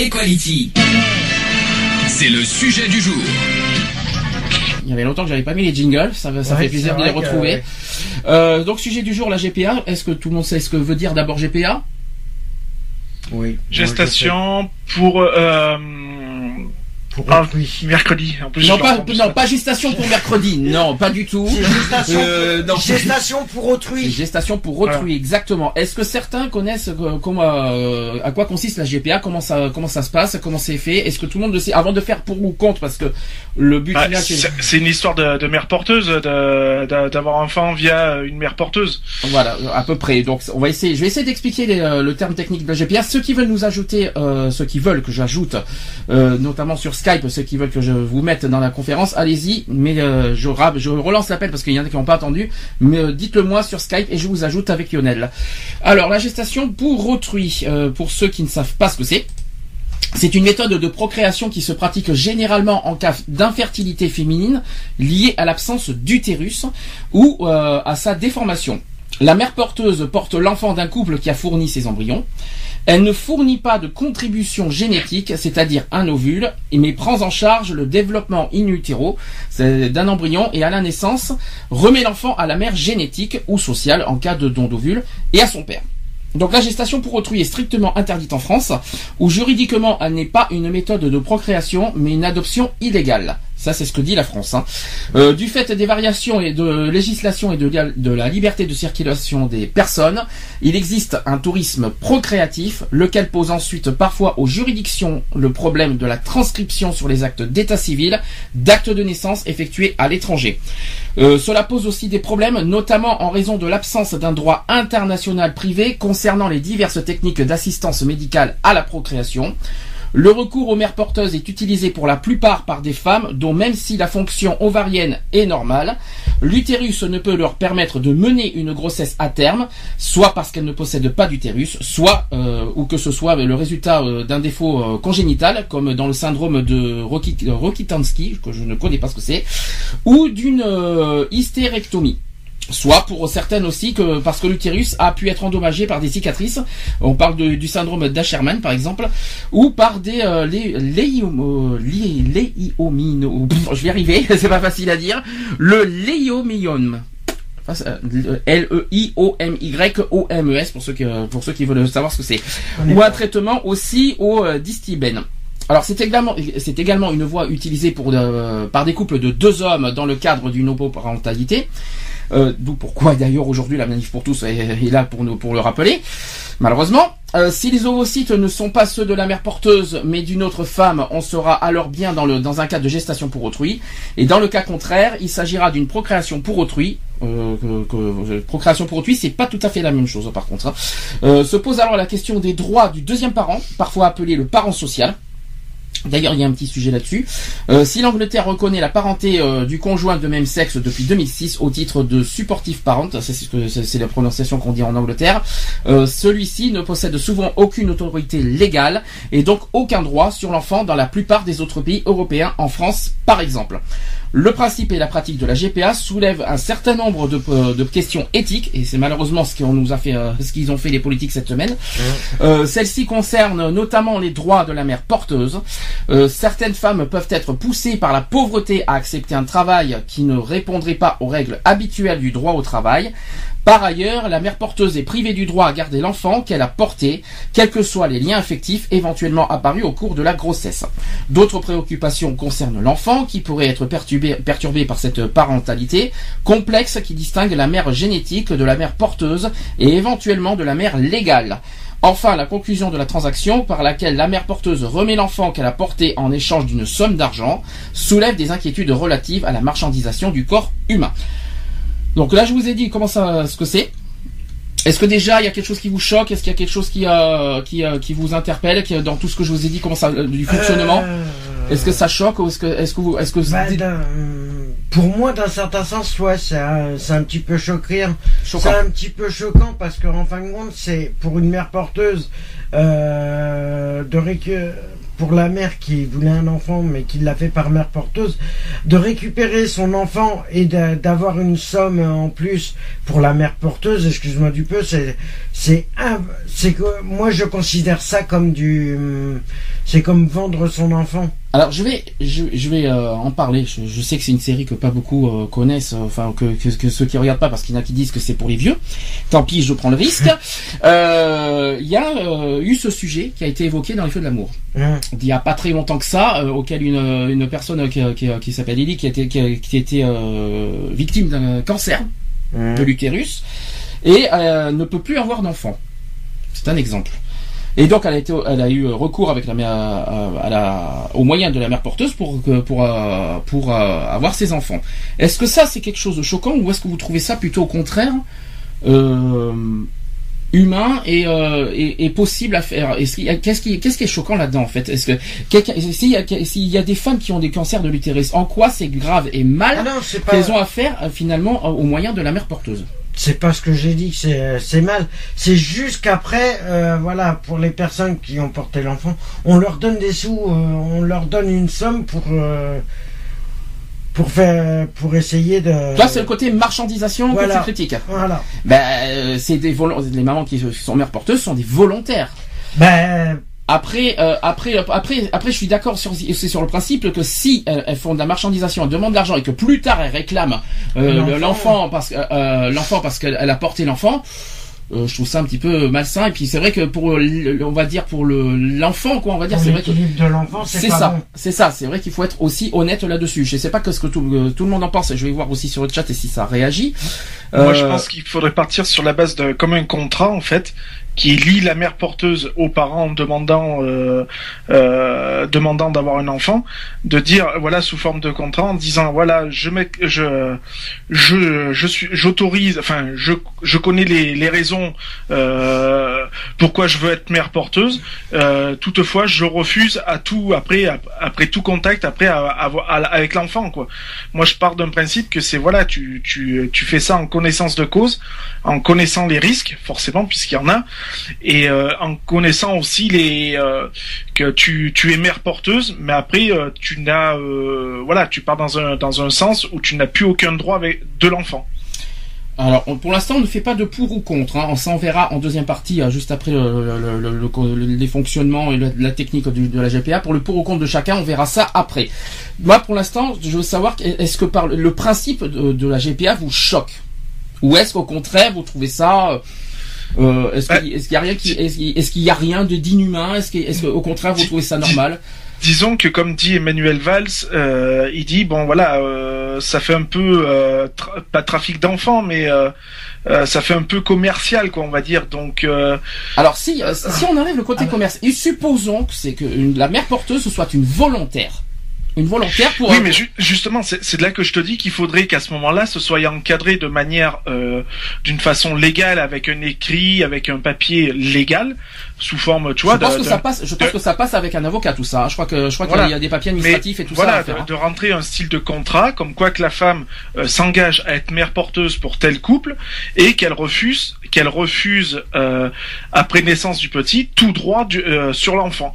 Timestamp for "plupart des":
211.06-211.60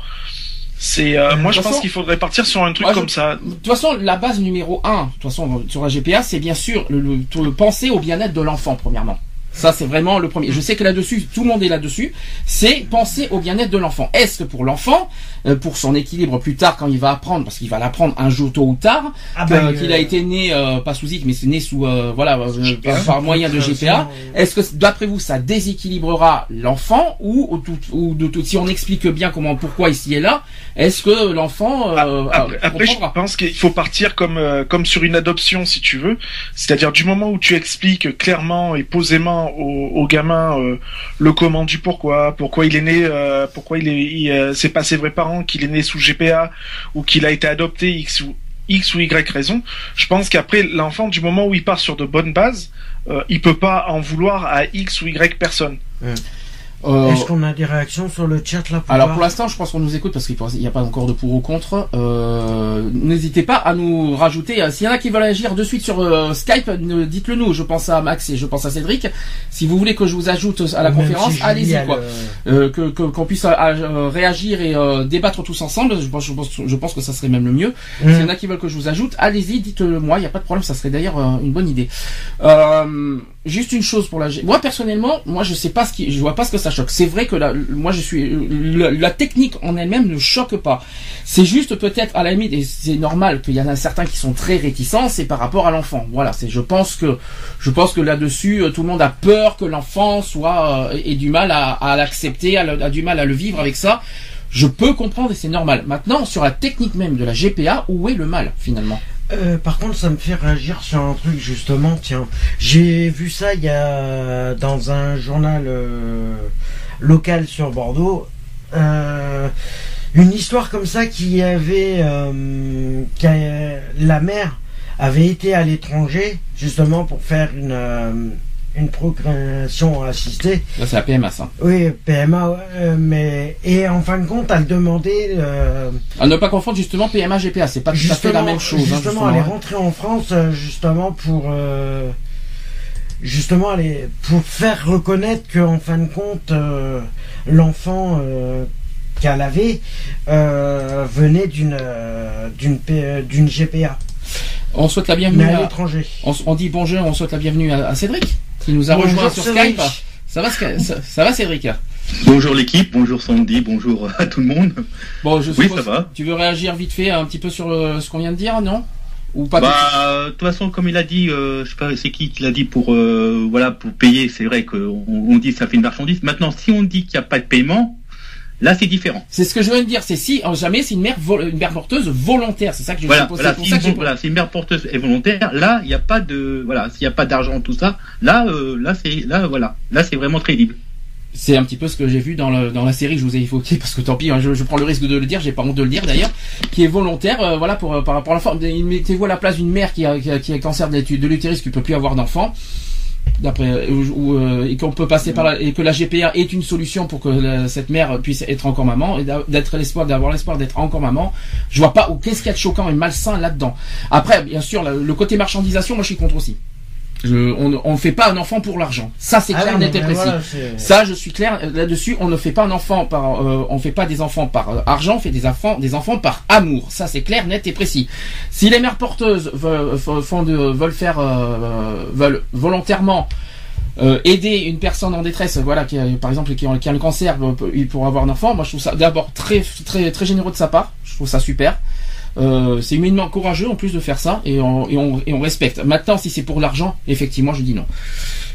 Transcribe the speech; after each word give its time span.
C'est, 0.87 1.17
euh, 1.17 1.35
moi, 1.37 1.51
je 1.51 1.61
pense 1.61 1.79
qu'il 1.79 1.89
faudrait 1.89 2.17
partir 2.17 2.45
sur 2.45 2.63
un 2.63 2.71
truc 2.71 2.85
Moi, 2.85 2.93
je- 2.93 2.99
comme 2.99 3.09
ça. 3.09 3.35
De 3.37 3.53
toute 3.55 3.65
façon, 3.67 3.97
la 3.99 4.17
base 4.17 4.39
numéro 4.39 4.81
un, 4.83 5.05
de 5.05 5.11
toute 5.13 5.23
façon, 5.23 5.63
sur 5.67 5.81
la 5.81 5.89
GPA, 5.89 6.21
c'est 6.21 6.37
bien 6.39 6.53
sûr 6.53 6.85
le, 6.89 6.99
le- 7.01 7.43
le 7.43 7.51
penser 7.51 7.89
au 7.89 7.97
bien-être 7.99 8.33
de 8.33 8.41
l'enfant, 8.41 8.75
premièrement. 8.79 9.17
Ça, 9.55 9.71
c'est 9.73 9.85
vraiment 9.85 10.19
le 10.19 10.27
premier. 10.29 10.51
Je 10.51 10.59
sais 10.59 10.75
que 10.75 10.83
là-dessus, 10.83 11.27
tout 11.33 11.43
le 11.43 11.47
monde 11.49 11.63
est 11.63 11.69
là-dessus. 11.69 12.13
C'est 12.45 12.85
penser 12.89 13.27
au 13.31 13.39
bien-être 13.39 13.69
de 13.71 13.77
l'enfant. 13.77 14.09
Est-ce 14.13 14.39
que 14.39 14.43
pour 14.43 14.65
l'enfant, 14.65 15.09
euh, 15.47 15.55
pour 15.55 15.77
son 15.77 15.95
équilibre 15.95 16.39
plus 16.39 16.55
tard, 16.55 16.75
quand 16.77 16.87
il 16.87 16.99
va 16.99 17.11
apprendre, 17.11 17.45
parce 17.45 17.57
qu'il 17.59 17.69
va 17.69 17.79
l'apprendre 17.79 18.13
un 18.17 18.29
jour 18.29 18.51
tôt 18.51 18.63
ou 18.67 18.75
tard, 18.75 19.13
Ah 19.35 19.45
bah, 19.45 19.71
qu'il 19.73 19.91
euh, 19.91 19.95
a 19.95 19.97
été 19.97 20.21
né 20.23 20.53
euh, 20.53 20.79
pas 20.81 20.93
sous 20.93 21.07
IC, 21.07 21.23
mais 21.25 21.33
c'est 21.33 21.47
né 21.47 21.59
sous 21.61 21.85
euh, 21.85 22.11
voilà 22.15 22.37
euh, 22.37 22.75
par, 23.05 23.21
moyen 23.21 23.49
de 23.49 23.59
GPA. 23.59 24.09
Est-ce 24.35 24.55
que 24.55 24.75
d'après 24.75 25.05
vous, 25.05 25.19
ça 25.19 25.39
déséquilibrera 25.39 26.47
l'enfant 26.49 27.15
ou, 27.19 27.47
ou, 27.51 27.57
tout- 27.59 27.77
ou 27.91 28.13
de 28.15 28.27
tout, 28.27 28.43
si 28.43 28.57
on 28.57 28.67
explique 28.67 29.07
bien 29.07 29.29
comment, 29.29 29.55
pourquoi 29.55 29.89
ici 29.89 30.13
et 30.15 30.19
là, 30.19 30.43
est-ce 30.75 31.01
que 31.03 31.31
l'enfant 31.31 31.91
euh, 31.97 32.25
Après, 32.31 32.55
euh, 32.55 32.59
après, 32.61 32.85
je 32.85 32.93
pense 33.13 33.37
qu'il 33.37 33.53
faut 33.55 33.69
partir 33.69 34.15
comme 34.15 34.37
euh, 34.37 34.63
comme 34.65 34.85
sur 34.85 35.03
une 35.03 35.15
adoption, 35.15 35.65
si 35.65 35.79
tu 35.81 35.97
veux. 35.97 36.17
C'est-à-dire 36.55 36.91
du 36.91 37.03
moment 37.05 37.29
où 37.31 37.37
tu 37.39 37.55
expliques 37.55 38.17
clairement 38.17 38.75
et 38.75 38.83
posément 38.83 39.44
au, 39.45 40.05
gamin 40.07 40.59
euh, 40.59 40.79
le 41.19 41.33
comment 41.33 41.65
du 41.65 41.79
pourquoi, 41.79 42.35
pourquoi 42.35 42.65
il 42.65 42.75
est 42.75 42.81
né, 42.81 43.05
euh, 43.05 43.47
pourquoi 43.51 43.77
il 43.77 43.87
est, 43.87 44.31
euh, 44.31 44.53
c'est 44.53 44.69
pas 44.69 44.83
ses 44.83 44.97
vrais 44.97 45.11
parents, 45.11 45.43
qu'il 45.43 45.63
est 45.63 45.67
né 45.67 45.81
sous 45.81 45.99
GPA 45.99 46.51
ou 46.93 47.03
qu'il 47.03 47.25
a 47.25 47.31
été 47.31 47.47
adopté 47.47 47.91
X 47.91 48.21
ou 48.21 48.35
X 48.67 48.95
ou 48.95 48.99
Y 48.99 49.29
raison, 49.29 49.61
je 49.95 50.07
pense 50.07 50.29
qu'après 50.29 50.63
l'enfant, 50.63 51.07
du 51.07 51.21
moment 51.21 51.45
où 51.47 51.53
il 51.53 51.63
part 51.63 51.79
sur 51.79 51.95
de 51.95 52.05
bonnes 52.05 52.33
bases, 52.33 52.71
il 53.29 53.39
peut 53.39 53.57
pas 53.57 53.85
en 53.89 53.99
vouloir 53.99 54.45
à 54.47 54.63
X 54.73 55.03
ou 55.03 55.07
Y 55.07 55.37
personne. 55.37 55.77
Euh, 56.85 57.11
Est-ce 57.11 57.25
qu'on 57.25 57.41
a 57.43 57.53
des 57.53 57.65
réactions 57.65 58.09
sur 58.09 58.27
le 58.27 58.41
chat 58.43 58.69
là 58.69 58.79
pour 58.79 58.93
Alors 58.93 59.11
pour 59.13 59.21
l'instant, 59.21 59.47
je 59.47 59.55
pense 59.57 59.71
qu'on 59.71 59.79
nous 59.79 59.95
écoute 59.95 60.13
parce 60.13 60.27
qu'il 60.27 60.37
n'y 60.59 60.67
a 60.67 60.71
pas 60.71 60.81
encore 60.81 61.05
de 61.07 61.13
pour 61.13 61.33
ou 61.33 61.39
contre. 61.39 61.87
Euh, 61.93 62.89
N'hésitez 62.93 63.43
pas 63.43 63.55
à 63.55 63.73
nous 63.73 64.15
rajouter. 64.15 64.61
euh, 64.61 64.71
S'il 64.71 64.85
y 64.85 64.87
en 64.89 64.93
a 64.93 64.97
qui 64.97 65.09
veulent 65.09 65.23
agir 65.23 65.55
de 65.55 65.63
suite 65.63 65.81
sur 65.83 65.99
euh, 65.99 66.33
Skype, 66.33 66.69
dites-le 66.69 67.35
nous. 67.35 67.53
Je 67.53 67.63
pense 67.63 67.89
à 67.89 68.01
Max 68.01 68.29
et 68.29 68.37
je 68.37 68.45
pense 68.45 68.65
à 68.65 68.69
Cédric. 68.69 69.07
Si 69.49 69.65
vous 69.67 69.77
voulez 69.77 69.95
que 69.95 70.05
je 70.05 70.15
vous 70.15 70.29
ajoute 70.29 70.61
à 70.75 70.83
la 70.83 70.91
Même 70.91 70.99
conférence, 70.99 71.33
si 71.33 71.41
allez-y 71.41 71.85
quoi. 71.85 71.99
le- 72.45 72.69
que 72.69 72.89
qu'on 72.89 73.25
puisse 73.25 73.45
réagir 73.45 74.61
et 74.61 74.75
débattre 75.07 75.43
tous 75.43 75.61
ensemble. 75.61 75.99
Je 75.99 76.07
pense, 76.07 76.25
je 76.25 76.33
pense, 76.33 76.49
je 76.65 76.75
pense 76.75 76.93
que 76.93 77.01
ça 77.01 77.13
serait 77.13 77.29
même 77.29 77.45
le 77.45 77.51
mieux. 77.51 77.73
Mm. 78.03 78.09
S'il 78.13 78.21
y 78.21 78.23
en 78.23 78.29
a 78.29 78.35
qui 78.35 78.47
veulent 78.47 78.59
que 78.59 78.67
je 78.67 78.75
vous 78.75 78.87
ajoute, 78.87 79.13
allez-y, 79.17 79.59
dites-le 79.59 79.99
moi. 79.99 80.17
Il 80.17 80.21
n'y 80.21 80.27
a 80.27 80.29
pas 80.29 80.39
de 80.39 80.43
problème. 80.43 80.63
Ça 80.63 80.73
serait 80.73 80.89
d'ailleurs 80.89 81.17
une 81.43 81.51
bonne 81.51 81.69
idée. 81.69 81.87
Juste 83.45 83.73
une 83.73 83.83
chose 83.83 84.07
pour 84.09 84.19
la. 84.19 84.29
G- 84.29 84.41
Moi 84.43 84.59
personnellement, 84.59 85.19
moi 85.27 85.43
je 85.43 85.53
sais 85.53 85.69
pas 85.69 85.85
ce 85.85 85.93
qui, 85.93 86.11
je 86.11 86.19
vois 86.19 86.33
pas 86.33 86.45
ce 86.45 86.51
que 86.51 86.57
ça 86.57 86.71
C'est 86.87 87.05
vrai 87.05 87.25
que 87.25 87.35
la, 87.35 87.53
moi 87.53 87.91
je 87.91 88.01
suis 88.01 88.47
la, 88.75 89.11
technique 89.11 89.55
en 89.63 89.77
elle-même 89.77 90.07
ne 90.07 90.17
choque 90.17 90.55
pas. 90.57 90.83
C'est 91.23 91.45
juste 91.45 91.75
peut-être 91.75 92.15
à 92.15 92.23
la 92.23 92.31
limite 92.31 92.53
et 92.53 92.63
c'est 92.63 92.95
normal 92.95 93.41
qu'il 93.41 93.55
y 93.55 93.61
en 93.61 93.67
a 93.67 93.75
certains 93.75 94.05
qui 94.05 94.17
sont 94.17 94.33
très 94.33 94.57
réticents. 94.57 95.09
C'est 95.09 95.25
par 95.25 95.39
rapport 95.39 95.67
à 95.67 95.71
l'enfant. 95.71 96.05
Voilà. 96.11 96.33
C'est. 96.33 96.49
Je 96.49 96.61
pense 96.61 96.95
que 96.95 97.17
je 97.59 97.69
pense 97.69 97.93
que 97.93 98.01
là-dessus 98.01 98.63
euh, 98.63 98.69
tout 98.69 98.81
le 98.81 98.89
monde 98.89 99.01
a 99.01 99.09
peur 99.09 99.57
que 99.57 99.65
l'enfant 99.65 100.21
soit 100.21 100.91
euh, 100.91 101.01
ait 101.03 101.15
du 101.15 101.29
mal 101.29 101.51
à, 101.51 101.71
à 101.71 101.95
l'accepter, 101.95 102.57
a 102.57 102.89
du 102.89 103.03
mal 103.03 103.19
à 103.19 103.25
le 103.25 103.33
vivre 103.33 103.59
avec 103.59 103.75
ça. 103.75 104.01
Je 104.49 104.67
peux 104.67 104.93
comprendre 104.93 105.31
et 105.31 105.35
c'est 105.35 105.49
normal. 105.49 105.83
Maintenant, 105.85 106.23
sur 106.23 106.43
la 106.43 106.51
technique 106.51 106.95
même 106.95 107.17
de 107.17 107.25
la 107.25 107.33
GPA, 107.33 107.85
où 107.89 108.07
est 108.07 108.13
le 108.13 108.25
mal 108.25 108.53
finalement? 108.57 109.01
Euh, 109.31 109.57
par 109.57 109.79
contre, 109.79 109.95
ça 109.95 110.09
me 110.09 110.17
fait 110.17 110.35
réagir 110.35 110.81
sur 110.83 111.01
un 111.01 111.13
truc 111.13 111.39
justement. 111.39 111.97
Tiens, 112.01 112.27
j'ai 112.59 113.09
vu 113.09 113.29
ça 113.29 113.53
il 113.53 113.61
y 113.61 113.69
a 113.69 114.53
dans 114.53 114.91
un 114.91 115.17
journal 115.17 115.63
euh, 115.67 116.35
local 116.99 117.47
sur 117.47 117.71
Bordeaux. 117.71 118.27
Euh, 118.73 119.47
une 120.13 120.31
histoire 120.31 120.69
comme 120.69 120.85
ça 120.85 121.07
qui 121.07 121.41
avait 121.41 122.03
qui 123.15 123.27
la 123.99 124.19
mère 124.19 124.59
avait 124.97 125.27
été 125.27 125.53
à 125.53 125.63
l'étranger 125.63 126.39
justement 126.55 127.03
pour 127.03 127.21
faire 127.21 127.49
une 127.53 128.31
une 128.77 128.89
procréation 128.89 130.03
assistée. 130.03 130.63
Là, 130.79 130.85
c'est 130.85 130.95
la 130.97 131.01
PMA 131.01 131.31
ça. 131.31 131.49
Oui, 131.61 131.89
PMA, 132.05 132.57
euh, 132.75 132.95
mais 132.99 133.57
et 133.63 133.87
en 133.87 134.01
fin 134.01 134.17
de 134.17 134.25
compte, 134.25 134.51
elle 134.51 134.65
demandait 134.67 135.31
euh, 135.37 135.91
À 136.19 136.27
ne 136.27 136.35
pas 136.37 136.49
confondre 136.49 136.77
justement 136.77 137.07
PMA 137.09 137.37
GPA, 137.37 137.67
c'est 137.67 137.81
pas 137.81 137.91
tout 137.93 137.97
à 138.09 138.15
fait 138.15 138.31
la 138.33 138.41
même 138.43 138.59
chose. 138.59 138.81
hein, 138.81 138.95
Justement, 138.95 139.29
elle 139.29 139.37
est 139.37 139.41
rentrée 139.41 139.75
en 139.75 139.91
France 139.91 140.27
euh, 140.31 140.51
justement 140.51 141.11
pour 141.11 141.45
euh, 141.49 142.09
justement 143.21 143.73
elle 143.77 143.85
est- 143.85 144.09
pour 144.23 144.41
faire 144.43 144.85
reconnaître 144.85 145.43
qu'en 145.53 145.79
fin 145.79 145.97
de 145.97 146.07
compte 146.07 146.51
l'enfant 147.47 148.19
qu'elle 149.21 149.41
avait 149.41 149.79
venait 150.27 151.47
d'une 151.47 151.77
d'une 152.57 153.47
GPA, 153.47 153.97
On 154.73 154.89
souhaite 154.89 155.07
la 155.07 155.15
mais 155.15 155.21
bienvenue. 155.21 155.43
à 155.45 155.57
À, 155.57 155.61
l'étranger. 155.61 156.05
on, 156.23 156.33
on 156.45 156.55
dit 156.55 156.69
bonjour, 156.69 156.99
on 157.05 157.13
souhaite 157.13 157.31
la 157.31 157.37
bienvenue 157.37 157.71
à, 157.71 157.87
à 157.87 157.95
Cédric 157.95 158.35
qui 158.65 158.73
nous 158.73 158.89
a 158.89 158.95
Bonjour, 158.95 159.11
rejoint 159.11 159.29
sur 159.29 159.43
Cédric. 159.43 159.79
Skype. 159.79 159.81
Ça 160.27 160.41
va, 160.41 160.49
ça, 160.49 161.01
ça 161.01 161.23
va 161.23 161.31
Cédric? 161.31 161.67
Bonjour 162.25 162.55
l'équipe, 162.55 162.91
bonjour 162.91 163.21
Sandy, 163.21 163.61
bonjour 163.61 164.09
à 164.17 164.25
tout 164.25 164.39
le 164.41 164.47
monde. 164.47 164.73
Bon, 165.23 165.39
je 165.39 165.51
Oui, 165.51 165.69
ça 165.73 165.81
va. 165.81 166.09
Tu 166.15 166.23
veux 166.23 166.33
réagir 166.33 166.75
vite 166.75 166.91
fait 166.91 167.11
un 167.11 167.25
petit 167.25 167.37
peu 167.37 167.51
sur 167.51 167.69
euh, 167.69 167.99
ce 167.99 168.09
qu'on 168.09 168.17
vient 168.17 168.31
de 168.31 168.37
dire, 168.37 168.59
non? 168.61 168.83
Ou 169.35 169.45
pas 169.45 169.61
Bah, 169.61 170.25
de 170.25 170.29
toute 170.31 170.41
façon, 170.41 170.71
comme 170.71 170.89
il 170.89 170.97
a 170.97 171.03
dit, 171.03 171.29
euh, 171.29 171.63
je 171.63 171.69
sais 171.69 171.75
pas 171.75 171.95
c'est 171.95 172.09
qui 172.09 172.29
qui 172.29 172.41
l'a 172.41 172.51
dit 172.51 172.63
pour 172.63 172.93
euh, 172.93 173.47
voilà 173.49 173.69
pour 173.69 173.91
payer, 173.93 174.29
c'est 174.29 174.45
vrai 174.45 174.65
qu'on 174.65 175.03
on 175.07 175.37
dit 175.37 175.51
que 175.51 175.57
ça 175.59 175.67
fait 175.67 175.75
une 175.75 175.83
marchandise. 175.83 176.23
Maintenant, 176.23 176.51
si 176.51 176.71
on 176.71 176.81
dit 176.81 177.05
qu'il 177.05 177.19
n'y 177.19 177.23
a 177.23 177.27
pas 177.27 177.39
de 177.39 177.45
paiement, 177.45 177.99
là 178.61 178.75
c'est 178.75 178.87
différent. 178.87 179.25
C'est 179.29 179.43
ce 179.43 179.53
que 179.53 179.61
je 179.61 179.71
viens 179.71 179.81
de 179.81 179.87
dire. 179.87 180.01
C'est 180.03 180.15
si 180.15 180.41
jamais 180.53 180.81
c'est 180.83 180.93
une 180.95 181.01
mère 181.01 181.15
une 181.41 181.57
mère 181.57 181.71
porteuse 181.71 182.07
volontaire. 182.07 182.73
C'est 182.73 182.83
ça 182.83 182.95
que 182.95 183.01
je 183.01 183.07
Voilà, 183.07 183.25
voilà, 183.29 183.53
pour 183.53 183.63
si, 183.65 183.71
ça 183.71 183.77
que 183.77 183.83
j'ai- 183.83 183.91
voilà, 183.93 184.17
si 184.17 184.27
une 184.27 184.33
mère 184.33 184.49
porteuse 184.49 184.87
est 184.91 184.97
volontaire, 184.97 185.51
là 185.53 185.79
il 185.83 185.87
n'y 185.87 185.93
a 185.93 185.99
pas 185.99 186.19
de 186.19 186.61
voilà, 186.65 186.89
s'il 186.89 187.01
n'y 187.01 187.07
a 187.07 187.11
pas 187.11 187.25
d'argent 187.25 187.59
tout 187.61 187.73
ça, 187.73 187.97
là 188.21 188.45
euh, 188.47 188.77
là 188.79 188.93
c'est 188.95 189.25
là 189.27 189.47
voilà, 189.47 189.75
là 189.91 190.03
c'est 190.03 190.15
vraiment 190.15 190.39
crédible. 190.39 190.75
C'est 191.37 191.57
un 191.57 191.65
petit 191.65 191.75
peu 191.75 191.89
ce 191.89 191.97
que 191.97 192.07
j'ai 192.07 192.19
vu 192.19 192.35
dans, 192.35 192.49
le, 192.49 192.71
dans 192.71 192.85
la 192.85 192.93
série 192.93 193.15
que 193.15 193.19
je 193.19 193.25
vous 193.25 193.35
ai 193.35 193.39
évoqué 193.41 193.75
parce 193.79 193.93
que 193.93 193.99
tant 193.99 194.15
pis, 194.15 194.29
hein, 194.31 194.39
je, 194.39 194.53
je 194.53 194.63
prends 194.63 194.77
le 194.77 194.85
risque 194.85 195.01
de 195.01 195.17
le 195.17 195.25
dire, 195.25 195.41
j'ai 195.41 195.51
pas 195.51 195.63
honte 195.63 195.75
de 195.75 195.83
le 195.83 195.89
dire 195.89 196.05
d'ailleurs, 196.05 196.31
qui 196.71 196.85
est 196.85 196.87
volontaire, 196.87 197.41
euh, 197.41 197.57
voilà 197.57 197.75
pour 197.75 197.93
euh, 197.93 198.01
par 198.01 198.15
rapport 198.15 198.31
à 198.31 198.35
l'enfant. 198.37 198.55
Mettez-vous 198.55 199.25
à 199.25 199.27
la 199.27 199.35
place 199.35 199.57
d'une 199.57 199.69
mère 199.69 199.91
qui 199.91 200.05
a, 200.05 200.17
qui 200.17 200.31
a, 200.31 200.39
qui 200.39 200.53
a 200.53 200.59
cancer 200.59 200.89
de 200.89 201.27
l'utérus 201.27 201.61
qui 201.61 201.71
peut 201.71 201.81
plus 201.81 201.93
avoir 201.93 202.15
d'enfant. 202.15 202.53
D'après 203.39 203.87
ou- 203.89 204.37
euh, 204.37 204.65
et 204.69 204.77
qu'on 204.77 204.91
peut 204.91 205.07
passer 205.07 205.33
par 205.33 205.43
la, 205.43 205.59
et 205.59 205.73
que 205.73 205.81
la 205.81 205.91
GPA 205.91 206.31
est 206.35 206.53
une 206.53 206.63
solution 206.63 207.05
pour 207.05 207.19
que 207.19 207.67
cette 207.67 207.89
mère 207.89 208.19
puisse 208.21 208.43
être 208.47 208.65
encore 208.65 208.85
maman 208.85 209.19
et 209.19 209.25
d'être 209.49 209.77
l'espoir 209.77 210.05
d'avoir 210.05 210.31
l'espoir 210.31 210.57
d'être 210.57 210.77
encore 210.79 211.01
maman. 211.01 211.33
Je 211.69 211.79
vois 211.79 211.93
pas 211.93 212.09
ou 212.09 212.15
qu'est-ce 212.15 212.37
qu'il 212.37 212.47
y 212.47 212.49
a 212.49 212.53
de 212.53 212.57
choquant 212.57 212.87
et 212.89 212.93
malsain 212.93 213.37
là-dedans. 213.37 213.75
Après, 214.09 214.43
bien 214.43 214.61
sûr, 214.61 214.83
le 214.83 215.13
côté 215.13 215.35
marchandisation, 215.37 215.95
moi 215.95 216.03
je 216.03 216.07
suis 216.07 216.15
contre 216.15 216.37
aussi. 216.37 216.55
Je, 217.25 217.51
on 217.57 217.81
on 217.83 217.97
fait 217.97 218.11
pas 218.11 218.31
un 218.31 218.37
enfant 218.37 218.61
pour 218.61 218.77
l'argent. 218.77 219.11
Ça 219.17 219.41
c'est 219.41 219.53
Ah 219.55 219.61
clair, 219.61 219.73
oui, 219.75 219.79
net 219.81 219.95
et 219.95 219.99
précis. 219.99 220.21
voilà, 220.23 220.39
Ça, 220.77 221.03
je 221.05 221.13
suis 221.13 221.31
clair 221.31 221.59
euh, 221.63 221.71
là-dessus. 221.73 222.15
On 222.19 222.27
ne 222.27 222.37
fait 222.37 222.51
pas 222.51 222.63
un 222.63 222.71
enfant 222.71 223.05
par, 223.05 223.41
euh, 223.41 223.65
on 223.69 223.79
fait 223.79 223.91
pas 223.91 224.05
des 224.05 224.21
enfants 224.21 224.47
par 224.47 224.69
euh, 224.69 224.81
argent, 224.85 225.15
on 225.15 225.19
fait 225.19 225.31
des 225.31 225.45
enfants, 225.45 225.77
des 225.79 225.95
enfants 225.95 226.17
par 226.17 226.43
amour. 226.49 226.87
Ça, 226.89 227.07
c'est 227.07 227.21
clair, 227.21 227.47
net 227.47 227.65
et 227.67 227.71
précis. 227.71 228.07
Si 228.51 228.69
les 228.69 228.79
mères 228.79 228.95
porteuses 228.97 229.51
veulent, 229.53 229.95
f- 229.95 230.21
font 230.21 230.43
de, 230.43 230.55
veulent 230.55 230.91
faire, 230.93 231.19
euh, 231.19 232.05
veulent 232.13 232.43
volontairement 232.53 233.27
euh, 234.01 234.19
aider 234.25 234.57
une 234.57 234.77
personne 234.79 235.13
en 235.15 235.21
détresse, 235.21 235.57
voilà, 235.57 235.85
qui 235.85 235.97
a, 235.97 236.03
par 236.19 236.29
exemple 236.29 236.53
qui 236.55 236.67
a, 236.67 236.77
qui 236.77 236.89
a 236.89 236.91
le 236.91 236.99
cancer 236.99 237.37
pour 237.89 238.05
avoir 238.07 238.25
un 238.25 238.29
enfant, 238.29 238.53
moi 238.53 238.65
je 238.65 238.71
trouve 238.71 238.81
ça 238.81 238.93
d'abord 238.93 239.31
très, 239.33 239.63
très, 239.85 240.11
très 240.11 240.25
généreux 240.25 240.51
de 240.51 240.57
sa 240.57 240.67
part. 240.67 240.91
Je 241.05 241.15
trouve 241.15 241.27
ça 241.29 241.39
super. 241.39 241.79
Euh, 242.37 242.81
c'est 242.81 242.95
humainement 242.95 243.29
courageux 243.29 243.69
en 243.69 243.75
plus 243.75 243.93
de 243.93 243.99
faire 243.99 244.19
ça 244.19 244.41
et 244.45 244.59
on, 244.59 244.89
et 244.89 244.97
on, 244.97 245.21
et 245.25 245.33
on 245.33 245.39
respecte. 245.39 245.79
Maintenant, 245.83 246.17
si 246.17 246.29
c'est 246.29 246.43
pour 246.43 246.59
l'argent, 246.59 246.97
effectivement, 247.07 247.53
je 247.53 247.61
dis 247.61 247.73
non. 247.73 247.85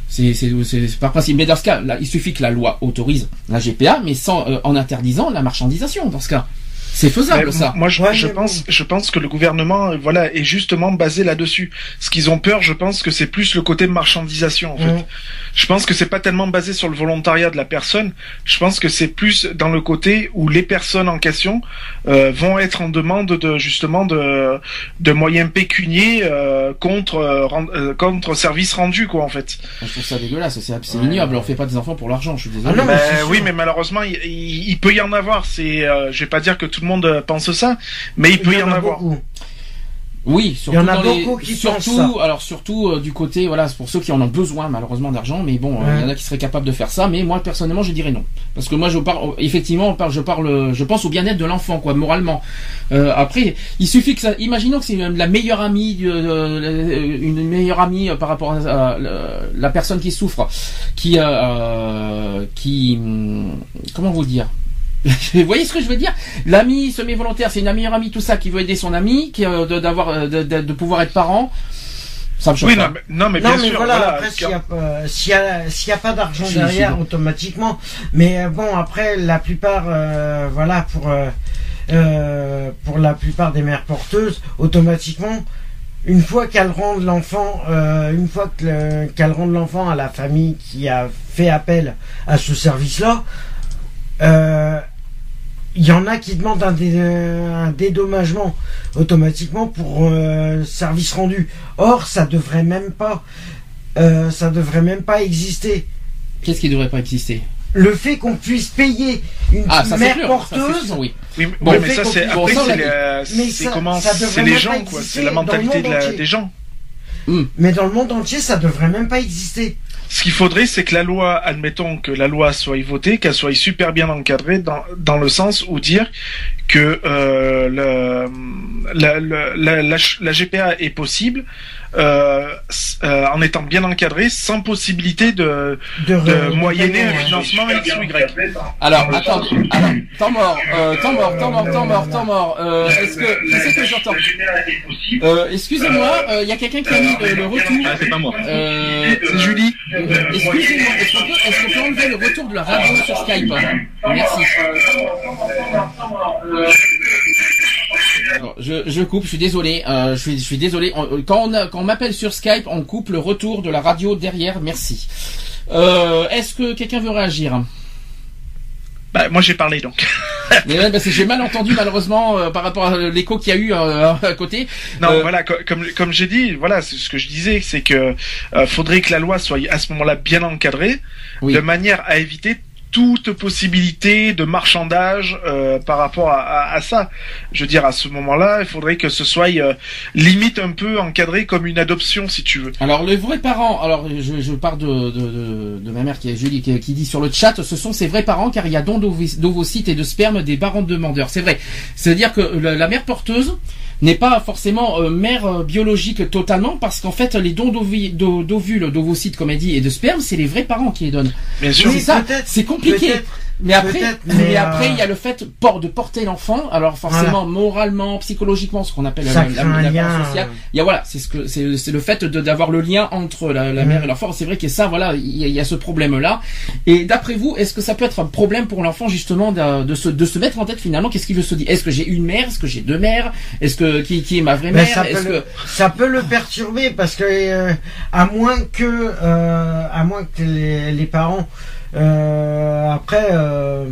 C'est 0.08 0.34
c'est- 0.34 0.52
c'est- 0.64 0.88
c'est 0.88 0.98
par 0.98 1.12
principe. 1.12 1.36
Mais 1.36 1.46
dans 1.46 1.56
ce 1.56 1.62
cas, 1.62 1.80
là, 1.80 1.96
il 2.00 2.06
suffit 2.06 2.32
que 2.34 2.42
la 2.42 2.50
loi 2.50 2.78
autorise 2.82 3.28
la 3.48 3.58
GPA, 3.60 4.00
mais 4.04 4.14
sans 4.14 4.46
euh, 4.48 4.58
en 4.64 4.76
interdisant 4.76 5.30
la 5.30 5.40
marchandisation. 5.40 6.08
Dans 6.10 6.20
ce 6.20 6.28
cas, 6.28 6.46
c'est 6.92 7.08
faisable 7.10 7.46
Mais 7.46 7.52
ça. 7.52 7.72
Moi, 7.76 7.88
je, 7.88 8.02
Ouais, 8.02 8.12
je 8.14 8.26
mais 8.26 8.32
pense, 8.32 8.64
je 8.68 8.82
pense 8.82 9.10
que 9.12 9.20
le 9.20 9.28
gouvernement, 9.28 9.92
euh, 9.92 9.96
voilà, 10.02 10.34
est 10.34 10.42
justement 10.44 10.90
basé 10.92 11.22
là-dessus. 11.22 11.70
Ce 12.00 12.10
qu'ils 12.10 12.28
ont 12.28 12.38
peur, 12.40 12.60
je 12.62 12.72
pense 12.72 13.02
que 13.04 13.12
c'est 13.12 13.28
plus 13.28 13.54
le 13.54 13.62
côté 13.62 13.86
marchandisation, 13.86 14.74
en 14.74 14.76
fait. 14.78 15.06
Je 15.54 15.66
pense 15.66 15.86
que 15.86 15.94
c'est 15.94 16.06
pas 16.06 16.20
tellement 16.20 16.46
basé 16.46 16.72
sur 16.72 16.88
le 16.88 16.96
volontariat 16.96 17.50
de 17.50 17.56
la 17.56 17.64
personne. 17.64 18.12
Je 18.44 18.58
pense 18.58 18.78
que 18.80 18.88
c'est 18.88 19.08
plus 19.08 19.46
dans 19.46 19.68
le 19.68 19.80
côté 19.80 20.30
où 20.34 20.48
les 20.48 20.62
personnes 20.62 21.08
en 21.08 21.18
question 21.18 21.60
euh, 22.08 22.30
vont 22.34 22.58
être 22.58 22.82
en 22.82 22.88
demande 22.88 23.26
de 23.28 23.58
justement 23.58 24.04
de 24.04 24.58
de 25.00 25.12
moyens 25.12 25.50
pécuniers 25.50 26.20
euh, 26.24 26.72
contre 26.78 27.16
euh, 27.16 27.48
euh, 27.74 27.94
contre 27.94 28.34
service 28.34 28.72
rendu, 28.74 29.06
quoi, 29.08 29.24
en 29.24 29.28
fait. 29.28 29.58
Je 29.82 29.86
trouve 29.90 30.04
ça 30.04 30.18
dégueulasse. 30.18 30.58
C'est 30.60 30.74
c'est 30.84 30.98
Ouais. 30.98 31.04
ignoble. 31.04 31.36
On 31.36 31.42
fait 31.42 31.54
pas 31.54 31.66
des 31.66 31.76
enfants 31.76 31.94
pour 31.94 32.08
l'argent. 32.08 32.36
Je 32.36 32.42
suis 32.42 32.50
désolé. 32.50 32.74
Ah 32.74 32.76
non, 32.76 32.84
mais 32.84 32.94
Ben, 32.96 33.26
oui, 33.28 33.40
mais 33.44 33.52
malheureusement, 33.52 34.02
il, 34.02 34.12
il- 34.24 34.68
il 34.70 34.78
peut 34.78 34.92
y 34.94 35.00
en 35.00 35.12
avoir. 35.12 35.46
C'est, 35.46 35.84
euh, 35.86 36.12
je 36.12 36.20
vais 36.20 36.28
pas 36.28 36.40
dire 36.40 36.58
que 36.58 36.66
tout 36.66 36.80
le 36.82 36.86
monde 36.86 37.24
pense 37.26 37.50
ça, 37.52 37.76
mais 38.16 38.30
il 38.30 38.38
peut 38.40 38.52
y, 38.54 38.62
en, 38.62 38.70
avoir. 38.70 38.98
beaucoup. 39.00 39.18
Oui, 40.26 40.54
surtout 40.54 40.78
Il 40.78 40.82
y 40.82 40.84
en 40.84 40.88
a 40.88 40.96
dans 40.96 41.02
les- 41.02 41.24
beaucoup 41.24 41.38
qui 41.40 41.54
surtout, 41.54 41.96
pensent 41.96 42.22
alors 42.22 42.42
surtout 42.42 42.88
euh, 42.88 43.00
du 43.00 43.10
côté, 43.12 43.46
voilà, 43.46 43.68
c'est 43.68 43.76
pour 43.76 43.88
ceux 43.88 44.00
qui 44.00 44.12
en 44.12 44.20
ont 44.20 44.26
besoin 44.26 44.68
malheureusement 44.68 45.10
d'argent, 45.10 45.42
mais 45.42 45.56
bon, 45.58 45.78
euh, 45.82 45.96
il 45.96 46.02
y 46.02 46.04
en 46.04 46.08
a 46.10 46.14
qui 46.14 46.22
seraient 46.22 46.36
capables 46.36 46.66
de 46.66 46.72
faire 46.72 46.90
ça, 46.90 47.08
mais 47.08 47.22
moi 47.22 47.42
personnellement, 47.42 47.82
je 47.82 47.92
dirais 47.92 48.12
non, 48.12 48.22
parce 48.54 48.68
que 48.68 48.74
moi 48.74 48.90
je 48.90 48.98
parle, 48.98 49.30
effectivement, 49.38 49.88
on 49.88 49.94
parle- 49.94 50.12
je 50.12 50.20
parle, 50.20 50.74
je 50.74 50.84
pense 50.84 51.06
au 51.06 51.08
bien-être 51.08 51.38
de 51.38 51.46
l'enfant, 51.46 51.78
quoi, 51.78 51.94
moralement. 51.94 52.42
Euh, 52.92 53.12
après, 53.16 53.54
il 53.78 53.88
suffit 53.88 54.14
que 54.14 54.20
ça, 54.20 54.34
imaginons 54.38 54.78
que 54.80 54.84
c'est 54.84 54.96
même 54.96 55.16
la 55.16 55.26
meilleure 55.26 55.60
amie, 55.60 55.96
une 56.00 57.48
meilleure 57.48 57.80
amie 57.80 58.10
euh, 58.10 58.16
par 58.16 58.28
rapport 58.28 58.52
à, 58.52 58.98
la, 58.98 59.70
personne 59.70 60.00
qui 60.00 60.10
souffre, 60.10 60.48
qui, 60.96 61.18
euh, 61.18 61.22
euh, 61.24 62.44
qui, 62.54 62.98
hum, 63.02 63.52
comment 63.94 64.10
vous 64.10 64.26
dire? 64.26 64.48
Vous 65.04 65.44
voyez 65.46 65.64
ce 65.64 65.72
que 65.72 65.80
je 65.80 65.86
veux 65.88 65.96
dire? 65.96 66.12
L'ami 66.46 66.92
se 66.92 67.00
met 67.02 67.14
volontaire, 67.14 67.50
c'est 67.50 67.60
une 67.60 67.72
meilleure 67.72 67.94
amie, 67.94 68.10
tout 68.10 68.20
ça, 68.20 68.36
qui 68.36 68.50
veut 68.50 68.60
aider 68.60 68.76
son 68.76 68.92
ami, 68.92 69.32
qui 69.32 69.46
euh, 69.46 69.64
de- 69.66 69.80
d'avoir, 69.80 70.08
euh, 70.10 70.26
de, 70.28 70.42
de- 70.42 70.60
de 70.60 70.72
pouvoir 70.72 71.00
être 71.02 71.12
parent. 71.12 71.50
Ça 72.38 72.52
me 72.52 72.56
choque 72.56 72.70
Oui, 72.70 72.76
pas. 72.76 72.88
non, 72.88 72.94
mais, 72.94 73.00
non, 73.08 73.30
mais 73.30 73.40
non, 73.40 73.48
bien 73.50 73.58
mais 73.62 73.68
sûr. 73.68 73.76
voilà, 73.78 73.96
voilà, 73.96 74.12
après, 74.14 74.30
s'il 74.30 74.46
n'y 74.48 74.54
a, 74.54 74.56
y 74.58 75.32
a, 75.64 75.70
s'il 75.70 75.88
y 75.90 75.92
a 75.92 75.96
pas 75.98 76.12
d'argent 76.12 76.44
Si, 76.46 76.54
derrière, 76.54 76.90
si, 76.90 76.96
bon. 76.96 77.02
automatiquement. 77.02 77.78
Mais 78.12 78.44
euh, 78.44 78.48
bon, 78.50 78.74
après, 78.76 79.16
la 79.16 79.38
plupart, 79.38 79.84
euh, 79.88 80.48
voilà, 80.52 80.86
pour, 80.92 81.08
euh, 81.08 81.28
euh, 81.92 82.70
pour 82.84 82.98
la 82.98 83.14
plupart 83.14 83.52
des 83.52 83.62
mères 83.62 83.84
porteuses, 83.84 84.40
automatiquement, 84.58 85.44
une 86.06 86.22
fois 86.22 86.46
qu'elles 86.46 86.70
rendent 86.70 87.04
l'enfant, 87.04 87.60
euh, 87.68 88.10
une 88.12 88.28
fois 88.28 88.50
que 88.56 88.64
le- 88.64 89.06
qu'elles 89.08 89.32
rendent 89.32 89.52
l'enfant 89.52 89.90
à 89.90 89.94
la 89.94 90.08
famille 90.08 90.56
qui 90.56 90.88
a 90.88 91.08
fait 91.32 91.50
appel 91.50 91.94
à 92.26 92.38
ce 92.38 92.54
service-là, 92.54 93.22
euh, 94.22 94.80
il 95.76 95.84
y 95.84 95.92
en 95.92 96.06
a 96.06 96.18
qui 96.18 96.34
demandent 96.34 96.62
un, 96.62 96.72
dé- 96.72 96.98
un 96.98 97.70
dédommagement 97.70 98.56
automatiquement 98.96 99.66
pour 99.68 100.08
euh, 100.10 100.64
service 100.64 101.12
rendu. 101.12 101.48
Or, 101.78 102.06
ça 102.06 102.26
devrait 102.26 102.64
même 102.64 102.90
pas, 102.90 103.22
euh, 103.98 104.30
ça 104.30 104.50
devrait 104.50 104.82
même 104.82 105.02
pas 105.02 105.22
exister. 105.22 105.86
Qu'est-ce 106.42 106.60
qui 106.60 106.68
devrait 106.68 106.88
pas 106.88 106.98
exister? 106.98 107.42
Le 107.72 107.94
fait 107.94 108.16
qu'on 108.18 108.34
puisse 108.34 108.66
payer 108.66 109.22
une 109.52 109.64
Ah, 109.68 109.84
ça 109.84 109.96
mère 109.96 110.16
sûr. 110.16 110.26
porteuse, 110.26 110.92
oui. 110.98 111.14
Oui, 111.38 111.46
Bon, 111.60 111.78
mais 111.80 111.88
ça 111.94 112.04
c'est 112.04 112.24
après 112.24 112.52
c'est 113.24 113.64
l'a 113.64 113.70
comment 113.70 114.00
ça 114.00 114.12
c'est 114.12 114.24
devrait 114.26 114.42
les 114.42 114.58
gens 114.58 114.70
quoi, 114.84 114.98
exister 114.98 115.18
c'est 115.20 115.22
la 115.22 115.30
le 115.30 115.34
mentalité 115.36 115.82
de 115.82 115.88
la- 115.88 116.12
des 116.12 116.26
gens. 116.26 116.50
mais 117.58 117.70
dans 117.70 117.84
le 117.86 117.92
monde 117.92 118.10
entier, 118.10 118.40
ça 118.40 118.56
devrait 118.56 118.88
même 118.88 119.06
pas 119.06 119.20
exister. 119.20 119.76
Ce 120.10 120.24
qu'il 120.24 120.32
faudrait, 120.32 120.66
c'est 120.66 120.82
que 120.82 120.92
la 120.92 121.04
loi, 121.04 121.36
admettons 121.36 121.96
que 121.96 122.10
la 122.10 122.26
loi 122.26 122.52
soit 122.52 122.82
votée, 122.82 123.18
qu'elle 123.18 123.32
soit 123.32 123.54
super 123.54 123.92
bien 123.92 124.08
encadrée 124.08 124.58
dans, 124.58 124.82
dans 124.96 125.18
le 125.18 125.28
sens 125.28 125.64
où 125.68 125.78
dire 125.78 126.10
que 126.66 127.00
euh, 127.04 128.28
la, 128.92 130.32
GPA 130.32 130.74
est 130.80 130.90
possible 130.90 131.44
en 131.94 133.42
étant 133.42 133.62
bien 133.62 133.82
encadrée, 133.84 134.28
sans 134.30 134.60
possibilité 134.60 135.32
de, 135.32 135.78
De, 136.06 136.14
de 136.20 136.54
moyenner 136.54 137.02
un 137.02 137.12
financement 137.14 137.68
X 137.70 137.96
ou 137.98 138.02
Y. 138.02 138.54
Alors, 138.80 139.08
attends, 139.14 139.42
alors, 139.70 139.90
temps 140.18 140.30
mort, 140.30 140.58
euh, 140.74 140.96
temps 141.02 141.12
mort, 141.12 141.36
temps 141.38 141.50
mort, 141.50 141.70
temps 141.70 141.86
mort, 141.86 142.08
temps 142.10 142.24
mort. 142.24 142.56
Euh, 142.60 142.88
est-ce 142.88 143.16
que, 143.16 143.46
qui 143.46 143.52
c'est 143.60 143.74
que 143.74 143.84
j'entends 143.86 144.14
euh, 145.22 145.48
Excusez-moi, 145.52 146.24
il 146.42 146.48
y 146.48 146.52
a 146.52 146.56
quelqu'un 146.56 146.82
qui 146.82 146.94
a 146.94 147.00
mis 147.00 147.16
le, 147.20 147.34
le 147.34 147.46
retour. 147.46 147.76
Ah, 147.86 147.94
c'est 147.98 148.08
pas 148.08 148.18
moi. 148.18 148.32
Euh, 148.46 149.14
C'est 149.22 149.38
Julie. 149.38 149.74
euh, 149.94 150.00
Excusez-moi, 150.32 150.92
est-ce 151.00 151.12
qu'on 151.18 151.24
peut, 151.26 151.32
est-ce 151.48 151.64
qu'on 151.64 151.72
peut 151.72 151.80
enlever 151.88 152.08
le 152.08 152.16
retour 152.16 152.48
de 152.48 152.54
la 152.54 152.62
radio 152.62 152.96
sur 153.04 153.16
Skype 153.18 153.52
Merci. 154.06 154.42
Alors, 158.34 158.54
je, 158.58 158.82
je 158.88 159.02
coupe, 159.02 159.24
je 159.24 159.28
suis 159.28 159.38
désolé, 159.38 159.82
euh, 159.88 160.14
je 160.16 160.20
suis, 160.20 160.38
je 160.38 160.44
suis 160.44 160.58
désolé. 160.58 160.92
On- 160.94 161.22
Quand 161.22 161.42
on, 161.48 161.52
a- 161.54 161.66
quand 161.66 161.80
on 161.80 161.84
m'appelle 161.84 162.14
sur 162.14 162.32
Skype, 162.32 162.64
on 162.66 162.82
coupe 162.82 163.08
le 163.10 163.18
retour 163.18 163.62
de 163.62 163.70
la 163.70 163.80
radio 163.80 164.14
derrière. 164.16 164.60
Merci. 164.60 165.08
Euh, 165.72 166.28
Est-ce 166.28 166.54
que 166.54 166.72
quelqu'un 166.74 167.00
veut 167.00 167.10
réagir? 167.10 167.62
Bah, 169.12 169.28
moi 169.28 169.42
j'ai 169.42 169.54
parlé 169.54 169.80
donc. 169.80 170.06
Mais 170.66 170.78
ouais, 170.78 170.90
parce 170.92 171.02
que 171.02 171.10
j'ai 171.10 171.24
mal 171.24 171.40
entendu 171.42 171.72
malheureusement 171.74 172.38
euh, 172.38 172.50
par 172.50 172.62
rapport 172.62 172.86
à 172.86 172.96
l'écho 172.96 173.38
qu'il 173.38 173.52
y 173.52 173.56
a 173.56 173.58
eu 173.58 173.72
euh, 173.72 174.12
à 174.14 174.34
côté. 174.34 174.68
Non, 175.00 175.10
Euh, 175.10 175.22
voilà, 175.22 175.42
co- 175.42 175.54
comme 175.66 175.84
comme 175.96 176.12
j'ai 176.12 176.28
dit, 176.28 176.52
voilà, 176.52 176.80
c'est 176.80 176.94
ce 176.94 177.08
que 177.08 177.18
je 177.18 177.26
disais, 177.26 177.60
c'est 177.60 177.80
que 177.80 178.14
faudrait 178.66 179.00
que 179.00 179.10
la 179.10 179.18
loi 179.18 179.40
soit 179.40 179.58
à 179.68 179.78
ce 179.80 179.92
moment-là 179.92 180.14
bien 180.14 180.42
encadrée, 180.44 181.00
Oui. 181.42 181.54
de 181.54 181.58
manière 181.60 182.02
à 182.06 182.18
éviter 182.18 182.58
toute 182.90 183.32
possibilité 183.32 184.32
de 184.32 184.44
marchandage 184.44 185.38
euh, 185.46 185.78
par 185.78 185.98
rapport 185.98 186.28
à, 186.30 186.40
à- 186.40 186.74
à 186.74 186.80
ça. 186.80 187.10
Je 187.52 187.62
veux 187.64 187.68
dire, 187.68 187.84
à 187.84 187.92
ce 187.92 188.08
moment-là, 188.08 188.58
il 188.60 188.66
faudrait 188.66 188.96
que 188.96 189.08
ce 189.08 189.24
soit 189.24 189.48
euh, 189.50 189.74
limite 190.14 190.58
un 190.58 190.72
peu 190.72 190.98
encadré 191.00 191.46
comme 191.46 191.66
une 191.66 191.78
adoption, 191.78 192.28
si 192.28 192.42
tu 192.42 192.58
veux. 192.58 192.72
Alors 192.80 193.04
les 193.04 193.16
vrais 193.16 193.38
parents, 193.38 193.80
alors 193.82 194.08
je, 194.08 194.40
je 194.40 194.52
parle 194.52 194.78
de, 194.78 194.86
de, 194.86 195.20
de, 195.20 195.78
de 195.84 195.90
ma 195.90 196.02
mère 196.02 196.18
qui 196.18 196.36
Julie 196.36 196.62
qui, 196.62 196.78
qui 196.80 196.92
dit 196.94 197.06
sur 197.06 197.20
le 197.20 197.30
chat, 197.30 197.62
ce 197.62 197.76
sont 197.76 197.92
ses 197.92 198.06
vrais 198.08 198.22
parents 198.24 198.50
car 198.50 198.66
il 198.66 198.72
y 198.72 198.76
a 198.76 198.82
don 198.82 198.98
d'ovo- 198.98 199.38
d'ovocytes 199.38 199.88
et 199.88 199.94
de 199.94 200.02
sperme 200.02 200.42
des 200.42 200.56
barons 200.56 200.82
demandeurs. 200.82 201.30
C'est 201.30 201.40
vrai. 201.42 201.58
C'est-à-dire 201.96 202.32
que 202.32 202.40
la 202.40 202.88
mère 202.88 203.04
porteuse 203.04 203.56
n'est 204.02 204.14
pas 204.14 204.40
forcément 204.40 205.00
euh, 205.00 205.10
mère 205.10 205.46
euh, 205.46 205.62
biologique 205.62 206.30
totalement 206.30 206.76
parce 206.76 207.00
qu'en 207.00 207.12
fait 207.12 207.34
les 207.34 207.52
dons 207.52 207.70
d'ovules, 207.70 208.90
d'ovocytes 208.90 209.36
comme 209.36 209.50
elle 209.50 209.58
dit 209.58 209.76
et 209.76 209.80
de 209.80 209.90
sperme, 209.90 210.20
c'est 210.20 210.36
les 210.36 210.46
vrais 210.46 210.64
parents 210.64 210.90
qui 210.90 211.04
les 211.04 211.10
donnent. 211.10 211.32
Bien 211.60 211.72
sûr. 211.72 211.90
Oui, 211.90 211.96
C'est 211.98 212.04
ça, 212.04 212.20
peut-être, 212.20 212.46
c'est 212.46 212.64
compliqué. 212.64 213.12
Mais 213.62 213.74
après, 213.74 214.00
mais, 214.26 214.56
après, 214.56 214.86
euh, 214.86 214.92
il 214.92 214.98
y 214.98 215.02
a 215.02 215.06
le 215.06 215.14
fait 215.14 215.44
de 215.44 215.88
porter 215.88 216.24
l'enfant. 216.24 216.68
Alors 216.70 216.98
forcément, 216.98 217.46
moralement, 217.46 218.18
psychologiquement, 218.18 218.84
ce 218.84 218.92
qu'on 218.92 219.04
appelle 219.04 219.26
la, 219.26 219.32
la, 219.48 219.90
la 219.90 220.24
sociale. 220.24 220.48
Il 220.72 220.76
y 220.78 220.80
a 220.80 220.84
voilà, 220.84 221.02
c'est 221.04 221.18
ce 221.18 221.28
que 221.28 221.46
c'est 221.46 221.76
c'est 221.76 221.92
le 221.92 222.00
fait 222.00 222.24
de 222.24 222.40
d'avoir 222.40 222.70
le 222.70 222.80
lien 222.80 223.08
entre 223.12 223.52
la, 223.52 223.72
la 223.72 223.84
mère 223.84 224.04
et 224.04 224.06
l'enfant. 224.06 224.32
C'est 224.32 224.44
vrai 224.44 224.56
que 224.56 224.68
ça, 224.68 224.86
voilà, 224.86 225.14
il 225.14 225.24
y, 225.24 225.48
y 225.50 225.60
a 225.60 225.64
ce 225.64 225.74
problème-là. 225.74 226.40
Et 226.86 227.04
d'après 227.04 227.34
vous, 227.34 227.54
est-ce 227.56 227.74
que 227.74 227.80
ça 227.80 227.94
peut 227.94 228.04
être 228.04 228.20
un 228.20 228.26
problème 228.26 228.66
pour 228.66 228.82
l'enfant 228.82 229.08
justement 229.08 229.52
de, 229.52 229.84
de 229.84 229.94
se 229.94 230.08
de 230.08 230.24
se 230.24 230.38
mettre 230.38 230.58
en 230.58 230.64
tête 230.64 230.80
finalement? 230.80 231.08
Qu'est-ce 231.08 231.26
qu'il 231.26 231.36
veut 231.36 231.42
se 231.42 231.54
dire? 231.54 231.68
Est-ce 231.70 231.84
que 231.84 231.90
j'ai 231.90 232.06
une 232.06 232.24
mère? 232.24 232.48
Est-ce 232.48 232.58
que 232.58 232.66
j'ai 232.66 232.80
deux 232.80 232.98
mères? 232.98 233.32
Est-ce 233.60 233.76
que 233.76 234.00
qui, 234.02 234.22
qui 234.22 234.38
est 234.38 234.42
ma 234.42 234.54
vraie 234.56 234.72
Mais 234.72 234.84
mère? 234.84 234.94
ça, 234.94 235.04
peut 235.04 235.22
le, 235.24 235.40
que 235.40 235.46
ça 235.66 235.90
peut 235.90 236.08
le 236.08 236.22
perturber 236.22 236.90
parce 236.90 237.16
que 237.16 237.24
euh, 237.24 237.72
à 238.12 238.26
moins 238.26 238.60
que 238.72 239.12
euh, 239.22 239.86
à 239.92 240.04
moins 240.04 240.24
que 240.24 240.42
les, 240.42 240.92
les 240.92 241.06
parents 241.06 241.48
après 241.94 243.28
euh, 243.32 243.86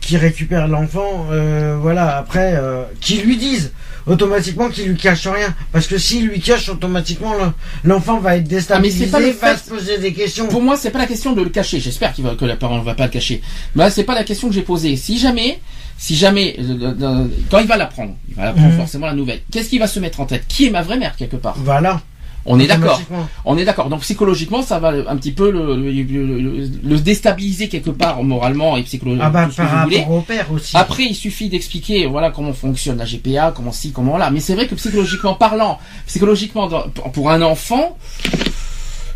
qui 0.00 0.16
récupèrent 0.16 0.66
l'enfant 0.68 1.26
euh, 1.30 1.76
voilà 1.80 2.16
après 2.16 2.54
euh, 2.56 2.84
qui 3.00 3.18
lui 3.18 3.36
disent 3.36 3.72
automatiquement 4.06 4.68
qu'il 4.70 4.88
lui 4.88 4.96
cache 4.96 5.26
rien 5.26 5.54
parce 5.72 5.86
que 5.86 5.98
s'il 5.98 6.26
lui 6.28 6.40
cache 6.40 6.68
automatiquement 6.68 7.34
le- 7.34 7.52
l'enfant 7.88 8.18
va 8.18 8.36
être 8.36 8.44
Ah, 8.46 8.48
mais 8.80 8.88
déstabilisé 8.88 9.04
c'est 9.06 9.10
pas 9.40 9.52
va 9.52 9.58
se 9.58 9.68
poser 9.68 9.98
des 9.98 10.12
questions 10.12 10.46
Pour 10.48 10.62
moi, 10.62 10.76
c'est 10.76 10.90
pas 10.90 10.98
la 11.00 11.06
question 11.06 11.32
de 11.32 11.42
le 11.42 11.50
cacher. 11.50 11.80
J'espère 11.80 12.14
va, 12.18 12.34
que 12.34 12.44
la 12.44 12.56
parent 12.56 12.78
ne 12.78 12.84
va 12.84 12.94
pas 12.94 13.04
le 13.06 13.10
cacher. 13.10 13.42
Mais 13.74 13.82
là, 13.84 13.90
c'est 13.90 14.04
pas 14.04 14.14
la 14.14 14.22
question 14.24 14.48
que 14.48 14.54
j'ai 14.54 14.62
posée. 14.62 14.94
Si 14.96 15.18
jamais, 15.18 15.58
si 15.98 16.14
jamais, 16.14 16.56
euh, 16.60 16.94
euh, 17.02 17.26
quand 17.50 17.58
il 17.58 17.66
va 17.66 17.76
l'apprendre, 17.76 18.14
il 18.28 18.36
va 18.36 18.48
apprendre 18.50 18.70
Mhm. 18.72 18.76
forcément 18.78 19.06
la 19.06 19.12
nouvelle. 19.14 19.40
Qu'est-ce 19.50 19.68
qu'il 19.70 19.80
va 19.80 19.88
se 19.88 19.98
mettre 19.98 20.20
en 20.20 20.26
tête? 20.26 20.44
Qui 20.46 20.66
est 20.66 20.70
ma 20.70 20.82
vraie 20.82 20.98
mère 20.98 21.16
quelque 21.16 21.36
part? 21.36 21.56
Voilà 21.58 22.00
On 22.48 22.58
est 22.60 22.66
d'accord. 22.66 23.00
On 23.44 23.58
est 23.58 23.64
d'accord. 23.64 23.88
Donc 23.88 24.00
psychologiquement, 24.00 24.62
ça 24.62 24.78
va 24.78 24.88
un 25.08 25.16
petit 25.16 25.32
peu 25.32 25.50
le, 25.50 25.74
le, 25.76 25.90
le- 25.90 26.70
le 26.82 26.96
déstabiliser 26.98 27.68
quelque 27.68 27.90
part 27.90 28.22
moralement 28.22 28.76
et 28.76 28.82
psychologiquement. 28.82 29.26
ah 29.26 29.30
bah 29.30 29.48
par 29.56 29.70
rapport 29.70 30.10
au 30.10 30.20
père 30.20 30.50
aussi 30.52 30.76
Après, 30.76 31.04
il 31.04 31.14
suffit 31.14 31.48
d'expliquer, 31.48 32.06
voilà, 32.06 32.30
comment 32.30 32.52
fonctionne 32.52 32.98
la 32.98 33.04
GPA, 33.04 33.52
comment 33.54 33.72
ci, 33.72 33.92
comment 33.92 34.16
là. 34.16 34.30
Mais 34.30 34.40
c'est 34.40 34.54
vrai 34.54 34.66
que 34.68 34.74
psychologiquement 34.76 35.34
parlant, 35.34 35.78
psychologiquement, 36.06 36.68
pour- 36.68 37.12
pour 37.12 37.30
un 37.30 37.42
enfant, 37.42 37.96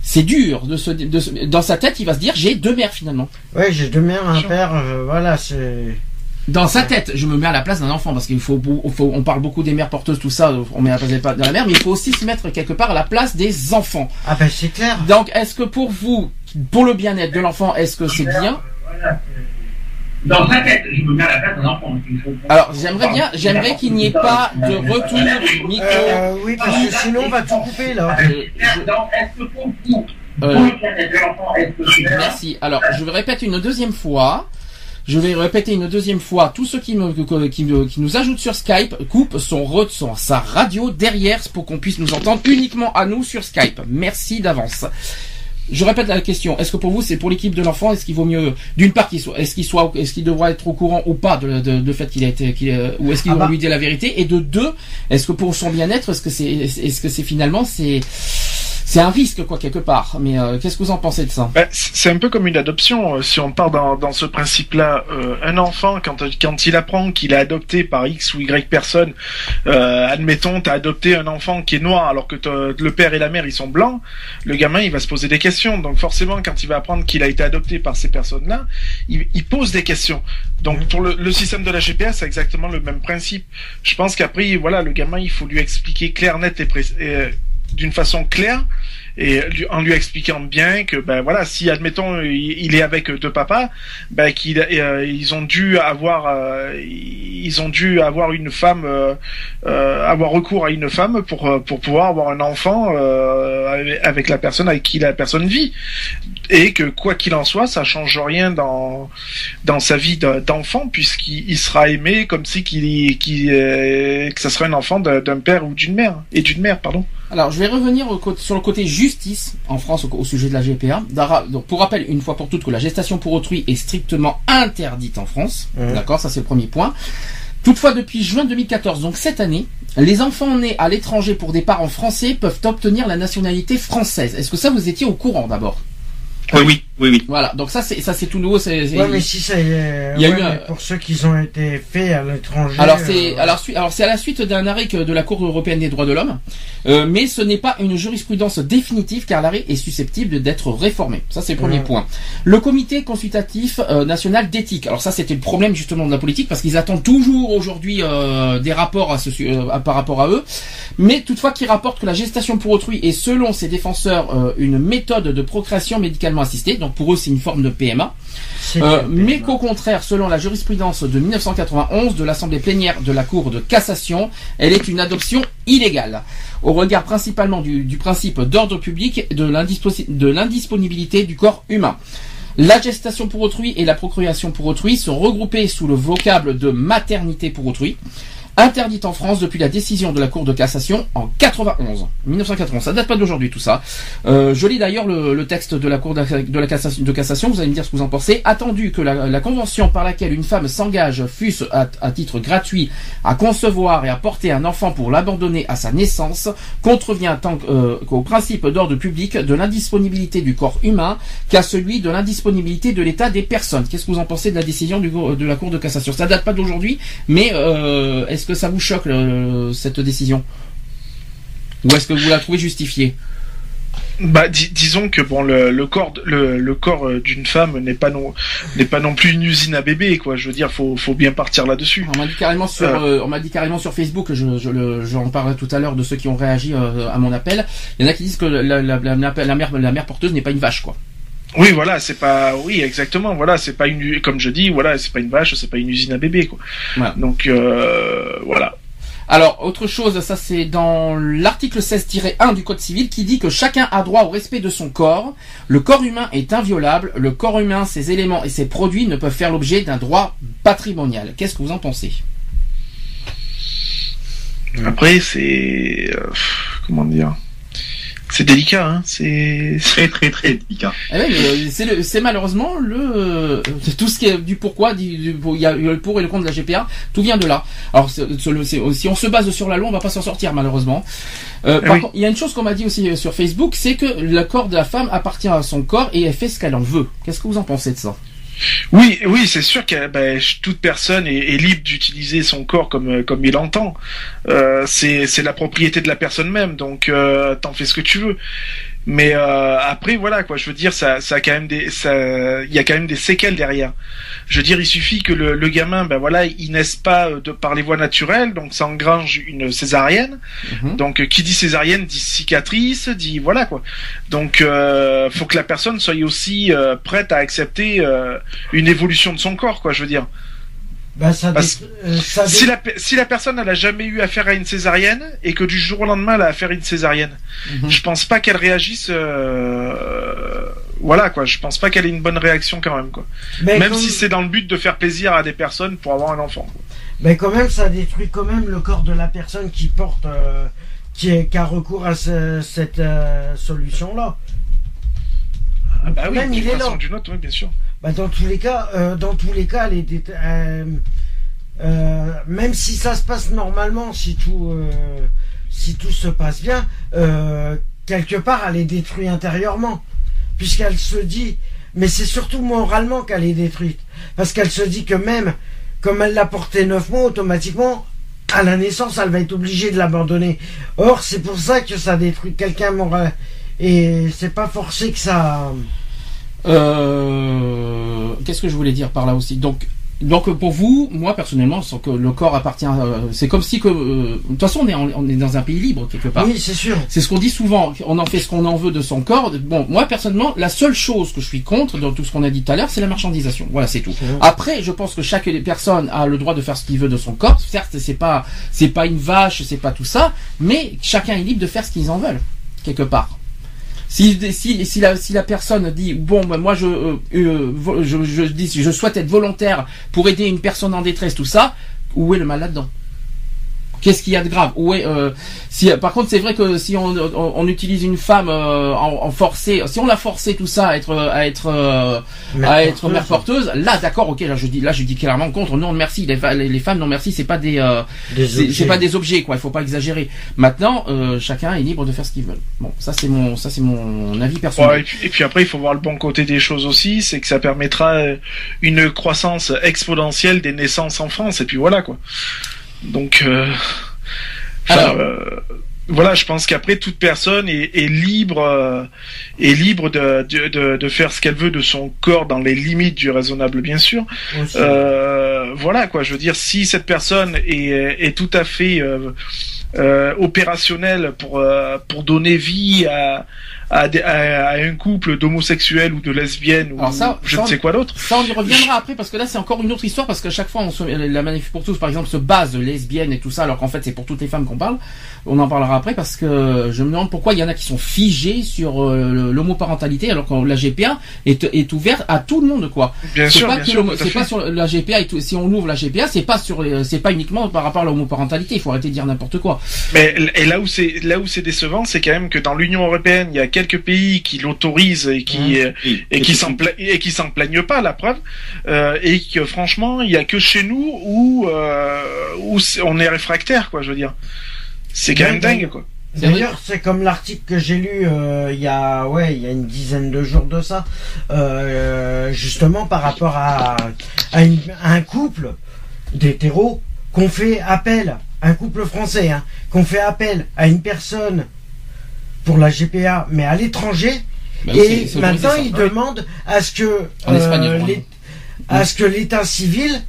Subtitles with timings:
[0.02, 2.74] c'est dur de se, de se- dans sa tête, il va se dire, j'ai deux
[2.74, 3.28] mères finalement.
[3.54, 4.48] ouais j'ai deux mères un Sure.
[4.48, 5.96] père euh, voilà c'est
[6.48, 8.60] Dans sa tête, je me mets à la place d'un enfant parce qu'il faut,
[8.98, 11.52] on parle beaucoup des mères porteuses, tout ça, on met à la place de la
[11.52, 14.08] mère, mais il faut aussi se mettre quelque part à la place des enfants.
[14.26, 16.30] ah bah c'est clair Donc, est-ce que pour vous,
[16.72, 18.58] pour le bien-être de l'enfant, est-ce que c'est bien?
[20.24, 21.94] Dans sa tête, je me mets à la place d'un enfant.
[22.48, 25.18] Alors, j'aimerais bien, j'aimerais qu'il n'y ait pas de retour
[25.68, 25.86] micro.
[25.88, 28.16] Euh, oui, parce que sinon on va tout couper là.
[28.20, 30.06] Je- je- Donc, Est-ce que pour vous,
[30.42, 32.18] Euh, pour le bien-être de l'enfant, est-ce que c'est bien?
[32.18, 32.58] Merci.
[32.60, 34.48] Alors, je répéter une deuxième fois.
[35.10, 36.52] Je vais répéter une deuxième fois.
[36.54, 37.12] Tous ceux qui, me,
[37.48, 41.78] qui, me- qui nous ajoutent sur Skype coupent son, son- sa radio derrière pour qu'on
[41.78, 43.80] puisse nous entendre uniquement à nous sur Skype.
[43.88, 44.84] Merci d'avance.
[45.72, 46.56] Je répète la question.
[46.58, 49.08] Est-ce que pour vous, c'est pour l'équipe de l'enfant, est-ce qu'il vaut mieux, d'une part,
[49.08, 51.78] qu'il soit, est-ce qu'il soit, est-ce qu'il devra être au courant ou pas de, de,
[51.80, 52.70] de fait qu'il a été, qu'il
[53.00, 53.50] ou est-ce qu'il Ah doit bah.
[53.50, 54.20] lui dire la vérité?
[54.20, 54.72] Et de deux,
[55.10, 58.00] est-ce que pour son bien-être, est-ce que c'est, est-ce que c'est finalement, c'est,
[58.92, 60.16] c'est un risque, quoi, quelque part.
[60.20, 61.48] Mais, euh, qu'est-ce que vous en pensez de ça?
[61.54, 63.14] Ben, c'est un peu comme une adoption.
[63.14, 67.12] euh, Si on part dans, dans ce principe-là, euh, un enfant, quand, quand il apprend
[67.12, 69.12] qu'il est adopté par X ou Y personne,
[69.68, 72.34] euh, admettons, t'as adopté un enfant qui est noir alors que
[72.82, 74.00] le père et la mère ils sont blancs,
[74.44, 75.78] le gamin il va se poser des questions.
[75.78, 78.66] Donc forcément, quand il va apprendre qu'il a été adopté par ces personnes-là,
[79.08, 80.22] il, il pose des questions.
[80.62, 83.46] Donc pour le, le système de la GPS, c'est exactement le même principe.
[83.84, 87.14] Je pense qu'après, voilà, le gamin, il faut lui expliquer clair, net et, pré- et,
[87.14, 87.28] euh,
[87.74, 88.64] d'une façon claire
[89.18, 93.68] et en lui expliquant bien que ben voilà si admettons il, est avec deux papas
[94.10, 99.14] ben qu'ils euh, ils ont dû avoir euh, ils ont dû avoir une femme euh,
[99.66, 104.28] euh, avoir recours à une femme pour euh, pour pouvoir avoir un enfant euh, avec
[104.28, 105.72] la personne avec qui la personne vit
[106.50, 109.08] et que quoi qu'il en soit, ça change rien dans
[109.64, 114.40] dans sa vie de- d'enfant puisqu'il il sera aimé comme si qu'il qu'il euh, que
[114.40, 117.04] ça serait un enfant d'un père ou d'une mère et d'une mère pardon.
[117.32, 120.48] Alors, je vais revenir au côté- sur le côté justice en France au, au sujet
[120.48, 121.02] de la GPA.
[121.48, 125.16] Donc, pour rappel, une fois pour toutes, que la gestation pour autrui est strictement interdite
[125.16, 125.68] en France.
[125.78, 125.94] Mhm.
[125.94, 126.92] D'accord, ça c'est le premier point.
[127.62, 131.88] Toutefois, depuis juin 2014, donc cette année, les enfants nés à l'étranger pour des parents
[131.88, 134.34] français peuvent obtenir la nationalité française.
[134.34, 135.78] Est-ce que ça vous étiez au courant d'abord?
[136.52, 137.24] Oui, oui, oui, oui.
[137.28, 138.58] Voilà, donc ça c'est ça c'est tout nouveau.
[138.58, 140.96] C'est, c'est- Ouais, mais si ça euh, Il y a ouais, eu un- pour ceux
[140.98, 142.76] qui ont été faits à l'étranger.
[142.78, 145.44] Alors c'est euh, alors, alors c'est à la suite d'un arrêt que- de la Cour
[145.44, 146.38] européenne des droits de l'homme,
[146.86, 151.22] Euh, mais ce n'est pas une jurisprudence définitive car l'arrêt est susceptible d'être réformé.
[151.28, 151.84] Ça c'est le premier Ouais.
[151.84, 152.06] point.
[152.44, 154.86] Le comité consultatif euh, national d'éthique.
[154.86, 158.58] Alors ça c'était le problème justement de la politique parce qu'ils attendent toujours aujourd'hui euh,
[158.60, 160.42] des rapports à ce, euh, par rapport à eux,
[160.98, 164.78] mais toutefois qui rapporte que la gestation pour autrui est selon ses défenseurs euh, une
[164.78, 166.76] méthode de procréation médicalement assistée.
[166.78, 168.14] Donc pour eux c'est une forme de PMA.
[168.76, 173.50] Euh, mais qu'au contraire, selon la jurisprudence de 1991 de l'Assemblée plénière de la Cour
[173.50, 176.22] de cassation, elle est une adoption illégale,
[176.62, 181.96] au regard principalement du, du principe d'ordre public et de l'indisponibilité du corps humain.
[182.56, 186.70] La gestation pour autrui et la procréation pour autrui sont regroupées sous le vocable de
[186.70, 187.96] maternité pour autrui,
[188.64, 192.82] interdite en France depuis la décision de la Cour de cassation en 91, 1991.
[192.82, 193.82] Ça date pas d'aujourd'hui tout ça.
[194.26, 197.50] Euh, je lis d'ailleurs le, le texte de la Cour de, la cassation, de cassation,
[197.50, 198.40] vous allez me dire ce que vous en pensez.
[198.44, 202.90] Attendu que la, la convention par laquelle une femme s'engage, fût-ce à, à titre gratuit,
[203.24, 206.48] à concevoir et à porter un enfant pour l'abandonner à sa naissance,
[206.82, 211.18] contrevient tant que, euh, qu'au principe d'ordre public de l'indisponibilité du corps humain
[211.48, 213.84] qu'à celui de l'indisponibilité de l'état des personnes.
[213.88, 216.12] Qu'est-ce que vous en pensez de la décision du, de la Cour de cassation?
[216.12, 220.44] Ça date pas d'aujourd'hui, mais euh, est-ce que ça vous choque le- cette décision
[221.84, 223.14] Ou est-ce que vous la trouvez justifiée
[224.20, 227.94] Bah, dis- disons que bon, le, le corps, le, le corps euh, d'une femme n'est
[227.94, 228.34] pas non,
[228.76, 230.36] n'est pas non plus une usine à bébé, quoi.
[230.36, 232.06] Je veux dire, faut, faut bien partir là-dessus.
[232.14, 233.18] On m'a dit carrément sur, Euh.
[233.18, 235.96] euh, on m'a dit carrément sur Facebook, je, je le, j'en parlerai tout à l'heure
[235.96, 237.64] de ceux qui ont réagi euh, à mon appel.
[237.98, 240.04] Il y en a qui disent que la, la, la, la, la mère, la mère
[240.06, 240.96] porteuse n'est pas une vache, quoi.
[241.56, 245.12] Oui, voilà, c'est pas, oui, exactement, voilà, c'est pas une, comme je dis, voilà, c'est
[245.12, 246.58] pas une vache, c'est pas une usine à bébé, quoi.
[246.96, 247.14] Voilà.
[247.16, 248.76] Donc, euh, voilà.
[249.32, 253.88] Alors, autre chose, ça c'est dans l'article 16-1 du Code civil qui dit que chacun
[253.92, 255.36] a droit au respect de son corps.
[255.68, 257.12] Le corps humain est inviolable.
[257.16, 261.34] Le corps humain, ses éléments et ses produits ne peuvent faire l'objet d'un droit patrimonial.
[261.36, 262.12] Qu'est-ce que vous en pensez?
[264.84, 266.26] Après, c'est, euh,
[266.88, 267.36] comment dire,
[268.32, 269.02] c'est délicat, hein.
[269.04, 270.92] C'est, Très, très, très délicat.
[271.12, 273.62] Eh oui, mais, euh, c'est le- c'est malheureusement le euh,
[273.98, 276.42] tout ce qui est du pourquoi, du, il y a le pour et le contre
[276.44, 277.64] de la GPA, tout vient de là.
[277.92, 281.04] Alors si on se base sur la loi, on va pas s'en sortir malheureusement.
[281.66, 282.00] Euh, Eh par oui.
[282.02, 284.42] contre, il y a une chose qu'on m'a dit aussi sur Facebook, c'est que le
[284.44, 287.08] corps de la femme appartient à son corps et elle fait ce qu'elle en veut.
[287.24, 288.16] Qu'est-ce que vous en pensez de ça?
[288.92, 293.22] Oui, oui, c'est sûr que ben, toute personne est, libre d'utiliser son corps comme euh,
[293.22, 293.94] comme il entend.
[294.48, 298.00] Euh, c'est c'est la propriété de la personne même, donc euh, t'en fais ce que
[298.00, 298.36] tu veux.
[299.12, 300.56] Mais euh, après, voilà quoi.
[300.56, 303.08] Je veux dire, ça, ça a quand même des, ça, il y a quand même
[303.08, 303.92] des séquelles derrière.
[304.46, 307.40] Je veux dire, il suffit que le, le gamin, ben voilà, il naisse pas euh,
[307.40, 310.38] de par les voies naturelles, donc ça engrange une césarienne.
[310.82, 310.94] Mhm.
[310.94, 313.82] Donc, euh, qui dit césarienne dit cicatrice, dit voilà quoi.
[314.28, 318.38] Donc, euh, faut que la personne soit aussi euh, prête à accepter euh,
[318.72, 319.92] une évolution de son corps, quoi.
[319.92, 320.28] Je veux dire,
[321.20, 324.06] Bah, ça, Parce- dé- euh, ça dé- si la si la personne elle a jamais
[324.06, 326.72] eu affaire à une césarienne et que du jour au lendemain elle a affaire à
[326.72, 327.36] une césarienne,
[327.82, 327.90] Mhm.
[327.90, 329.08] je pense pas qu'elle réagisse.
[329.10, 330.66] euh,
[331.02, 331.44] Voilà quoi.
[331.46, 333.26] Je pense pas qu'elle ait une bonne réaction quand même quoi.
[333.62, 336.12] mais même comme- si c'est dans le but de faire plaisir à des personnes pour
[336.14, 336.62] avoir un enfant.
[336.72, 336.82] quoi.
[337.20, 340.66] Mais quand même, ça détruit quand même le corps de la personne qui porte, euh,
[341.14, 344.36] qui, est, qui a recours à ce- cette euh, solution-là.
[346.04, 346.94] Ah bah oui, Même, d'une il est façon là.
[346.94, 347.70] ou d'une autre, oui, bien sûr.
[348.02, 350.84] Bah, dans tous les cas, euh, dans tous euh,
[351.82, 354.74] euh, même si ça se passe normalement, si tout,
[355.68, 356.86] si tout se passe bien,
[358.06, 360.02] quelque part, elle est détruite intérieurement,
[360.56, 361.58] puisqu'elle se dit,
[361.94, 364.00] mais c'est surtout moralement qu'elle est détruite,
[364.34, 365.52] parce qu'elle se dit que même,
[366.00, 368.06] comme elle l'a porté neuf mois, automatiquement,
[368.54, 370.58] à la naissance, elle va être obligée de l'abandonner.
[370.96, 373.32] Or, c'est pour ça que ça détruit quelqu'un moral.
[373.78, 375.72] Et c'est pas forcé que ça.
[376.66, 379.56] Euh, Qu'est-ce que je voulais dire par là aussi?
[379.56, 379.86] Donc,
[380.20, 383.88] donc pour vous, moi personnellement, sans que le corps appartient, euh, c'est comme si que,
[383.88, 386.46] euh, de toute façon, on est, en- on est dans un pays libre quelque part.
[386.46, 386.96] Oui, c'est sûr.
[387.08, 387.92] C'est ce qu'on dit souvent.
[388.06, 389.50] On en fait ce qu'on en veut de son corps.
[389.62, 392.50] Bon, moi personnellement, la seule chose que je suis contre dans tout ce qu'on a
[392.50, 393.66] dit tout à l'heure, c'est la marchandisation.
[393.72, 394.12] Voilà, c'est tout.
[394.42, 397.16] Après, je pense que chaque personne a le droit de faire ce qu'il veut de
[397.16, 397.58] son corps.
[397.60, 401.60] Certes, c'est pas, c'est pas une vache, c'est pas tout ça, mais chacun est libre
[401.60, 402.40] de faire ce qu'ils en veulent
[402.84, 403.38] quelque part.
[404.12, 408.42] Si, si, si, la, si la personne dit bon ben, moi je, euh, euh, je
[408.42, 411.76] dis je souhaite être volontaire pour aider une personne en détresse tout ça,
[412.16, 412.90] où est le mal là-dedans
[414.00, 415.30] Qu'est-ce qu'il y a de grave est, euh,
[415.68, 419.24] si, Par contre, c'est vrai que si on, on, on utilise une femme euh, en,
[419.26, 422.20] en forcé, si on l'a forcé tout ça à être à être euh,
[422.54, 423.12] Mère à être porteuse.
[423.12, 425.76] mère porteuse, là d'accord, ok, là je dis là je dis clairement contre.
[425.76, 428.02] Non merci, les, fa- les, les femmes non merci, c'est pas des euh,
[428.34, 429.56] Des c'est pas des objets quoi.
[429.56, 430.28] Il faut pas exagérer.
[430.56, 432.58] Maintenant, euh, chacun est libre de faire ce qu'il veut.
[432.80, 434.90] Bon, ça c'est mon ça c'est mon avis personnel.
[434.90, 437.22] Ouais, et, puis, et puis après, il faut voir le bon côté des choses aussi,
[437.22, 438.36] c'est que ça permettra euh,
[438.82, 442.16] une croissance exponentielle des naissances en France, et puis voilà quoi.
[443.02, 443.66] Donc, euh,
[444.88, 445.16] Alors.
[445.18, 445.60] euh,
[446.12, 449.04] voilà, je pense qu'après toute personne est, est libre, euh,
[449.60, 452.74] est libre de, de, de, de faire ce qu'elle veut de son corps dans les
[452.74, 454.24] limites du raisonnable, bien sûr.
[454.74, 459.30] Euh, voilà quoi, je veux dire, si cette personne est, est tout à fait euh,
[459.98, 463.46] euh, opérationnelle pour euh, pour donner vie à
[463.90, 467.66] à, des- à- à un couple d'homosexuels ou de lesbiennes ou ça, je ça, ne
[467.66, 468.14] sais quoi d'autre.
[468.18, 470.50] Ça, on y reviendra après parce que là, c'est encore une autre histoire parce qu'à
[470.50, 473.50] chaque fois, on se, la manif pour tous, par exemple, se base lesbienne et tout
[473.50, 474.96] ça, alors qu'en fait, c'est pour toutes les femmes qu'on parle.
[475.46, 477.84] On en parlera après parce que je me demande pourquoi il y en a qui
[477.86, 482.66] sont figés sur euh, l'homoparentalité alors que la GPA est, est ouverte à tout le
[482.68, 483.14] monde, quoi.
[483.34, 485.86] Bien sûr, pas bien sûr, c'est pas sur la GPA et tout, si on ouvre
[485.86, 488.74] la GPA, c'est pas sur, c'est pas uniquement par rapport à l'homoparentalité.
[488.76, 489.80] Il faut arrêter de dire n'importe quoi.
[490.14, 493.04] Mais et là où c'est là où c'est décevant, c'est quand même que dans l'Union
[493.06, 496.24] européenne, il y a quelques pays qui l'autorisent et qui euh, Oui.
[496.30, 498.36] et qui s'en pla- et qui s'en plaignent pas la preuve
[498.88, 502.22] euh, et que franchement il y a que chez nous où euh,
[502.58, 504.34] où on est réfractaire quoi je veux dire
[505.12, 506.04] c'est quand même dingue quoi.
[506.32, 509.72] D'ailleurs, c'est comme l'article que j'ai lu euh, il y a ouais il y a
[509.72, 511.04] une dizaine de jours de ça,
[511.50, 513.96] euh, justement par rapport à,
[514.52, 515.74] à, une- à un couple
[516.32, 521.66] d'hétéros qu'on fait appel, un couple français, hein, qu'on fait appel à une personne
[522.64, 524.32] pour la GPA, mais à l'étranger,
[524.86, 527.04] Bah, et maintenant ils demandent à ce que
[527.48, 528.16] euh,
[528.88, 530.22] à ce que l'état civil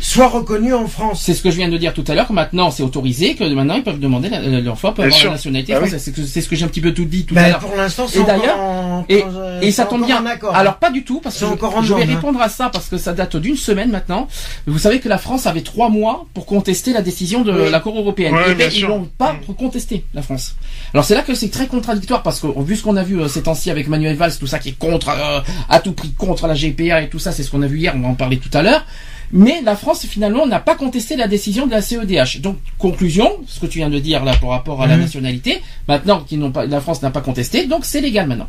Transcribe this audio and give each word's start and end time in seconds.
soit 0.00 0.28
reconnu 0.28 0.72
en 0.74 0.86
France. 0.86 1.22
C'est 1.24 1.34
ce 1.34 1.42
que 1.42 1.50
je 1.50 1.56
viens 1.56 1.68
de 1.68 1.76
dire 1.76 1.92
tout 1.94 2.04
à 2.08 2.14
l'heure. 2.14 2.28
que 2.28 2.32
Maintenant, 2.32 2.70
c'est 2.70 2.82
autorisé 2.82 3.34
que 3.34 3.44
maintenant 3.44 3.74
ils 3.74 3.82
peuvent 3.82 3.98
demander 4.00 4.28
euh, 4.32 4.60
l'enfant 4.60 4.92
peut 4.92 5.02
Bien 5.02 5.06
avoir 5.06 5.18
sûr. 5.20 5.30
la 5.30 5.36
nationalité 5.36 5.74
Ah 5.74 5.78
française. 5.80 6.12
C'est 6.26 6.40
ce 6.40 6.48
que 6.48 6.56
j'ai 6.56 6.64
un 6.64 6.68
petit 6.68 6.80
peu 6.80 6.92
tout 6.94 7.04
dit 7.04 7.24
tout 7.26 7.34
à 7.34 7.42
Ben, 7.42 7.48
l'heure. 7.50 7.58
pour 7.60 7.76
l'instant, 7.76 8.06
c'est 8.08 8.24
d'ailleurs, 8.24 8.58
en- 8.58 9.04
Et, 9.08 9.22
euh, 9.24 9.60
et 9.60 9.70
ça 9.72 9.84
tombe 9.86 10.04
bien. 10.04 10.22
Alors 10.52 10.76
pas 10.76 10.90
du 10.90 11.04
tout 11.04 11.20
parce 11.20 11.38
que 11.38 11.46
je, 11.46 11.50
encore 11.52 11.76
en 11.76 11.82
je 11.82 11.94
vais 11.94 12.04
répondre 12.04 12.40
à 12.40 12.48
ça 12.48 12.68
parce 12.70 12.88
que 12.88 12.98
ça 12.98 13.12
date 13.12 13.36
d'une 13.36 13.56
semaine 13.56 13.90
maintenant. 13.90 14.28
Vous 14.66 14.78
savez 14.78 15.00
que 15.00 15.08
la 15.08 15.18
France 15.18 15.46
avait 15.46 15.62
trois 15.62 15.88
mois 15.88 16.26
pour 16.34 16.46
contester 16.46 16.92
la 16.92 17.02
décision 17.02 17.42
de 17.42 17.52
Oui. 17.52 17.70
la 17.70 17.80
Cour 17.80 17.98
européenne. 17.98 18.34
Ouais, 18.34 18.52
et 18.52 18.54
bien 18.54 18.68
ils 18.72 18.82
l'ont 18.82 19.08
pas 19.18 19.34
Mm. 19.34 19.54
contesté 19.54 20.04
la 20.14 20.22
France. 20.22 20.54
Alors 20.94 21.04
c'est 21.04 21.14
là 21.14 21.22
que 21.22 21.34
c'est 21.34 21.48
très 21.50 21.66
contradictoire 21.66 22.22
parce 22.22 22.40
que 22.40 22.46
vu 22.62 22.76
ce 22.76 22.82
qu'on 22.82 22.96
a 22.96 23.02
vu 23.02 23.20
euh, 23.20 23.28
ces 23.28 23.42
temps-ci 23.42 23.70
avec 23.70 23.88
Manuel 23.88 24.16
Valls, 24.16 24.36
tout 24.38 24.46
ça 24.46 24.58
qui 24.58 24.70
est 24.70 24.78
contre 24.78 25.08
euh, 25.10 25.40
à 25.68 25.80
tout 25.80 25.92
prix 25.92 26.12
contre 26.16 26.46
la 26.46 26.54
GPA 26.54 27.02
et 27.02 27.08
tout 27.08 27.18
ça, 27.18 27.32
c'est 27.32 27.42
ce 27.42 27.50
qu'on 27.50 27.62
a 27.62 27.66
vu 27.66 27.78
hier. 27.78 27.92
On 27.96 28.00
va 28.00 28.08
en 28.08 28.14
parler 28.14 28.38
tout 28.38 28.50
à 28.56 28.62
l'heure. 28.62 28.84
Mais 29.32 29.60
la 29.62 29.76
France 29.76 30.06
finalement 30.06 30.46
n'a 30.46 30.58
pas 30.58 30.74
contesté 30.74 31.16
la 31.16 31.28
décision 31.28 31.66
de 31.66 31.70
la 31.72 31.80
CEDH. 31.82 32.40
Donc 32.40 32.56
conclusion, 32.78 33.30
ce 33.46 33.60
que 33.60 33.66
tu 33.66 33.78
viens 33.78 33.90
de 33.90 33.98
dire 34.00 34.24
là 34.24 34.34
par 34.40 34.50
rapport 34.50 34.82
à 34.82 34.86
la 34.86 34.96
Mhm. 34.96 35.02
nationalité, 35.02 35.60
maintenant 35.86 36.20
qu'ils 36.20 36.38
n'ont 36.40 36.50
pas, 36.50 36.66
la 36.66 36.80
France 36.80 37.00
n'a 37.02 37.10
pas 37.10 37.20
contesté, 37.20 37.66
donc 37.66 37.84
c'est 37.84 38.00
légal 38.00 38.26
maintenant. 38.26 38.48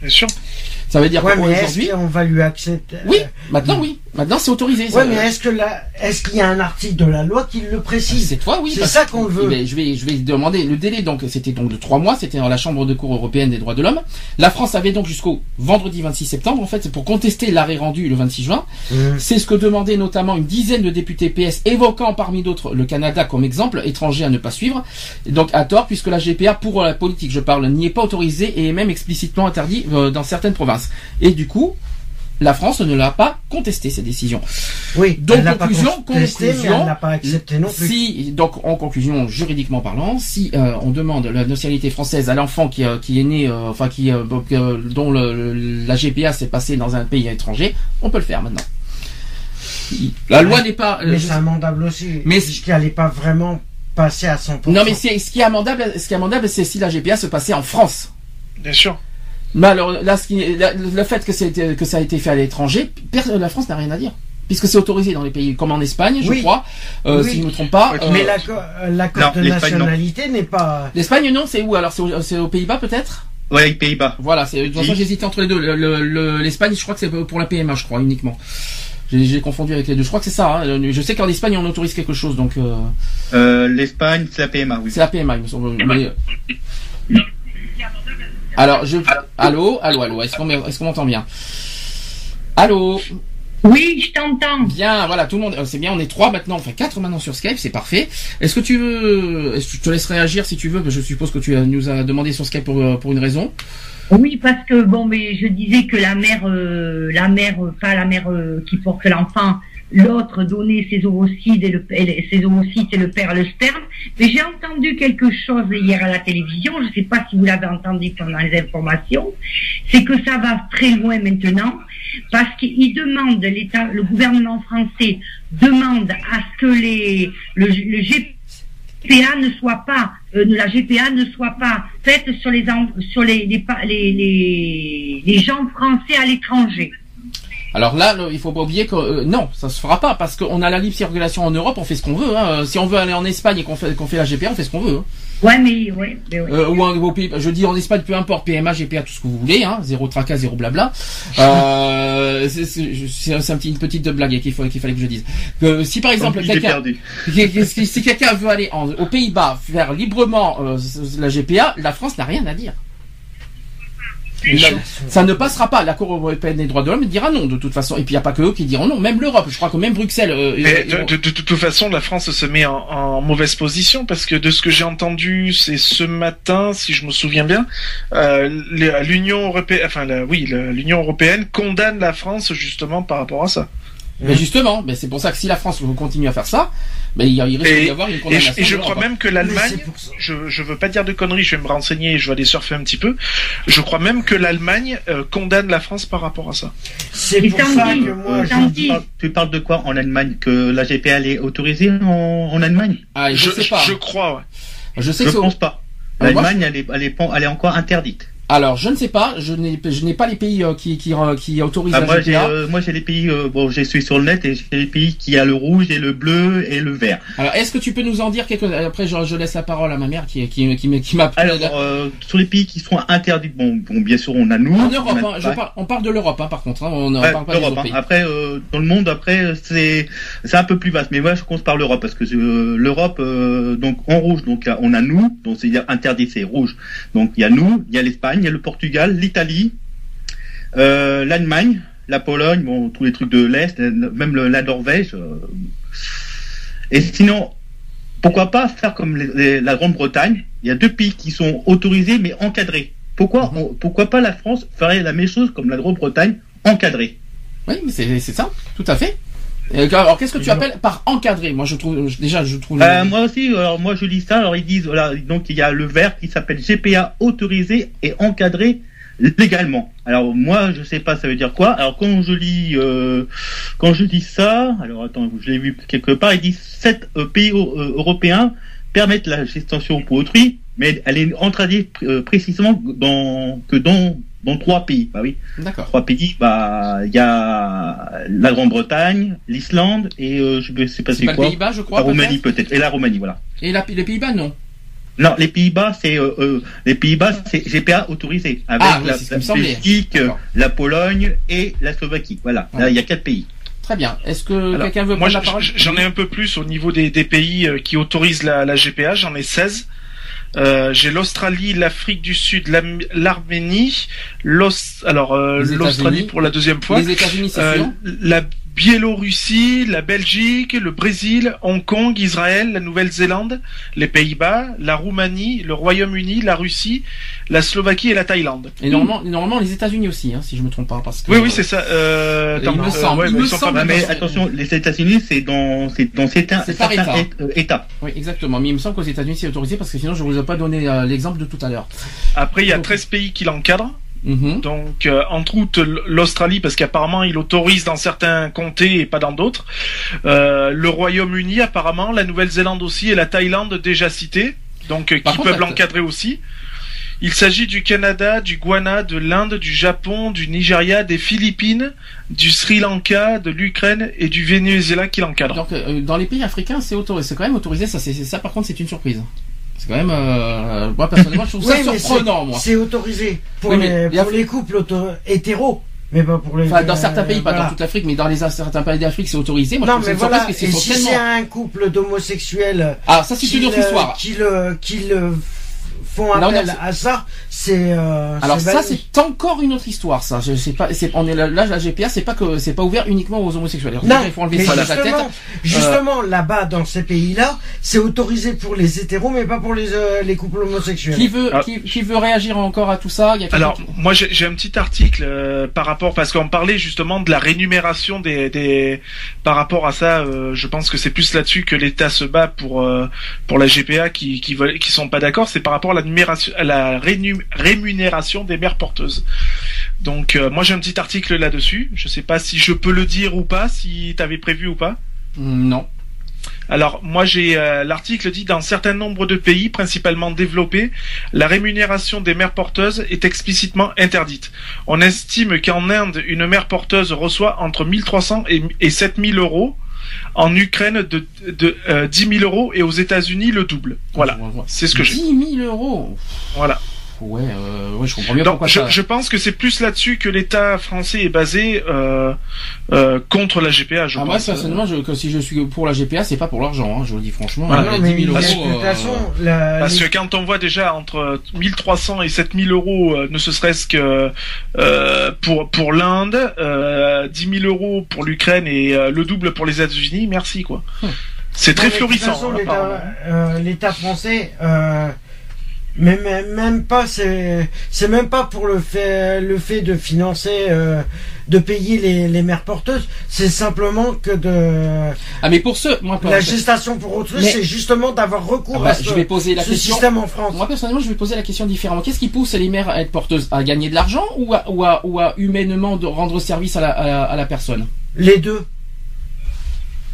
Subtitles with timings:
[0.00, 0.28] bien sûr
[0.88, 3.16] Ça veut dire Ouais, qu'aujourd'hui, va lui accepter oui,
[3.50, 4.88] maintenant oui, maintenant c'est autorisé.
[4.90, 7.60] Ouais, mais est-ce que la, est-ce qu'il y a un article de la loi qui
[7.60, 8.28] le précise?
[8.28, 8.72] C'est toi, oui.
[8.74, 9.48] C'est ça qu'on veut.
[9.48, 11.02] Ben, je vais, je vais demander le délai.
[11.02, 12.16] Donc, c'était donc de trois mois.
[12.18, 14.00] C'était dans la Chambre de cour européenne des droits de l'homme.
[14.38, 18.08] La France avait donc jusqu'au vendredi 26 septembre, en fait, c'est pour contester l'arrêt rendu
[18.08, 18.64] le 26 juin.
[18.90, 18.96] Mmh.
[19.18, 23.24] C'est ce que demandait notamment une dizaine de députés PS, évoquant parmi d'autres le Canada
[23.24, 24.84] comme exemple étranger à ne pas suivre.
[25.28, 28.48] Donc, à tort, puisque la GPA, pour la politique, je parle, n'y est pas autorisée
[28.60, 30.90] et est même explicitement interdit euh, dans certaines provinces.
[31.20, 31.76] Et du coup,
[32.40, 34.40] la France ne l'a pas contesté cette décision.
[34.96, 36.14] Oui, Donc, elle l'a pas conclusion, mais
[36.64, 37.88] elle pas accepté non plus.
[37.88, 42.68] Si, donc en conclusion, juridiquement parlant, si euh, on demande la nationalité française à l'enfant
[42.68, 45.96] qui, euh, qui est né, euh, enfin qui, euh, donc, euh, dont le, le- la
[45.96, 48.62] GPA s'est passée dans un pays étranger, on peut le faire maintenant.
[50.28, 51.00] La loi n'est pas.
[51.04, 52.20] mais c'est amendable aussi.
[52.24, 53.60] Mais- qu'elle n'est pas vraiment
[53.94, 54.70] passée à 100%.
[54.70, 57.16] non mais c'est ce qui est amendable, ce qui est amendable, c'est si la GPA
[57.16, 58.10] se passait en France.
[58.58, 58.98] bien sûr
[59.54, 62.90] Mais alors là, ce qui, le fait que, que ça a été fait à l'étranger,
[63.38, 64.12] la France n'a rien à dire.
[64.48, 66.40] Puisque c'est autorisé dans les pays comme en Espagne, je Oui.
[66.40, 66.64] crois,
[67.04, 67.30] euh, Oui.
[67.30, 67.94] si je ne me trompe pas.
[68.00, 70.90] Euh, Mais l'accord euh, l'accord de nationalité n'est pas.
[70.94, 73.26] L'Espagne non, c'est où alors C'est au- c'est aux Pays-Bas peut-être?
[73.50, 74.16] Ouais, les Pays-Bas.
[74.20, 74.96] Voilà, c'est de toute façon Oui.
[74.96, 75.58] j'hésitais entre les deux.
[75.58, 78.38] Le- le- le- L'Espagne, je crois que c'est pour la PMA, je crois uniquement.
[79.12, 80.02] J'ai confondu avec les deux.
[80.02, 80.58] Je crois que c'est ça.
[80.62, 80.80] hein.
[80.92, 82.74] Je sais qu'en Espagne on autorise quelque chose, donc euh,
[83.34, 84.90] Euh, L'Espagne, c'est la PMA, oui.
[84.92, 85.70] c'est la PMA, il me semble.
[85.84, 86.12] Mais-
[88.56, 88.98] Alors, je.
[89.38, 90.22] Allô, allô, allô.
[90.22, 91.26] Est-ce qu'on qu'on m'entend bien?
[92.56, 93.00] Allô?
[93.64, 94.60] Oui, je t'entends.
[94.64, 95.54] Bien, voilà, tout le monde.
[95.58, 98.08] euh, C'est bien, on est trois maintenant, enfin quatre maintenant sur Skype, c'est parfait.
[98.40, 101.32] Est-ce que tu veux, est-ce que je te laisse réagir si tu veux Je suppose
[101.32, 103.52] que tu nous as demandé sur Skype pour, euh, pour une raison.
[104.12, 108.04] Oui, parce que bon, mais je disais que la mère, euh, la mère, pas la
[108.04, 109.56] mère euh, qui porte l'enfant,
[109.92, 111.86] l'autre donnait ses ovocytes et le,
[112.30, 113.82] ses ovocytes et le père le sperme.
[114.18, 116.74] Mais j'ai entendu quelque chose hier à la télévision.
[116.82, 119.32] Je ne sais pas si vous l'avez entendu pendant les informations.
[119.88, 121.78] C'est que ça va très loin maintenant
[122.30, 125.18] parce qu'il demande l'État, le gouvernement français
[125.52, 131.56] demande à ce que les le, GPA ne soit pas euh, la GPA ne soit
[131.58, 132.64] pas faite sur les
[133.10, 133.64] sur les les,
[134.12, 136.92] les, les gens français à l'étranger.
[137.74, 140.34] Alors là, le- il faut pas oublier que euh, non, ça se fera pas parce
[140.36, 142.36] qu'on a la libre circulation en Europe, on fait ce qu'on veut.
[142.36, 142.64] Hein.
[142.64, 144.64] Si on veut aller en Espagne et qu'on fait, qu'on fait la GPA, on fait
[144.64, 144.98] ce qu'on veut.
[144.98, 145.04] Hein.
[145.42, 146.50] Ouais, mais ouais, mais ouais.
[146.50, 149.38] Euh, ou en, je dis en Espagne, peu importe, PMA, GPA, tout ce que vous
[149.38, 150.92] voulez, hein, zéro tracas, zéro blabla.
[151.38, 155.00] Euh, c'est c'est- c'est- c'est un petit, une petite blague qu'il faut- qu'il fallait que
[155.00, 155.24] je dise.
[155.60, 156.82] Que si par exemple J'ai quelqu'un,
[157.84, 160.78] si quelqu'un veut aller en- aux Pays-Bas faire librement euh,
[161.18, 162.72] la GPA, la France n'a rien à dire.
[165.08, 165.82] Ça ne passera pas.
[165.82, 167.96] La Cour européenne des droits de l'homme dira non de toute façon.
[167.96, 169.00] Et puis il n'y a pas que eux qui diront non.
[169.00, 169.46] Même l'Europe.
[169.48, 170.30] Je crois que même Bruxelles.
[170.30, 170.56] euh,
[170.98, 174.26] vont- de, de- de toute façon, la France se met en, en mauvaise position parce
[174.26, 177.66] que de ce que j'ai entendu, c'est ce matin, si je me souviens bien,
[178.12, 178.48] euh,
[179.02, 183.68] l'Union européenne, enfin la- oui, l'Union européenne condamne la France justement par rapport à ça.
[184.20, 186.70] Mais justement, mais c'est pour ça que si la France continue à faire ça,
[187.16, 188.52] ben, il, risque Et, d'y avoir une et je, condamnation.
[188.58, 189.78] et je de crois même que Mais l'Allemagne,
[190.18, 192.74] je, je veux pas dire de conneries, je vais me renseigner, je vais aller surfer
[192.74, 193.16] un petit peu.
[193.66, 196.72] Je crois même que l'Allemagne euh, condamne la France par rapport à ça.
[197.12, 198.92] C'est pour ça que moi, je dis.
[199.18, 200.36] Tu parles- de quoi en Allemagne?
[200.40, 202.98] Que la GPA elle est autorisée en, en Allemagne?
[203.14, 203.82] Ah, je, Je, sais pas.
[203.86, 204.36] je crois.
[204.36, 204.42] ouais.
[204.98, 205.82] Je sais Je pense pas.
[206.22, 208.28] Euh, L'Allemagne, elle est, elle, elle est encore interdite.
[208.48, 209.34] Alors, je ne sais pas.
[209.38, 212.06] Je n'ai, je n'ai pas les pays euh, qui, qui, euh, qui autorisent Ah, la
[212.06, 213.28] moi, j'ai, euh, moi, j'ai les pays.
[213.28, 215.90] euh, bon, je suis sur le net et j'ai les pays qui a le rouge
[215.90, 217.18] et le bleu et le vert.
[217.38, 219.90] Alors, est-ce que tu peux nous en dire quelques Après, je, je laisse la parole
[219.90, 221.32] à ma mère qui, qui, qui, qui m'a.
[221.36, 224.74] Alors, euh, sur les pays qui sont interdits, bon, bon bien sûr, on a nous.
[224.78, 226.84] en Europe, on a- hein, je parle, on parle de l'Europe, hein, par contre.
[226.84, 227.84] hein, on ne Ouais, parle pas des l'Europe, autres hein.
[227.84, 227.92] pays.
[227.96, 230.06] Après, euh, dans le monde, après, c'est
[230.44, 231.10] c'est un peu plus vaste.
[231.10, 234.68] Mais moi, je commence par l'Europe parce que euh, l'Europe, euh, donc en rouge, donc
[234.80, 236.76] on a nous, donc c'est interdit, c'est rouge.
[237.12, 239.72] Donc il y a nous, il y a l'Espagne, il y a le Portugal, l'Italie,
[240.76, 245.14] euh, l'Allemagne, la Pologne, bon, tous les trucs de l'Est, même le- la Norvège.
[245.14, 245.40] euh.
[246.90, 247.50] Et sinon,
[248.22, 250.44] pourquoi pas faire comme les- les- la Grande-Bretagne?
[250.62, 252.92] Il y a deux pays qui sont autorisés mais encadrés.
[253.16, 253.58] Pourquoi, Mhm.
[253.58, 257.18] on- pourquoi pas la France ferait la même chose comme la Grande-Bretagne encadrée?
[257.66, 259.16] Oui, mais c'est, c'est ça, tout à fait.
[259.74, 261.52] Alors, qu'est-ce que tu appelles par encadré?
[261.52, 262.80] Moi, je trouve, déjà, je trouve.
[262.82, 265.62] Euh, moi aussi, alors moi je lis ça, alors ils disent, voilà, donc il y
[265.62, 268.80] a le vert qui s'appelle GPA autorisé et encadré
[269.18, 269.92] légalement.
[270.04, 271.70] Alors moi je sais pas ça veut dire quoi?
[271.70, 273.24] Alors quand je lis euh,
[273.78, 277.26] quand je lis ça, alors attends, je l'ai vu quelque part, ils disent sept euh,
[277.26, 278.54] pays euh, européens
[278.92, 284.56] permettent la gestation pour autrui, mais elle est encadrée euh, précisément dans que dans dans
[284.56, 285.10] trois pays.
[285.12, 285.86] Bah oui, D'accord.
[285.86, 286.36] trois pays.
[286.40, 291.46] Bah il y a la Grande-Bretagne, l'Islande et euh, je sais pas C'est pas quoi.
[291.46, 291.98] Pays-Bas, je crois.
[292.00, 292.72] La Roumanie peut-être.
[292.72, 293.40] Et la Roumanie, voilà.
[293.60, 294.54] Et la, les Pays-Bas, non.
[295.18, 299.38] Non, les Pays-Bas, c'est euh, euh, les Pays-Bas, c'est GPA autorisé avec Ah, oui, la,
[299.38, 299.54] la.
[299.54, 300.18] Belgique,
[300.54, 302.38] la Pologne et la Slovaquie.
[302.42, 302.68] Voilà.
[302.78, 303.46] Là, il y a quatre pays.
[303.82, 304.18] Très bien.
[304.26, 306.64] Est-ce que quelqu'un veut Moi, prendre la j- parole j'en ai un peu plus au
[306.64, 309.14] niveau des, des pays qui autorisent la, la GPA.
[309.14, 309.88] J'en ai 16.
[310.56, 312.68] Euh, j'ai l'Australie, l'Afrique du Sud,
[313.12, 314.08] l'Arménie,
[315.04, 318.42] alors euh, l'Australie pour la deuxième fois, Les États-Unis, c'est Euh, la
[318.76, 323.62] Biélorussie, la Belgique, le Brésil, Hong Kong, Israël, la Nouvelle-Zélande,
[323.96, 327.02] les Pays-Bas, la Roumanie, le Royaume-Uni, la Russie,
[327.48, 328.70] la Slovaquie et la Thaïlande.
[328.82, 331.32] Et normalement, normalement les États-Unis aussi, hein, si je me trompe pas, parce que.
[331.32, 331.80] Oui, oui, c'est ça.
[331.88, 333.78] Euh, Il me euh, semble, ouais, il mais me semble.
[334.10, 337.88] Attention, les États-Unis, c'est dans c'est dans certains, certains euh, États.
[338.02, 338.60] Oui, exactement.
[338.60, 340.56] Mais il me semble qu'aux États-Unis c'est autorisé parce que sinon je vous ai pas
[340.56, 341.88] donné euh, l'exemple de tout à l'heure.
[342.34, 343.94] Après, il y a 13 pays qui l'encadrent.
[344.24, 344.60] Mhm.
[344.60, 349.32] Donc, euh, entre autres, l'Australie, parce qu'apparemment, il autorise dans certains comtés et pas dans
[349.32, 349.64] d'autres.
[350.24, 354.54] Euh, le Royaume-Uni, apparemment, la Nouvelle-Zélande aussi et la Thaïlande déjà citées,
[354.88, 356.40] donc euh, qui contre, peuvent l'encadrer aussi.
[357.22, 361.94] Il s'agit du Canada, du Guyana, de l'Inde, du Japon, du Nigeria, des Philippines,
[362.28, 365.66] du Sri Lanka, de l'Ukraine et du Venezuela qui l'encadrent.
[365.70, 367.86] Donc dans les pays africains c'est autorisé, c'est quand même autorisé.
[367.86, 369.22] Ça, c'est- ça par contre c'est une surprise.
[369.78, 372.58] C'est quand même, euh, moi personnellement je trouve ça surprenant c'est- moi.
[372.60, 374.84] C'est autorisé pour, Oui, les, pour les couples
[375.26, 376.66] hétéros, mais pas pour les.
[376.66, 377.64] Enfin dans certains pays, pas voilà.
[377.64, 379.78] dans toute l'Afrique, mais dans les certains pays d'Afrique c'est autorisé.
[379.78, 380.38] Moi Non, je mais voilà.
[380.38, 384.14] Et parce si c'est un couple d'homosexuels Ah ça c'est une autre histoire.
[384.14, 385.34] qui le qui le
[386.16, 387.92] font Là, on a- appel à ça, c'est.
[387.92, 390.40] euh, Alors ça c'est encore une autre histoire ça.
[390.40, 393.06] Je sais pas, on est là, là la GPA c'est pas que c'est pas ouvert
[393.06, 394.00] uniquement aux homosexuels.
[394.02, 394.96] Non, il faut enlever ça de la tête.
[395.04, 395.30] justement,
[395.62, 400.22] justement là-bas dans ces pays-là, c'est autorisé pour les hétéros, mais pas pour les euh,
[400.22, 401.16] les couples homosexuels.
[401.16, 401.60] Qui veut Ah.
[401.64, 403.34] qui, qui veut réagir encore à tout ça?
[403.36, 406.14] Il y a quelqu'un Alors, qui- moi, j'ai j'ai un petit article euh, par rapport
[406.14, 409.00] parce qu'on parlait justement de la rémunération des, des
[409.44, 410.20] par rapport à ça.
[410.20, 413.06] euh, je pense que c'est plus là-dessus que l'État se bat pour euh,
[413.46, 415.48] pour la GPA qui qui veulent qui sont pas d'accord.
[415.48, 419.24] C'est par rapport à la numération, à la rémunération des mères porteuses.
[420.00, 421.90] Donc, euh, moi, j'ai un petit article là-dessus.
[421.94, 424.96] Je sais pas si je peux le dire ou pas, si t'avais prévu ou pas.
[425.36, 425.86] Hmm, Non.
[426.68, 430.90] Alors moi j'ai euh, l'article dit dans certains nombres de pays, principalement développés,
[431.32, 434.52] la rémunération des mères porteuses est explicitement interdite.
[434.86, 439.76] On estime qu'en Inde, une mère porteuse reçoit entre 1300 et, et 7000 euros.
[440.34, 443.98] En Ukraine, de, de euh, 10 000 euros et aux États-Unis le double.
[444.14, 445.14] Voilà, c'est ce que j'ai.
[445.14, 446.18] 10 000 euros.
[446.54, 446.80] Voilà.
[447.20, 448.88] Ouais, euh, ouais, je comprends bien Donc, pourquoi je, ça.
[448.88, 452.34] je pense que c'est plus là-dessus que l'État français est basé euh,
[452.92, 454.06] euh, contre la GPA.
[454.06, 454.46] Je Ah, moi, pense.
[454.46, 457.12] personnellement, je, que si je suis pour la GPA, c'est pas pour l'argent, hein, je
[457.12, 457.66] vous le dis franchement.
[457.68, 457.82] Voilà.
[457.82, 458.62] Euh, Non, mais 10 000 parce euros.
[458.62, 459.08] que, de toute euh, façon,
[459.40, 463.38] la- Parce les- que quand on voit déjà entre 1300 et 7000 euros, euh, ne
[463.38, 464.30] serait-ce que
[464.78, 469.64] euh, pour pour l'Inde, euh, 10 000 euros pour l'Ukraine et euh, le double pour
[469.66, 470.82] les États-Unis, merci quoi.
[471.52, 472.32] C'est très Non, mais de toute florissant.
[472.34, 475.08] façon, hein, euh, L'État français, euh,
[475.98, 480.66] mais même, même pas, c'est c'est même pas pour le fait le fait de financer,
[480.68, 481.02] euh,
[481.48, 483.08] de payer les, les mères porteuses.
[483.28, 487.62] C'est simplement que de Ah, mais pour ceux, moi, la gestation pour autrui, Mais- c'est
[487.62, 489.94] justement d'avoir recours Ah bah, à ce, je vais poser la ce question.
[489.94, 490.54] système en France.
[490.54, 492.02] Moi personnellement, je vais poser la question différemment.
[492.02, 493.48] Qu'est-ce qui pousse les mères à être porteuses?
[493.50, 496.80] À gagner de l'argent ou à, ou à, ou à humainement de rendre service à
[496.80, 497.86] la, à la, à la personne?
[498.16, 498.64] Les deux.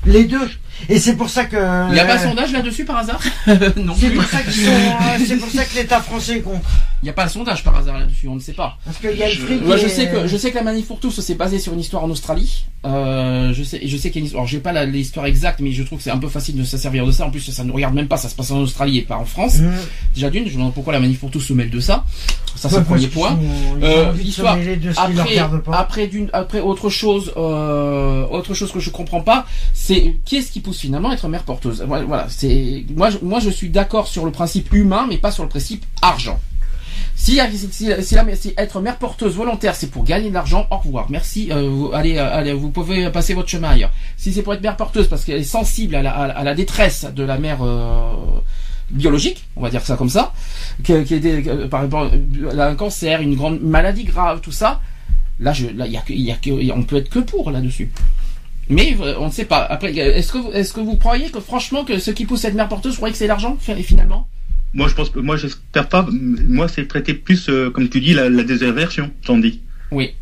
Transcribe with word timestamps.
Les 0.07 0.24
deux. 0.24 0.49
Et 0.89 0.99
c'est 0.99 1.14
pour 1.16 1.31
ça 1.31 1.45
que. 1.45 1.57
Il 1.89 1.95
n'y 1.95 2.01
a 2.01 2.05
pas 2.05 2.14
un 2.14 2.18
sondage 2.29 2.53
là-dessus 2.53 2.85
par 2.85 2.99
hasard? 2.99 3.20
Non. 3.77 3.95
C'est 3.99 4.11
pour 4.11 4.25
ça 4.25 4.43
qu'ils 4.43 4.53
sont. 4.64 4.70
euh, 4.70 5.25
c'est 5.27 5.37
pour 5.37 5.51
ça 5.51 5.64
que 5.64 5.75
l'État 5.75 6.01
français 6.01 6.39
est 6.39 6.41
contre. 6.41 6.68
Il 7.03 7.07
n'y 7.07 7.11
a 7.11 7.14
pas 7.14 7.24
un 7.24 7.28
sondage 7.28 7.64
par 7.64 7.74
hasard 7.76 7.98
là-dessus, 7.98 8.28
on 8.28 8.36
ne 8.36 8.40
sait 8.40 8.53
pas. 8.53 8.78
Parce 8.84 8.98
qu'il 8.98 9.16
y 9.16 9.22
a 9.24 9.28
le 9.28 9.34
fric. 9.34 9.61
Moi, 9.64 9.76
je 9.76 9.86
et- 9.86 9.88
sais 9.88 10.09
que 10.09 10.28
je 10.28 10.36
sais 10.36 10.50
que 10.53 10.57
la 10.57 10.62
manif 10.62 10.86
pour 10.86 11.00
tous 11.00 11.20
c'est 11.20 11.34
basé 11.34 11.59
sur 11.59 11.72
une 11.72 11.80
histoire 11.80 12.05
en 12.05 12.11
Australie. 12.11 12.64
Euh, 12.86 13.53
je 13.53 13.62
sais 13.64 13.80
je 13.84 13.96
sais 13.96 14.11
qu'il 14.11 14.16
y 14.16 14.18
a 14.18 14.20
une 14.20 14.26
histoire. 14.26 14.42
Alors 14.42 14.48
j'ai 14.48 14.61
pas 14.61 14.84
l'histoire 14.84 15.26
exacte, 15.26 15.59
mais 15.61 15.72
je 15.72 15.82
trouve 15.82 15.98
que 15.98 16.05
c'est 16.05 16.11
un 16.12 16.18
peu 16.18 16.28
facile 16.28 16.57
de 16.57 16.62
se 16.64 16.76
servir 16.76 17.05
de 17.05 17.11
ça. 17.11 17.26
En 17.26 17.30
plus, 17.30 17.40
ça 17.40 17.64
ne 17.64 17.72
regarde 17.72 17.94
même 17.94 18.07
pas. 18.07 18.16
Ça 18.18 18.28
se 18.28 18.36
passe 18.36 18.53
en 18.53 18.59
Australie 18.59 18.98
et 18.98 19.03
pas 19.03 19.16
en 19.16 19.24
France. 19.24 19.59
Mmh. 19.59 19.70
Déjà 20.14 20.30
d'une, 20.30 20.44
je 20.46 20.50
me 20.53 20.59
demande 20.59 20.74
pourquoi 20.74 20.92
la 20.92 21.00
manif 21.00 21.18
pour 21.18 21.30
tous 21.32 21.40
se 21.40 21.53
mêle 21.53 21.70
de 21.70 21.80
ça. 21.80 22.05
Ça 22.55 22.68
c'est 22.68 22.76
Ouais, 22.76 22.80
le 22.82 22.86
premier 22.86 23.09
point. 23.09 23.30
sont- 23.30 23.82
Euh, 23.82 24.12
qui 24.12 24.30
leur 25.14 25.61
Après, 25.72 26.07
d'une, 26.07 26.30
après 26.32 26.61
autre 26.61 26.88
chose, 26.88 27.32
euh, 27.36 28.26
autre 28.28 28.55
chose 28.55 28.70
que 28.70 28.78
je 28.80 28.90
comprends 28.90 29.22
pas, 29.22 29.46
c'est 29.74 30.16
qu'est-ce 30.24 30.53
qui 30.53 30.61
pousse 30.61 30.78
finalement 30.78 31.11
à 31.11 31.14
être 31.14 31.26
mère 31.28 31.42
porteuse? 31.42 31.82
Voilà, 31.86 32.05
voilà, 32.05 32.26
c'est 32.28 32.84
moi, 32.94 33.11
je, 33.11 33.18
moi 33.22 33.40
je 33.40 33.50
suis 33.50 33.70
d'accord 33.70 34.07
sur 34.07 34.24
le 34.24 34.30
principe 34.30 34.72
humain, 34.72 35.07
mais 35.09 35.16
pas 35.18 35.30
sur 35.32 35.42
le 35.42 35.48
principe 35.48 35.84
argent. 36.00 36.38
Si, 37.15 37.39
si, 37.53 37.69
si, 37.73 38.17
si 38.37 38.55
être 38.57 38.81
mère 38.81 38.97
porteuse 38.99 39.35
volontaire, 39.37 39.77
c'est 39.77 39.91
pour 39.91 40.03
gagner 40.03 40.29
de 40.29 40.35
l'argent, 40.35 40.67
au 40.71 40.79
revoir, 40.79 41.07
merci. 41.11 41.49
euh, 41.53 41.91
allez, 41.93 42.17
euh, 42.19 42.35
allez, 42.37 42.53
vous 42.53 42.71
pouvez 42.71 43.09
passer 43.11 43.35
votre 43.35 43.49
chemin 43.49 43.71
ailleurs. 43.71 43.93
Si 44.17 44.33
c'est 44.33 44.43
pour 44.43 44.55
être 44.55 44.63
mère 44.63 44.77
porteuse 44.77 45.07
parce 45.09 45.25
qu'elle 45.25 45.41
est 45.41 45.45
sensible 45.45 45.95
à 45.95 46.03
la, 46.03 46.13
détresse 46.55 47.07
de 47.15 47.23
la 47.23 47.39
mère 47.39 47.59
euh, 47.63 48.13
biologique, 48.91 49.45
on 49.57 49.61
va 49.63 49.71
dire 49.71 49.83
ça 49.85 49.97
comme 49.97 50.09
ça, 50.09 50.33
que- 50.83 51.03
qui 51.03 51.15
est 51.15 51.43
que- 51.43 51.67
par 51.67 51.85
exemple, 51.85 52.17
un 52.59 52.75
cancer, 52.75 53.21
une 53.21 53.37
grande 53.37 53.61
maladie 53.61 54.05
grave, 54.05 54.41
tout 54.41 54.53
ça. 54.53 54.81
Là, 55.39 55.53
je, 55.53 55.67
là, 55.69 55.87
y 55.87 55.97
a 55.97 56.03
on 56.75 56.83
peut 56.83 56.97
être 56.97 57.09
que 57.11 57.19
pour 57.21 57.51
là-dessus. 57.51 57.91
Mais 58.69 58.97
euh, 59.01 59.15
on 59.19 59.27
ne 59.27 59.31
sait 59.33 59.45
pas. 59.45 59.59
Après, 59.65 59.95
est-ce 59.95 60.33
que, 60.33 60.39
vous- 60.39 60.97
croyez 60.97 61.31
que 61.31 61.41
franchement 61.41 61.85
que 61.85 61.99
ce 61.99 62.11
qui 62.11 62.25
pousse 62.25 62.45
à 62.45 62.49
être 62.49 62.55
mère 62.55 62.69
porteuse, 62.69 62.97
croyez 62.97 63.13
que 63.13 63.19
c'est 63.19 63.27
l'argent 63.27 63.57
fi- 63.61 63.83
finalement? 63.83 64.27
Moi, 64.75 64.89
je 64.89 64.95
pense 64.95 65.11
que 65.11 65.18
moi, 65.18 65.37
j'espère 65.37 65.89
pas. 65.89 66.07
Moi, 66.11 66.66
c'est 66.68 66.87
traité 66.89 67.14
plus, 67.14 67.49
euh, 67.49 67.70
comme 67.70 67.89
tu 67.89 68.01
dis, 68.01 68.14
la, 68.14 68.29
la 68.31 68.43
désinversion, 68.43 69.11
j'en 69.23 69.39
dis. 69.39 69.61
Oui. 69.91 70.12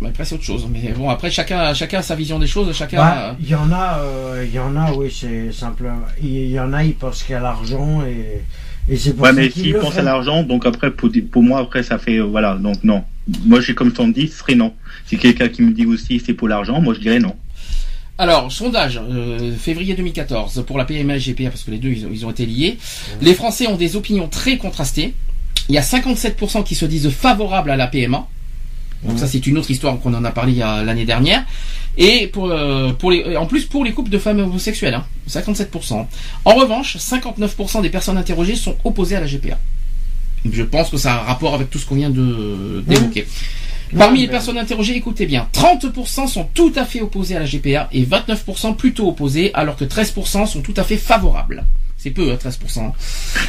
Mais 0.00 0.08
après 0.10 0.24
c'est 0.24 0.36
autre 0.36 0.44
chose. 0.44 0.68
Mais 0.72 0.92
bon, 0.92 1.10
après 1.10 1.28
chacun, 1.28 1.74
chacun 1.74 1.98
a 1.98 2.02
sa 2.02 2.14
vision 2.14 2.38
des 2.38 2.46
choses, 2.46 2.72
chacun. 2.72 2.98
Bah, 2.98 3.36
Il 3.40 3.48
y 3.48 3.56
en 3.56 3.72
a, 3.72 3.98
euh, 3.98 4.44
il 4.46 4.54
y 4.54 4.58
en 4.60 4.76
a, 4.76 4.92
oui, 4.92 5.10
c'est 5.10 5.50
simple. 5.50 5.90
Il 6.22 6.46
y 6.50 6.60
en 6.60 6.72
a, 6.72 6.84
ils 6.84 6.94
pensent 6.94 7.24
qu'il 7.24 7.32
y 7.32 7.36
a 7.36 7.40
l'argent 7.40 8.04
et, 8.06 8.42
et 8.88 8.96
c'est 8.96 9.14
pour 9.14 9.24
Ouais, 9.24 9.30
ça 9.30 9.34
mais 9.34 9.50
s'ils 9.50 9.74
pensent 9.74 9.98
à 9.98 10.02
l'argent, 10.02 10.44
donc 10.44 10.66
après, 10.66 10.92
pour, 10.92 11.10
pour 11.32 11.42
moi, 11.42 11.58
après, 11.58 11.82
ça 11.82 11.98
fait, 11.98 12.18
euh, 12.18 12.22
voilà, 12.24 12.54
donc 12.54 12.84
non. 12.84 13.02
Moi, 13.44 13.60
j'ai 13.60 13.74
comme 13.74 13.92
t'en 13.92 14.06
dis, 14.06 14.28
ce 14.28 14.38
serait 14.38 14.54
non. 14.54 14.72
Si 15.06 15.18
quelqu'un 15.18 15.48
qui 15.48 15.62
me 15.62 15.72
dit 15.72 15.84
aussi 15.84 16.22
c'est 16.24 16.32
pour 16.32 16.46
l'argent, 16.46 16.80
moi, 16.80 16.94
je 16.94 17.00
dirais 17.00 17.18
non. 17.18 17.34
Alors, 18.20 18.50
sondage, 18.50 19.00
euh, 19.00 19.54
février 19.56 19.94
2014, 19.94 20.64
pour 20.66 20.76
la 20.76 20.84
PMA 20.84 21.16
et 21.16 21.20
GPA, 21.20 21.50
parce 21.50 21.62
que 21.62 21.70
les 21.70 21.78
deux, 21.78 21.90
ils 21.90 22.04
ont, 22.04 22.10
ils 22.12 22.26
ont 22.26 22.30
été 22.30 22.46
liés. 22.46 22.76
Les 23.20 23.32
Français 23.32 23.68
ont 23.68 23.76
des 23.76 23.94
opinions 23.94 24.26
très 24.26 24.56
contrastées. 24.56 25.14
Il 25.68 25.76
y 25.76 25.78
a 25.78 25.82
57% 25.82 26.64
qui 26.64 26.74
se 26.74 26.84
disent 26.84 27.10
favorables 27.10 27.70
à 27.70 27.76
la 27.76 27.86
PMA. 27.86 28.26
Donc 29.04 29.20
ça, 29.20 29.28
c'est 29.28 29.46
une 29.46 29.56
autre 29.56 29.70
histoire 29.70 29.96
qu'on 30.00 30.12
en 30.14 30.24
a 30.24 30.32
parlé 30.32 30.54
l'année 30.54 31.04
dernière. 31.04 31.44
Et 31.96 32.26
pour, 32.26 32.50
euh, 32.50 32.92
pour 32.92 33.12
les, 33.12 33.36
en 33.36 33.46
plus 33.46 33.66
pour 33.66 33.84
les 33.84 33.92
couples 33.92 34.10
de 34.10 34.18
femmes 34.18 34.40
homosexuelles, 34.40 34.94
hein, 34.94 35.04
57%. 35.28 36.06
En 36.44 36.54
revanche, 36.54 36.96
59% 36.96 37.82
des 37.82 37.90
personnes 37.90 38.18
interrogées 38.18 38.56
sont 38.56 38.76
opposées 38.82 39.14
à 39.14 39.20
la 39.20 39.26
GPA. 39.26 39.58
Je 40.50 40.62
pense 40.62 40.90
que 40.90 40.96
ça 40.96 41.14
a 41.14 41.20
un 41.20 41.22
rapport 41.22 41.54
avec 41.54 41.70
tout 41.70 41.78
ce 41.78 41.86
qu'on 41.86 41.96
vient 41.96 42.10
de 42.10 42.82
d'évoquer. 42.86 43.26
Parmi 43.96 44.20
les 44.20 44.28
personnes 44.28 44.58
interrogées, 44.58 44.96
écoutez 44.96 45.26
bien, 45.26 45.48
30% 45.52 46.26
sont 46.28 46.44
tout 46.54 46.72
à 46.76 46.84
fait 46.84 47.00
opposés 47.00 47.36
à 47.36 47.40
la 47.40 47.46
GPA 47.46 47.88
et 47.92 48.04
29% 48.04 48.74
plutôt 48.76 49.08
opposés, 49.08 49.50
alors 49.54 49.76
que 49.76 49.84
13% 49.84 50.46
sont 50.46 50.60
tout 50.60 50.74
à 50.76 50.82
fait 50.84 50.96
favorables. 50.96 51.64
C'est 51.96 52.10
peu, 52.10 52.30
hein, 52.30 52.36
13%. 52.36 52.92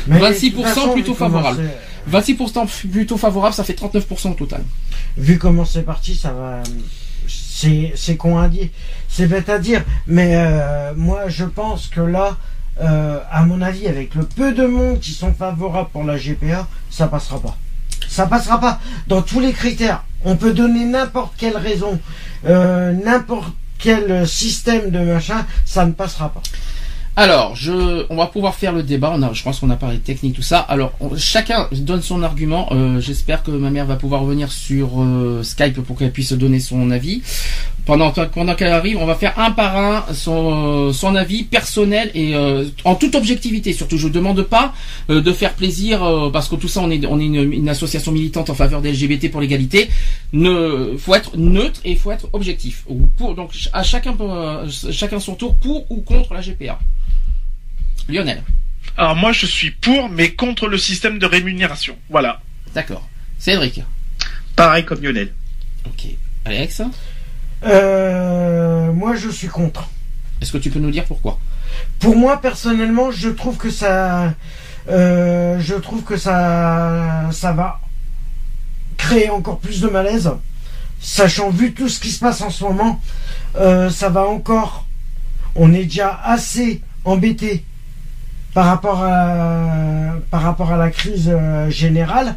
Mais 0.08 0.20
de 0.20 0.26
26% 0.26 0.52
toute 0.56 0.64
façon, 0.66 0.94
plutôt 0.94 1.14
c'est- 1.14 2.10
26% 2.10 2.66
plutôt 2.92 3.18
favorables, 3.18 3.54
ça 3.54 3.64
fait 3.64 3.74
39% 3.74 4.32
au 4.32 4.34
total. 4.34 4.64
Vu 5.18 5.38
comment 5.38 5.66
c'est 5.66 5.84
parti, 5.84 6.16
ça 6.16 6.32
va. 6.32 6.64
C'est 7.28 7.94
c'est 7.96 8.16
con 8.16 8.38
à 8.40 8.48
dire, 8.48 8.70
c'est 9.08 9.28
bête 9.28 9.50
à 9.50 9.60
dire, 9.60 9.84
mais 10.08 10.32
euh, 10.36 10.94
moi 10.96 11.28
je 11.28 11.44
pense 11.46 11.88
que 11.88 12.02
là, 12.02 12.38
euh, 12.82 13.20
à 13.30 13.44
mon 13.46 13.62
avis, 13.62 13.86
avec 13.88 14.16
le 14.16 14.24
peu 14.24 14.54
de 14.54 14.66
monde 14.66 15.00
qui 15.00 15.12
sont 15.12 15.34
favorables 15.34 15.90
pour 15.92 16.04
la 16.04 16.18
GPA, 16.18 16.68
ça 16.90 17.08
passera 17.08 17.40
pas. 17.40 17.58
Ça 18.10 18.26
passera 18.26 18.60
pas. 18.60 18.80
Dans 19.08 19.22
tous 19.22 19.40
les 19.40 19.54
critères, 19.54 20.04
on 20.26 20.36
peut 20.36 20.54
donner 20.54 20.84
n'importe 20.84 21.34
quelle 21.38 21.56
raison, 21.56 22.00
euh, 22.46 22.92
n'importe 22.92 23.54
quel 23.78 24.28
système 24.28 24.90
de 24.90 25.00
machin, 25.00 25.46
ça 25.66 25.86
ne 25.86 25.92
passera 25.92 26.30
pas. 26.30 26.42
Alors, 27.16 27.54
on 28.10 28.16
va 28.16 28.28
pouvoir 28.28 28.56
faire 28.56 28.72
le 28.72 28.82
débat. 28.82 29.14
Je 29.34 29.44
pense 29.44 29.60
qu'on 29.60 29.70
a 29.70 29.76
parlé 29.76 29.98
de 29.98 30.02
technique, 30.02 30.36
tout 30.36 30.42
ça. 30.42 30.60
Alors, 30.60 30.94
chacun 31.18 31.68
donne 31.74 32.02
son 32.02 32.24
argument. 32.24 32.70
Euh, 32.72 33.02
J'espère 33.02 33.44
que 33.44 33.52
ma 33.52 33.70
mère 33.70 33.86
va 33.86 33.98
pouvoir 33.98 34.22
revenir 34.22 34.52
sur 34.54 35.02
euh, 35.02 35.44
Skype 35.44 35.82
pour 35.82 35.98
qu'elle 35.98 36.14
puisse 36.14 36.32
donner 36.32 36.62
son 36.62 36.92
avis. 36.92 37.22
Pendant, 37.90 38.12
pendant 38.12 38.54
qu'elle 38.54 38.72
arrive, 38.72 39.00
on 39.00 39.08
va 39.08 39.16
faire 39.16 39.40
un 39.40 39.50
par 39.50 39.76
un 39.76 40.14
son, 40.14 40.94
son 40.94 41.16
avis 41.16 41.42
personnel 41.42 42.12
et 42.14 42.36
euh, 42.36 42.66
en 42.84 42.94
toute 42.94 43.16
objectivité. 43.16 43.74
Surtout, 43.74 43.98
je 43.98 44.08
ne 44.08 44.14
demande 44.14 44.44
pas 44.44 44.76
euh, 45.10 45.22
de 45.22 45.34
faire 45.34 45.56
plaisir 45.56 46.04
euh, 46.04 46.30
parce 46.30 46.50
que 46.50 46.56
tout 46.56 46.68
ça, 46.68 46.82
on 46.82 46.92
est, 46.92 47.04
on 47.08 47.20
est 47.20 47.26
une, 47.26 47.52
une 47.52 47.68
association 47.68 48.12
militante 48.12 48.52
en 48.52 48.54
faveur 48.54 48.84
des 48.84 48.92
LGBT 48.92 49.32
pour 49.32 49.42
l'égalité. 49.42 49.90
Ne, 50.34 50.98
faut 51.00 51.16
être 51.16 51.36
neutre 51.36 51.82
et 51.84 51.94
il 51.94 51.98
faut 51.98 52.12
être 52.12 52.30
objectif. 52.34 52.84
Ou 52.90 53.08
Pour, 53.18 53.34
donc, 53.34 53.54
à 53.74 53.82
chacun, 53.82 54.16
euh, 54.22 54.70
chacun 54.92 55.20
son 55.20 55.34
tour 55.34 55.56
pour 55.56 55.92
ou 55.92 56.02
contre 56.02 56.36
la 56.36 56.42
GPA. 56.42 56.78
Lionel. 58.08 58.44
Alors 58.98 59.16
moi 59.16 59.32
je 59.32 59.48
suis 59.48 59.72
pour, 59.72 60.10
mais 60.10 60.34
contre 60.34 60.68
le 60.68 60.78
système 60.78 61.18
de 61.18 61.26
rémunération. 61.26 61.98
Voilà. 62.12 62.40
D'accord. 62.76 63.10
Cédric. 63.40 63.82
Pareil 64.56 64.86
comme 64.86 65.02
Lionel. 65.02 65.34
Ok. 65.88 66.06
Alex. 66.46 66.84
Euh, 67.64 68.92
moi 68.94 69.16
je 69.16 69.30
suis 69.30 69.48
contre. 69.48 69.90
Est-ce 70.42 70.52
que 70.52 70.58
tu 70.58 70.70
peux 70.70 70.80
nous 70.80 70.92
dire 70.92 71.06
pourquoi? 71.06 71.38
Pour 72.00 72.16
moi 72.16 72.42
personnellement, 72.42 73.12
je 73.12 73.30
trouve 73.30 73.58
que 73.58 73.70
ça, 73.70 74.34
euh, 74.90 75.60
je 75.60 75.76
trouve 75.76 76.04
que 76.04 76.18
ça, 76.18 77.30
ça 77.32 77.52
va 77.52 77.80
créer 78.98 79.30
encore 79.30 79.60
plus 79.60 79.82
de 79.82 79.88
malaise, 79.88 80.32
sachant 81.02 81.50
vu 81.50 81.74
tout 81.74 81.90
ce 81.90 82.00
qui 82.00 82.10
se 82.10 82.20
passe 82.20 82.42
en 82.42 82.50
ce 82.50 82.64
moment, 82.64 83.02
euh, 83.58 83.90
ça 83.90 84.10
va 84.10 84.26
encore. 84.26 84.86
On 85.56 85.74
est 85.74 85.86
déjà 85.86 86.20
assez 86.24 86.82
embêté 87.06 87.66
par 88.54 88.66
rapport 88.66 89.04
à 89.04 90.16
par 90.32 90.42
rapport 90.42 90.72
à 90.72 90.78
la 90.78 90.90
crise 90.92 91.30
euh, 91.34 91.70
générale. 91.70 92.36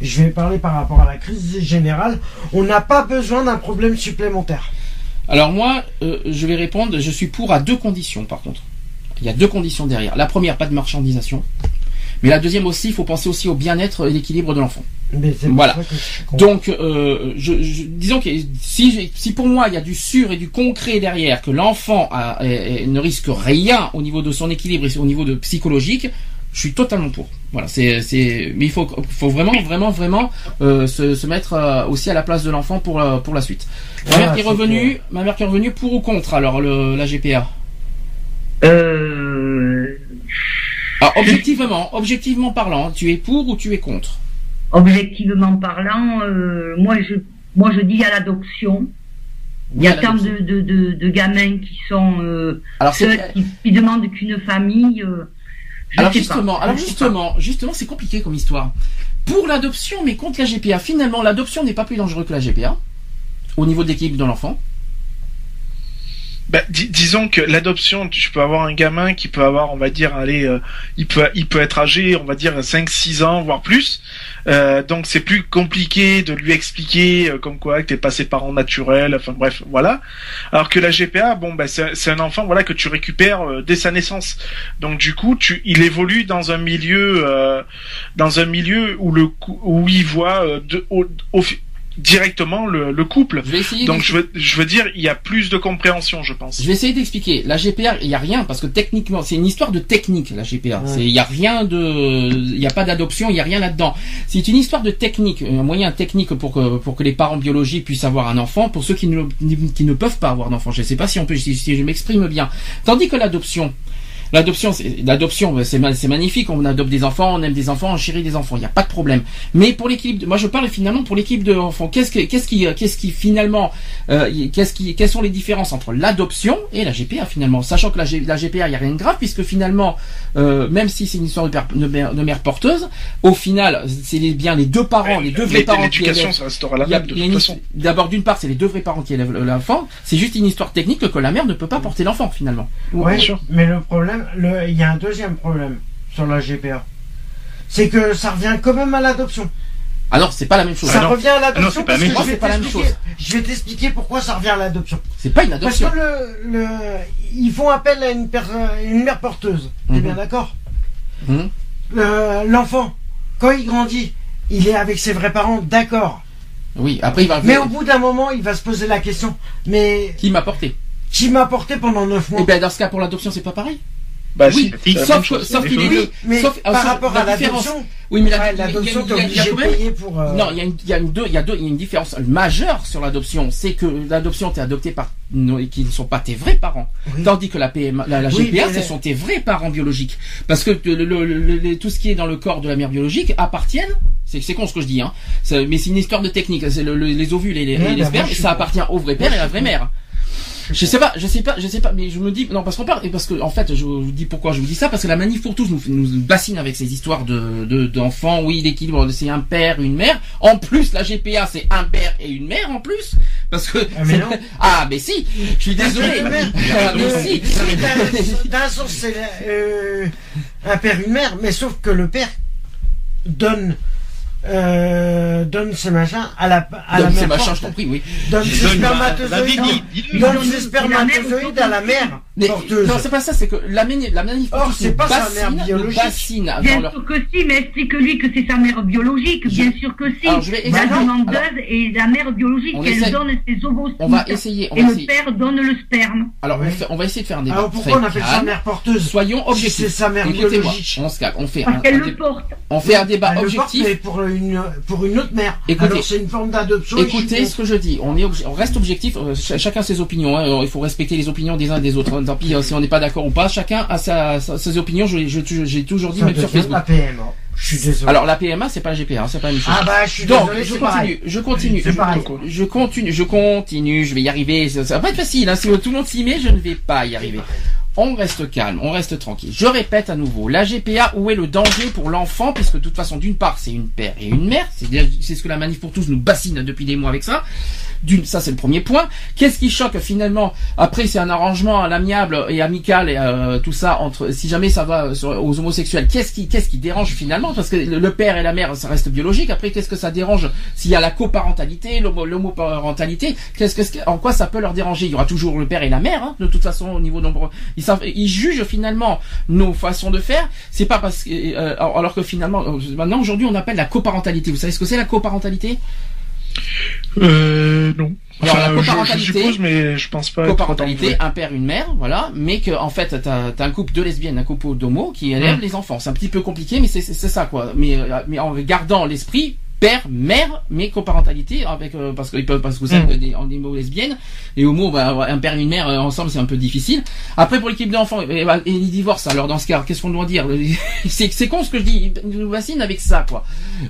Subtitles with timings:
[0.00, 2.18] Je vais parler par rapport à la crise générale.
[2.52, 4.72] On n'a pas besoin d'un problème supplémentaire.
[5.28, 6.98] Alors moi, euh, je vais répondre.
[6.98, 8.62] Je suis pour à deux conditions, par contre.
[9.20, 10.16] Il y a deux conditions derrière.
[10.16, 11.42] La première, pas de marchandisation.
[12.22, 14.84] Mais la deuxième aussi, il faut penser aussi au bien-être et l'équilibre de l'enfant.
[15.54, 15.74] Voilà.
[16.32, 16.36] je.
[16.36, 18.28] Donc, euh, je, je- disons que
[18.60, 22.08] si, pour moi il y a du sûr et du concret derrière, que l'enfant
[22.42, 26.08] ne risque rien au niveau de son équilibre et au niveau de psychologique,
[26.52, 27.28] je suis totalement pour.
[27.52, 30.30] Voilà, c'est, c'est, mais il faut, faut vraiment, vraiment, vraiment
[30.60, 33.40] euh, se, se mettre euh, aussi à la place de l'enfant pour euh, pour la
[33.40, 33.66] suite.
[34.08, 36.96] Ma mère qui est revenue, ma mère qui est revenue pour ou contre alors le,
[36.96, 37.48] la GPA.
[38.64, 39.98] Euh,
[41.00, 44.18] Alors, objectivement, objectivement parlant, tu es pour ou tu es contre?
[44.72, 47.14] Objectivement parlant, euh, moi je
[47.56, 48.86] moi je dis à l'adoption.
[49.76, 53.44] Il y a tant de, de, de, de gamins qui sont euh, Alors seuls, qui,
[53.62, 55.04] qui demandent qu'une famille.
[55.96, 56.12] Alors
[56.76, 58.72] justement, justement, c'est compliqué comme histoire.
[59.24, 62.76] Pour l'adoption, mais contre la GPA, finalement, l'adoption n'est pas plus dangereux que la GPA
[63.56, 64.58] au niveau de l'équilibre de l'enfant.
[66.50, 69.88] Bah, dis- disons que l'adoption, tu peux avoir un gamin qui peut avoir, on va
[69.88, 70.58] dire, allez, euh,
[70.96, 74.02] il peut, il peut être âgé, on va dire 5-6 ans, voire plus.
[74.48, 78.24] Euh, donc c'est plus compliqué de lui expliquer euh, comme quoi que t'es pas ses
[78.24, 79.14] parents naturels.
[79.14, 80.00] Enfin bref, voilà.
[80.50, 83.76] Alors que la GPA, bon, bah, c'est un enfant, voilà, que tu récupères euh, dès
[83.76, 84.36] sa naissance.
[84.80, 87.24] Donc du coup, tu, il évolue dans un milieu,
[88.16, 91.44] dans un milieu où le, où il voit de, au- au-
[92.02, 93.42] directement le, le couple.
[93.44, 93.84] Je vais essayer.
[93.84, 96.60] Donc je veux, je veux dire, il y a plus de compréhension, je pense.
[96.60, 97.42] Je vais essayer d'expliquer.
[97.44, 100.42] La GPA, il y a rien parce que techniquement, c'est une histoire de technique la
[100.42, 100.80] GPA.
[100.80, 100.86] Ouais.
[100.86, 103.58] C'est il y a rien de, il y a pas d'adoption, il y a rien
[103.58, 103.94] là-dedans.
[104.26, 107.84] C'est une histoire de technique, un moyen technique pour que pour que les parents biologiques
[107.84, 108.68] puissent avoir un enfant.
[108.68, 109.24] Pour ceux qui ne
[109.74, 111.82] qui ne peuvent pas avoir d'enfant, je sais pas si on peut si, si je
[111.82, 112.48] m'exprime bien.
[112.84, 113.72] Tandis que l'adoption.
[114.32, 116.50] L'adoption, c'est l'adoption, c'est ma- c'est magnifique.
[116.50, 118.56] On adopte des enfants, on aime des enfants, on chérit des enfants.
[118.56, 119.22] Il n'y a pas de problème.
[119.54, 121.88] Mais pour l'équipe, de- moi je parle finalement pour l'équipe de enfants.
[121.88, 123.72] Qu'est-ce que, qu'est-ce qui, qu'est-ce qui finalement,
[124.10, 127.98] euh, qu'est-ce qui, quelles sont les différences entre l'adoption et la GPA finalement, sachant que
[127.98, 129.96] la, G- la GPA, il y a rien de grave puisque finalement,
[130.36, 132.88] euh, même si c'est une histoire de, père- de mère, de mère porteuse,
[133.22, 136.36] au final, c'est les- bien les deux parents, les deux vrais parents qui L'éducation, élèvent-
[136.36, 137.58] ça restera la il y a- même de toute façon.
[137.74, 139.88] D'abord, d'une part, c'est les deux vrais parents qui élèvent l'enfant.
[140.04, 142.68] C'est juste une histoire technique que la mère ne peut pas porter l'enfant finalement.
[142.92, 143.40] Ouais, bien sûr.
[143.48, 145.78] mais le problème, le- il y a un deuxième problème
[146.14, 146.84] sur la GPA.
[147.68, 149.48] C'est que ça revient quand même à l'adoption.
[150.12, 150.90] Alors, c'est pas la même chose.
[150.90, 151.10] ça non.
[151.10, 152.24] revient à Ah non, l'adoption c'est pas la parce même que chose.
[152.24, 152.96] je vais C'est pas la même t'expliquer- chose.
[153.18, 155.00] Je vais t'expliquer pourquoi ça revient à l'adoption.
[155.18, 155.90] C'est pas une Parce adoption.
[155.90, 156.66] que le, le,
[157.32, 159.70] ils font appel à une, personne, une mère porteuse.
[159.86, 160.00] T'es Mhm.
[160.00, 160.56] bien d'accord
[161.28, 161.48] Mhm.
[161.94, 162.94] Le- L'enfant,
[163.38, 164.12] quand il grandit,
[164.50, 166.22] il est avec ses vrais parents, d'accord.
[166.74, 166.98] Oui.
[167.02, 167.40] Après, il va.
[167.42, 169.36] Mais au bout d'un moment, il va se poser la question.
[169.66, 170.76] Mais Qui m'a porté
[171.12, 173.50] qui m'a porté pendant 9 Et mois ben dans ce cas pour l'adoption c'est pas
[173.50, 173.80] pareil.
[174.36, 175.46] Bah Oui, si, la sauf, chose.
[175.48, 176.10] sauf qu'il est deux.
[176.24, 179.20] Mais sauf, par sauf rapport la à l'adoption, Oui, mais la- l'adoption, il y t'es
[179.20, 180.20] a- il y a quand même- pour.
[180.20, 181.54] euh, Non, il y a une, il y a une deux, il y a deux,
[181.56, 183.50] il y a une différence majeure sur l'adoption.
[183.50, 185.10] C'est que l'adoption t'es adopté par
[185.60, 187.22] et qui ne sont pas tes vrais parents, Oui.
[187.24, 190.18] tandis que la PMA, la, la Oui, GPA, mais- ce sont tes vrais parents biologiques.
[190.48, 192.88] Parce que le- le- le- tout ce qui est dans le corps de la mère
[192.88, 193.94] biologique appartiennent.
[194.26, 195.12] C'est con ce que je dis, hein.
[195.68, 196.64] Mais c'est une histoire de technique.
[196.70, 198.98] C'est le- le- les ovules et les, Ouais, et les bah, spermes, ça appartient au
[198.98, 199.90] vrai père et à la vraie mère.
[200.72, 202.76] Je sais pas, je sais pas, je sais pas, mais je me dis non parce
[202.76, 204.88] qu'on parle et parce que en fait je vous dis pourquoi je vous dis ça
[204.88, 208.42] parce que la manif pour tous nous, nous bassine avec ces histoires de de- d'enfants,
[208.42, 212.28] oui l'équilibre c'est un père une mère, en plus la GPA c'est un père et
[212.30, 213.14] une mère en plus.
[213.50, 214.30] Parce que Ah, mais non.
[214.60, 215.26] ah mais si,
[215.58, 217.40] je suis désolé, Ah, mais Euh, si,
[217.76, 219.14] d'un- D'un sens, c'est
[219.46, 220.06] euh,
[220.64, 222.28] un père, une mère, mais sauf que le père
[223.26, 223.74] donne,
[224.46, 227.28] euh, donne ses machins à la, à la Donc, c'est mère.
[227.28, 227.56] machin, porte.
[227.56, 228.02] je t'en prie, oui.
[228.30, 229.60] Donne ses Donne- bah, spermatozoïdes.
[230.14, 232.88] Donne Donne- c'est spermatozoïdes la à la mère Mais, porteuse.
[232.88, 235.64] non, c'est pas ça, c'est que la, mani- la manif Or, c'est pas sa mère
[235.64, 235.96] biologique.
[236.02, 239.94] bassine Bien leur sûr que si, mais explique-lui que c'est sa mère biologique, bien sûr
[239.96, 240.26] que si.
[240.28, 243.64] Alors, je vais la demandeuse Alors, et la mère biologique, on elle essaie- donne ses
[243.64, 243.96] ovocytes.
[244.00, 245.06] on va essayer, on et va le essayer.
[245.06, 246.30] père donne le sperme.
[246.42, 246.70] Alors on, Ouais.
[246.70, 247.56] fait- on va essayer de faire un débat.
[247.58, 248.46] Alors pourquoi on appelle ça calme.
[248.46, 249.74] mère porteuse Soyons Si objectifs.
[249.74, 250.98] c'est sa mère biologique.
[251.02, 252.44] on se calme, on fait Parce un, le porte.
[252.70, 253.84] on fait un débat Elle le porte, objectif.
[253.86, 255.58] mais pour une, pour une autre mère.
[255.68, 255.90] Écoutez.
[255.90, 256.96] Alors c'est une forme d'adoption.
[256.98, 257.98] Écoutez ce que je dis.
[258.02, 258.24] On est,
[258.56, 259.16] reste objectif.
[259.16, 260.36] euh, ch- chacun ses opinions.
[260.36, 260.60] hein.
[260.62, 262.20] Il faut respecter les opinions des uns et des autres.
[262.30, 262.34] Hein.
[262.34, 263.48] Tant pis hein, si on n'est pas d'accord ou pas.
[263.48, 265.06] Chacun a sa, sa- ses opinions.
[265.06, 266.72] Je, je- je- j'ai toujours dit Ça même sur Facebook.
[266.72, 267.34] la PMA.
[267.56, 268.08] Je suis désolé.
[268.08, 269.74] Alors la PMA c'est pas la GPA, hein, c'est pas la même chose.
[269.78, 271.82] ah bah je suis Donc, désolé, je continue, je continue,
[272.46, 274.68] je, continue, je continue, je vais y arriver.
[274.70, 275.56] Ça, ça va pas être facile, hein.
[275.56, 277.40] si tout le monde s'y met, je ne vais pas y arriver.
[277.96, 279.50] On reste calme, on reste tranquille.
[279.52, 282.52] Je répète à nouveau, la GPA, où est le danger pour l'enfant?
[282.54, 285.48] Puisque de toute façon, d'une part, c'est une père et une mère, c'est ce que
[285.48, 287.42] la manif pour tous nous bassine depuis des mois avec ça.
[288.02, 289.08] D'une, ça c'est le premier point.
[289.36, 293.72] Qu'est-ce qui choque finalement Après, c'est un arrangement à l'amiable et amical et euh, tout
[293.72, 294.30] ça entre.
[294.32, 297.52] Si jamais ça va sur- aux homosexuels, qu'est-ce qui, qu'est-ce qui dérange finalement?
[297.52, 299.50] Parce que le, père et la mère, ça reste biologique.
[299.50, 303.36] Après, qu'est-ce que ça dérange s'il y a la coparentalité, l'homo- l'homoparentalité?
[303.56, 305.06] Qu'est-ce que, en quoi ça peut leur déranger?
[305.06, 307.20] Il y aura toujours le père et la mère, hein, de toute façon au niveau
[307.20, 307.50] nombre.
[307.76, 307.84] Ils
[308.14, 310.48] ils jugent finalement nos façons de faire.
[310.70, 314.50] C'est pas parce que, euh, alors que finalement, euh, maintenant aujourd'hui, on appelle la coparentalité.
[314.50, 315.78] Vous savez ce que c'est la coparentalité?
[317.18, 318.12] Euh, non.
[318.42, 320.46] Alors, la Enfin, je- suppose, mais je pense pas.
[320.46, 324.00] coparentalité, un père, une mère, voilà, mais que en fait t'as as un couple de
[324.02, 325.60] lesbiennes, un couple d'homo qui élève Mm.
[325.60, 325.98] les enfants.
[325.98, 327.72] C'est un petit peu compliqué, mais c'est ça quoi.
[327.76, 332.60] Mais euh, mais en gardant l'esprit père, mère, mais coparentalité avec euh, parce qu'ils peuvent
[332.60, 333.16] parce que vous êtes Mm.
[333.16, 334.18] des, en homo lesbiennes
[334.56, 337.02] et homo, bah, un père et une mère euh, ensemble c'est un peu difficile.
[337.38, 340.10] Après pour l'équipe d'enfants et, bah, et les divorces, alors dans ce cas, qu'est-ce qu'on
[340.10, 340.46] doit dire?
[341.08, 342.12] C'est c'est con ce que je dis.
[342.30, 343.44] Ils nous vaccinent avec ça quoi.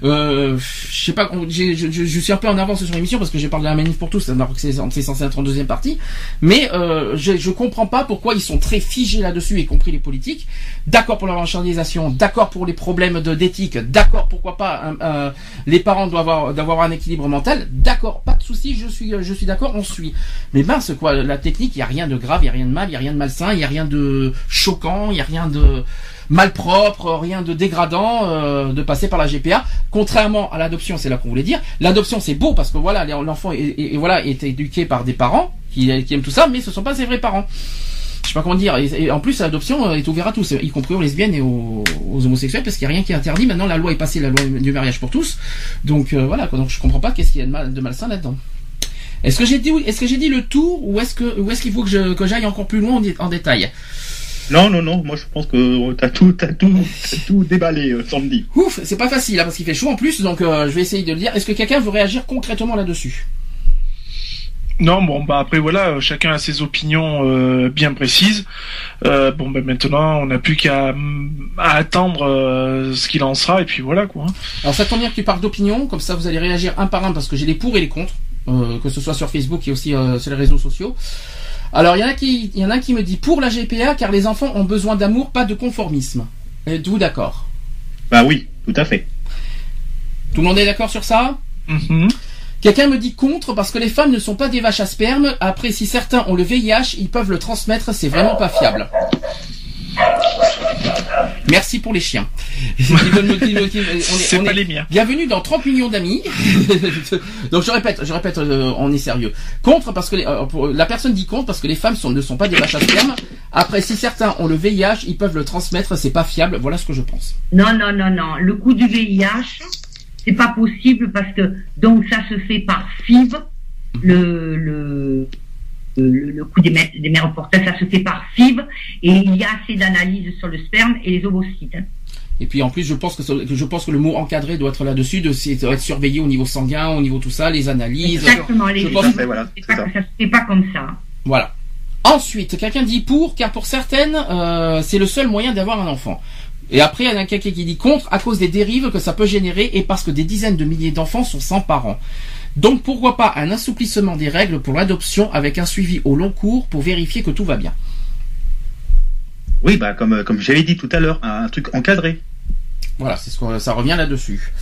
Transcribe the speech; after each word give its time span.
Euh, 0.05 0.57
je 0.59 1.05
sais 1.07 1.12
pas, 1.12 1.28
je, 1.49 1.74
je, 1.74 1.91
je 2.05 2.20
suis 2.20 2.32
un 2.32 2.36
peu 2.36 2.49
en 2.49 2.57
avance 2.57 2.84
sur 2.84 2.95
l'émission 2.95 3.18
parce 3.18 3.30
que 3.30 3.38
j'ai 3.38 3.49
parlé 3.49 3.64
de 3.64 3.70
la 3.70 3.74
manif 3.74 3.99
pour 3.99 4.11
tous, 4.11 4.28
alors 4.28 4.55
que 4.55 4.61
c'est 4.61 4.72
c'est 4.91 5.03
censé 5.03 5.24
être 5.24 5.38
en 5.38 5.43
deuxième 5.43 5.66
partie. 5.66 5.99
Mais 6.41 6.70
euh, 6.72 7.16
je, 7.16 7.36
je 7.36 7.51
comprends 7.51 7.86
pas 7.86 8.05
pourquoi 8.05 8.34
ils 8.34 8.41
sont 8.41 8.59
très 8.59 8.78
figés 8.80 9.20
là-dessus, 9.20 9.59
y 9.59 9.66
compris 9.66 9.91
les 9.91 9.99
politiques. 9.99 10.47
D'accord 10.86 11.18
pour 11.18 11.26
la 11.26 11.34
marchandisation, 11.34 12.11
d'accord 12.11 12.51
pour 12.51 12.64
les 12.64 12.72
problèmes 12.74 13.20
de 13.20 13.34
d'éthique, 13.34 13.76
d'accord 13.78 14.28
pourquoi 14.28 14.57
pas 14.57 14.82
un- 15.01 15.32
parents 15.81 16.07
doivent 16.07 16.28
avoir 16.28 16.55
d'avoir 16.55 16.83
un 16.83 16.91
équilibre 16.91 17.28
mental, 17.28 17.68
d'accord, 17.70 18.20
pas 18.20 18.35
de 18.35 18.43
souci, 18.43 18.74
je 18.74 18.87
suis 18.87 19.12
je 19.20 19.35
suis 19.35 19.47
d'accord, 19.47 19.72
on 19.74 19.83
suit. 19.83 20.14
Mais 20.55 20.62
mince 20.62 20.93
quoi, 20.99 21.14
la 21.14 21.39
technique, 21.39 21.76
il 21.76 21.81
y 21.81 21.83
a 21.83 21.87
rien 21.87 22.07
de 22.07 22.16
grave, 22.16 22.41
il 22.43 22.47
y 22.47 22.49
a 22.49 22.53
rien 22.53 22.66
de 22.66 22.72
mal, 22.72 22.89
il 22.89 22.93
y 22.93 22.97
a 22.97 22.99
rien 22.99 23.12
de 23.12 23.18
malsain, 23.18 23.53
il 23.53 23.59
y 23.59 23.64
a 23.64 23.68
rien 23.68 23.85
de 23.85 24.33
choquant, 24.49 25.11
il 25.11 25.16
y 25.16 25.20
a 25.20 25.24
rien 25.24 25.47
de 25.47 25.85
malpropre, 26.31 27.18
rien 27.20 27.43
de 27.43 27.53
dégradant 27.53 28.20
euh, 28.24 28.72
de 28.72 28.83
passer 28.83 29.09
par 29.09 29.18
la 29.18 29.26
GPA. 29.26 29.64
Contrairement 29.91 30.51
à 30.53 30.59
l'adoption, 30.59 30.97
c'est 30.97 31.09
là 31.09 31.18
qu'on 31.18 31.28
voulait 31.28 31.43
dire. 31.43 31.61
L'adoption, 31.81 32.20
c'est 32.20 32.35
beau 32.35 32.55
parce 32.55 32.70
que 32.70 32.78
voilà, 32.78 33.05
l'enfant 33.05 33.53
est, 33.53 34.43
éduqué 34.43 34.87
par 34.87 35.05
des 35.05 35.12
parents 35.12 35.53
qui, 35.72 36.05
qui 36.05 36.14
aiment 36.14 36.22
tout 36.22 36.31
ça, 36.31 36.47
mais 36.47 36.61
ce 36.61 36.70
sont 36.70 36.83
pas 36.83 36.95
ses 36.95 37.05
vrais 37.05 37.18
parents. 37.18 37.47
Je 38.31 38.35
sais 38.35 38.39
pas 38.39 38.45
comment 38.45 38.55
dire. 38.55 38.76
Et, 38.76 38.87
et 39.03 39.11
en 39.11 39.18
plus, 39.18 39.41
l'adoption 39.41 39.89
euh, 39.89 39.95
est 39.95 40.07
ouverte 40.07 40.28
à 40.28 40.33
tous, 40.33 40.53
y 40.53 40.68
compris 40.68 40.95
aux 40.95 41.01
lesbiennes 41.01 41.35
et 41.35 41.41
aux, 41.41 41.83
aux 42.12 42.24
homosexuels, 42.26 42.62
parce 42.62 42.76
qu'il 42.76 42.87
n'y 42.87 42.93
a 42.93 42.95
rien 42.95 43.03
qui 43.03 43.11
est 43.11 43.16
interdit. 43.16 43.45
Maintenant, 43.45 43.66
la 43.66 43.76
loi 43.76 43.91
est 43.91 43.97
passée, 43.97 44.20
la 44.20 44.28
loi 44.28 44.39
du 44.45 44.70
mariage 44.70 45.01
pour 45.01 45.11
tous. 45.11 45.37
Donc 45.85 46.12
euh, 46.12 46.26
voilà. 46.26 46.47
quoi. 46.47 46.57
Donc 46.57 46.70
je 46.70 46.78
comprends 46.78 47.01
pas 47.01 47.11
qu'est-ce 47.11 47.33
qu'il 47.33 47.41
y 47.41 47.43
a 47.43 47.47
de, 47.49 47.51
mal, 47.51 47.74
de 47.74 47.81
malsain 47.81 48.07
là-dedans. 48.07 48.37
Est-ce 49.24 49.37
que 49.37 49.45
j'ai 49.45 49.59
dit, 49.59 49.72
est-ce 49.85 49.99
que 49.99 50.07
j'ai 50.07 50.16
dit 50.16 50.28
le 50.28 50.43
tour, 50.43 50.78
ou 50.87 51.01
est-ce 51.01 51.12
que, 51.16 51.41
ou 51.41 51.51
est-ce 51.51 51.61
qu'il 51.61 51.72
faut 51.72 51.83
que 51.83 51.91
je- 51.91 52.12
que 52.14 52.24
j'aille 52.24 52.47
encore 52.47 52.68
plus 52.68 52.78
loin 52.78 52.99
en, 52.99 53.01
dé- 53.01 53.16
en 53.18 53.28
détail? 53.28 53.68
Non, 54.53 54.70
non, 54.70 54.81
non, 54.81 55.03
moi 55.05 55.16
je 55.16 55.24
pense 55.35 55.47
que 55.47 55.93
t'as 55.95 56.09
tout, 56.11 56.33
t'as 56.33 56.53
tout, 56.53 56.72
t'as 57.11 57.16
tout 57.26 57.43
déballé, 57.43 57.91
euh, 57.91 58.05
Sandy. 58.09 58.47
Ouf, 58.55 58.78
c'est 58.85 58.97
pas 58.97 59.09
facile 59.09 59.41
hein, 59.41 59.45
parce 59.45 59.57
qu'il 59.57 59.66
fait 59.66 59.74
chaud 59.74 59.89
en 59.89 59.97
plus, 59.97 60.20
donc 60.22 60.41
euh, 60.41 60.66
je 60.66 60.70
vais 60.72 60.83
essayer 60.83 61.03
de 61.03 61.12
le 61.12 61.18
dire. 61.18 61.35
Est-ce 61.35 61.47
que 61.47 61.53
quelqu'un 61.53 61.81
veut 61.81 61.91
réagir 61.91 62.26
concrètement 62.26 62.76
là-dessus? 62.76 63.26
Non, 64.81 65.03
bon, 65.03 65.22
bah 65.22 65.39
après 65.39 65.59
voilà, 65.59 65.89
euh, 65.89 66.01
chacun 66.01 66.33
a 66.33 66.39
ses 66.39 66.62
opinions 66.62 67.20
euh, 67.24 67.68
bien 67.68 67.93
précises. 67.93 68.47
Euh, 69.05 69.31
bon, 69.31 69.51
ben 69.51 69.62
maintenant, 69.62 70.20
on 70.22 70.26
n'a 70.26 70.39
plus 70.39 70.57
qu'à 70.57 70.95
à 71.59 71.76
attendre 71.76 72.26
euh, 72.26 72.95
ce 72.95 73.07
qu'il 73.09 73.22
en 73.22 73.35
sera, 73.35 73.61
et 73.61 73.66
puis 73.66 73.83
voilà 73.83 74.07
quoi. 74.07 74.24
Alors 74.62 74.74
ça 74.74 74.87
tombe 74.87 75.01
bien 75.01 75.11
que 75.11 75.14
tu 75.14 75.22
parles 75.22 75.41
d'opinion, 75.41 75.87
comme 75.87 76.01
ça 76.01 76.14
vous 76.14 76.26
allez 76.26 76.39
réagir 76.39 76.72
un 76.78 76.87
par 76.87 77.05
un 77.05 77.12
parce 77.12 77.28
que 77.28 77.37
j'ai 77.37 77.45
les 77.45 77.55
pour 77.55 77.76
et 77.76 77.81
les 77.81 77.89
contre, 77.89 78.14
euh, 78.49 78.78
que 78.83 78.89
ce 78.89 79.03
soit 79.03 79.12
sur 79.14 79.28
Facebook 79.28 79.68
et 79.68 79.72
aussi 79.72 79.95
euh, 79.95 80.18
sur 80.18 80.31
les 80.31 80.37
réseaux 80.39 80.59
sociaux. 80.59 80.97
Alors 81.74 81.97
il 81.97 82.01
y 82.01 82.05
en 82.05 82.09
a 82.09 82.14
qui, 82.14 82.51
il 82.55 82.61
y 82.61 82.64
en 82.64 82.70
a 82.70 82.76
un 82.76 82.78
qui 82.81 82.95
me 82.95 83.03
dit 83.03 83.16
pour 83.16 83.41
la 83.43 83.51
GPA 83.51 83.95
car 83.95 84.11
les 84.11 84.26
enfants 84.26 84.53
ont 84.55 84.64
besoin 84.64 84.97
d'amour, 84.97 85.31
pas 85.31 85.45
de 85.45 85.55
conformisme. 85.55 86.26
Êtes-vous 86.66 86.99
d'accord? 86.99 87.47
Bah 88.11 88.24
oui, 88.24 88.49
tout 88.66 88.74
à 88.76 88.85
fait. 88.87 89.07
Tout 90.35 90.41
le 90.41 90.49
monde 90.49 90.59
est 90.59 90.64
d'accord 90.64 90.91
sur 90.91 91.05
ça? 91.05 91.39
Mhm. 91.68 92.09
Quelqu'un 92.61 92.89
me 92.89 92.99
dit 92.99 93.15
contre 93.15 93.55
parce 93.55 93.71
que 93.71 93.79
les 93.79 93.89
femmes 93.89 94.11
ne 94.13 94.19
sont 94.19 94.35
pas 94.37 94.49
des 94.49 94.61
vaches 94.61 94.81
à 94.81 94.87
sperme. 94.87 95.35
Après, 95.41 95.73
si 95.73 95.87
certains 95.87 96.25
ont 96.29 96.35
le 96.35 96.43
VIH, 96.43 96.97
ils 96.99 97.09
peuvent 97.09 97.31
le 97.31 97.39
transmettre. 97.39 97.95
C'est 97.95 98.09
vraiment 98.09 98.37
pas 98.37 98.49
fiable. 98.51 98.89
Merci 101.51 101.79
pour 101.81 101.93
les 101.95 102.01
chiens. 102.01 102.29
C'est 102.79 104.45
pas 104.45 104.51
est- 104.51 104.55
les 104.55 104.65
miens. 104.67 104.87
Bienvenue 104.91 105.27
dans 105.27 105.41
30 105.41 105.65
millions 105.67 105.89
d'amis. 105.89 106.23
Donc 107.51 107.63
je 107.63 107.71
répète, 107.71 108.01
je 108.05 108.13
répète, 108.13 108.39
euh, 108.39 108.73
on 108.77 108.93
est 108.93 108.99
sérieux. 108.99 109.33
Contre 109.63 109.93
parce 109.93 110.11
que 110.11 110.17
les- 110.17 110.27
euh, 110.27 110.45
pour- 110.45 110.69
la 110.69 110.87
personne 110.87 111.15
dit 111.15 111.27
contre 111.27 111.47
parce 111.47 111.61
que 111.61 111.67
les 111.67 111.75
femmes 111.75 111.97
sont, 111.97 112.11
ne 112.11 112.21
sont 112.21 112.37
pas 112.37 112.47
des 112.49 112.57
vaches 112.57 112.75
à 112.77 112.81
sperme. 112.81 113.15
Après, 113.53 113.81
si 113.81 113.97
certains 113.97 114.37
ont 114.39 114.47
le 114.47 114.55
VIH, 114.55 115.07
ils 115.09 115.17
peuvent 115.17 115.35
le 115.35 115.45
transmettre. 115.45 115.97
C'est 115.97 116.11
pas 116.11 116.25
fiable. 116.25 116.59
Voilà 116.61 116.77
ce 116.79 116.85
que 116.87 116.93
je 116.93 117.03
pense. 117.03 117.35
Non, 117.53 117.73
non, 117.73 117.93
non, 117.93 118.11
non. 118.11 118.35
Le 118.39 118.55
coup 118.55 118.75
du 118.75 118.87
VIH, 118.87 119.61
c'est 120.25 120.33
pas 120.33 120.49
possible 120.49 121.11
parce 121.12 121.33
que 121.35 121.55
donc 121.77 122.05
ça 122.09 122.18
se 122.29 122.39
fait 122.41 122.61
par 122.61 122.89
FIV, 123.05 123.37
le 124.03 124.57
le 124.57 125.29
le, 125.97 126.31
le 126.31 126.45
coup 126.45 126.61
des, 126.61 126.71
mères- 126.71 126.91
des 126.99 127.11
mères 127.11 127.33
porteuses, 127.35 127.64
ça 127.64 127.77
se 127.79 127.85
fait 127.85 127.99
par 128.01 128.25
FIV 128.35 128.61
et 129.03 129.11
il 129.11 129.37
y 129.37 129.45
a 129.45 129.49
assez 129.62 129.75
d'analyses 129.75 130.33
sur 130.39 130.49
le 130.49 130.59
sperme 130.59 130.97
et 131.05 131.18
les 131.18 131.27
ovocytes. 131.27 131.75
hein. 131.75 131.83
Et 132.43 132.47
puis 132.47 132.62
en 132.62 132.71
plus, 132.71 132.85
je 132.85 132.95
pense 132.95 133.16
que, 133.16 133.23
je 133.55 133.64
pense 133.66 133.85
que 133.85 133.91
le 133.91 133.99
mot 133.99 134.14
encadré 134.16 134.57
doit 134.57 134.71
être 134.71 134.85
là-dessus, 134.85 135.21
de 135.21 135.33
doit 135.61 135.75
être 135.75 135.81
surveillé 135.81 136.21
au 136.21 136.27
niveau 136.27 136.47
sanguin, 136.47 136.89
au 136.91 137.03
niveau 137.03 137.18
tout 137.18 137.29
ça, 137.31 137.51
les 137.51 137.68
analyses. 137.68 138.23
Exactement. 138.25 138.68
Les 138.68 138.81
Je 138.81 138.89
pense- 138.89 139.05
à 139.05 139.12
fait, 139.12 139.27
voilà, 139.27 139.47
c'est 139.55 139.62
c'est 139.62 139.66
pas 139.66 139.77
ça. 139.77 139.83
que 139.85 139.93
ça 139.93 140.01
se 140.03 140.07
fait 140.18 140.27
pas 140.29 140.41
comme 140.47 140.64
ça. 140.73 140.87
Voilà. 141.27 141.55
Ensuite, 142.03 142.57
quelqu'un 142.57 142.83
dit 142.85 143.01
pour, 143.01 143.35
car 143.35 143.53
pour 143.53 143.66
certaines, 143.66 144.16
euh, 144.31 144.81
c'est 144.83 144.99
le 144.99 145.05
seul 145.05 145.29
moyen 145.29 145.53
d'avoir 145.53 145.83
un 145.83 145.87
enfant. 145.87 146.23
Et 146.73 146.81
après, 146.81 147.05
il 147.05 147.11
y 147.11 147.12
en 147.14 147.18
a 147.18 147.25
quelqu'un 147.27 147.51
qui 147.51 147.64
dit 147.64 147.77
contre, 147.77 148.09
à 148.12 148.18
cause 148.18 148.39
des 148.39 148.49
dérives 148.49 148.91
que 148.91 148.99
ça 148.99 149.12
peut 149.12 149.27
générer 149.27 149.71
et 149.75 149.83
parce 149.83 150.03
que 150.05 150.11
des 150.11 150.25
dizaines 150.25 150.57
de 150.57 150.64
milliers 150.64 150.93
d'enfants 150.93 151.25
sont 151.25 151.41
sans 151.41 151.61
parents. 151.61 151.99
Donc 152.57 152.83
pourquoi 152.83 153.16
pas 153.16 153.33
un 153.37 153.51
assouplissement 153.51 154.16
des 154.16 154.29
règles 154.29 154.61
pour 154.61 154.75
l'adoption 154.75 155.33
avec 155.33 155.59
un 155.59 155.66
suivi 155.66 156.01
au 156.05 156.14
long 156.16 156.31
cours 156.31 156.66
pour 156.68 156.83
vérifier 156.83 157.23
que 157.23 157.31
tout 157.31 157.45
va 157.45 157.57
bien? 157.57 157.73
Oui, 159.62 159.77
bah 159.77 159.93
comme 159.95 160.14
euh, 160.14 160.25
comme 160.25 160.41
j'avais 160.41 160.62
dit 160.62 160.77
tout 160.77 160.89
à 160.93 161.01
l'heure, 161.01 161.18
un, 161.23 161.45
un 161.45 161.49
truc 161.49 161.75
encadré. 161.75 162.21
Voilà, 162.99 163.16
c'est 163.16 163.31
ce 163.31 163.39
qu'on- 163.39 163.59
ça 163.59 163.73
revient 163.75 163.95
là-dessus. 163.97 164.53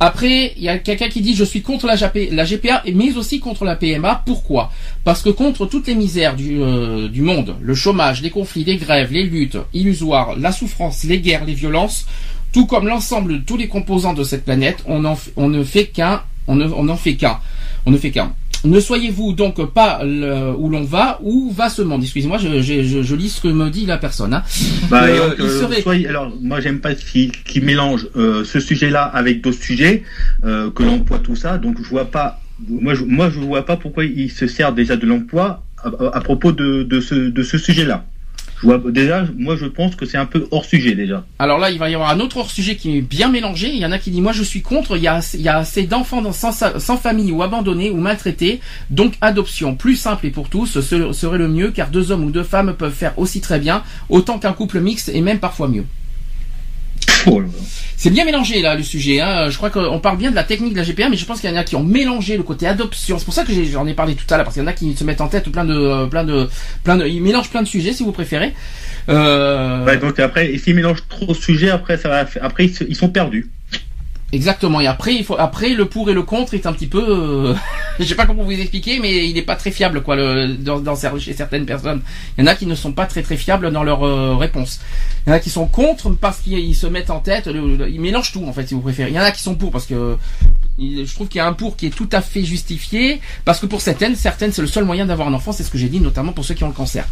Après, 0.00 0.52
il 0.56 0.62
y 0.62 0.68
a 0.68 0.78
quelqu'un 0.78 1.08
qui 1.08 1.20
dit 1.20 1.34
je 1.34 1.44
suis 1.44 1.62
contre 1.62 1.86
la, 1.86 1.96
GPA, 1.96 2.82
mais 2.94 3.16
aussi 3.16 3.40
contre 3.40 3.64
la 3.64 3.74
PMA. 3.74 4.22
Pourquoi? 4.24 4.70
Parce 5.02 5.22
que 5.22 5.30
contre 5.30 5.66
toutes 5.66 5.88
les 5.88 5.96
misères 5.96 6.36
du, 6.36 6.62
euh, 6.62 7.08
du 7.08 7.22
monde, 7.22 7.56
le 7.60 7.74
chômage, 7.74 8.22
les 8.22 8.30
conflits, 8.30 8.64
les 8.64 8.76
grèves, 8.76 9.12
les 9.12 9.24
luttes 9.24 9.58
illusoires, 9.74 10.36
la 10.38 10.52
souffrance, 10.52 11.02
les 11.04 11.20
guerres, 11.20 11.44
les 11.44 11.54
violences, 11.54 12.06
tout 12.52 12.66
comme 12.66 12.86
l'ensemble 12.86 13.32
de 13.32 13.38
tous 13.38 13.56
les 13.56 13.66
composants 13.66 14.14
de 14.14 14.22
cette 14.22 14.44
planète, 14.44 14.84
on, 14.86 15.04
en 15.04 15.48
ne 15.48 15.64
fait 15.64 15.86
qu'un, 15.86 16.22
on 16.46 16.60
on 16.60 16.96
fait 16.96 17.16
qu'un, 17.16 17.40
on 17.84 17.90
ne 17.90 17.98
fait 17.98 18.10
qu'un. 18.12 18.32
Ne 18.64 18.80
soyez-vous 18.80 19.34
donc 19.34 19.64
pas 19.72 20.00
le- 20.04 20.52
où 20.56 20.68
l'on 20.68 20.82
va, 20.82 21.18
où 21.22 21.50
va 21.52 21.68
ce 21.70 21.82
monde? 21.82 22.02
Excusez-moi, 22.02 22.38
je, 22.38 22.60
je, 22.60 22.82
je, 22.82 23.02
je 23.02 23.14
lis 23.14 23.28
ce 23.28 23.40
que 23.40 23.48
me 23.48 23.70
dit 23.70 23.86
la 23.86 23.98
personne. 23.98 24.34
Hein. 24.34 24.42
Bah, 24.90 25.04
Euh, 25.04 25.34
il 25.38 25.44
euh, 25.44 25.60
serait- 25.60 25.82
soyez- 25.82 26.08
alors, 26.08 26.32
moi, 26.42 26.60
j'aime 26.60 26.80
pas 26.80 26.94
qu'ils 26.94 27.30
mélangent 27.62 28.08
euh, 28.16 28.44
ce 28.44 28.58
sujet-là 28.58 29.02
avec 29.04 29.42
d'autres 29.42 29.62
sujets, 29.62 30.02
euh, 30.44 30.70
que 30.70 30.82
l'emploi, 30.82 31.18
tout 31.20 31.36
ça. 31.36 31.56
Donc, 31.58 31.76
je 31.82 31.88
vois 31.88 32.06
pas. 32.10 32.40
Moi, 32.68 32.94
je, 32.94 33.04
moi, 33.04 33.30
je 33.30 33.38
vois 33.38 33.64
pas 33.64 33.76
pourquoi 33.76 34.04
ils 34.04 34.30
se 34.30 34.48
servent 34.48 34.74
déjà 34.74 34.96
de 34.96 35.06
l'emploi 35.06 35.62
à, 35.84 35.90
à 36.12 36.20
propos 36.20 36.50
de, 36.50 36.82
de 36.82 37.00
ce, 37.00 37.14
de 37.14 37.42
ce 37.44 37.56
sujet-là. 37.58 38.04
Vois 38.62 38.80
déjà. 38.90 39.24
Moi, 39.36 39.56
je 39.56 39.66
pense 39.66 39.94
que 39.96 40.04
c'est 40.06 40.16
un 40.18 40.26
peu 40.26 40.46
hors 40.50 40.64
sujet 40.64 40.94
déjà. 40.94 41.24
Alors 41.38 41.58
là, 41.58 41.70
il 41.70 41.78
va 41.78 41.88
y 41.90 41.94
avoir 41.94 42.10
un 42.10 42.20
autre 42.20 42.38
hors-sujet 42.38 42.76
qui 42.76 42.96
est 42.96 43.00
bien 43.00 43.28
mélangé. 43.28 43.68
Il 43.68 43.76
y 43.78 43.86
en 43.86 43.92
a 43.92 43.98
qui 43.98 44.10
disent, 44.10 44.20
moi 44.20 44.32
je 44.32 44.42
suis 44.42 44.62
contre, 44.62 44.96
il 44.96 45.02
y 45.02 45.08
a, 45.08 45.20
il 45.34 45.40
y 45.42 45.48
a 45.48 45.58
assez 45.58 45.84
d'enfants 45.84 46.32
sans, 46.32 46.52
sa- 46.52 46.80
sans 46.80 46.96
famille 46.96 47.30
ou 47.32 47.42
abandonnés 47.42 47.90
ou 47.90 47.96
maltraités. 47.98 48.60
Donc 48.90 49.14
adoption 49.20 49.74
plus 49.76 49.96
simple 49.96 50.26
et 50.26 50.30
pour 50.30 50.48
tous 50.48 50.66
ce 50.66 50.80
serait 51.12 51.38
le 51.38 51.48
mieux 51.48 51.70
car 51.70 51.90
deux 51.90 52.10
hommes 52.10 52.24
ou 52.24 52.30
deux 52.30 52.42
femmes 52.42 52.74
peuvent 52.76 52.92
faire 52.92 53.18
aussi 53.18 53.40
très 53.40 53.58
bien, 53.60 53.82
autant 54.08 54.38
qu'un 54.38 54.52
couple 54.52 54.80
mixte 54.80 55.08
et 55.14 55.20
même 55.20 55.38
parfois 55.38 55.68
mieux. 55.68 55.84
Oh. 57.26 57.42
C'est 57.96 58.10
bien 58.10 58.24
mélangé 58.24 58.62
là 58.62 58.76
le 58.76 58.82
sujet. 58.84 59.20
Hein. 59.20 59.50
Je 59.50 59.56
crois 59.56 59.70
qu'on 59.70 59.98
parle 59.98 60.18
bien 60.18 60.30
de 60.30 60.36
la 60.36 60.44
technique 60.44 60.72
de 60.72 60.78
la 60.78 60.84
GPA, 60.84 61.08
mais 61.08 61.16
je 61.16 61.24
pense 61.24 61.40
qu'il 61.40 61.50
y 61.50 61.52
en 61.52 61.56
a 61.56 61.64
qui 61.64 61.74
ont 61.74 61.82
mélangé 61.82 62.36
le 62.36 62.44
côté 62.44 62.66
adoption. 62.66 63.18
C'est 63.18 63.24
pour 63.24 63.34
ça 63.34 63.44
que 63.44 63.52
j'en 63.64 63.86
ai 63.86 63.94
parlé 63.94 64.14
tout 64.14 64.24
à 64.32 64.36
l'heure, 64.36 64.44
parce 64.44 64.54
qu'il 64.54 64.62
y 64.62 64.64
en 64.64 64.68
a 64.68 64.72
qui 64.72 64.94
se 64.94 65.02
mettent 65.02 65.20
en 65.20 65.26
tête 65.28 65.48
plein 65.50 65.64
de, 65.64 66.06
plein 66.06 66.22
de, 66.22 66.48
plein 66.84 66.96
de, 66.96 67.06
ils 67.06 67.20
mélangent 67.20 67.50
plein 67.50 67.62
de 67.62 67.66
sujets 67.68 67.92
si 67.92 68.04
vous 68.04 68.12
préférez. 68.12 68.54
Euh, 69.08 69.84
Ouais, 69.84 69.96
donc 69.96 70.18
après, 70.20 70.56
s'ils 70.58 70.76
mélangent 70.76 71.02
trop 71.08 71.32
de 71.32 71.38
sujets, 71.38 71.70
après, 71.70 71.96
ça 71.96 72.08
va, 72.08 72.26
après, 72.40 72.66
ils 72.66 72.96
sont 72.96 73.08
perdus. 73.08 73.48
Exactement. 74.30 74.80
Et 74.80 74.86
après, 74.86 75.14
il 75.14 75.24
faut 75.24 75.36
après 75.38 75.70
le 75.70 75.86
pour 75.86 76.10
et 76.10 76.12
le 76.12 76.22
contre 76.22 76.52
est 76.52 76.66
un 76.66 76.72
petit 76.74 76.86
peu, 76.86 77.02
euh, 77.02 77.54
je 77.98 78.04
sais 78.04 78.14
pas 78.14 78.26
comment 78.26 78.42
vous 78.42 78.52
expliquer, 78.52 78.98
mais 79.00 79.26
il 79.26 79.34
n'est 79.34 79.42
pas 79.42 79.56
très 79.56 79.70
fiable 79.70 80.02
quoi. 80.02 80.16
Le, 80.16 80.48
dans, 80.48 80.80
dans 80.80 80.96
chez 81.18 81.32
certaines 81.32 81.64
personnes, 81.64 82.02
il 82.36 82.42
y 82.42 82.44
en 82.44 82.46
a 82.46 82.54
qui 82.54 82.66
ne 82.66 82.74
sont 82.74 82.92
pas 82.92 83.06
très 83.06 83.22
très 83.22 83.36
fiables 83.36 83.70
dans 83.70 83.82
leur 83.84 84.06
euh, 84.06 84.36
réponse. 84.36 84.80
Il 85.26 85.30
y 85.30 85.32
en 85.32 85.36
a 85.36 85.40
qui 85.40 85.48
sont 85.48 85.66
contre 85.66 86.10
parce 86.10 86.40
qu'ils 86.40 86.58
ils 86.58 86.74
se 86.74 86.86
mettent 86.86 87.10
en 87.10 87.20
tête, 87.20 87.48
ils 87.48 88.00
mélangent 88.00 88.32
tout 88.32 88.44
en 88.46 88.52
fait 88.52 88.66
si 88.66 88.74
vous 88.74 88.82
préférez. 88.82 89.10
Il 89.10 89.16
y 89.16 89.20
en 89.20 89.22
a 89.22 89.32
qui 89.32 89.42
sont 89.42 89.54
pour 89.54 89.70
parce 89.70 89.86
que 89.86 90.18
je 90.78 91.14
trouve 91.14 91.28
qu'il 91.28 91.38
y 91.38 91.42
a 91.42 91.46
un 91.46 91.52
pour 91.52 91.76
qui 91.76 91.86
est 91.86 91.90
tout 91.90 92.08
à 92.12 92.20
fait 92.20 92.44
justifié 92.44 93.20
parce 93.44 93.58
que 93.58 93.66
pour 93.66 93.80
certaines, 93.80 94.14
certaines 94.14 94.52
c'est 94.52 94.62
le 94.62 94.68
seul 94.68 94.84
moyen 94.84 95.06
d'avoir 95.06 95.28
un 95.28 95.34
enfant, 95.34 95.52
c'est 95.52 95.64
ce 95.64 95.70
que 95.70 95.78
j'ai 95.78 95.88
dit 95.88 96.00
notamment 96.00 96.32
pour 96.32 96.44
ceux 96.44 96.54
qui 96.54 96.64
ont 96.64 96.68
le 96.68 96.74
cancer. 96.74 97.06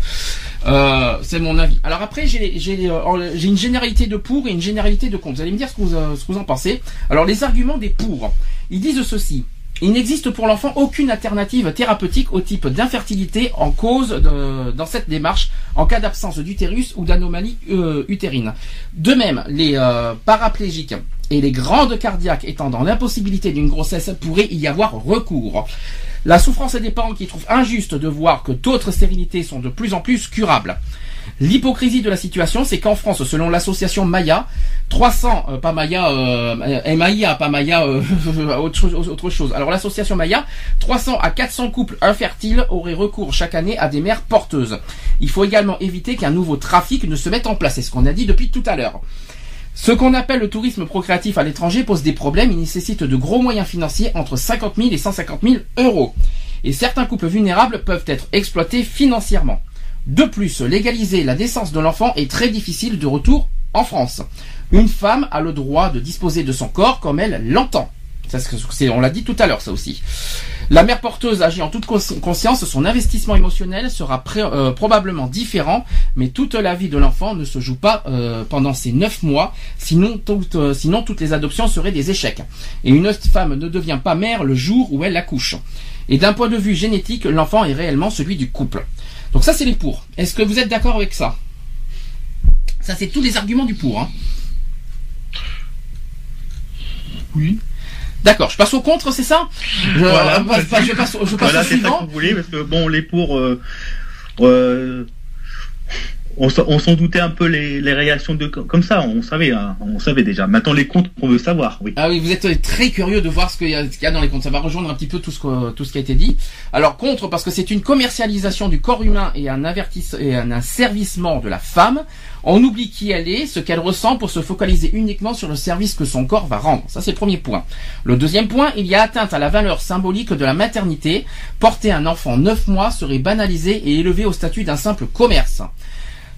Euh, 0.66 1.18
c'est 1.22 1.40
mon 1.40 1.58
avis. 1.58 1.80
Alors 1.82 2.02
après, 2.02 2.26
j'ai 2.26 3.46
une 3.46 3.56
généralité 3.58 4.06
de 4.06 4.16
pour 4.16 4.46
et 4.46 4.52
une 4.52 4.62
généralité 4.62 5.08
de 5.08 5.16
contre. 5.16 5.36
Vous 5.36 5.42
allez 5.42 5.52
me 5.52 5.58
dire 5.58 5.68
ce 5.68 5.74
que 5.74 5.80
vous, 5.80 5.94
euh, 5.94 6.16
ce 6.16 6.24
que 6.24 6.32
vous 6.32 6.38
en 6.38 6.44
pensez. 6.44 6.80
Alors 7.10 7.24
les 7.24 7.42
arguments 7.42 7.78
des 7.78 7.90
pour, 7.90 8.32
ils 8.70 8.80
disent 8.80 9.02
ceci. 9.02 9.44
Il 9.82 9.92
n'existe 9.92 10.30
pour 10.30 10.46
l'enfant 10.46 10.72
aucune 10.76 11.10
alternative 11.10 11.70
thérapeutique 11.74 12.32
au 12.32 12.40
type 12.40 12.66
d'infertilité 12.66 13.50
en 13.58 13.70
cause 13.70 14.08
dans 14.08 14.86
cette 14.86 15.10
démarche 15.10 15.50
en 15.74 15.84
cas 15.84 16.00
d'absence 16.00 16.38
d'utérus 16.38 16.94
ou 16.96 17.04
d'anomalie 17.04 17.58
euh, 17.70 18.06
utérine. 18.08 18.54
De 18.94 19.12
même, 19.12 19.44
les 19.48 19.78
paraplégiques 20.24 20.94
et 21.30 21.40
les 21.40 21.52
grandes 21.52 21.98
cardiaques 21.98 22.44
étant 22.44 22.70
dans 22.70 22.82
l'impossibilité 22.82 23.52
d'une 23.52 23.68
grossesse 23.68 24.10
pourraient 24.20 24.48
y 24.50 24.66
avoir 24.66 24.92
recours. 24.92 25.66
La 26.24 26.38
souffrance 26.38 26.74
des 26.74 26.90
parents 26.90 27.14
qui 27.14 27.26
trouvent 27.26 27.46
injuste 27.48 27.94
de 27.94 28.08
voir 28.08 28.42
que 28.42 28.52
d'autres 28.52 28.90
stérilités 28.90 29.42
sont 29.42 29.60
de 29.60 29.68
plus 29.68 29.94
en 29.94 30.00
plus 30.00 30.28
curables. 30.28 30.76
L'hypocrisie 31.40 32.02
de 32.02 32.08
la 32.08 32.16
situation, 32.16 32.64
c'est 32.64 32.78
qu'en 32.78 32.94
France, 32.94 33.22
selon 33.24 33.50
l'association 33.50 34.04
Maya, 34.04 34.46
300, 34.88 35.46
euh, 35.48 35.58
pas 35.58 35.72
Maya, 35.72 36.08
euh, 36.08 36.96
MAIA, 36.96 37.34
pas 37.34 37.48
Maya, 37.48 37.84
euh, 37.86 38.02
autre, 38.58 38.92
autre 38.94 39.30
chose. 39.30 39.52
Alors 39.54 39.70
l'association 39.70 40.16
Maya, 40.16 40.46
300 40.80 41.18
à 41.20 41.30
400 41.30 41.70
couples 41.70 41.98
infertiles 42.00 42.64
auraient 42.70 42.94
recours 42.94 43.34
chaque 43.34 43.54
année 43.54 43.76
à 43.78 43.88
des 43.88 44.00
mères 44.00 44.22
porteuses. 44.22 44.78
Il 45.20 45.28
faut 45.28 45.44
également 45.44 45.78
éviter 45.80 46.16
qu'un 46.16 46.30
nouveau 46.30 46.56
trafic 46.56 47.04
ne 47.04 47.16
se 47.16 47.28
mette 47.28 47.46
en 47.46 47.54
place, 47.54 47.74
c'est 47.74 47.82
ce 47.82 47.90
qu'on 47.90 48.06
a 48.06 48.12
dit 48.12 48.26
depuis 48.26 48.48
tout 48.48 48.62
à 48.66 48.76
l'heure. 48.76 49.00
Ce 49.78 49.92
qu'on 49.92 50.14
appelle 50.14 50.40
le 50.40 50.48
tourisme 50.50 50.86
procréatif 50.86 51.36
à 51.36 51.42
l'étranger 51.44 51.84
pose 51.84 52.02
des 52.02 52.14
problèmes, 52.14 52.50
il 52.50 52.58
nécessite 52.58 53.02
de 53.04 53.14
gros 53.16 53.42
moyens 53.42 53.68
financiers 53.68 54.10
entre 54.14 54.36
50 54.36 54.74
000 54.76 54.88
et 54.90 54.96
150 54.98 55.40
000 55.42 55.56
euros. 55.76 56.14
Et 56.64 56.72
certains 56.72 57.04
couples 57.04 57.26
vulnérables 57.28 57.84
peuvent 57.84 58.02
être 58.06 58.26
exploités 58.32 58.82
financièrement. 58.82 59.60
De 60.06 60.24
plus, 60.24 60.62
légaliser 60.62 61.24
la 61.24 61.34
naissance 61.34 61.72
de 61.72 61.80
l'enfant 61.80 62.14
est 62.16 62.30
très 62.30 62.48
difficile 62.48 62.98
de 62.98 63.06
retour 63.06 63.48
en 63.74 63.84
France. 63.84 64.22
Une 64.72 64.88
femme 64.88 65.28
a 65.30 65.40
le 65.42 65.52
droit 65.52 65.90
de 65.90 66.00
disposer 66.00 66.42
de 66.42 66.52
son 66.52 66.68
corps 66.68 66.98
comme 66.98 67.20
elle 67.20 67.46
l'entend. 67.46 67.90
C'est- 68.28 68.88
on 68.88 69.00
l'a 69.00 69.10
dit 69.10 69.24
tout 69.24 69.36
à 69.38 69.46
l'heure, 69.46 69.60
ça 69.60 69.70
aussi. 69.72 70.02
La 70.70 70.82
mère 70.82 71.00
porteuse 71.00 71.42
agit 71.42 71.62
en 71.62 71.68
toute 71.68 71.86
cons- 71.86 72.20
conscience, 72.20 72.64
son 72.64 72.84
investissement 72.84 73.36
émotionnel 73.36 73.90
sera 73.90 74.24
euh, 74.36 74.72
probablement 74.72 75.28
différent, 75.28 75.84
mais 76.16 76.28
toute 76.28 76.54
la 76.54 76.74
vie 76.74 76.88
de 76.88 76.98
l'enfant 76.98 77.34
ne 77.34 77.44
se 77.44 77.60
joue 77.60 77.76
pas 77.76 78.02
euh, 78.06 78.44
pendant 78.44 78.74
ces 78.74 78.92
neuf 78.92 79.22
mois, 79.22 79.54
euh, 79.92 80.74
sinon 80.74 81.02
toutes 81.02 81.20
les 81.20 81.32
adoptions 81.32 81.68
seraient 81.68 81.92
des 81.92 82.10
échecs. 82.10 82.42
Et 82.82 82.90
une 82.90 83.12
femme 83.12 83.54
ne 83.54 83.68
devient 83.68 84.00
pas 84.02 84.16
mère 84.16 84.42
le 84.42 84.54
jour 84.56 84.92
où 84.92 85.04
elle 85.04 85.16
accouche. 85.16 85.54
Et 86.08 86.18
d'un 86.18 86.32
point 86.32 86.48
de 86.48 86.56
vue 86.56 86.74
génétique, 86.74 87.24
l'enfant 87.24 87.64
est 87.64 87.72
réellement 87.72 88.10
celui 88.10 88.36
du 88.36 88.50
couple. 88.50 88.84
Donc 89.32 89.44
ça, 89.44 89.52
c'est 89.52 89.64
les 89.64 89.74
pour. 89.74 90.04
Est-ce 90.16 90.34
que 90.34 90.42
vous 90.42 90.58
êtes 90.58 90.68
d'accord 90.68 90.96
avec 90.96 91.14
ça? 91.14 91.36
Ça, 92.80 92.94
c'est 92.94 93.08
tous 93.08 93.22
les 93.22 93.36
arguments 93.36 93.64
du 93.64 93.74
pour. 93.74 94.00
Hein. 94.00 94.08
Oui. 97.34 97.58
D'accord, 98.24 98.50
je 98.50 98.56
passe 98.56 98.74
au 98.74 98.80
contre, 98.80 99.12
c'est 99.12 99.22
ça? 99.22 99.48
Je, 99.94 99.98
Voilà. 99.98 100.40
passe- 100.40 100.62
je 100.62 100.66
passe, 100.68 100.84
je 100.84 100.92
passe 100.92 101.16
Voilà, 101.16 101.22
au 101.22 101.26
c'est 101.26 101.38
ça 101.46 101.60
que 101.60 101.66
suivant. 101.66 102.00
vous 102.06 102.10
voulez, 102.12 102.34
parce 102.34 102.48
que 102.48 102.62
bon, 102.62 102.88
les 102.88 103.02
pour, 103.02 103.38
euh, 103.38 103.60
euh, 104.40 105.06
on, 106.36 106.48
s'en- 106.48 106.64
on 106.68 106.78
s'en 106.78 106.94
doutait 106.94 107.20
un 107.20 107.30
peu 107.30 107.46
les, 107.46 107.80
les 107.80 107.92
réactions 107.92 108.34
de 108.34 108.46
comme 108.46 108.82
ça, 108.82 109.02
on 109.02 109.22
savait, 109.22 109.50
hein, 109.52 109.76
on 109.80 109.98
savait 109.98 110.22
déjà. 110.22 110.46
Maintenant 110.46 110.72
les 110.72 110.86
comptes, 110.86 111.10
on 111.22 111.28
veut 111.28 111.38
savoir, 111.38 111.78
oui. 111.82 111.92
Ah 111.96 112.08
oui, 112.08 112.18
vous 112.20 112.30
êtes 112.32 112.62
très 112.62 112.90
curieux 112.90 113.20
de 113.20 113.28
voir 113.28 113.50
ce 113.50 113.58
qu'il 113.58 113.68
y, 113.68 113.72
y 113.72 114.06
a 114.06 114.10
dans 114.10 114.20
les 114.20 114.28
comptes. 114.28 114.42
Ça 114.42 114.50
va 114.50 114.60
rejoindre 114.60 114.90
un 114.90 114.94
petit 114.94 115.06
peu 115.06 115.18
tout 115.18 115.30
ce, 115.30 115.40
que- 115.40 115.70
tout 115.70 115.84
ce 115.84 115.92
qui 115.92 115.98
a 115.98 116.00
été 116.00 116.14
dit. 116.14 116.36
Alors 116.72 116.96
contre, 116.96 117.28
parce 117.28 117.42
que 117.44 117.50
c'est 117.50 117.70
une 117.70 117.80
commercialisation 117.80 118.68
du 118.68 118.80
corps 118.80 119.02
humain 119.02 119.32
et 119.34 119.48
un, 119.48 119.64
avertisse, 119.64 120.16
et 120.18 120.34
un 120.34 120.50
asservissement 120.50 121.40
de 121.40 121.48
la 121.48 121.58
femme. 121.58 122.04
On 122.48 122.62
oublie 122.62 122.90
qui 122.90 123.10
elle 123.10 123.28
est, 123.28 123.46
ce 123.46 123.58
qu'elle 123.58 123.80
ressent 123.80 124.16
pour 124.16 124.30
se 124.30 124.40
focaliser 124.40 124.90
uniquement 124.94 125.34
sur 125.34 125.48
le 125.48 125.56
service 125.56 125.94
que 125.94 126.04
son 126.04 126.26
corps 126.26 126.46
va 126.46 126.58
rendre. 126.58 126.84
Ça 126.86 127.00
c'est 127.00 127.10
le 127.10 127.16
premier 127.16 127.38
point. 127.38 127.64
Le 128.04 128.16
deuxième 128.16 128.46
point, 128.46 128.72
il 128.76 128.86
y 128.86 128.94
a 128.94 129.02
atteinte 129.02 129.34
à 129.34 129.38
la 129.40 129.48
valeur 129.48 129.80
symbolique 129.80 130.32
de 130.32 130.44
la 130.44 130.54
maternité. 130.54 131.26
Porter 131.58 131.90
un 131.90 132.06
enfant 132.06 132.36
9 132.36 132.68
mois 132.68 132.90
serait 132.92 133.18
banalisé 133.18 133.72
et 133.76 133.98
élevé 133.98 134.24
au 134.24 134.32
statut 134.32 134.62
d'un 134.62 134.76
simple 134.76 135.06
commerce. 135.06 135.62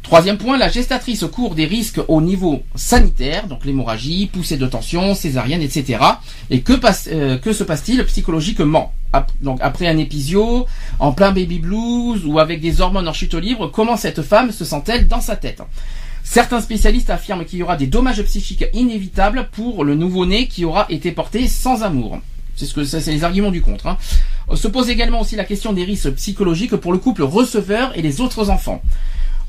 Troisième 0.08 0.38
point, 0.38 0.56
la 0.56 0.70
gestatrice 0.70 1.22
court 1.30 1.54
des 1.54 1.66
risques 1.66 2.00
au 2.08 2.22
niveau 2.22 2.62
sanitaire, 2.74 3.46
donc 3.46 3.66
l'hémorragie, 3.66 4.30
poussée 4.32 4.56
de 4.56 4.66
tension, 4.66 5.14
césarienne, 5.14 5.60
etc. 5.60 5.98
Et 6.48 6.62
que, 6.62 6.72
passe, 6.72 7.10
euh, 7.12 7.36
que 7.36 7.52
se 7.52 7.62
passe-t-il 7.62 8.02
psychologiquement? 8.06 8.94
Donc 9.42 9.58
après 9.60 9.86
un 9.86 9.98
épisio, 9.98 10.64
en 10.98 11.12
plein 11.12 11.32
baby 11.32 11.58
blues 11.58 12.24
ou 12.24 12.38
avec 12.38 12.62
des 12.62 12.80
hormones 12.80 13.06
en 13.06 13.12
chute 13.12 13.34
libre, 13.34 13.70
comment 13.70 13.98
cette 13.98 14.22
femme 14.22 14.50
se 14.50 14.64
sent-elle 14.64 15.08
dans 15.08 15.20
sa 15.20 15.36
tête? 15.36 15.60
Certains 16.24 16.62
spécialistes 16.62 17.10
affirment 17.10 17.44
qu'il 17.44 17.58
y 17.58 17.62
aura 17.62 17.76
des 17.76 17.86
dommages 17.86 18.22
psychiques 18.22 18.64
inévitables 18.72 19.50
pour 19.52 19.84
le 19.84 19.94
nouveau-né 19.94 20.46
qui 20.46 20.64
aura 20.64 20.86
été 20.88 21.12
porté 21.12 21.48
sans 21.48 21.82
amour. 21.82 22.18
C'est 22.56 22.64
ce 22.64 22.72
que 22.72 22.82
c'est 22.82 23.12
les 23.12 23.24
arguments 23.24 23.50
du 23.50 23.60
contre. 23.60 23.86
hein. 23.86 23.98
Se 24.54 24.68
pose 24.68 24.88
également 24.88 25.20
aussi 25.20 25.36
la 25.36 25.44
question 25.44 25.74
des 25.74 25.84
risques 25.84 26.12
psychologiques 26.12 26.76
pour 26.76 26.92
le 26.92 26.98
couple 26.98 27.24
receveur 27.24 27.92
et 27.94 28.00
les 28.00 28.22
autres 28.22 28.48
enfants. 28.48 28.80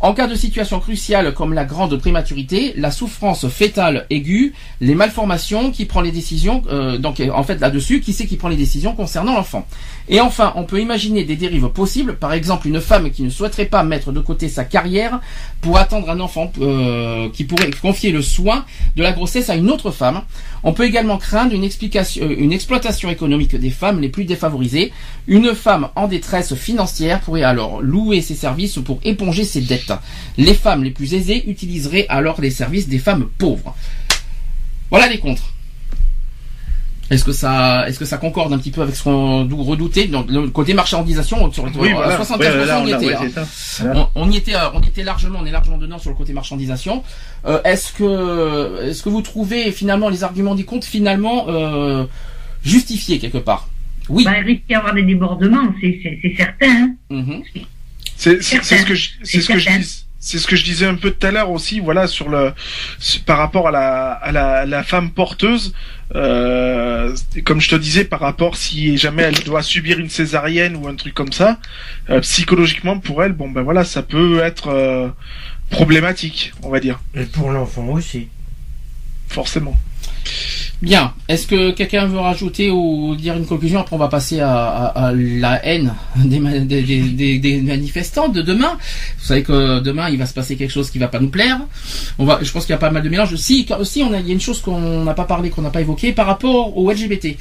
En 0.02 0.14
cas 0.14 0.28
de 0.28 0.36
situation 0.36 0.80
cruciale 0.80 1.34
comme 1.34 1.54
la 1.54 1.66
grande 1.66 1.98
prématurité, 1.98 2.74
la 2.78 2.90
souffrance 2.90 3.50
fétale 3.50 4.06
aiguë, 4.10 4.54
les 4.80 4.96
malformations, 4.96 5.72
qui 5.72 5.84
prend 5.84 6.00
les 6.00 6.14
décisions, 6.14 6.64
euh, 6.70 6.98
donc 6.98 7.22
en 7.34 7.44
fait 7.44 7.60
là-dessus, 7.60 8.00
qui 8.00 8.14
c'est 8.14 8.26
qui 8.26 8.38
prend 8.38 8.48
les 8.48 8.56
décisions 8.56 8.96
concernant 8.96 9.34
l'enfant. 9.34 9.68
Et 10.08 10.22
enfin, 10.22 10.54
on 10.56 10.64
peut 10.64 10.80
imaginer 10.80 11.26
des 11.26 11.36
dérives 11.36 11.68
possibles, 11.68 12.16
par 12.16 12.32
exemple 12.32 12.70
une 12.70 12.80
femme 12.80 13.12
qui 13.12 13.24
ne 13.24 13.30
souhaiterait 13.30 13.66
pas 13.66 13.84
mettre 13.84 14.14
de 14.14 14.22
côté 14.22 14.48
sa 14.48 14.64
carrière 14.64 15.20
pour 15.60 15.78
attendre 15.78 16.10
un 16.10 16.22
enfant 16.22 16.50
euh, 16.62 17.28
qui 17.34 17.44
pourrait 17.44 17.70
confier 17.82 18.12
le 18.12 18.22
soin 18.22 18.64
de 18.96 19.04
la 19.04 19.12
grossesse 19.12 19.50
à 19.50 19.56
une 19.56 19.70
autre 19.70 19.92
femme. 19.92 20.22
On 20.64 20.74
peut 20.74 20.86
également 20.86 21.18
craindre 21.18 21.54
une, 21.54 21.64
explication, 21.64 22.26
euh, 22.26 22.36
une 22.38 22.52
exploitation 22.52 23.10
économique 23.10 23.56
des 23.56 23.70
femmes 23.70 24.00
les 24.00 24.10
plus 24.10 24.26
défavorisées. 24.26 24.92
Une 25.28 25.54
femme 25.56 25.90
en 25.96 26.08
détresse 26.08 26.56
financière 26.56 27.22
pourrait 27.22 27.44
alors 27.44 27.82
louer 27.82 28.22
ses 28.22 28.36
services 28.36 28.80
pour 28.84 29.00
éponger 29.04 29.44
ses 29.44 29.62
dettes. 29.62 29.94
Les 30.38 30.54
femmes 30.54 30.84
les 30.84 30.92
plus 30.92 31.14
aisées 31.14 31.50
utiliseraient 31.50 32.08
alors 32.10 32.42
les 32.42 32.52
services 32.52 32.88
des 32.88 33.00
femmes 33.00 33.28
pauvres. 33.38 33.76
Voilà 34.90 35.08
les 35.08 35.20
contres. 35.20 35.54
Est-ce 37.10 37.24
que 37.26 37.32
ça, 37.32 37.86
est-ce 37.88 37.98
que 37.98 38.06
ça 38.06 38.18
concorde 38.18 38.54
un 38.54 38.58
petit 38.60 38.70
peu 38.72 38.82
avec 38.82 38.96
ce 38.96 39.04
qu'on 39.04 39.44
dou- 39.46 39.64
redoutait? 39.64 40.06
Donc 40.08 40.30
le 40.30 40.48
côté 40.50 40.74
marchandisation 40.76 41.52
sur 41.52 41.66
le 41.66 41.72
Oui, 41.76 41.90
à 41.92 41.96
voilà. 41.96 42.18
75% 42.20 42.38
Ouais, 42.40 42.66
là, 42.66 42.82
on 42.82 42.88
y 42.88 42.92
était. 42.92 43.14
hein. 43.16 43.30
ça. 43.34 43.84
Voilà. 43.84 44.10
On, 44.16 44.28
on 44.28 44.32
y 44.32 44.38
était, 44.38 44.54
euh, 44.56 44.70
on 44.76 44.82
était 44.82 45.04
largement, 45.04 45.40
on 45.42 45.46
est 45.46 45.52
largement 45.52 45.78
dedans 45.80 45.98
sur 45.98 46.12
le 46.12 46.16
côté 46.16 46.34
marchandisation. 46.34 47.04
Euh, 47.48 47.60
est-ce 47.64 47.94
que, 47.94 48.84
est-ce 48.90 49.02
que 49.02 49.10
vous 49.10 49.22
trouvez 49.24 49.72
finalement 49.72 50.10
les 50.10 50.24
arguments 50.24 50.54
du 50.56 50.66
compte 50.66 50.86
finalement 50.86 51.46
euh, 51.50 52.06
justifiés 52.64 53.20
quelque 53.20 53.40
part? 53.40 53.68
Oui. 54.10 54.24
Bah, 54.26 54.34
il 54.40 54.44
risque 54.46 54.64
d'y 54.68 54.76
avoir 54.76 54.94
des 54.94 55.04
débordements, 55.04 55.74
c'est 55.82 56.00
c'est- 56.04 56.20
c'est 56.22 56.36
certain. 56.36 56.68
hein. 56.70 56.96
Mhm. 57.10 57.42
C'est 58.18 58.42
c'est- 58.44 58.60
c'est 58.64 58.78
ce 58.80 58.86
que 58.86 58.96
je, 58.96 59.10
c'est 59.24 59.42
ce 59.42 59.48
que 59.48 59.58
je 59.58 59.64
certain. 59.66 59.80
dis. 59.80 60.06
C'est 60.22 60.38
ce 60.38 60.48
que 60.48 60.58
je 60.58 60.66
disais 60.66 60.86
un 60.86 60.96
peu 60.96 61.12
tout 61.12 61.26
à 61.26 61.32
l'heure 61.32 61.50
aussi, 61.50 61.80
voilà, 61.80 62.06
sur 62.08 62.28
le, 62.28 62.52
par 63.26 63.38
rapport 63.38 63.70
à 63.70 63.72
la, 63.72 64.12
à 64.12 64.32
la, 64.34 64.66
la 64.66 64.84
femme 64.84 65.12
porteuse, 65.12 65.74
euh, 66.16 67.16
comme 67.46 67.62
je 67.62 67.70
te 67.70 67.76
disais, 67.76 68.04
par 68.04 68.20
rapport 68.20 68.58
si 68.58 68.98
jamais 68.98 69.24
elle 69.24 69.44
doit 69.46 69.64
subir 69.64 69.98
une 69.98 70.10
césarienne 70.10 70.76
ou 70.76 70.88
un 70.88 70.96
truc 70.96 71.14
comme 71.14 71.32
ça, 71.32 71.58
euh, 72.10 72.20
psychologiquement 72.20 73.00
pour 73.00 73.24
elle, 73.24 73.32
bon 73.32 73.50
ben 73.50 73.62
voilà, 73.62 73.86
ça 73.86 74.04
peut 74.04 74.40
être 74.40 74.68
euh, 74.68 75.08
problématique, 75.70 76.52
on 76.64 76.70
va 76.70 76.80
dire, 76.82 77.00
Et 77.16 77.24
pour 77.24 77.52
l'enfant 77.52 77.88
aussi. 77.88 78.28
forcément. 79.28 79.78
Bien. 80.82 81.14
Est-ce 81.28 81.46
que 81.46 81.72
quelqu'un 81.72 82.06
veut 82.06 82.20
rajouter 82.20 82.70
ou 82.72 83.14
dire 83.16 83.36
une 83.36 83.46
conclusion? 83.46 83.82
Après, 83.82 83.96
on 83.96 84.00
va 84.00 84.08
passer 84.08 84.40
à, 84.40 85.12
la 85.14 85.64
haine 85.66 85.94
des, 86.16 86.40
ma- 86.40 86.58
des, 86.60 86.82
des- 86.82 87.02
des- 87.10 87.38
des 87.40 87.58
manifestants 87.62 88.30
de 88.30 88.42
demain. 88.42 88.78
Vous 89.20 89.26
savez 89.26 89.44
que 89.44 89.80
demain, 89.82 90.10
il 90.10 90.18
va 90.18 90.26
se 90.26 90.34
passer 90.34 90.56
quelque 90.56 90.72
chose 90.72 90.90
qui 90.90 90.98
va 90.98 91.10
pas 91.10 91.20
nous 91.20 91.28
plaire. 91.30 91.60
On 92.18 92.24
va, 92.26 92.40
je 92.42 92.50
pense 92.52 92.66
qu'il 92.66 92.72
y 92.72 92.76
a 92.76 92.80
pas 92.80 92.92
mal 92.92 93.04
de 93.04 93.10
mélanges. 93.10 93.36
Si, 93.36 93.68
aussi, 93.78 94.04
on 94.04 94.14
a, 94.14 94.20
il 94.20 94.28
y 94.28 94.30
a 94.30 94.34
une 94.34 94.40
chose 94.42 94.62
qu'on 94.62 95.04
n'a 95.04 95.14
pas 95.14 95.26
parlé, 95.26 95.50
qu'on 95.50 95.62
n'a 95.62 95.70
pas 95.70 95.82
évoqué 95.82 96.14
par 96.14 96.28
rapport 96.28 96.78
au 96.78 96.90
LGBT. 96.92 97.36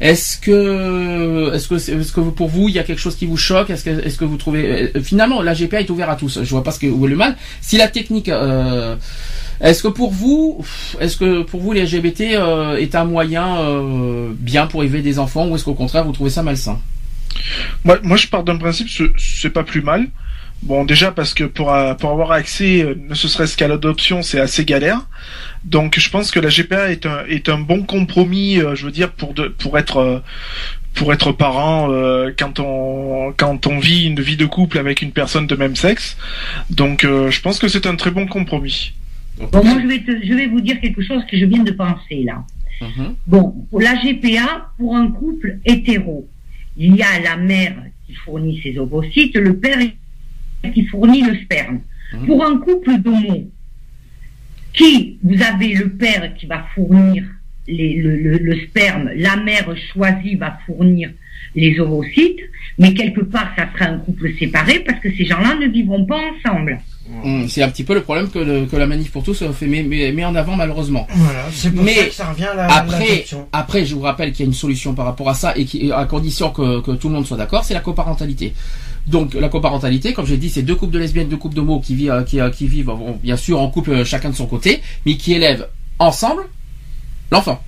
Est-ce 0.00 0.36
que, 0.38 1.52
est-ce 1.54 1.68
que, 1.68 1.74
est-ce 1.76 2.12
que 2.12 2.20
pour 2.20 2.48
vous, 2.48 2.68
il 2.68 2.74
y 2.74 2.78
a 2.78 2.82
quelque 2.84 3.00
chose 3.00 3.16
qui 3.16 3.24
vous 3.26 3.38
choque? 3.38 3.70
Est-ce 3.70 3.84
que, 3.84 3.90
est-ce 4.06 4.18
que 4.18 4.24
vous 4.26 4.36
trouvez, 4.36 4.92
euh, 4.94 5.00
finalement, 5.02 5.40
la 5.40 5.54
GPA 5.54 5.80
est 5.80 5.90
ouverte 5.90 6.10
à 6.10 6.16
tous. 6.16 6.40
Je 6.42 6.50
vois 6.50 6.62
pas 6.62 6.70
ce 6.70 6.78
que, 6.80 6.86
où 6.86 7.06
est 7.06 7.10
le 7.10 7.16
mal. 7.16 7.34
Si 7.62 7.78
la 7.78 7.88
technique, 7.88 8.28
euh, 8.28 8.94
Est-ce 9.60 9.82
que 9.82 9.88
pour 9.88 10.10
vous, 10.12 10.64
est-ce 11.00 11.16
que 11.16 11.42
pour 11.42 11.60
vous 11.60 11.72
les 11.72 11.84
LGBT 11.84 12.34
euh, 12.34 12.76
est 12.76 12.94
un 12.94 13.04
moyen 13.04 13.58
euh, 13.58 14.30
bien 14.36 14.66
pour 14.66 14.82
élever 14.82 15.02
des 15.02 15.18
enfants 15.18 15.46
ou 15.48 15.54
est-ce 15.54 15.64
qu'au 15.64 15.74
contraire 15.74 16.04
vous 16.04 16.12
trouvez 16.12 16.30
ça 16.30 16.42
malsain? 16.42 16.80
Moi, 17.84 17.98
moi, 18.02 18.16
je 18.16 18.26
pars 18.28 18.44
d'un 18.44 18.56
principe, 18.56 18.88
c'est- 19.18 19.50
pas 19.50 19.64
plus 19.64 19.82
mal. 19.82 20.06
Bon, 20.62 20.84
déjà 20.84 21.10
parce 21.10 21.34
que 21.34 21.44
pour, 21.44 21.72
euh, 21.72 21.94
pour 21.94 22.10
avoir 22.10 22.32
accès, 22.32 22.86
ne 23.08 23.14
serait-ce 23.14 23.56
qu'à 23.56 23.68
l'adoption, 23.68 24.22
c'est 24.22 24.40
assez 24.40 24.64
galère. 24.64 25.00
Donc, 25.64 25.98
je 25.98 26.08
pense 26.10 26.30
que 26.30 26.40
la 26.40 26.48
GPA 26.48 26.90
est 26.90 27.04
un, 27.06 27.24
est 27.28 27.48
un 27.48 27.58
bon 27.58 27.82
compromis, 27.82 28.60
je 28.74 28.84
veux 28.86 28.92
dire, 28.92 29.10
pour, 29.12 29.34
de, 29.34 29.48
pour 29.48 29.78
être 29.78 30.22
pour 30.94 31.12
être 31.12 31.32
parent 31.32 31.88
quand 32.38 32.60
on 32.60 33.32
quand 33.36 33.66
on 33.66 33.78
vit 33.80 34.04
une 34.06 34.20
vie 34.20 34.36
de 34.36 34.46
couple 34.46 34.78
avec 34.78 35.02
une 35.02 35.10
personne 35.10 35.46
de 35.46 35.56
même 35.56 35.74
sexe. 35.76 36.16
Donc, 36.70 37.02
je 37.02 37.40
pense 37.40 37.58
que 37.58 37.68
c'est 37.68 37.86
un 37.86 37.96
très 37.96 38.10
bon 38.12 38.26
compromis. 38.26 38.92
Bon, 39.38 39.64
moi, 39.64 39.80
je 39.82 39.86
vais, 39.86 39.98
te- 40.00 40.24
je 40.24 40.32
vais 40.34 40.46
vous 40.46 40.60
dire 40.60 40.80
quelque 40.80 41.02
chose 41.02 41.24
que 41.30 41.36
je 41.36 41.44
viens 41.44 41.62
de 41.64 41.72
penser 41.72 42.22
là. 42.24 42.44
Mhm. 42.80 43.14
Bon, 43.26 43.50
pour 43.70 43.80
la 43.80 43.94
GPA, 43.96 44.70
pour 44.78 44.96
un 44.96 45.08
couple 45.10 45.58
hétéro, 45.64 46.28
il 46.76 46.96
y 46.96 47.02
a 47.02 47.20
la 47.22 47.36
mère 47.36 47.74
qui 48.06 48.14
fournit 48.14 48.60
ses 48.62 48.78
ovocytes, 48.78 49.36
le 49.36 49.56
père 49.56 49.78
qui 50.72 50.84
fournit 50.86 51.22
le 51.22 51.36
sperme. 51.36 51.80
Mhm. 52.12 52.26
Pour 52.26 52.44
un 52.44 52.58
couple 52.58 52.98
d'homo, 52.98 53.50
qui 54.72 55.18
vous 55.22 55.40
avez 55.42 55.74
le 55.74 55.90
père 55.90 56.34
qui 56.36 56.46
va 56.46 56.66
fournir 56.74 57.24
les- 57.66 57.96
le, 58.02 58.16
le- 58.16 58.38
le 58.38 58.60
sperme, 58.60 59.10
la 59.16 59.36
mère 59.36 59.74
choisie 59.92 60.34
va 60.36 60.58
fournir 60.66 61.10
les 61.54 61.78
ovocytes, 61.78 62.40
mais 62.78 62.92
quelque 62.94 63.20
part 63.20 63.52
ça 63.56 63.68
sera 63.72 63.90
un 63.90 63.98
couple 63.98 64.32
séparé 64.38 64.80
parce 64.80 65.00
que 65.00 65.10
ces 65.14 65.24
gens-là 65.24 65.56
ne 65.60 65.66
vivront 65.68 66.04
pas 66.04 66.20
ensemble. 66.32 66.80
Hum, 67.22 67.48
C'est 67.50 67.62
un 67.62 67.68
petit 67.68 67.84
peu 67.84 67.92
le 67.94 68.00
problème 68.02 68.30
que, 68.30 68.38
le- 68.38 68.64
que 68.66 68.76
la 68.76 68.86
manif 68.86 69.10
pour 69.12 69.22
tous 69.22 69.44
fait 69.52 69.66
met, 69.66 69.82
met- 69.82 70.10
met 70.12 70.24
en 70.24 70.34
avant 70.34 70.56
malheureusement. 70.56 71.06
Voilà, 71.14 71.44
c'est 71.52 71.70
pour 71.70 71.84
Mais 71.84 71.94
ça 71.94 72.04
que 72.06 72.14
ça 72.14 72.24
revient 72.30 72.44
à 72.44 72.54
la- 72.54 72.64
à 72.66 72.76
Après, 72.78 73.24
après, 73.52 73.84
je 73.84 73.94
vous 73.94 74.00
rappelle 74.00 74.32
qu'il 74.32 74.40
y 74.40 74.42
a 74.44 74.46
une 74.46 74.54
solution 74.54 74.94
par 74.94 75.04
rapport 75.04 75.28
à 75.28 75.34
ça 75.34 75.52
et 75.56 75.66
qui, 75.66 75.92
à 75.92 76.06
condition 76.06 76.50
que, 76.50 76.80
que 76.80 76.92
tout 76.92 77.08
le 77.08 77.14
monde 77.14 77.26
soit 77.26 77.36
d'accord, 77.36 77.62
c'est 77.62 77.74
la 77.74 77.80
coparentalité. 77.80 78.54
Donc 79.06 79.34
la 79.34 79.50
coparentalité, 79.50 80.14
comme 80.14 80.24
j'ai 80.26 80.38
dit, 80.38 80.48
c'est 80.48 80.62
deux 80.62 80.76
couples 80.76 80.94
de 80.94 80.98
lesbiennes, 80.98 81.28
deux 81.28 81.36
couples 81.36 81.54
d'homos 81.56 81.80
qui 81.84 81.94
vivent, 81.94 82.10
euh, 82.10 82.22
qui, 82.22 82.40
euh, 82.40 82.48
qui 82.48 82.66
vivent, 82.66 82.86
bon, 82.86 83.18
bien 83.22 83.36
sûr 83.36 83.60
en 83.60 83.68
couple 83.68 83.90
euh, 83.90 84.04
chacun 84.06 84.30
de 84.30 84.34
son 84.34 84.46
côté, 84.46 84.80
mais 85.04 85.16
qui 85.18 85.34
élèvent 85.34 85.68
ensemble 85.98 86.42
l'enfant. 87.30 87.62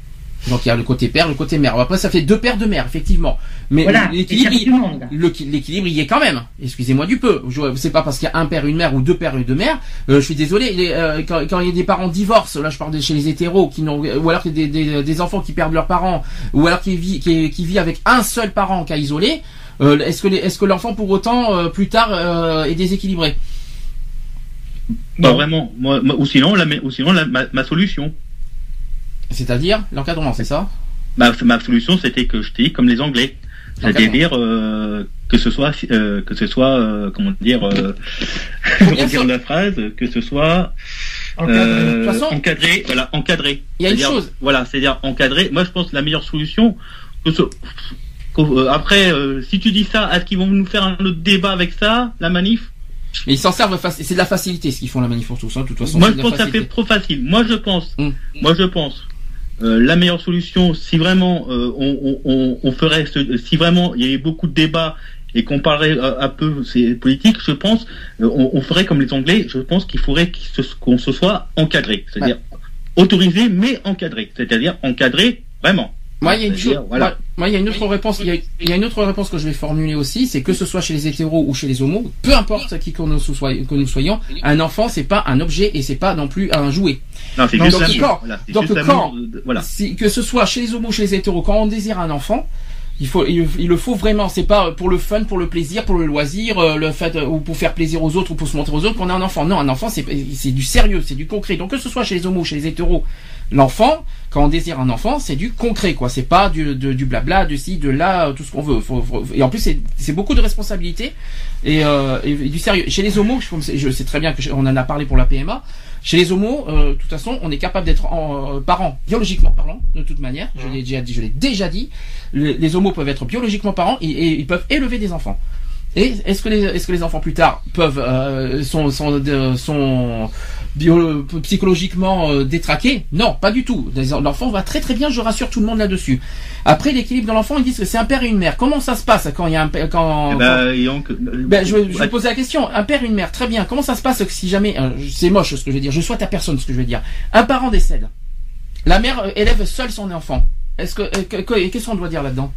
Donc 0.48 0.64
il 0.64 0.68
y 0.68 0.70
a 0.70 0.76
le 0.76 0.82
côté 0.84 1.08
père, 1.08 1.26
le 1.26 1.34
côté 1.34 1.58
mère. 1.58 1.78
Après 1.78 1.98
ça 1.98 2.08
fait 2.08 2.22
deux 2.22 2.38
pères, 2.38 2.56
deux 2.56 2.66
mères, 2.68 2.86
effectivement. 2.86 3.36
Mais 3.70 3.82
Voilà, 3.82 4.08
l'équilibre, 4.12 5.88
il- 5.88 5.92
y 5.94 6.00
est 6.00 6.06
quand 6.06 6.20
même. 6.20 6.42
Excusez-moi 6.62 7.06
du 7.06 7.18
peu. 7.18 7.42
Je- 7.48 7.74
C'est 7.74 7.90
pas 7.90 8.02
parce 8.02 8.18
qu'il 8.18 8.28
y 8.28 8.30
a 8.32 8.38
un 8.38 8.46
père, 8.46 8.64
une 8.66 8.76
mère 8.76 8.94
ou 8.94 9.00
deux 9.02 9.16
pères 9.16 9.36
et 9.36 9.42
deux 9.44 9.54
mères. 9.56 9.78
euh, 10.08 10.20
je 10.20 10.24
suis 10.24 10.34
désolé. 10.36 10.72
les, 10.72 10.90
euh, 10.92 11.22
quand, 11.26 11.42
quand 11.50 11.60
il 11.60 11.66
y 11.68 11.70
a 11.70 11.74
des 11.74 11.82
parents 11.84 12.06
divorcent, 12.08 12.60
là 12.62 12.70
je 12.70 12.78
parle 12.78 12.92
de 12.92 13.00
chez 13.00 13.14
les 13.14 13.28
hétéros 13.28 13.68
qui 13.68 13.82
n'ont, 13.82 13.98
ou 13.98 14.30
alors 14.30 14.42
des, 14.44 14.68
des, 14.68 15.02
des 15.02 15.20
enfants 15.20 15.40
qui 15.40 15.52
perdent 15.52 15.72
leurs 15.74 15.86
parents, 15.88 16.22
ou 16.52 16.66
alors 16.66 16.80
qui 16.80 16.96
vit 16.96 17.18
qui, 17.18 17.50
qui 17.50 17.64
vit 17.66 17.78
avec 17.80 18.00
un 18.04 18.22
seul 18.22 18.52
parent 18.52 18.84
qu'à 18.84 18.96
isoler. 18.96 19.42
euh, 19.80 19.98
est-ce 19.98 20.22
que 20.22 20.28
les- 20.28 20.36
est-ce 20.38 20.58
que 20.58 20.64
l'enfant 20.64 20.94
pour 20.94 21.10
autant 21.10 21.54
euh, 21.54 21.68
plus 21.68 21.88
tard 21.88 22.08
euh, 22.12 22.64
est 22.64 22.74
déséquilibré? 22.76 23.36
Pas 25.20 25.32
vraiment. 25.32 25.72
Moi, 25.78 26.00
moi- 26.02 26.16
ou 26.18 26.24
sinon, 26.26 26.54
la, 26.54 26.64
ou 26.82 26.90
sinon 26.90 27.12
la- 27.12 27.26
ma, 27.26 27.42
ma 27.52 27.64
solution. 27.64 28.12
C'est-à-dire 29.30 29.84
l'encadrement, 29.92 30.32
c'est 30.32 30.44
ça? 30.44 30.68
Ma, 31.16 31.32
ma 31.44 31.60
solution, 31.60 31.98
c'était 31.98 32.26
que 32.26 32.42
je 32.42 32.52
dis 32.52 32.72
comme 32.72 32.88
les 32.88 33.00
Anglais. 33.00 33.36
C'est-à-dire 33.80 34.30
euh, 34.32 35.04
que 35.28 35.36
ce 35.36 35.50
soit, 35.50 35.72
euh, 35.90 36.22
que 36.22 36.34
ce 36.34 36.46
soit, 36.46 36.78
euh, 36.78 37.10
comment 37.10 37.32
dire, 37.42 37.62
euh, 37.64 37.92
comment 38.78 39.04
dire 39.06 39.24
la 39.24 39.38
phrase, 39.38 39.74
que 39.96 40.10
ce 40.10 40.20
soit 40.22 40.72
Encadré. 41.36 41.58
euh, 41.60 42.00
De 42.00 42.04
toute 42.06 42.14
façon- 42.20 42.34
encadré, 42.34 42.82
voilà, 42.86 43.10
encadré. 43.12 43.62
Il 43.78 43.82
y 43.82 43.86
a 43.86 43.90
une 43.90 43.98
chose. 43.98 44.32
Voilà, 44.40 44.64
c'est-à-dire 44.64 44.98
encadré. 45.02 45.50
Moi, 45.52 45.64
je 45.64 45.70
pense 45.70 45.90
que 45.90 45.94
la 45.96 46.02
meilleure 46.02 46.24
solution. 46.24 46.76
que 47.24 47.32
ce- 47.32 47.42
qu'au- 48.32 48.68
après, 48.68 49.12
euh, 49.12 49.42
si 49.42 49.58
tu 49.60 49.72
dis 49.72 49.84
ça, 49.84 50.08
est-ce 50.14 50.24
qu'ils 50.24 50.38
vont 50.38 50.46
nous 50.46 50.64
faire 50.64 50.84
un 50.84 50.92
autre 50.94 51.10
débat 51.18 51.50
avec 51.50 51.72
ça, 51.72 52.14
la 52.20 52.30
manif? 52.30 52.70
Mais 53.26 53.32
ils 53.34 53.38
s'en 53.38 53.50
servent, 53.52 53.78
c'est 53.90 54.12
de 54.14 54.18
la 54.18 54.26
facilité 54.26 54.70
ce 54.70 54.78
qu'ils 54.78 54.88
font 54.88 55.00
la 55.00 55.08
manif 55.08 55.26
pour 55.26 55.38
tous. 55.38 55.54
hein, 55.56 55.62
de 55.62 55.66
toute 55.68 55.78
façon. 55.78 55.98
Moi, 55.98 56.10
je 56.16 56.22
pense 56.22 56.32
que 56.32 56.36
ça 56.38 56.44
fait 56.52 56.66
trop 56.66 56.84
facile. 56.84 57.24
Moi, 57.24 57.44
je 57.48 57.54
pense. 57.54 57.94
Hum. 57.98 58.14
Moi, 58.40 58.54
je 58.54 58.62
pense. 58.64 59.04
Euh, 59.62 59.80
la 59.80 59.96
meilleure 59.96 60.20
solution, 60.20 60.74
si 60.74 60.98
vraiment 60.98 61.46
euh, 61.48 61.72
on, 61.78 62.18
on- 62.24 62.58
ferait, 62.72 63.06
ce- 63.06 63.36
si 63.38 63.56
vraiment 63.56 63.94
il 63.94 64.02
y 64.02 64.04
avait 64.08 64.18
beaucoup 64.18 64.46
de 64.46 64.52
débats 64.52 64.96
et 65.34 65.44
qu'on 65.44 65.60
parlerait 65.60 65.96
euh, 65.98 66.20
un 66.20 66.28
peu 66.28 66.62
ces 66.64 66.94
politiques, 66.94 67.38
je 67.42 67.52
pense, 67.52 67.86
euh, 68.20 68.28
on, 68.32 68.50
on 68.52 68.60
ferait 68.60 68.84
comme 68.84 69.00
les 69.00 69.12
Anglais. 69.12 69.46
Je 69.48 69.58
pense 69.58 69.84
qu'il 69.86 70.00
faudrait 70.00 70.30
qu'il 70.30 70.46
se- 70.64 70.74
qu'on 70.78 70.98
se 70.98 71.12
soit 71.12 71.48
encadré, 71.56 72.04
c'est-à-dire 72.12 72.38
autorisé 72.96 73.48
mais 73.48 73.80
encadré, 73.84 74.30
c'est-à-dire 74.36 74.76
encadré 74.82 75.42
vraiment. 75.62 75.94
Moi, 76.22 76.36
il 76.36 76.40
y 76.42 76.44
a 76.44 76.46
une 76.48 76.54
C'est-à-dire, 76.56 76.80
chose. 76.80 76.88
voilà. 76.88 77.18
Moi- 77.36 77.48
il 77.48 77.52
y 77.52 77.56
a 77.56 77.60
une 77.60 77.68
autre 77.68 77.86
réponse. 77.86 78.18
Il 78.20 78.26
y 78.26 78.30
a, 78.30 78.34
il 78.60 78.68
y 78.68 78.72
a 78.72 78.76
une 78.76 78.84
autre 78.84 79.02
réponse 79.04 79.28
que 79.28 79.38
je 79.38 79.46
vais 79.46 79.52
formuler 79.54 79.94
aussi, 79.94 80.26
c'est 80.26 80.42
que 80.42 80.52
ce 80.52 80.64
soit 80.64 80.80
chez 80.80 80.94
les 80.94 81.06
hétéros 81.06 81.44
ou 81.46 81.54
chez 81.54 81.66
les 81.66 81.82
homos, 81.82 82.10
peu 82.22 82.34
importe 82.34 82.78
qui 82.78 82.92
que 82.92 83.02
nous, 83.02 83.18
soyons, 83.18 83.64
que 83.64 83.74
nous 83.74 83.86
soyons, 83.86 84.20
un 84.42 84.60
enfant, 84.60 84.88
c'est 84.88 85.04
pas 85.04 85.22
un 85.26 85.40
objet 85.40 85.70
et 85.74 85.82
c'est 85.82 85.96
pas 85.96 86.14
non 86.14 86.28
plus 86.28 86.50
un 86.52 86.70
jouet. 86.70 86.98
Non, 87.38 87.46
c'est 87.50 87.56
Donc, 87.58 87.66
juste 87.66 87.78
donc, 87.80 88.00
quand- 88.00 88.18
Voilà, 88.20 88.40
c'est 88.46 88.52
donc, 88.52 88.62
juste 88.66 88.74
quand- 88.74 88.86
l'amour 88.86 89.14
de- 89.14 89.26
de- 89.26 89.42
voilà. 89.44 89.62
si- 89.62 89.96
que 89.96 90.08
ce 90.08 90.22
soit 90.22 90.46
chez 90.46 90.62
les 90.62 90.74
homos 90.74 90.88
ou 90.88 90.92
chez 90.92 91.02
les 91.02 91.14
hétéros, 91.14 91.42
quand 91.42 91.56
on 91.56 91.66
désire 91.66 91.98
un 92.00 92.10
enfant, 92.10 92.46
il 92.98 93.06
faut, 93.08 93.26
il, 93.26 93.46
il 93.58 93.68
le 93.68 93.76
faut 93.76 93.94
vraiment. 93.94 94.30
C'est 94.30 94.44
pas 94.44 94.72
pour 94.72 94.88
le 94.88 94.96
fun, 94.96 95.24
pour 95.24 95.36
le 95.36 95.48
plaisir, 95.48 95.84
pour 95.84 95.98
le 95.98 96.06
loisir, 96.06 96.56
euh, 96.58 96.76
le 96.76 96.92
fait 96.92 97.14
euh, 97.16 97.26
ou 97.26 97.40
pour 97.40 97.54
faire 97.54 97.74
plaisir 97.74 98.02
aux 98.02 98.16
autres 98.16 98.30
ou 98.30 98.34
pour 98.34 98.48
se 98.48 98.56
montrer 98.56 98.74
aux 98.74 98.84
autres 98.86 98.94
qu'on 98.96 99.10
a 99.10 99.12
un 99.14 99.20
enfant. 99.20 99.44
Non, 99.44 99.58
un 99.60 99.68
enfant, 99.68 99.90
c'est 99.90 100.02
c'est 100.32 100.50
du 100.52 100.62
sérieux, 100.62 101.02
c'est 101.04 101.14
du 101.14 101.26
concret. 101.26 101.56
Donc 101.58 101.72
que 101.72 101.78
ce 101.78 101.90
soit 101.90 102.04
chez 102.04 102.14
les 102.14 102.24
homos 102.26 102.40
ou 102.40 102.44
chez 102.46 102.56
les 102.56 102.66
hétéros, 102.68 103.04
l'enfant, 103.50 104.04
quand 104.30 104.44
on 104.44 104.48
désire 104.48 104.80
un 104.80 104.90
enfant, 104.90 105.18
c'est 105.18 105.36
du 105.36 105.52
concret, 105.52 105.94
quoi. 105.94 106.08
C'est 106.08 106.22
pas 106.24 106.50
du, 106.50 106.74
de- 106.74 106.92
du 106.92 107.06
blabla, 107.06 107.46
du 107.46 107.56
ci, 107.56 107.76
de 107.78 107.88
là, 107.88 108.32
tout 108.32 108.42
ce 108.44 108.52
qu'on 108.52 108.62
veut. 108.62 108.80
Faut- 108.80 109.02
faut- 109.02 109.24
et 109.34 109.42
en 109.42 109.48
plus, 109.48 109.60
c'est 109.96 110.12
beaucoup 110.12 110.34
de 110.34 110.40
responsabilités 110.40 111.12
et, 111.64 111.84
euh, 111.84 112.18
et- 112.24 112.32
et 112.32 112.48
du 112.48 112.58
sérieux. 112.58 112.84
Chez 112.88 113.02
les 113.02 113.16
homos, 113.18 113.40
je, 113.40 113.76
je 113.76 113.90
sais 113.90 114.04
très 114.04 114.20
bien 114.20 114.32
que 114.32 114.42
je- 114.42 114.50
on 114.50 114.60
en 114.66 114.76
a 114.76 114.82
parlé 114.82 115.06
pour 115.06 115.16
la 115.16 115.24
PMA. 115.24 115.62
Chez 116.02 116.18
les 116.18 116.30
homos, 116.32 116.66
euh, 116.68 116.90
de 116.90 116.94
toute 116.94 117.10
façon, 117.10 117.38
on 117.42 117.50
est 117.50 117.58
capable 117.58 117.86
d'être 117.86 118.06
euh, 118.12 118.60
parents, 118.60 118.98
biologiquement 119.08 119.50
parlant, 119.50 119.80
de 119.94 120.02
toute 120.02 120.20
manière. 120.20 120.48
Je 120.56 120.68
l'ai 120.68 120.82
déjà 120.82 121.00
dit. 121.00 121.14
Je 121.14 121.20
l'ai 121.22 121.28
déjà 121.30 121.68
dit. 121.68 121.90
Les, 122.32 122.54
les 122.54 122.76
homos 122.76 122.92
peuvent 122.92 123.08
être 123.08 123.24
biologiquement 123.24 123.72
parents 123.72 123.96
et, 124.00 124.10
et 124.10 124.38
ils 124.38 124.46
peuvent 124.46 124.64
élever 124.70 124.98
des 124.98 125.12
enfants. 125.12 125.38
Et 125.96 126.12
est-ce 126.26 126.42
que 126.42 126.50
les 126.50 126.62
est-ce 126.62 126.86
que 126.86 126.92
les 126.92 127.02
enfants 127.02 127.20
plus 127.20 127.32
tard 127.32 127.62
peuvent 127.72 127.98
euh, 127.98 128.62
sont 128.62 128.90
sont 128.90 129.18
de- 129.18 129.56
sont 129.56 130.30
bio- 130.76 131.24
psychologiquement 131.42 132.30
euh, 132.30 132.44
détraqués 132.44 133.06
Non, 133.12 133.34
pas 133.40 133.50
du 133.50 133.64
tout. 133.64 133.90
L'enfant 134.22 134.50
va 134.50 134.62
très 134.62 134.80
très 134.80 134.94
bien. 134.94 135.10
Je 135.10 135.20
rassure 135.20 135.50
tout 135.50 135.60
le 135.60 135.66
monde 135.66 135.78
là-dessus. 135.78 136.20
Après 136.64 136.92
l'équilibre 136.92 137.26
de 137.28 137.32
l'enfant, 137.32 137.56
ils 137.58 137.64
disent 137.64 137.78
que 137.78 137.84
c'est 137.84 137.98
un 137.98 138.04
père 138.04 138.22
et 138.22 138.28
une 138.28 138.38
mère. 138.38 138.56
Comment 138.56 138.80
ça 138.80 138.94
se 138.94 139.04
passe 139.04 139.28
quand 139.36 139.46
il 139.46 139.52
y 139.54 139.56
a 139.56 139.62
un 139.62 139.68
père- 139.68 139.88
quand, 139.88 140.32
Eh 140.32 140.36
ben, 140.36 140.44
euh, 140.44 141.44
ben, 141.48 141.64
je, 141.66 141.74
vais- 141.76 141.92
je 141.92 141.98
vais 141.98 142.08
poser 142.08 142.28
la 142.28 142.34
question. 142.34 142.68
Un 142.68 142.82
père 142.84 143.02
et 143.02 143.06
une 143.06 143.14
mère, 143.14 143.32
très 143.32 143.46
bien. 143.46 143.64
Comment 143.64 143.82
ça 143.82 143.94
se 143.94 144.02
passe 144.02 144.22
si 144.28 144.48
jamais, 144.48 144.76
euh, 144.78 144.90
c'est 145.10 145.30
moche 145.30 145.54
ce 145.54 145.64
que 145.64 145.70
je 145.70 145.74
vais 145.76 145.80
dire, 145.80 145.92
je 145.92 146.00
souhaite 146.00 146.22
à 146.22 146.26
personne 146.26 146.58
ce 146.58 146.66
que 146.66 146.72
je 146.72 146.78
vais 146.78 146.84
dire. 146.84 147.02
Un 147.32 147.44
parent 147.44 147.70
décède. 147.70 148.08
La 148.84 148.98
mère 148.98 149.20
euh, 149.20 149.30
élève 149.36 149.64
seule 149.64 149.90
son 149.90 150.10
enfant. 150.10 150.44
Est-ce 150.78 151.00
euh, 151.00 151.06
que- 151.28 151.40
qu'est-ce 151.68 151.86
qu'on 151.86 151.94
doit 151.94 152.08
dire 152.08 152.22
là-dedans? 152.22 152.52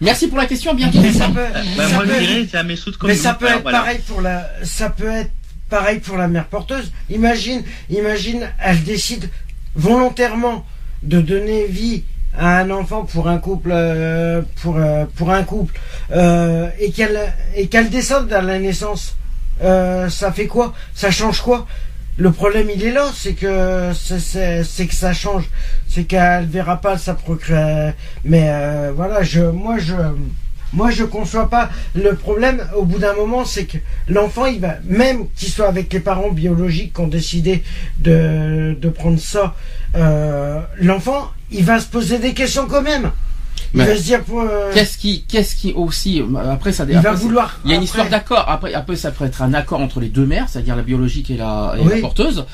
Merci 0.00 0.28
pour 0.28 0.38
la 0.38 0.46
question, 0.46 0.74
bien 0.74 0.90
Mais 0.94 1.12
ça 1.12 1.28
peut, 1.28 1.44
ça 1.76 1.88
moi, 1.94 2.04
peut- 2.04 2.14
je 2.14 2.18
dirais, 2.20 2.46
c'est 2.50 2.56
la 2.56 2.62
même 2.62 2.76
chose 2.76 2.96
comme 2.96 3.10
mais 3.10 3.16
ça 3.16 3.34
peut 3.34 3.46
être 3.46 3.62
voilà. 3.62 3.78
pareil 3.80 3.98
pour 4.06 4.20
la, 4.20 4.48
ça 4.62 4.90
peut 4.90 5.08
être 5.10 5.30
pareil 5.68 5.98
pour 5.98 6.16
la 6.16 6.28
mère 6.28 6.46
porteuse. 6.46 6.92
Imagine, 7.10 7.62
imagine, 7.90 8.48
elle 8.60 8.82
décide 8.84 9.28
volontairement 9.74 10.64
de 11.02 11.20
donner 11.20 11.66
vie 11.66 12.04
à 12.38 12.58
un 12.58 12.70
enfant 12.70 13.02
pour 13.04 13.28
un 13.28 13.38
couple, 13.38 13.70
euh, 13.72 14.42
pour 14.62 14.76
euh, 14.76 15.04
pour 15.16 15.30
un 15.32 15.42
couple, 15.42 15.74
euh, 16.12 16.68
et 16.78 16.92
qu'elle 16.92 17.18
et 17.56 17.66
qu'elle 17.68 17.90
descende 17.90 18.32
à 18.32 18.40
la 18.42 18.58
naissance. 18.58 19.16
Euh, 19.62 20.08
ça 20.08 20.30
fait 20.30 20.46
quoi? 20.46 20.74
Ça 20.94 21.10
change 21.10 21.40
quoi? 21.40 21.66
Le 22.18 22.32
problème, 22.32 22.68
il 22.74 22.82
est 22.84 22.90
là, 22.90 23.06
c'est 23.14 23.34
que 23.34 23.92
c'est- 23.94 24.86
que 24.86 24.94
ça 24.94 25.12
change, 25.12 25.44
c'est 25.88 26.02
qu'elle 26.04 26.46
verra 26.46 26.76
pas 26.80 26.98
sa 26.98 27.14
procréation. 27.14 27.94
Mais 28.24 28.46
euh, 28.50 28.92
voilà, 28.94 29.22
je, 29.22 29.40
moi 29.40 29.78
je. 29.78 29.94
Moi, 30.74 30.90
je 30.90 31.04
conçois 31.04 31.48
pas. 31.48 31.70
Le 31.94 32.14
problème, 32.14 32.62
au 32.76 32.84
bout 32.84 32.98
d'un 32.98 33.14
moment, 33.14 33.46
c'est 33.46 33.64
que 33.64 33.78
l'enfant, 34.06 34.44
il 34.44 34.60
va, 34.60 34.74
même 34.84 35.26
qu'il 35.34 35.48
soit 35.48 35.66
avec 35.66 35.90
les 35.94 36.00
parents 36.00 36.30
biologiques 36.30 36.92
qui 36.92 37.00
ont 37.00 37.08
décidé 37.08 37.62
de, 38.00 38.76
de 38.78 38.88
prendre 38.90 39.18
ça, 39.18 39.54
euh, 39.96 40.60
l'enfant, 40.78 41.30
il 41.50 41.64
va 41.64 41.80
se 41.80 41.86
poser 41.86 42.18
des 42.18 42.34
questions 42.34 42.66
quand 42.68 42.82
même. 42.82 43.10
Il 43.74 43.78
Mais- 43.80 43.86
va 43.86 43.96
se 43.96 44.02
dire 44.02 44.22
pour. 44.24 44.40
euh, 44.40 44.70
Qu'est-ce 44.72 44.96
qui, 44.98 45.24
qu'est-ce 45.28 45.54
qui 45.56 45.72
aussi, 45.72 46.20
euh, 46.22 46.50
après 46.52 46.72
ça, 46.72 46.84
Il 46.88 46.94
va 46.94 47.00
après, 47.10 47.14
vouloir, 47.16 47.58
Il 47.64 47.70
y 47.70 47.72
a 47.72 47.76
une 47.76 47.78
après- 47.82 47.84
histoire 47.86 48.08
d'accord. 48.08 48.44
Après, 48.48 48.72
après, 48.74 48.96
ça 48.96 49.10
peut 49.10 49.24
être 49.24 49.42
un 49.42 49.52
accord 49.54 49.80
entre 49.80 50.00
les 50.00 50.08
deux 50.08 50.26
mères, 50.26 50.46
c'est-à-dire 50.48 50.76
la 50.76 50.82
biologique 50.82 51.30
et 51.30 51.36
la, 51.36 51.74
et 51.78 51.84
la 51.84 51.94
Oui. 51.96 52.00
porteuse. 52.00 52.44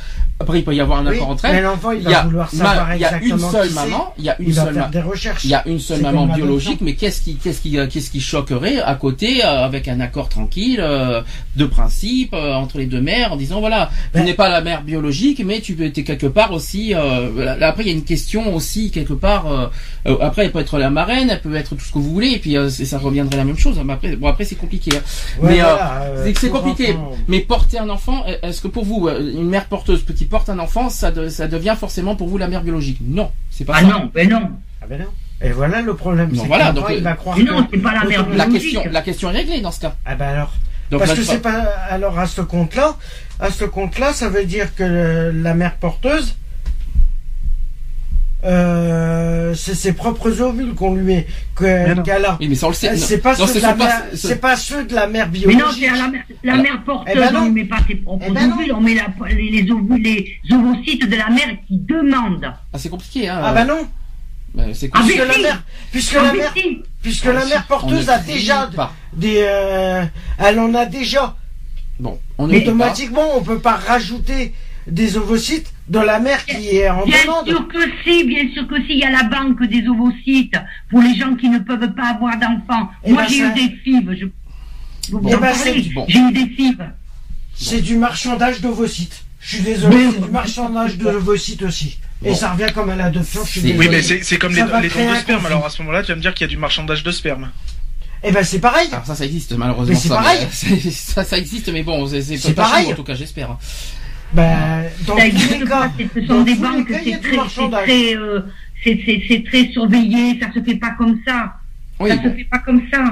Après, 0.40 0.58
il 0.58 0.64
peut 0.64 0.74
y 0.74 0.80
avoir 0.80 0.98
un 0.98 1.06
Oui, 1.06 1.14
accord 1.16 1.30
entre 1.30 1.44
mais 1.44 1.58
elles. 1.58 1.62
l'enfant, 1.62 1.92
il 1.92 2.00
Il 2.02 2.08
va 2.08 2.22
vouloir 2.22 2.48
ma- 2.54 2.64
savoir 2.66 2.94
il 2.96 3.00
y 3.00 3.04
a 3.04 3.10
une 3.18 3.22
exactement 3.34 3.50
seule 3.52 3.70
maman, 3.70 4.14
il 4.18 4.24
y 4.24 4.28
a 4.28 4.36
une 4.40 4.48
Il 4.48 4.54
seule 4.54 4.84
des 4.90 5.00
recherches. 5.00 5.44
Il 5.44 5.50
y 5.50 5.54
a 5.54 5.62
une 5.68 5.78
seule 5.78 6.00
maman 6.02 6.26
biologique, 6.26 6.80
mais 6.80 6.94
qu'est-ce 6.94 7.20
qui, 7.22 7.36
qu'est-ce 7.36 7.60
qui, 7.60 7.78
qu'est-ce 7.88 8.10
qui 8.10 8.20
choquerait 8.20 8.80
à 8.80 8.94
côté 8.96 9.44
euh, 9.44 9.64
avec 9.64 9.86
un 9.86 10.00
accord 10.00 10.28
tranquille 10.28 10.80
euh, 10.80 11.22
de 11.54 11.64
principe 11.66 12.34
euh, 12.34 12.52
entre 12.54 12.78
les 12.78 12.86
deux 12.86 13.00
mères 13.00 13.32
en 13.32 13.36
disant 13.36 13.60
voilà, 13.60 13.90
tu 14.12 14.18
Ben- 14.18 14.24
n'es 14.24 14.34
pas 14.34 14.48
la 14.48 14.60
mère 14.60 14.82
biologique, 14.82 15.40
mais 15.46 15.60
tu 15.60 15.76
es 15.84 15.92
quelque 15.92 16.26
part 16.26 16.52
aussi. 16.52 16.94
euh, 16.94 17.56
là, 17.56 17.68
après, 17.68 17.84
il 17.84 17.88
y 17.88 17.90
a 17.90 17.94
une 17.94 18.04
question 18.04 18.54
aussi 18.56 18.90
quelque 18.90 19.12
part. 19.14 19.46
euh, 19.46 19.66
euh, 20.08 20.16
après, 20.20 20.44
elle 20.46 20.52
peut 20.52 20.58
être 20.58 20.78
la 20.78 20.90
marraine, 20.94 21.28
elle 21.30 21.40
peut 21.42 21.54
être 21.54 21.74
tout 21.76 21.84
ce 21.84 21.92
que 21.92 21.98
vous 21.98 22.10
voulez, 22.10 22.28
et 22.30 22.38
puis 22.38 22.56
euh, 22.56 22.70
ça 22.70 22.98
reviendrait 22.98 23.36
la 23.36 23.44
même 23.44 23.58
chose. 23.58 23.78
Mais 23.84 23.92
après, 23.92 24.16
bon, 24.16 24.28
après 24.28 24.44
c'est 24.46 24.54
compliqué. 24.54 24.90
hein. 24.96 25.00
Ouais, 25.42 25.50
mais 25.52 25.60
euh, 25.60 25.64
voilà, 25.64 26.02
euh, 26.04 26.24
c'est 26.24 26.32
que 26.32 26.40
c'est 26.40 26.48
pour 26.48 26.62
compliqué. 26.62 26.96
Mais 27.28 27.40
porter 27.40 27.78
un 27.78 27.90
enfant, 27.90 28.24
est-ce 28.42 28.62
que 28.62 28.68
pour 28.68 28.84
vous, 28.86 29.08
une 29.10 29.48
mère 29.50 29.66
porteuse 29.66 30.02
qui 30.16 30.24
porte 30.24 30.48
un 30.48 30.58
enfant, 30.58 30.88
ça, 30.88 31.10
de- 31.10 31.28
ça 31.28 31.46
devient 31.48 31.76
forcément 31.78 32.16
pour 32.16 32.28
vous 32.28 32.38
la 32.38 32.48
mère 32.48 32.62
biologique? 32.62 32.98
Non, 33.06 33.30
c'est 33.50 33.64
pas 33.66 33.74
Ah 33.76 33.80
ça. 33.82 33.86
non, 33.86 34.10
ben 34.14 34.28
non. 34.30 34.50
Ah 34.82 34.86
ben 34.88 35.00
non. 35.00 35.08
Et 35.42 35.50
voilà 35.50 35.82
le 35.82 35.94
problème. 35.94 36.30
Non, 36.32 36.44
voilà, 36.46 36.72
donc, 36.72 36.86
il 36.90 37.02
va 37.02 37.12
croire 37.14 37.36
Mais 37.36 37.44
non, 37.44 37.64
que- 37.64 37.70
c'est 37.74 37.82
pas 37.82 37.92
la 37.92 38.04
mère 38.04 38.26
La 38.30 38.46
biologique. 38.46 38.72
question, 38.72 38.82
la 38.90 39.02
question 39.02 39.30
est 39.30 39.36
réglée 39.36 39.60
dans 39.60 39.72
ce 39.72 39.80
cas. 39.80 39.94
Ah 40.06 40.14
ben 40.14 40.26
alors. 40.28 40.52
Donc 40.90 41.00
Parce 41.00 41.10
là, 41.12 41.16
que 41.16 41.22
c'est 41.24 41.38
parles- 41.40 41.64
pas. 41.64 41.70
Alors 41.90 42.18
à 42.18 42.26
ce 42.26 42.40
compte-là, 42.42 42.96
à 43.40 43.50
ce 43.50 43.64
compte-là, 43.64 44.12
ça 44.12 44.28
veut 44.28 44.44
dire 44.44 44.74
que 44.74 45.32
la 45.34 45.54
mère 45.54 45.76
porteuse, 45.76 46.36
euh, 48.44 49.54
c'est 49.54 49.74
ses 49.74 49.92
propres 49.92 50.40
ovules 50.40 50.74
qu'on 50.74 50.94
lui 50.94 51.02
met, 51.04 51.26
qu'elle 51.58 52.24
a. 52.24 52.36
Oui, 52.40 52.48
mais 52.48 52.54
ça 52.54 52.66
on 52.66 52.70
le 52.70 52.74
sait. 52.74 52.90
Euh. 52.90 52.96
C'est 52.96 53.18
pas, 53.18 53.34
ceux 53.34 53.46
ce 53.46 53.58
de 53.58 53.62
la 53.62 53.74
mère- 53.74 54.02
ce- 54.12 54.16
c'est 54.28 54.36
pas 54.40 54.56
ceux 54.56 54.84
de 54.84 54.94
la 54.94 55.06
mère 55.06 55.28
Mais 55.32 55.38
biologique. 55.38 55.60
non, 55.60 55.70
c'est 55.72 55.86
la, 56.02 56.08
mère- 56.08 56.22
la 56.42 56.52
Alors- 56.52 56.62
mère 56.64 56.82
porteuse, 56.84 57.14
Eh 57.16 57.18
ben 57.18 57.32
non. 57.32 57.40
on 57.40 57.44
ne 57.46 57.50
met 57.50 57.64
pas 57.64 57.78
ses 57.86 57.94
propres 57.96 58.24
Eh 58.28 58.32
ben 58.32 58.48
non. 58.48 58.56
ovules, 58.56 58.72
on 58.74 58.80
met 58.80 58.94
la- 58.94 59.06
les, 59.34 59.50
les 59.50 59.70
ovules, 59.70 60.02
les 60.02 60.38
ovocytes 60.52 61.08
de 61.08 61.16
la 61.16 61.30
mère 61.30 61.56
qui 61.66 61.78
demande. 61.78 62.44
Ah, 62.72 62.78
c'est 62.78 62.88
compliqué, 62.88 63.28
hein. 63.28 63.40
Ah 63.42 63.52
ben 63.52 63.64
non, 63.64 63.86
Ben, 64.54 64.72
c'est 64.72 64.88
Ah, 64.92 65.00
puisque 65.04 65.18
mais 65.18 65.26
la 65.26 65.38
mère, 65.38 65.62
puisque 65.90 66.16
Ah, 66.16 66.22
la 66.22 66.32
mais 66.32 66.38
mère, 66.38 66.52
si. 66.56 66.82
puisque 67.02 67.24
la 67.24 67.44
mère 67.44 67.66
porteuse 67.66 68.08
a 68.08 68.18
déjà 68.18 68.68
pas. 68.74 68.92
des, 69.12 69.38
euh, 69.42 70.04
elle 70.38 70.60
en 70.60 70.72
a 70.74 70.86
déjà. 70.86 71.34
Bon, 71.98 72.18
on 72.38 72.46
dit 72.48 72.56
pas. 72.60 72.62
automatiquement, 72.70 73.36
on 73.36 73.42
peut 73.42 73.58
pas 73.58 73.74
rajouter 73.76 74.52
des 74.86 75.16
ovocytes 75.16 75.72
dans 75.88 76.02
la 76.02 76.18
mère 76.20 76.44
qui 76.46 76.76
est 76.76 76.88
en 76.88 77.04
Bien 77.06 77.22
demande. 77.24 77.46
sûr 77.48 77.68
que 77.68 77.78
si, 78.04 78.24
bien 78.24 78.48
sûr 78.52 78.66
que 78.68 78.76
si, 78.82 78.92
il 78.92 78.98
y 78.98 79.04
a 79.04 79.10
la 79.10 79.24
banque 79.24 79.62
des 79.64 79.86
ovocytes 79.88 80.56
pour 80.90 81.00
les 81.02 81.14
gens 81.14 81.34
qui 81.36 81.48
ne 81.48 81.58
peuvent 81.58 81.92
pas 81.94 82.08
avoir 82.10 82.36
d'enfants. 82.38 82.88
Eh 83.04 83.12
Moi 83.12 83.22
ben, 83.22 83.28
j'ai 83.28 83.40
ça- 83.40 83.48
eu 83.50 83.54
des 83.54 83.76
fives, 83.82 84.16
je... 84.20 84.26
Vous 85.10 85.20
Eh 85.28 85.34
en 85.34 85.38
ben, 85.40 85.52
bon. 85.94 86.06
J'ai 86.08 86.18
eu 86.20 86.32
des 86.32 86.46
fives. 86.54 86.90
C'est 87.54 87.80
du 87.80 87.96
marchandage 87.96 88.60
d'ovocytes. 88.60 89.22
Je 89.40 89.56
suis 89.56 89.64
désolé, 89.64 90.08
c'est 90.12 90.20
du 90.24 90.30
marchandage 90.30 90.96
d'ovocytes 90.96 91.62
aussi. 91.62 91.98
Et 92.24 92.30
Bon. 92.30 92.34
ça 92.34 92.52
revient 92.52 92.72
comme 92.74 92.88
à 92.88 92.96
l'adoption, 92.96 93.44
je 93.44 93.50
suis 93.50 93.60
C'est- 93.60 93.66
désolé. 93.68 93.88
Oui, 93.88 93.94
mais 93.94 94.02
c'est 94.22 94.38
comme 94.38 94.52
les, 94.54 94.60
Ça 94.60 94.80
les 94.80 94.88
dons 94.88 95.10
de 95.12 95.16
sperme. 95.16 95.44
Alors 95.46 95.66
à 95.66 95.68
ce 95.70 95.82
moment-là, 95.82 96.02
tu 96.02 96.08
vas 96.12 96.16
me 96.16 96.22
dire 96.22 96.32
qu'il 96.32 96.46
y 96.46 96.48
a 96.48 96.50
du 96.50 96.56
marchandage 96.56 97.02
de 97.02 97.10
sperme. 97.10 97.50
Eh 98.22 98.32
ben 98.32 98.42
c'est 98.42 98.58
pareil. 98.60 98.88
Alors 98.90 99.04
ça, 99.04 99.14
ça 99.14 99.24
existe 99.26 99.52
malheureusement. 99.52 99.92
Mais 99.92 100.00
c'est 100.00 100.08
ça, 100.08 100.16
pareil. 100.16 100.46
c'est- 100.50 100.90
ça, 100.90 101.24
ça 101.24 101.36
existe, 101.36 101.68
mais 101.70 101.82
bon, 101.82 102.06
c'est 102.06 102.54
pas 102.54 102.62
pareil. 102.62 102.90
en 102.92 102.96
tout 102.96 103.04
cas, 103.04 103.14
j'espère. 103.14 103.58
Ben, 104.34 104.84
dans 105.06 105.16
Ça 105.16 105.22
tous 105.22 105.26
existe 105.28 105.60
les 105.60 105.66
pas, 105.66 105.90
ce 106.14 106.26
sont 106.26 106.42
des 106.42 106.54
banques, 106.56 106.88
c'est 106.88 107.20
très, 107.20 107.36
très, 107.84 108.16
euh, 108.16 108.40
c'est- 108.82 109.44
très 109.46 109.68
surveillé, 109.72 110.38
ça 110.40 110.48
se 110.52 110.62
fait 110.62 110.74
pas 110.76 110.90
comme 110.98 111.18
ça. 111.26 111.52
Oui, 112.00 112.10
ça 112.10 112.16
bon. 112.16 112.22
se 112.24 112.28
fait 112.30 112.44
pas 112.44 112.58
comme 112.58 112.82
ça. 112.92 113.04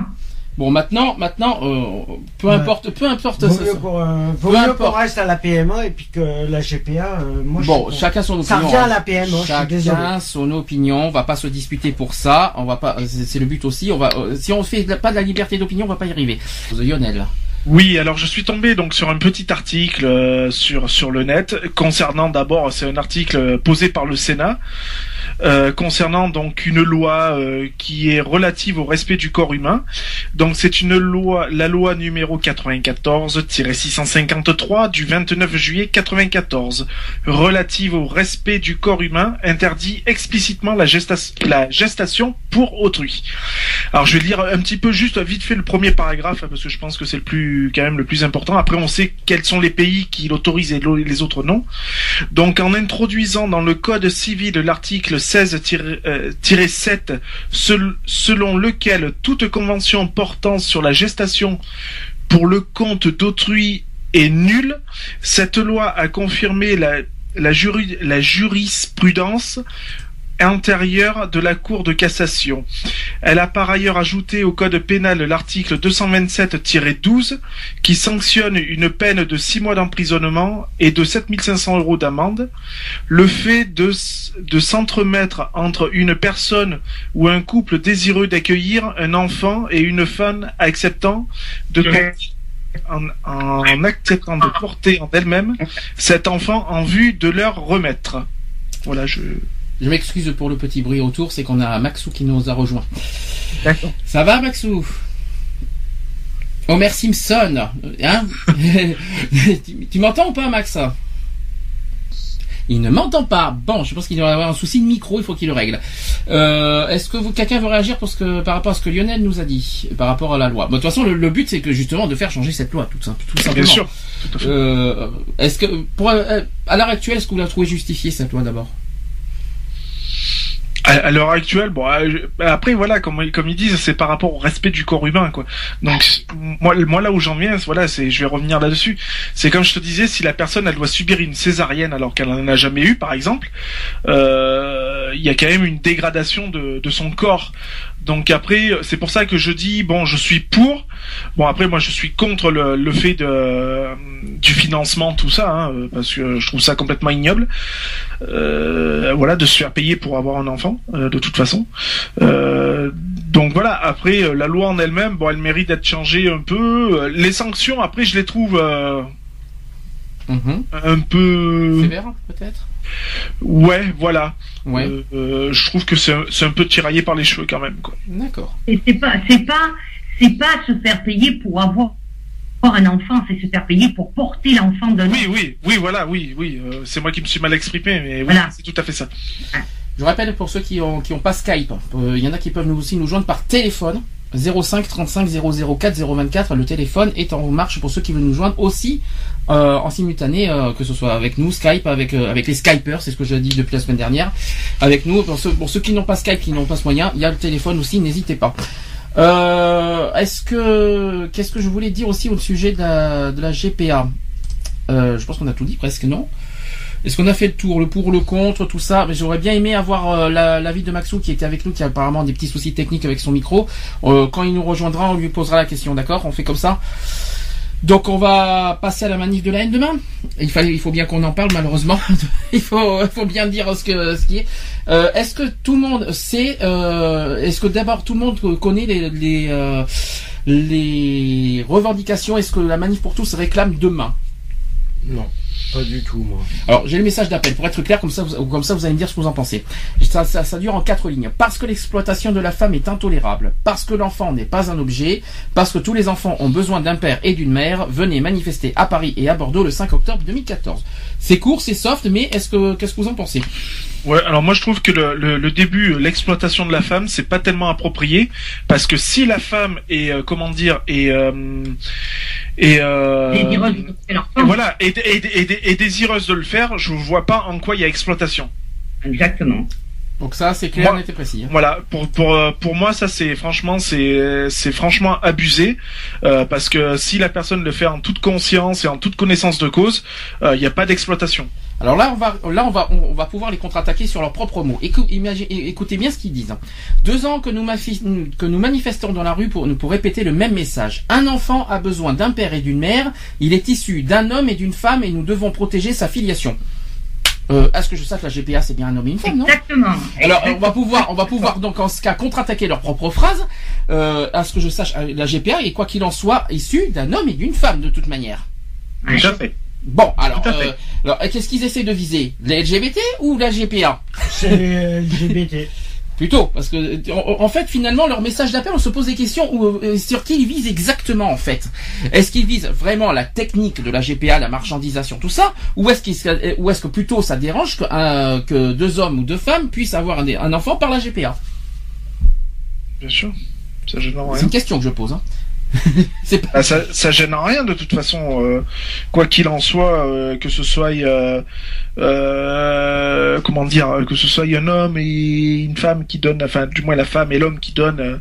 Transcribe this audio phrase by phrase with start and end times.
[0.59, 2.55] Bon, maintenant, maintenant, euh, peu Ouais.
[2.55, 3.43] importe, peu importe.
[3.45, 4.79] Vaut ça- mieux ça- qu'on euh, vaut Peu mieux importe.
[4.93, 8.01] qu'on reste à la PMA et puis que la GPA, euh, moi Bon, je suis
[8.01, 8.69] chacun son Ça opinion.
[8.71, 8.89] revient à hein.
[8.89, 9.97] la PMA, je suis désolé.
[9.97, 11.07] Chacun son opinion.
[11.07, 12.53] On va pas se disputer pour ça.
[12.57, 12.97] On va pas.
[13.07, 13.91] C'est c'est le but aussi.
[13.93, 14.11] On va.
[14.19, 16.11] euh, Si on fait de la- pas de la liberté d'opinion, on va pas y
[16.11, 16.39] arriver.
[16.77, 17.25] Lionel.
[17.65, 21.55] Oui, alors je suis tombé donc sur un petit article euh, sur sur le net
[21.77, 24.59] concernant d'abord c'est un article euh, posé par le Sénat
[25.41, 29.85] euh, concernant donc une loi euh, qui est relative au respect du corps humain.
[30.35, 36.89] Donc c'est une loi la loi numéro 94-653 du 29 juillet 94
[37.27, 43.23] relative au respect du corps humain interdit explicitement la gestation pour autrui.
[43.93, 46.69] Alors je vais lire un petit peu juste vite fait le premier paragraphe parce que
[46.69, 48.57] je pense que c'est le plus quand même le plus important.
[48.57, 51.65] Après on sait quels sont les pays qui l'autorisent et les autres non.
[52.31, 57.19] Donc en introduisant dans le code civil l'article 16-7
[57.51, 61.59] sel- selon lequel toute convention portant sur la gestation
[62.29, 64.79] pour le compte d'autrui est nulle,
[65.21, 67.53] cette loi a confirmé la
[68.21, 69.61] jurisprudence
[70.45, 72.65] antérieure de la Cour de cassation.
[73.21, 77.39] Elle a par ailleurs ajouté au code pénal l'article 227-12
[77.83, 82.51] qui sanctionne une peine de 6 mois d'emprisonnement et de 7500 euros d'amende
[83.07, 83.93] le fait de,
[84.39, 86.81] de s'entremettre entre une personne
[87.15, 91.29] ou un couple désireux d'accueillir un enfant et une femme acceptant
[91.71, 91.85] de
[92.89, 95.57] en, en acceptant de porter en elle-même
[95.97, 98.27] cet enfant en vue de leur remettre.
[98.85, 99.21] Voilà, je,
[99.83, 102.85] Je m'excuse pour le petit bruit autour, c'est qu'on a Maxou qui nous a rejoint.
[103.65, 103.93] D'accord.
[104.07, 104.87] Ça va, Maxou?
[106.69, 107.69] Homer Simpson,
[108.03, 108.23] hein?
[109.65, 110.79] Tu, tu m'entends ou pas, Max?
[112.69, 113.51] Il ne m'entend pas.
[113.67, 115.81] Bon, je pense qu'il doit avoir un souci de micro, il faut qu'il le règle.
[116.31, 118.89] Euh, Est-ce que vous, quelqu'un veut réagir pour ce que, par rapport à ce que
[118.89, 120.67] Lionel nous a dit, par rapport à la loi?
[120.67, 122.89] Bon, De toute façon, le, le but, c'est que justement de faire changer cette loi,
[122.91, 123.65] tout, simple, tout simplement.
[123.65, 123.89] bien sûr.
[124.47, 125.09] Euh,
[125.39, 125.67] est-ce que,
[125.97, 128.69] pour, euh, à l'heure actuelle, est-ce que vous la trouvez justifiée cette loi d'abord?
[130.85, 134.39] À, l'heure actuelle, bon, euh, après voilà, comme comme ils disent, c'est par rapport au
[134.39, 135.45] respect du corps humain, quoi.
[135.81, 136.25] Donc
[136.61, 138.99] moi, là où j'en viens, voilà, c'est, je vais revenir là-dessus.
[139.35, 142.29] C'est comme je te disais, si la personne elle doit subir une césarienne alors qu'elle
[142.29, 143.51] n'en a jamais eu, par exemple,
[144.09, 147.53] euh, il y a quand même une dégradation de son corps.
[148.05, 150.87] Donc après, c'est pour ça que je dis bon, je suis pour.
[151.37, 153.87] Bon après, moi je suis contre le, le fait de
[154.41, 157.49] du financement, tout ça, hein, parce que je trouve ça complètement ignoble.
[158.29, 161.67] Euh, voilà, de se faire payer pour avoir un enfant, euh, de toute façon.
[162.21, 163.73] Euh, donc voilà.
[163.75, 167.03] Après, euh, la loi en elle-même, bon, elle mérite d'être changée un peu.
[167.03, 168.59] Euh, Les sanctions, après, je les trouve.
[168.61, 169.03] euh,
[170.29, 170.63] Mhm.
[170.73, 171.81] un peu.
[171.83, 172.69] Sévère, peut-être?
[173.41, 174.35] Ouais, voilà.
[174.65, 174.87] Ouais.
[174.87, 177.77] Euh, euh, je trouve que c'est un- peu tiraillé par les cheveux quand même.
[177.83, 177.95] Quoi.
[178.07, 178.57] D'accord.
[178.67, 179.71] Et c'est pas, c'est pas,
[180.21, 181.95] c'est pas se faire payer pour avoir
[182.65, 186.07] avoir un enfant, c'est se faire payer pour porter l'enfant d'un Oui, oui, oui, voilà,
[186.07, 186.61] oui, oui.
[186.65, 188.51] euh, c'est moi qui me suis mal exprimé, mais oui, Voilà.
[188.57, 189.09] c'est tout à fait ça.
[189.99, 192.39] Je rappelle pour ceux qui ont, qui ont pas Skype, euh, il y en a
[192.39, 194.01] qui peuvent nous aussi nous joindre par téléphone.
[194.35, 198.59] 05 35 004 024, le téléphone est en marche pour ceux qui veulent nous joindre
[198.59, 199.01] aussi
[199.51, 203.03] euh, en simultané, euh, que ce soit avec nous, Skype, avec euh, avec les Skypers,
[203.03, 204.33] c'est ce que j'ai dit depuis la semaine dernière,
[204.81, 205.23] avec nous.
[205.23, 207.25] Pour ceux, pour ceux qui n'ont pas Skype, qui n'ont pas ce moyen, il y
[207.25, 208.55] a le téléphone aussi, n'hésitez pas.
[209.19, 213.53] Euh, Est-ce que qu'est-ce que je voulais dire aussi au sujet de la, de la
[213.53, 214.09] GPA
[214.91, 216.29] Euh, Je pense qu'on a tout dit presque, non?
[217.05, 219.53] Est-ce qu'on a fait le tour, le pour, le contre, tout ça Mais J'aurais bien
[219.53, 222.33] aimé avoir euh, la- l'avis de Maxou qui était avec nous, qui a apparemment des
[222.33, 223.67] petits soucis techniques avec son micro.
[224.05, 226.25] Euh, quand il nous rejoindra, on lui posera la question, d'accord?
[226.27, 226.81] On fait comme ça.
[227.83, 229.97] Donc on va passer à la manif de la haine demain.
[230.41, 231.99] Il, fallait, il faut bien qu'on en parle malheureusement.
[232.53, 233.91] il faut, il faut bien dire ce qui
[234.39, 234.47] est.
[234.89, 238.87] Euh, est-ce que tout le monde sait euh, Est-ce que d'abord tout le monde connaît
[238.87, 239.83] les euh,
[240.47, 242.39] les revendications?
[242.39, 244.15] Est-ce que la manif pour tous réclame demain?
[245.05, 245.27] Non,
[245.73, 246.39] pas du tout, moi.
[246.69, 248.95] alors, j'ai le message d'appel pour être clair, comme ça, vous, comme ça, vous allez
[248.95, 249.65] me dire ce que vous en pensez.
[250.03, 251.31] Ça, ça, ça dure en quatre lignes.
[251.37, 255.23] Parce que l'exploitation de la femme est intolérable, parce que l'enfant n'est pas un objet,
[255.55, 258.87] parce que tous les enfants ont besoin d'un père et d'une mère, venez manifester à
[258.87, 260.83] Paris et à Bordeaux le 5 octobre 2014.
[261.19, 263.43] C'est court, c'est soft, mais est-ce que, qu'est-ce que vous en pensez?
[264.05, 267.07] Ouais, alors moi je trouve que le, le, le début, euh, l'exploitation de la femme,
[267.07, 268.31] c'est pas tellement approprié
[268.67, 271.63] parce que si la femme est, euh, comment dire, est, euh,
[272.59, 273.33] est, euh,
[274.09, 277.77] et voilà, est, est, est- est désireuse de le faire, je vois pas en quoi
[277.77, 278.51] il y a exploitation.
[279.05, 279.67] Exactement.
[280.23, 281.43] Donc ça, c'est clair, Moi- et précis.
[281.45, 281.49] hein.
[281.51, 285.77] Voilà, pour pour euh, pour moi ça c'est franchement c'est c'est franchement abusé
[286.23, 289.59] euh, parce que si la personne le fait en toute conscience et en toute connaissance
[289.59, 290.05] de cause,
[290.43, 291.49] euh, il n'y a pas d'exploitation.
[291.81, 294.33] Alors là, on va, là, on va, on, on va pouvoir les contre-attaquer sur leurs
[294.33, 294.79] propres mots.
[294.81, 296.55] Écou- imagine- é- écoutez bien ce qu'ils disent.
[297.05, 300.31] Deux ans que nous, mafi- que nous manifestons dans la rue pour, pour répéter le
[300.33, 301.05] même message.
[301.09, 303.11] Un enfant a besoin d'un père et d'une mère.
[303.41, 306.57] Il est issu d'un homme et d'une femme et nous devons protéger sa filiation.
[307.53, 309.37] Euh, à ce que je sache, la GPA, c'est bien un homme et une femme,
[309.37, 309.45] non?
[309.47, 309.95] Exactement.
[310.23, 313.47] alors on va pouvoir, on va pouvoir donc en ce cas contre-attaquer leurs propres phrases.
[313.91, 316.89] Euh, à ce que je sache, euh, la GPA est quoi qu'il en soit issue
[316.91, 318.47] d'un homme et d'une femme de toute manière.
[319.07, 319.55] Tout à fait.
[319.83, 320.73] Bon, alors, euh,
[321.05, 322.35] alors qu'est-ce qu'ils essaient de viser?
[322.43, 324.01] Les LGBT ou la GPA
[324.31, 325.69] C'est les LGBT.
[326.17, 329.67] Plutôt, parce que en, fait, finalement, leur message d'appel, on se pose des questions où,
[329.67, 331.69] euh, sur qui ils visent exactement, en fait.
[332.13, 336.03] Est-ce qu'ils visent vraiment la technique de la GPA, la marchandisation, tout ça, ou est-ce
[336.03, 339.69] qu'ils, ou est-ce que plutôt ça dérange que, euh, que deux hommes ou deux femmes
[339.71, 341.37] puissent avoir un, un enfant par la GPA
[343.01, 343.33] Bien sûr,
[343.91, 344.45] ça gêne en C'est rien.
[344.45, 345.13] une question que je pose.
[345.13, 345.23] Hein.
[346.31, 346.49] pas.
[346.55, 348.65] Ah, ça, ça gêne en rien de toute façon, euh,
[349.11, 350.93] quoi qu'il en soit, euh, que ce soit,
[351.99, 356.67] euh, euh, comment dire, que ce soit un homme et une femme qui donnent, enfin
[356.67, 358.17] du moins la femme et l'homme qui donnent euh,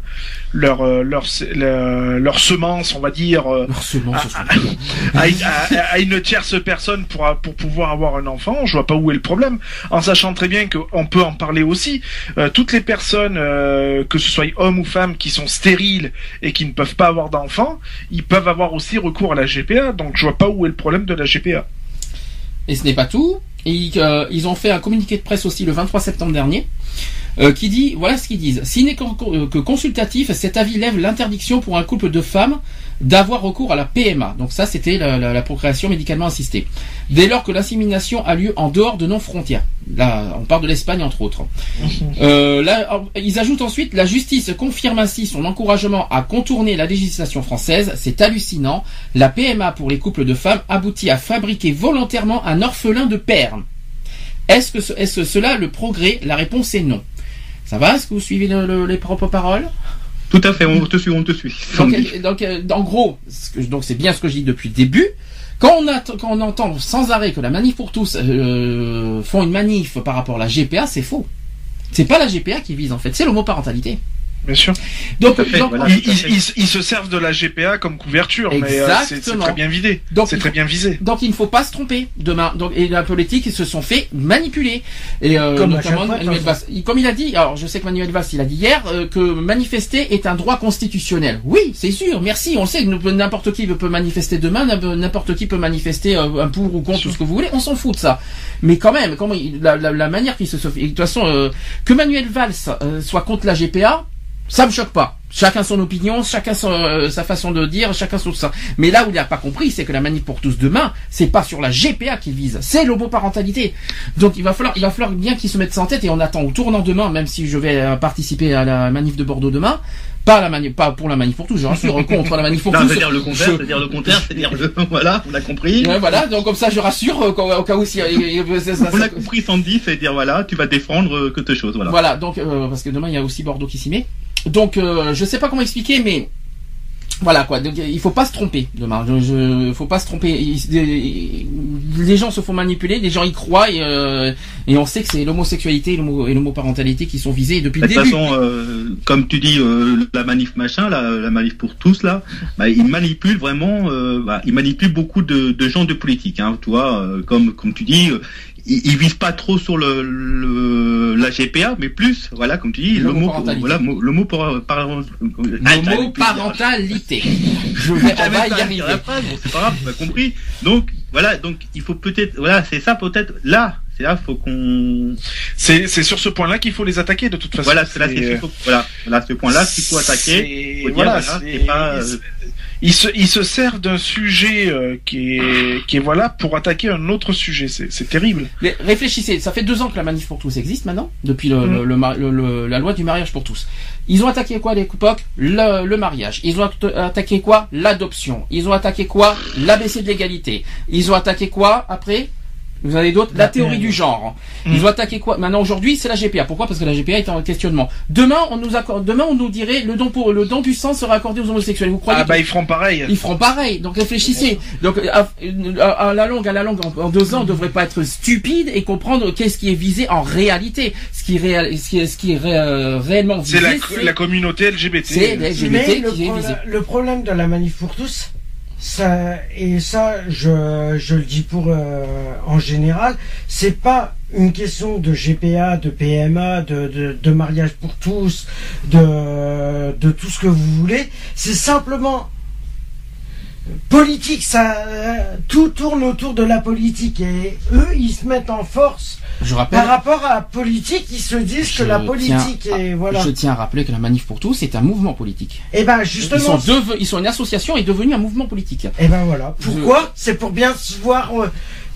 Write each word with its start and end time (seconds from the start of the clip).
leur, 0.54 0.82
euh, 0.82 1.04
leur, 1.04 1.24
leur, 1.56 2.20
leur 2.20 2.40
semence, 2.40 2.94
on 2.96 3.00
va 3.00 3.12
dire, 3.12 3.52
euh, 3.52 3.68
à, 5.16 5.28
une- 5.28 5.44
à- 5.44 5.84
à 5.94 6.00
une 6.00 6.22
tierce 6.22 6.62
personne 6.64 7.06
pour, 7.06 7.26
pour 7.42 7.56
pouvoir 7.56 7.92
avoir 7.92 8.16
un 8.18 8.28
enfant, 8.28 8.66
je 8.66 8.74
vois 8.74 8.88
pas 8.88 8.96
où 8.96 9.12
est 9.12 9.16
le 9.16 9.22
problème, 9.22 9.60
en 9.90 10.02
sachant 10.02 10.34
très 10.34 10.48
bien 10.48 10.68
qu'on 10.68 11.06
peut 11.06 11.22
en 11.24 11.34
parler 11.34 11.64
aussi. 11.64 12.02
Euh, 12.38 12.50
toutes 12.50 12.72
les 12.74 12.82
personnes, 12.82 13.38
euh, 13.38 14.04
que 14.04 14.18
ce 14.18 14.30
soit 14.30 14.46
hommes 14.58 14.80
ou 14.80 14.86
femmes, 14.86 15.18
qui 15.18 15.30
sont 15.30 15.48
stériles 15.48 16.12
et 16.42 16.52
qui 16.54 16.66
ne 16.66 16.72
peuvent 16.72 16.96
pas 16.96 17.08
avoir 17.08 17.30
d'enfants, 17.30 17.80
ils 18.12 18.24
peuvent 18.24 18.48
avoir 18.48 18.74
aussi 18.74 18.98
recours 18.98 19.34
à 19.34 19.36
la 19.36 19.46
GPA, 19.46 19.92
donc 19.92 20.14
je 20.16 20.24
vois 20.26 20.38
pas 20.38 20.50
où 20.50 20.66
est 20.66 20.70
le 20.70 20.76
problème 20.76 21.06
de 21.06 21.14
la 21.14 21.26
GPA. 21.26 21.68
Et 22.68 22.76
ce 22.76 22.84
n'est 22.84 22.94
pas 22.94 23.06
tout. 23.06 23.40
Euh, 23.68 24.26
ils 24.32 24.48
ont 24.48 24.56
fait 24.56 24.72
un 24.72 24.80
communiqué 24.80 25.18
de 25.18 25.22
presse 25.22 25.46
aussi 25.46 25.66
le 25.66 25.72
23 25.72 26.00
septembre 26.00 26.34
dernier, 26.34 26.68
euh, 27.40 27.52
qui 27.52 27.70
dit, 27.70 27.96
voilà 27.98 28.18
ce 28.18 28.28
qu'ils 28.28 28.40
disent. 28.40 28.64
S'il 28.64 28.86
n'est 28.86 28.96
que, 28.96 29.46
que 29.46 29.60
consultatif, 29.60 30.32
cet 30.32 30.58
avis 30.58 30.78
lève 30.78 30.98
l'interdiction 30.98 31.60
pour 31.60 31.78
un 31.78 31.84
couple 31.84 32.10
de 32.10 32.22
femmes 32.22 32.60
d'avoir 33.02 33.42
recours 33.42 33.72
à 33.72 33.76
la 33.76 33.86
PMA. 33.86 34.36
Donc 34.40 34.52
ça, 34.52 34.66
c'était 34.66 34.98
la, 34.98 35.18
la- 35.18 35.34
la 35.34 35.42
procréation 35.42 35.90
médicalement 35.90 36.28
assistée. 36.28 36.68
Dès 37.10 37.28
lors 37.28 37.44
que 37.44 37.52
l'insémination 37.52 38.26
a 38.26 38.36
lieu 38.36 38.54
en 38.56 38.70
dehors 38.70 38.98
de 38.98 39.08
nos 39.08 39.20
frontières. 39.20 39.64
Là, 39.96 40.38
on 40.40 40.46
parle 40.46 40.62
de 40.62 40.68
l'Espagne 40.68 41.02
entre 41.04 41.22
autres. 41.22 41.44
Euh, 42.22 42.62
là, 42.64 43.02
ils 43.16 43.40
ajoutent 43.40 43.62
ensuite, 43.64 43.94
la 43.96 44.06
justice 44.06 44.52
confirme 44.58 45.00
ainsi 45.00 45.26
son 45.26 45.44
encouragement 45.46 46.08
à 46.10 46.22
contourner 46.22 46.76
la 46.76 46.86
législation 46.86 47.42
française. 47.42 47.94
C'est 47.98 48.22
hallucinant. 48.22 48.84
La 49.16 49.30
PMA 49.30 49.72
pour 49.72 49.90
les 49.90 49.98
couples 49.98 50.24
de 50.26 50.34
femmes 50.36 50.60
aboutit 50.70 51.10
à 51.10 51.18
fabriquer 51.18 51.72
volontairement 51.72 52.46
un 52.46 52.62
orphelin 52.62 53.08
de 53.08 53.18
père. 53.18 53.58
Est-ce 54.48 54.72
que 54.72 54.82
ce- 54.82 54.94
est-ce 54.98 55.24
cela 55.24 55.58
le 55.58 55.70
progrès? 55.72 56.20
La 56.24 56.36
réponse 56.36 56.76
est 56.76 56.82
non. 56.84 57.02
Ça 57.66 57.78
va? 57.78 57.96
Est-ce 57.96 58.06
que 58.08 58.14
vous 58.14 58.20
suivez 58.20 58.48
le- 58.48 58.68
le- 58.68 58.86
les 58.86 58.98
propres 58.98 59.28
paroles? 59.28 59.68
Tout 60.32 60.42
à 60.46 60.54
fait, 60.54 60.66
on 60.66 60.86
te 60.86 60.98
suit, 60.98 61.12
on 61.12 61.24
te 61.24 61.34
suit. 61.34 61.54
donc, 61.78 61.94
euh, 61.94 62.20
donc, 62.22 62.42
euh, 62.42 62.62
en 62.72 62.82
gros, 62.82 63.18
donc 63.70 63.84
c'est 63.84 63.96
bien 63.96 64.14
ce 64.14 64.22
que 64.22 64.30
je 64.30 64.36
dis 64.36 64.44
depuis 64.44 64.70
le 64.70 64.76
début. 64.76 65.06
Quand 65.60 65.74
on, 65.80 65.88
a, 65.90 66.00
quand 66.00 66.30
on 66.32 66.40
entend 66.40 66.80
sans 66.80 67.12
arrêt 67.12 67.34
que 67.34 67.42
la 67.42 67.50
manif 67.50 67.76
pour 67.76 67.92
tous 67.92 68.18
euh, 68.20 69.22
font 69.22 69.44
une 69.44 69.52
manif 69.52 70.00
par 70.00 70.16
rapport 70.16 70.38
à 70.38 70.40
la 70.40 70.48
GPA, 70.48 70.88
c'est 70.88 71.02
faux. 71.02 71.28
C'est 71.92 72.06
pas 72.06 72.18
la 72.18 72.28
GPA 72.28 72.62
qui 72.62 72.76
vise 72.76 72.94
en 72.94 72.98
fait, 72.98 73.14
c'est 73.14 73.26
l'homoparentalité. 73.26 74.00
Bien 74.44 74.56
sûr. 74.56 74.74
Donc, 75.20 75.36
Tout 75.36 75.42
à 75.44 75.46
fait, 75.46 75.60
donc, 75.60 75.70
voilà. 75.70 75.86
Ils, 75.88 76.68
se 76.68 76.82
servent 76.82 77.10
de 77.10 77.18
la 77.18 77.32
GPA 77.32 77.78
comme 77.78 77.98
couverture, 77.98 78.52
mais 78.52 78.80
euh, 78.80 78.88
c'est- 79.08 79.20
très 79.38 79.54
bien 79.54 79.68
vidé. 79.68 80.02
Donc, 80.12 80.30
C'est 80.30 80.38
il 80.38 80.40
très 80.40 80.50
bien 80.50 80.66
visé. 80.66 80.98
donc 81.00 81.22
il 81.22 81.30
ne 81.30 81.34
faut 81.34 81.46
pas 81.48 81.64
se 81.64 81.72
tromper 81.72 82.08
demain. 82.18 82.54
Donc, 82.56 82.72
et 82.76 82.88
la 82.88 83.04
politique, 83.04 83.46
ils 83.46 83.52
se 83.54 83.66
sont 83.66 83.82
fait 83.84 84.08
manipuler. 84.14 84.82
Et 85.22 85.38
euh, 85.38 85.56
Comme 85.58 85.72
notamment 85.72 86.06
fois, 86.08 86.18
Manuel 86.18 86.40
Valls. 86.40 86.58
Il- 86.70 86.84
Comme 86.84 86.98
il 86.98 87.06
a 87.06 87.12
dit, 87.12 87.36
alors 87.36 87.56
je 87.56 87.68
sais 87.68 87.80
que 87.80 87.86
Manuel 87.86 88.10
Valls, 88.12 88.26
il 88.34 88.42
a 88.42 88.46
dit 88.46 88.56
hier 88.56 88.82
euh, 88.88 89.08
que 89.08 89.20
manifester 89.20 90.14
est 90.14 90.26
un 90.26 90.34
droit 90.36 90.58
constitutionnel. 90.58 91.40
Oui, 91.44 91.72
c'est 91.76 91.92
sûr. 91.92 92.20
Merci. 92.22 92.56
On 92.58 92.62
le 92.62 92.68
sait. 92.68 92.84
que 92.86 93.10
N'importe 93.12 93.54
qui 93.54 93.68
peut 93.68 93.90
manifester 93.90 94.38
demain. 94.40 94.66
N'importe 94.96 95.36
qui 95.36 95.46
peut 95.46 95.58
manifester 95.58 96.16
euh, 96.16 96.44
un 96.44 96.48
pour 96.48 96.74
ou 96.74 96.82
contre 96.82 97.02
tout 97.02 97.12
ce 97.12 97.18
que 97.18 97.24
vous 97.24 97.36
voulez. 97.36 97.50
On 97.54 97.60
s'en 97.60 97.76
fout 97.76 97.94
de 97.94 98.00
ça. 98.00 98.20
Mais 98.64 98.78
quand 98.78 98.92
même, 98.92 99.16
comment 99.16 99.36
il- 99.36 99.60
la, 99.62 99.76
la, 99.78 99.92
la 99.92 100.10
manière 100.10 100.36
qu'il 100.36 100.48
se 100.48 100.58
fait. 100.58 100.70
De 100.82 100.88
toute 100.88 100.98
façon, 100.98 101.22
euh, 101.26 101.50
que 101.86 101.94
Manuel 101.94 102.28
Valls 102.28 102.54
euh, 102.82 103.02
soit 103.02 103.22
contre 103.22 103.46
la 103.46 103.54
GPA. 103.54 104.06
Ça 104.54 104.66
me 104.66 104.72
choque 104.72 104.90
pas. 104.90 105.18
Chacun 105.30 105.64
son 105.64 105.80
opinion, 105.80 106.24
chacun 106.24 106.54
son, 106.54 106.72
euh, 106.72 107.10
sa 107.10 107.24
façon 107.24 107.52
de 107.52 107.66
dire, 107.66 107.94
chacun 107.94 108.18
son 108.18 108.34
ça. 108.34 108.52
Mais 108.78 108.92
là 108.92 109.06
où 109.06 109.10
il 109.10 109.14
n'a 109.14 109.24
pas 109.24 109.38
compris, 109.38 109.72
c'est 109.72 109.86
que 109.86 109.94
la 109.94 110.02
manif 110.02 110.24
pour 110.26 110.42
tous 110.42 110.58
demain, 110.58 110.92
c'est 111.10 111.28
pas 111.28 111.42
sur 111.42 111.62
la 111.62 111.70
GPA 111.72 112.18
qu'il 112.18 112.34
vise, 112.34 112.58
c'est 112.60 112.84
l'homoparentalité. 112.84 113.74
Donc 114.18 114.34
il 114.36 114.44
va 114.44 114.52
falloir, 114.52 114.74
il 114.76 114.82
va 114.82 114.92
falloir 114.92 115.12
bien 115.12 115.36
qu'ils 115.36 115.50
se 115.50 115.58
mettent 115.58 115.78
en 115.78 115.86
tête 115.86 116.04
et 116.04 116.10
on 116.10 116.20
attend 116.20 116.42
au 116.42 116.52
tournant 116.52 116.80
demain, 116.80 117.10
même 117.10 117.28
si 117.28 117.48
je 117.48 117.58
vais 117.58 117.80
euh, 117.80 117.96
participer 117.96 118.54
à 118.54 118.66
la 118.66 118.92
manif 118.92 119.16
de 119.16 119.24
Bordeaux 119.24 119.52
demain. 119.52 119.80
Pas 120.26 120.42
la 120.42 120.50
manif, 120.50 120.74
pas 120.76 120.92
pour 120.92 121.08
la 121.08 121.16
manif 121.16 121.38
pour 121.38 121.48
tous, 121.48 121.58
je 121.58 121.66
rassure, 121.66 122.06
contre 122.06 122.36
la 122.36 122.44
manif 122.44 122.62
pour 122.62 122.74
tous. 122.74 122.90
c'est-à-dire 122.90 123.10
le 123.10 123.22
contraire, 123.22 123.48
Je- 123.52 123.56
c'est-à-dire 123.56 123.80
le 123.80 123.88
contraire, 123.88 124.22
c'est-à-dire 124.28 124.52
le, 124.54 124.74
voilà, 124.90 125.24
on 125.32 125.34
a 125.34 125.40
compris. 125.42 125.86
Ouais, 125.88 125.98
voilà, 125.98 126.28
donc 126.28 126.44
comme 126.44 126.56
ça 126.56 126.70
je 126.70 126.80
rassure 126.82 127.22
euh, 127.24 127.30
au 127.58 127.64
cas 127.64 127.76
où 127.78 127.86
si, 127.86 128.02
euh, 128.02 128.60
ça- 128.60 128.76
ça- 128.76 128.90
On 128.94 129.00
a 129.02 129.08
compris 129.10 129.42
Sandy, 129.42 129.82
c'est-à-dire 129.84 130.12
voilà, 130.14 130.44
tu 130.44 130.56
vas 130.56 130.68
défendre 130.68 131.16
euh, 131.16 131.30
quelque 131.34 131.56
chose, 131.56 131.74
voilà. 131.76 131.90
Voilà, 131.90 132.18
donc 132.18 132.36
parce 132.70 132.84
que 132.84 132.90
demain 132.90 133.08
il 133.08 133.14
y 133.14 133.18
a 133.18 133.24
aussi 133.24 133.44
Bordeaux 133.44 133.66
qui 133.68 133.78
s'y 133.78 133.90
met. 133.90 134.06
Donc 134.46 134.78
euh, 134.78 135.14
je 135.14 135.26
sais 135.26 135.40
pas 135.40 135.50
comment 135.50 135.62
expliquer, 135.62 136.02
mais 136.04 136.30
voilà 137.22 137.44
quoi. 137.44 137.60
Donc 137.60 137.74
il 137.78 138.00
faut 138.00 138.10
pas 138.10 138.26
se 138.26 138.34
tromper 138.34 138.68
demain. 138.74 139.06
Je, 139.08 139.20
je- 139.20 139.74
faut 139.74 139.86
pas 139.86 140.00
se 140.00 140.08
tromper. 140.08 140.32
Il- 140.32 141.46
les, 142.04 142.18
gens 142.18 142.32
se 142.32 142.42
font 142.42 142.54
manipuler, 142.54 143.00
les 143.00 143.12
gens 143.12 143.24
y 143.24 143.32
croient 143.32 143.70
et, 143.70 143.82
euh, 143.84 144.32
et 144.66 144.76
on 144.78 144.86
sait 144.88 145.04
que 145.04 145.08
c'est 145.12 145.24
l'homosexualité 145.24 145.94
et 145.94 145.98
l'homo- 145.98 146.28
et 146.28 146.34
l'homoparentalité 146.34 147.06
qui 147.06 147.20
sont 147.20 147.32
visés 147.32 147.62
depuis 147.62 147.82
De 147.82 147.86
le 147.88 147.94
toute 147.94 148.04
début. 148.04 148.12
façon, 148.16 148.34
euh, 148.34 148.96
comme 149.06 149.28
tu 149.28 149.40
dis, 149.40 149.58
euh, 149.60 150.08
la 150.16 150.24
manif 150.24 150.56
machin, 150.56 150.90
la, 150.90 151.04
la 151.12 151.30
manif 151.30 151.58
pour 151.58 151.76
tous 151.76 152.02
là, 152.02 152.24
bah, 152.58 152.70
ils 152.70 152.84
manipulent 152.86 153.38
vraiment, 153.38 153.84
bah, 154.26 154.42
ils 154.46 154.54
manipulent 154.54 154.94
beaucoup 154.94 155.22
de, 155.22 155.52
de 155.52 155.70
gens 155.70 155.86
de 155.86 155.94
politique, 155.94 156.40
hein, 156.40 156.58
tu 156.62 156.72
vois, 156.72 157.06
comme 157.28 157.54
comme 157.54 157.74
tu 157.74 157.84
dis, 157.84 158.10
ils, 158.66 158.82
ils 158.86 158.98
visent 158.98 159.14
pas 159.14 159.32
trop 159.34 159.58
sur 159.58 159.78
le, 159.78 160.02
le 160.04 161.16
la 161.16 161.30
GPA, 161.30 161.76
mais 161.80 161.90
plus, 161.90 162.30
voilà, 162.32 162.58
comme 162.58 162.72
tu 162.72 162.82
dis, 162.82 163.00
le 163.00 163.12
mot, 163.12 163.20
L'homoparentalité. 163.22 163.60
voilà, 163.60 163.80
mo- 163.80 164.02
le 164.02 164.12
mot 164.12 164.26
par, 164.26 164.62
par, 164.64 164.88
L'homoparentalité. 164.88 167.24
Je 167.74 167.94
vais, 167.94 168.14
on 168.18 168.30
va 168.30 168.48
y 168.48 168.52
arriver. 168.52 168.84
la 168.88 168.98
phrase, 168.98 169.24
bon, 169.24 169.38
c'est 169.42 169.52
pas 169.52 169.60
grave, 169.60 169.76
on 169.86 169.90
a 169.90 169.94
compris. 169.94 170.34
Donc 170.64 170.90
voilà, 171.12 171.38
donc 171.38 171.58
il 171.76 171.82
faut 171.82 171.96
peut-être, 171.96 172.36
voilà, 172.38 172.64
c'est 172.64 172.80
ça 172.80 172.96
peut-être 172.96 173.34
là, 173.44 173.78
c'est 173.98 174.04
là, 174.04 174.16
faut 174.18 174.36
qu'on, 174.36 175.16
C'est 175.58 175.88
c'est 175.88 176.04
sur 176.04 176.20
ce 176.20 176.30
point-là 176.30 176.58
qu'il 176.60 176.72
faut 176.74 176.84
les 176.86 176.98
attaquer 177.00 177.30
de 177.30 177.38
toute 177.38 177.52
façon. 177.52 177.64
voilà, 177.64 177.86
c'est 177.86 178.00
là, 178.00 178.08
c'est 178.08 178.16
C'est, 178.16 178.36
euh, 178.36 178.48
voilà, 178.64 178.88
voilà, 179.06 179.26
ce 179.28 179.34
point-là 179.34 179.66
qu'il 179.66 179.84
faut 179.84 179.98
attaquer. 179.98 180.20
c'est- 180.26 180.82
Faut 180.84 180.88
dire, 180.90 180.96
voilà, 180.96 181.20
voilà, 181.20 181.40
c'est- 181.40 181.52
c'est 181.60 181.66
pas, 181.66 182.00
il 182.41 182.41
se- 182.82 183.08
euh, 183.08 183.12
il 183.14 183.16
se, 183.16 183.22
il 183.24 183.28
se 183.28 183.44
sert 183.44 183.80
d'un 183.80 183.98
sujet 183.98 184.68
euh, 184.70 184.98
qui 185.06 185.38
est, 185.38 185.86
qui 185.88 185.98
est 185.98 186.00
voilà 186.00 186.30
pour 186.30 186.56
attaquer 186.56 186.90
un 186.90 187.10
autre 187.10 187.32
sujet. 187.34 187.68
C'est 187.68 187.92
c'est 187.92 188.10
terrible. 188.10 188.48
Mais 188.62 188.76
réfléchissez, 188.80 189.40
ça 189.40 189.52
fait 189.52 189.64
deux 189.64 189.82
ans 189.82 189.90
que 189.90 189.96
la 189.98 190.04
manif 190.04 190.28
pour 190.28 190.40
tous 190.40 190.58
existe 190.58 190.86
maintenant, 190.86 191.12
depuis 191.24 191.50
le, 191.50 191.58
Mm. 191.58 191.84
le- 191.84 192.68
la 192.68 192.80
loi 192.80 192.94
du 192.94 193.04
mariage 193.04 193.32
pour 193.32 193.44
tous. 193.44 193.68
Ils 194.08 194.24
ont 194.24 194.28
attaqué 194.28 194.60
quoi 194.60 194.72
à 194.72 194.76
l'époque? 194.76 195.24
Le, 195.38 195.86
le 195.86 195.98
mariage. 195.98 196.40
Ils 196.44 196.60
ont 196.60 196.66
atta- 196.66 196.96
attaqué 196.98 197.40
quoi? 197.42 197.68
L'adoption. 197.72 198.46
Ils 198.50 198.68
ont 198.68 198.74
attaqué 198.74 199.06
quoi? 199.06 199.36
L'ABC 199.60 200.02
de 200.02 200.08
l'égalité. 200.08 200.64
Ils 200.90 201.12
ont 201.12 201.16
attaqué 201.16 201.50
quoi 201.50 201.86
après? 201.88 202.30
Vous 202.84 202.96
avez 202.96 203.12
d'autres 203.12 203.32
La, 203.36 203.46
La 203.46 203.50
théorie 203.50 203.78
du 203.78 203.92
genre. 203.92 204.36
Mm. 204.66 204.74
Ils 204.74 204.84
ont 204.84 204.88
attaqué 204.88 205.20
quoi 205.20 205.38
Maintenant 205.38 205.62
aujourd'hui, 205.62 205.98
c'est 205.98 206.08
la 206.10 206.16
GPA. 206.16 206.46
Pourquoi 206.46 206.68
Parce 206.68 206.80
que 206.80 206.86
la 206.86 206.94
GPA 206.94 207.20
est 207.20 207.30
en 207.30 207.42
questionnement. 207.42 207.90
Demain, 208.10 208.40
on 208.52 208.58
nous 208.58 208.76
accorde, 208.76 209.06
demain 209.06 209.26
on 209.30 209.36
nous 209.36 209.50
dirait 209.50 209.82
le 209.82 209.96
don 209.96 210.10
pour 210.10 210.34
le 210.34 210.46
don 210.46 210.62
du 210.62 210.74
sang 210.74 210.94
sera 210.94 211.16
accordé 211.16 211.42
aux 211.42 211.50
homosexuels. 211.50 211.90
Vous 211.90 211.98
croyez 212.00 212.20
Ah 212.22 212.26
bah 212.26 212.38
ils 212.38 212.46
feront 212.46 212.66
pareil. 212.66 213.06
ils 213.10 213.18
feront 213.18 213.38
pareil. 213.38 213.80
Donc 213.80 213.96
réfléchissez. 213.96 214.60
Donc 214.82 214.98
à, 215.12 215.30
à- 215.82 216.10
à 216.10 216.14
la 216.14 216.26
longue, 216.28 216.48
à 216.48 216.54
la 216.54 216.64
longue, 216.64 216.80
en, 216.86 217.02
en 217.02 217.10
deux 217.10 217.34
ans, 217.36 217.40
on 217.40 217.44
ne 217.44 217.48
devrait 217.48 217.70
pas 217.70 217.84
être 217.84 218.04
stupide 218.04 218.70
et 218.74 218.84
comprendre 218.84 219.32
qu'est-ce 219.34 219.58
qui 219.58 219.70
est 219.72 219.76
visé 219.76 220.10
en 220.10 220.22
réalité. 220.22 220.94
Ce 221.14 221.24
qui 221.24 221.36
est, 221.36 221.40
réel, 221.40 221.78
ce 221.78 221.90
qui 221.90 222.00
est, 222.00 222.08
ce 222.08 222.18
qui 222.18 222.34
est 222.34 222.38
ré- 222.38 222.58
euh, 222.58 222.98
réellement 223.00 223.38
visé, 223.40 223.60
C'est 223.90 224.04
la, 224.04 224.14
communauté 224.14 224.72
LGBT. 224.72 225.06
c'est 225.06 225.36
LGBT 225.36 225.70
Mais 225.72 225.96
le, 226.00 226.12
qui 226.12 226.26
est 226.28 226.36
visé. 226.36 226.54
le 226.66 226.82
problème 226.82 227.24
de 227.24 227.32
la 227.32 227.48
manif 227.48 227.76
pour 227.78 227.94
tous, 227.96 228.32
et 229.56 229.80
ça, 229.80 230.30
je, 230.30 231.16
le 231.16 231.22
dis 231.22 231.42
pour 231.42 231.66
euh, 231.68 232.34
en 232.48 232.60
général, 232.60 233.16
c'est 233.48 233.80
pas 233.80 234.16
une 234.34 234.54
question 234.54 234.98
de 234.98 235.14
GPA, 235.14 235.78
de 235.78 235.90
PMA, 235.90 236.62
de 236.62 237.32
mariage 237.32 237.74
pour 237.74 237.96
tous, 237.96 238.48
de, 238.86 239.96
de 240.00 240.12
tout 240.12 240.30
ce 240.30 240.40
que 240.40 240.48
vous 240.48 240.76
voulez. 240.78 241.10
C'est 241.36 241.54
simplement 241.54 242.30
politique. 243.90 244.44
Ça, 244.44 244.86
euh, 244.88 245.36
tout 245.48 245.70
tourne 245.70 246.04
autour 246.04 246.34
de 246.34 246.44
la 246.44 246.60
politique 246.60 247.22
et 247.22 247.58
eux, 247.74 247.90
ils 247.96 248.12
se 248.12 248.26
mettent 248.26 248.50
en 248.50 248.64
force 248.64 249.21
Je 249.44 249.56
rappelle. 249.56 249.80
par 249.80 249.88
rapport 249.88 250.24
à 250.26 250.36
la 250.36 250.42
politique. 250.42 251.06
Ils 251.12 251.20
se 251.20 251.36
disent 251.36 251.72
que 251.72 251.84
la 251.84 252.00
politique 252.00 252.68
et 252.68 252.94
voilà. 252.94 253.20
Je 253.22 253.30
tiens 253.30 253.52
à 253.52 253.56
rappeler 253.56 253.86
que 253.86 253.92
la 253.92 253.98
manif 254.00 254.26
pour 254.26 254.40
tous 254.40 254.62
est 254.64 254.76
un 254.76 254.82
mouvement 254.82 255.14
politique. 255.14 255.62
Et 255.74 255.84
ben 255.84 256.00
Ils 256.02 256.06
justement, 256.06 256.60
sont, 256.60 256.74
deve- 256.74 256.96
ils 257.00 257.06
sont 257.08 257.20
une 257.20 257.28
association 257.28 257.78
et 257.78 257.84
devenus 257.84 258.14
un 258.16 258.20
mouvement 258.20 258.46
politique. 258.46 258.88
Et 259.00 259.08
ben 259.08 259.24
voilà. 259.26 259.56
Pourquoi? 259.60 260.12
C'est 260.16 260.36
pour 260.36 260.52
bien 260.52 260.74
se 260.76 260.98
voir, 261.00 261.32
euh, 261.40 261.48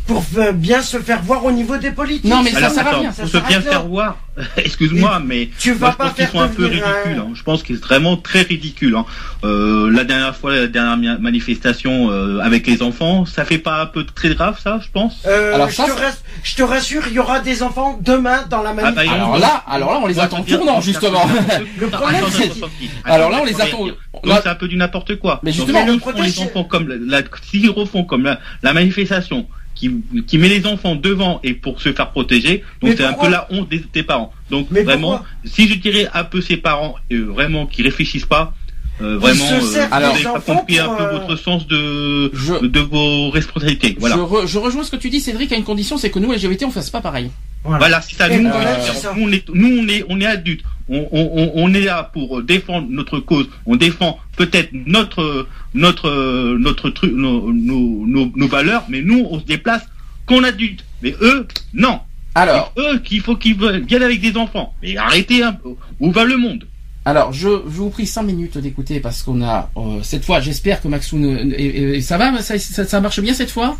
pour 0.07 0.23
euh, 0.37 0.51
bien 0.51 0.81
se 0.81 0.97
faire 0.99 1.21
voir 1.23 1.43
au 1.45 1.51
niveau 1.51 1.77
des 1.77 1.91
politiques. 1.91 2.25
Non, 2.25 2.43
mais 2.43 2.51
ça 2.51 2.57
Alors, 2.57 2.71
sert 2.71 2.85
à 2.85 2.89
attends, 2.89 2.99
rien. 3.01 3.11
Pour 3.11 3.27
Ça 3.27 3.41
se 3.41 3.47
bien 3.47 3.61
faire 3.61 3.85
voir, 3.87 4.17
excuse-moi, 4.57 5.19
mais 5.25 5.49
Tu 5.59 5.73
moi, 5.73 5.79
vas 5.79 5.91
je 5.91 5.97
pas 5.97 6.03
pense 6.05 6.13
qu'ils 6.13 6.23
faire 6.25 6.31
sont 6.31 6.39
un 6.41 6.47
peu 6.47 6.63
devenir 6.63 6.87
un- 6.87 6.91
ridicules. 6.91 7.19
hein. 7.19 7.27
Je 7.33 7.43
pense 7.43 7.63
qu'ils 7.63 7.77
sont 7.77 7.85
vraiment 7.85 8.17
très 8.17 8.41
ridicules. 8.43 8.95
hein. 8.95 9.05
Euh, 9.43 9.89
la 9.91 10.03
dernière 10.03 10.35
fois, 10.35 10.53
la 10.55 10.67
dernière 10.67 11.19
manifestation 11.19 12.11
euh, 12.11 12.39
avec 12.39 12.67
les 12.67 12.81
enfants, 12.83 13.25
ça 13.25 13.45
fait 13.45 13.57
pas 13.57 13.81
un 13.81 13.85
peu 13.87 14.05
très 14.05 14.29
grave, 14.35 14.59
ça, 14.63 14.79
je 14.83 14.89
pense? 14.91 15.23
Euh, 15.25 15.55
Alors 15.55 15.69
je, 15.69 15.75
ça, 15.75 15.85
te 15.85 15.91
rass- 15.91 16.21
je 16.43 16.55
te 16.55 16.61
rassure, 16.63 17.03
il 17.07 17.13
y 17.13 17.19
aura 17.19 17.39
des 17.39 17.63
enfants 17.63 17.99
demain 18.01 18.43
dans 18.49 18.61
la 18.61 18.73
manif. 18.73 18.93
Ah 18.97 19.03
bah, 19.05 19.11
Alors 19.13 19.37
là, 19.39 19.63
alors 19.67 19.91
là, 19.93 19.99
on 20.03 20.07
les 20.07 20.13
Moi, 20.15 20.23
attend 20.23 20.43
tournant 20.43 20.81
justement. 20.81 21.25
Le 21.79 21.87
problème, 21.87 22.21
attends, 22.23 22.31
c'est- 22.31 22.43
attends, 22.45 22.55
attends. 22.57 22.69
Alors 23.05 23.29
là, 23.31 23.39
on 23.41 23.45
les 23.45 23.59
attend. 23.59 23.85
Donc 23.87 23.95
c'est 24.43 24.49
un 24.49 24.55
peu 24.55 24.67
du 24.67 24.77
n'importe 24.77 25.15
quoi. 25.19 25.39
Mais 25.43 25.51
Donc, 25.51 25.57
justement, 25.61 25.79
la- 25.83 27.21
s'ils 27.49 27.69
refont 27.71 28.03
comme 28.03 28.23
la, 28.23 28.39
la 28.63 28.73
manifestation 28.73 29.47
qui, 29.89 30.23
qui 30.23 30.37
met 30.37 30.49
les 30.49 30.65
enfants 30.65 30.95
devant 30.95 31.39
et 31.43 31.53
pour 31.53 31.81
se 31.81 31.91
faire 31.93 32.11
protéger, 32.11 32.63
donc 32.81 32.93
c'est 32.97 33.03
un 33.03 33.13
peu 33.13 33.29
la 33.29 33.47
honte 33.51 33.69
des, 33.69 33.83
des 33.93 34.03
parents. 34.03 34.33
Donc 34.49 34.67
Mais 34.71 34.83
vraiment, 34.83 35.21
si 35.43 35.67
je 35.67 35.75
dirais 35.75 36.07
un 36.13 36.23
peu 36.23 36.41
ces 36.41 36.57
parents, 36.57 36.95
euh, 37.11 37.25
vraiment 37.25 37.65
qui 37.65 37.81
réfléchissent 37.83 38.25
pas, 38.25 38.53
euh, 39.01 39.17
vraiment, 39.17 39.45
se 39.45 39.61
servent 39.61 39.93
vous 39.93 39.99
n'avez 39.99 40.23
pas 40.23 40.39
compris 40.39 40.79
un 40.79 40.87
peu 40.95 41.03
euh, 41.03 41.11
votre 41.19 41.35
sens 41.35 41.67
de, 41.67 42.31
Je- 42.33 42.65
de 42.65 42.79
vos 42.79 43.29
responsabilités. 43.29 43.95
Voilà. 43.99 44.15
Je, 44.15 44.21
re- 44.21 44.47
je 44.47 44.57
rejoins 44.57 44.83
ce 44.83 44.91
que 44.91 44.95
tu 44.95 45.09
dis, 45.09 45.19
Cédric, 45.19 45.51
à 45.51 45.55
une 45.57 45.63
condition, 45.63 45.97
c'est 45.97 46.09
que 46.09 46.19
nous, 46.19 46.31
LGBT, 46.31 46.63
on 46.65 46.71
fasse 46.71 46.89
pas 46.89 47.01
pareil. 47.01 47.29
Voilà. 47.63 47.79
Voilà, 47.79 48.01
c'est 48.01 48.15
ça. 48.15 48.29
Et 48.31 48.37
Nous, 48.39 48.49
on, 48.49 48.61
est- 48.61 48.81
ça. 49.01 49.13
nous, 49.15 49.23
on 49.27 49.31
est, 49.31 49.49
nous, 49.53 49.79
on 49.83 49.87
est, 49.87 50.05
on 50.09 50.21
est 50.21 50.25
adultes. 50.25 50.63
On, 50.87 51.07
on, 51.11 51.51
on- 51.55 51.73
est 51.73 51.81
là 51.81 52.03
pour 52.13 52.43
défendre 52.43 52.87
notre 52.89 53.19
cause. 53.19 53.47
On 53.65 53.75
défend 53.75 54.19
peut-être 54.37 54.69
notre, 54.85 55.47
notre, 55.73 56.55
notre 56.57 56.89
truc, 56.91 57.11
nos, 57.13 57.51
nos, 57.51 58.05
nos, 58.05 58.31
nos 58.35 58.47
valeurs, 58.47 58.83
mais 58.87 59.01
nous, 59.01 59.25
on 59.31 59.39
se 59.39 59.45
déplace 59.45 59.81
qu'en 60.27 60.43
adulte. 60.43 60.85
Mais 61.01 61.15
eux, 61.21 61.47
non. 61.73 61.99
Alors, 62.35 62.71
Eux, 62.77 62.99
qu'il 62.99 63.21
faut 63.21 63.35
qu'ils 63.35 63.55
viennent 63.87 64.03
avec 64.03 64.21
des 64.21 64.37
enfants. 64.37 64.73
Mais 64.83 64.95
arrêtez 64.97 65.41
un 65.41 65.53
peu. 65.53 65.69
Où 65.99 66.11
va 66.11 66.23
le 66.25 66.37
monde? 66.37 66.65
Alors, 67.05 67.31
je, 67.33 67.47
je 67.49 67.77
vous 67.77 67.89
prie 67.91 68.07
5 68.07 68.23
minutes 68.23 68.57
d'écouter 68.57 68.99
parce 68.99 69.21
qu'on 69.21 69.43
a 69.43 69.69
euh, 69.77 69.99
cette 70.01 70.25
fois, 70.25 70.39
j'espère 70.39 70.81
que 70.81 70.87
Maxoun, 70.87 71.53
et- 71.55 71.95
et- 71.97 72.01
ça 72.01 72.17
va, 72.17 72.41
ça, 72.41 72.57
ça, 72.57 72.85
ça 72.85 72.99
marche 72.99 73.19
bien 73.19 73.33
cette 73.33 73.51
fois? 73.51 73.77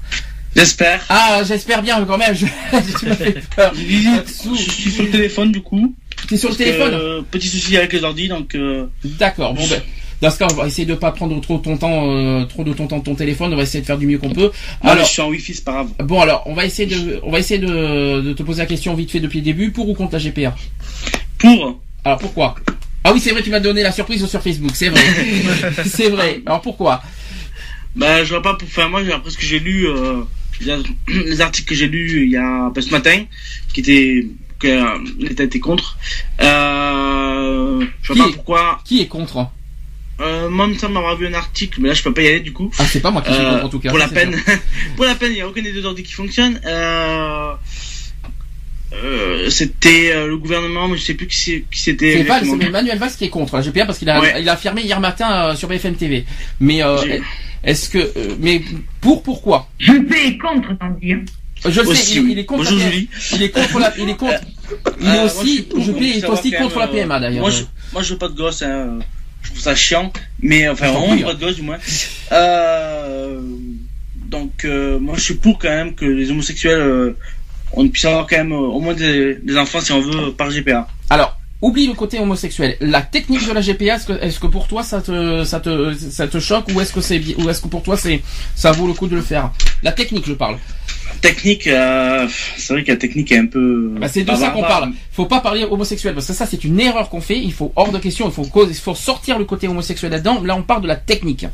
J'espère. 0.56 1.02
Ah, 1.10 1.42
j'espère 1.46 1.82
bien 1.82 2.04
quand 2.06 2.18
même. 2.18 2.36
Je, 2.36 2.46
tu 3.00 3.06
m'as 3.08 3.16
fait 3.16 3.42
peur. 3.56 3.74
Maxou, 4.16 4.56
Je 4.56 4.70
suis 4.70 4.92
sur 4.92 5.04
le 5.04 5.10
téléphone 5.10 5.52
du 5.52 5.62
coup. 5.62 5.94
t'es 6.30 6.38
sur 6.38 6.50
le 6.50 6.56
que, 6.56 6.60
téléphone? 6.64 6.94
euh, 6.94 7.22
Petit 7.30 7.48
souci 7.50 7.76
avec 7.76 7.92
les 7.94 8.04
ordi 8.04 8.28
donc. 8.28 8.54
euh, 8.56 8.86
D'accord. 9.04 9.54
Bon 9.56 9.68
ben, 9.68 9.82
dans 10.22 10.30
ce 10.32 10.40
cas, 10.40 10.48
on 10.50 10.54
va 10.56 10.66
essayer 10.68 10.86
de 10.86 10.94
pas 10.96 11.12
prendre 11.12 11.40
trop 11.42 11.58
ton 11.58 11.76
temps, 11.78 12.10
euh, 12.10 12.46
trop 12.46 12.64
de 12.64 12.72
ton 12.74 12.88
temps 12.88 13.00
de 13.00 13.04
ton 13.04 13.16
téléphone. 13.16 13.52
On 13.54 13.58
va 13.58 13.64
essayer 13.64 13.82
de 13.82 13.86
faire 13.86 13.98
du 13.98 14.08
mieux 14.08 14.18
qu'on 14.18 14.30
peut. 14.30 14.50
non, 14.84 14.92
Alors, 14.92 15.06
je 15.06 15.12
suis 15.12 15.22
en 15.22 15.28
wifi, 15.30 15.54
c'est 15.56 15.66
pas 15.66 15.74
grave. 15.74 15.90
bon 16.06 16.22
alors, 16.22 16.44
on 16.46 16.54
va 16.54 16.66
essayer 16.66 16.88
de, 16.88 17.20
on 17.24 17.32
va 17.32 17.40
essayer 17.40 17.60
de, 17.60 18.22
de 18.22 18.34
te 18.34 18.42
poser 18.44 18.62
la 18.62 18.66
question 18.66 18.94
vite 18.94 19.12
fait 19.12 19.20
depuis 19.20 19.40
le 19.40 19.46
début, 19.46 19.72
pour 19.72 19.90
ou 19.90 19.94
contre 19.94 20.14
la 20.14 20.20
GPA. 20.20 20.56
Pour. 21.38 21.80
Alors 22.06 22.20
pourquoi? 22.20 22.56
Ah 23.08 23.14
oui, 23.14 23.20
c'est 23.20 23.32
vrai, 23.32 23.44
tu 23.44 23.52
m'as 23.52 23.60
donné 23.60 23.84
la 23.84 23.92
surprise 23.92 24.26
sur 24.26 24.42
Facebook. 24.42 24.72
C'est 24.74 24.90
vrai. 24.90 25.02
c'est 25.86 26.10
vrai. 26.10 26.42
Alors 26.46 26.62
pourquoi? 26.62 27.04
Bah, 27.96 28.24
je 28.24 28.30
vois 28.32 28.42
pas 28.42 28.56
pour 28.56 28.68
faire 28.68 28.90
moi, 28.90 29.02
après 29.14 29.30
ce 29.30 29.38
que 29.38 29.46
j'ai 29.46 29.60
lu, 29.60 29.88
euh, 29.88 30.22
les- 30.62 30.78
les 31.26 31.40
articles 31.42 31.70
que 31.70 31.76
j'ai 31.76 31.88
lus 31.88 32.24
il 32.26 32.32
y 32.32 32.38
a 32.38 32.70
bah, 32.74 32.82
ce 32.82 32.90
matin, 32.90 33.24
qui 33.74 33.82
étaient 33.82 34.26
que 34.58 34.68
euh, 34.68 34.98
l'État 35.20 35.44
était 35.44 35.60
contre. 35.60 35.98
Euh, 36.42 37.86
je 38.02 38.08
vois 38.14 38.16
Qui 38.16 38.22
pas 38.22 38.28
est- 38.30 38.34
pourquoi. 38.34 38.80
Qui 38.86 39.02
est 39.02 39.08
contre 39.08 39.50
Euh, 40.22 40.50
moi, 40.50 40.66
il 40.68 40.74
me 40.74 40.78
semble 40.80 40.94
m'avoir 40.94 41.16
vu 41.18 41.28
un 41.28 41.34
article, 41.34 41.82
mais 41.82 41.90
là, 41.90 41.94
je 41.94 42.02
peux 42.02 42.14
pas 42.14 42.22
y 42.22 42.28
aller 42.28 42.40
du 42.40 42.54
coup. 42.54 42.72
Ah, 42.80 42.86
c'est 42.90 43.02
pas 43.02 43.12
moi 43.12 43.22
qui 43.22 43.32
suis 43.34 43.42
Euh, 43.42 43.52
contre 43.54 43.66
en 43.66 43.70
tout 43.70 43.80
cas. 43.80 43.90
pour 43.90 44.00
ça, 44.00 44.06
la 44.08 44.12
peine, 44.12 44.36
pour 44.96 45.06
la 45.06 45.14
peine, 45.16 45.32
il 45.32 45.36
n'y 45.36 45.42
a 45.42 45.48
aucun 45.48 45.62
des 45.62 45.74
deux 45.74 45.86
ordi 45.86 46.04
qui 46.04 46.14
fonctionne. 46.14 46.60
Euh, 46.66 47.52
euh, 49.04 49.50
c'était 49.50 50.12
euh, 50.14 50.28
le 50.28 50.38
gouvernement, 50.38 50.88
mais 50.88 50.98
je 50.98 51.04
sais 51.04 51.14
plus 51.14 51.28
qui 51.28 51.36
c'est- 51.38 51.64
qui 51.72 51.80
c'était. 51.80 52.14
C'est 52.18 52.24
Valls, 52.24 52.46
c'est 52.46 52.66
Emmanuel 52.68 52.98
Valls 52.98 53.12
qui 53.18 53.26
est 53.26 53.30
contre 53.30 53.56
la 53.58 53.62
GPA 53.62 53.86
parce 53.86 53.98
qu'il 54.00 54.10
a, 54.10 54.20
Ouais. 54.20 54.42
il 54.42 54.48
a 54.50 54.54
affirmé 54.54 54.82
hier 54.84 55.00
matin 55.00 55.50
euh, 55.52 55.56
sur 55.56 55.68
BFM 55.68 55.96
TV. 55.96 56.26
Mais 56.60 56.84
euh, 56.84 56.98
est-ce 57.64 57.90
que, 57.90 57.98
euh, 57.98 58.36
mais 58.40 58.62
pour 59.02 59.24
pourquoi? 59.24 59.70
Je 59.80 59.92
vais 59.94 60.38
contre, 60.38 60.78
tant 60.78 60.90
dire. 61.02 61.18
Je 61.68 61.82
le 61.82 61.96
sais, 61.96 62.16
il, 62.20 62.38
est 62.38 62.46
contre. 62.46 62.64
Bonjour 62.64 62.78
la- 62.80 62.92
Julie. 62.92 63.10
Il 63.34 63.44
est 63.44 63.50
contre 63.50 63.80
la, 63.80 63.94
il 63.98 64.10
est 64.10 64.16
contre. 64.16 64.34
il 65.02 65.08
est 65.08 65.10
Euh, 65.10 65.14
moi, 65.16 65.24
aussi, 65.24 65.54
suis 65.54 65.62
pour 65.64 65.82
je 65.82 65.92
est 65.92 66.26
aussi 66.26 66.52
contre 66.52 66.80
la 66.80 66.88
PMA 66.88 67.20
d'ailleurs. 67.20 67.42
Moi, 67.42 67.50
je, 67.50 67.64
moi, 67.94 68.02
je 68.04 68.14
veux 68.14 68.20
pas 68.20 68.28
de 68.28 68.36
gosse, 68.36 68.62
hein. 68.62 69.00
Je 69.42 69.50
trouve 69.50 69.62
ça 69.62 69.76
chiant. 69.76 70.12
Mais, 70.42 70.68
enfin, 70.70 70.88
Je 70.88 70.92
vraiment 70.92 71.22
pas 71.24 71.34
de 71.36 71.40
gosse, 71.40 71.56
du 71.56 71.62
moins. 71.62 71.78
Euh, 72.32 73.40
donc, 74.28 74.66
euh, 74.66 75.00
moi, 75.00 75.16
je 75.18 75.22
suis 75.22 75.36
pour 75.36 75.58
quand 75.60 75.70
même 75.70 75.96
que 75.96 76.06
les 76.06 76.30
homosexuels, 76.32 76.80
euh, 76.82 77.18
on 77.76 77.88
puisse 77.88 78.06
avoir 78.06 78.28
quand 78.28 78.38
même 78.38 78.52
euh, 78.52 78.56
au 78.58 78.80
moins 78.80 78.94
des, 78.94 79.36
des 79.36 79.58
enfants, 79.58 79.82
si 79.82 79.92
on 79.92 80.02
veut, 80.02 80.32
par 80.32 80.50
GPA. 80.50 80.88
Alors, 81.10 81.38
oublie 81.62 81.88
le 81.88 81.94
côté 81.94 82.20
homosexuel. 82.20 82.78
La 82.80 83.02
technique 83.02 83.48
de 83.48 83.54
la 83.54 83.62
GPA, 83.62 83.96
est-ce 84.22 84.40
que, 84.40 84.48
pour 84.48 84.68
toi 84.68 84.84
ça 84.84 85.02
te, 85.02 85.44
ça 85.44 85.60
te, 85.60 85.94
ça 85.94 86.28
te 86.28 86.40
choque 86.40 86.66
ou 86.74 86.82
est-ce 86.82 86.94
que 86.94 87.02
c'est, 87.02 87.20
bi- 87.20 87.36
ou 87.38 87.50
est-ce 87.50 87.62
que 87.62 87.68
pour 87.68 87.82
toi 87.84 87.98
c'est, 87.98 88.22
ça 88.56 88.72
vaut 88.72 88.88
le 88.88 88.94
coup 88.94 89.08
de 89.08 89.16
le 89.16 89.22
faire? 89.22 89.52
La 89.84 89.92
technique, 89.92 90.26
je 90.28 90.34
parle. 90.34 90.58
Technique, 91.22 91.66
euh, 91.68 92.28
c'est 92.58 92.74
vrai 92.74 92.84
que 92.84 92.92
la 92.92 92.98
technique 92.98 93.32
est 93.32 93.38
un 93.38 93.46
peu. 93.48 93.94
Bah, 94.00 94.08
c'est 94.08 94.24
de 94.24 94.36
ça 94.36 94.50
qu'on 94.50 94.62
parle. 94.62 94.92
Faut 95.12 95.26
pas 95.26 95.40
parler 95.40 95.64
homosexuel 95.64 96.14
parce 96.14 96.28
que 96.28 96.34
ça 96.34 96.46
c'est 96.46 96.64
une 96.64 96.80
erreur 96.80 97.10
qu'on 97.10 97.22
fait. 97.22 97.40
Il 97.40 97.54
faut 97.54 97.72
hors 97.76 97.92
de 97.92 98.00
question. 98.00 98.28
Il 98.28 98.32
faut, 98.34 98.44
cause- 98.44 98.68
il 98.70 98.76
faut 98.76 98.94
sortir 98.96 99.40
le 99.40 99.46
côté 99.46 99.68
homosexuel 99.68 100.12
là-dedans. 100.12 100.42
Là, 100.44 100.56
on 100.56 100.62
parle 100.64 100.82
de 100.84 100.88
la 100.88 100.96
technique. 100.98 101.46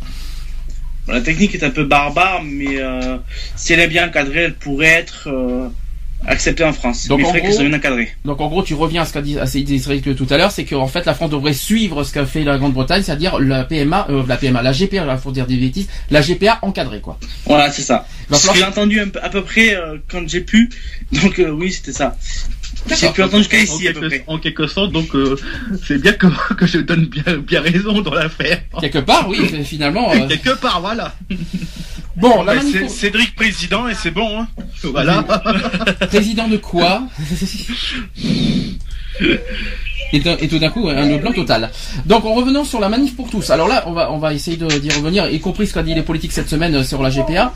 La 1.07 1.21
technique 1.21 1.53
est 1.55 1.63
un 1.63 1.69
peu 1.69 1.83
barbare, 1.83 2.41
mais 2.43 2.77
euh, 2.81 3.17
si 3.55 3.73
elle 3.73 3.79
est 3.81 3.87
bien 3.87 4.07
encadrée, 4.07 4.41
elle 4.43 4.55
pourrait 4.55 4.87
être 4.87 5.27
euh, 5.27 5.67
acceptée 6.27 6.63
en 6.63 6.73
France. 6.73 7.07
Donc, 7.07 7.19
en 7.19 7.23
faudrait 7.23 7.39
gros- 7.39 7.47
qu'elle 7.47 7.55
soit 7.55 7.65
bien 7.67 7.77
encadrée. 7.77 8.09
Donc 8.25 8.39
en 8.41 8.47
gros, 8.47 8.63
tu 8.63 8.73
reviens 8.73 9.01
à 9.01 9.05
ce 9.05 9.13
qu'a 9.13 9.21
dit, 9.21 9.37
Cédric 9.45 10.15
tout 10.15 10.27
à 10.29 10.37
l'heure, 10.37 10.51
c'est 10.51 10.65
qu'en 10.65 10.87
fait 10.87 11.05
la 11.05 11.13
France 11.13 11.31
devrait 11.31 11.53
suivre 11.53 12.03
ce 12.03 12.13
qu'a 12.13 12.25
fait 12.25 12.43
la 12.43 12.57
Grande-Bretagne, 12.57 13.03
c'est-à-dire 13.03 13.39
la 13.39 13.63
PMA, 13.63 14.07
euh, 14.09 14.23
la 14.27 14.37
PMA, 14.37 14.61
la 14.61 14.71
GPA, 14.71 15.05
il 15.11 15.17
faut 15.17 15.31
dire 15.31 15.47
des 15.47 15.57
bêtises, 15.57 15.87
la 16.09 16.21
GPA 16.21 16.59
encadrée 16.61 17.01
quoi. 17.01 17.17
Voilà, 17.45 17.71
c'est 17.71 17.81
ça. 17.81 18.05
Va 18.29 18.37
Ce 18.37 18.47
que 18.49 18.57
j'ai 18.57 18.63
entendu 18.65 18.99
à 19.21 19.29
peu 19.29 19.43
près 19.43 19.75
euh, 19.75 19.97
quand 20.09 20.27
j'ai 20.27 20.41
pu. 20.41 20.69
Donc 21.11 21.39
euh, 21.39 21.49
oui, 21.49 21.71
c'était 21.71 21.91
ça. 21.93 22.15
J'ai 22.87 23.09
pu 23.11 23.21
entendre 23.23 23.37
jusqu'à 23.39 23.57
en, 23.57 23.61
ici 23.61 23.87
à 23.87 23.93
peu 23.93 23.99
quelque, 24.01 24.07
près. 24.09 24.23
en 24.27 24.37
quelque 24.37 24.67
sorte, 24.67 24.91
donc 24.91 25.13
euh, 25.15 25.35
c'est 25.85 26.01
bien 26.01 26.13
que, 26.13 26.27
que 26.55 26.65
je 26.65 26.79
donne 26.79 27.05
bien, 27.05 27.37
bien 27.37 27.61
raison 27.61 28.01
dans 28.01 28.13
l'affaire. 28.13 28.61
Quelque 28.79 28.99
part, 28.99 29.27
oui, 29.29 29.39
finalement. 29.65 30.11
euh, 30.13 30.27
Quelque 30.27 30.55
part, 30.59 30.81
voilà. 30.81 31.15
Bon, 32.17 32.43
la 32.43 32.61
c'est 32.61 32.89
Cédric 32.89 33.33
président 33.35 33.87
et 33.87 33.95
c'est 33.95 34.11
bon. 34.11 34.41
Hein. 34.41 34.47
Voilà. 34.83 35.23
Président 36.09 36.47
de 36.49 36.57
quoi 36.57 37.03
et, 40.13 40.47
tout 40.49 40.59
d'un 40.59 40.69
coup, 40.69 40.87
un 40.89 41.17
blanc 41.17 41.31
total. 41.31 41.69
Donc, 42.05 42.25
en 42.25 42.33
revenant 42.33 42.63
sur 42.65 42.79
la 42.79 42.89
manif 42.89 43.15
pour 43.15 43.29
tous. 43.29 43.49
Alors 43.49 43.67
là, 43.67 43.83
on 43.87 43.93
va, 43.93 44.11
on 44.11 44.17
va 44.17 44.33
essayer 44.33 44.57
de- 44.57 44.67
d'y 44.79 44.89
revenir, 44.91 45.29
y 45.29 45.39
compris 45.39 45.67
ce 45.67 45.73
qu'a 45.73 45.83
dit 45.83 45.93
les 45.95 46.01
politiques 46.01 46.31
cette 46.33 46.49
semaine 46.49 46.75
euh, 46.75 46.83
sur 46.83 47.01
la 47.01 47.09
GPA. 47.09 47.53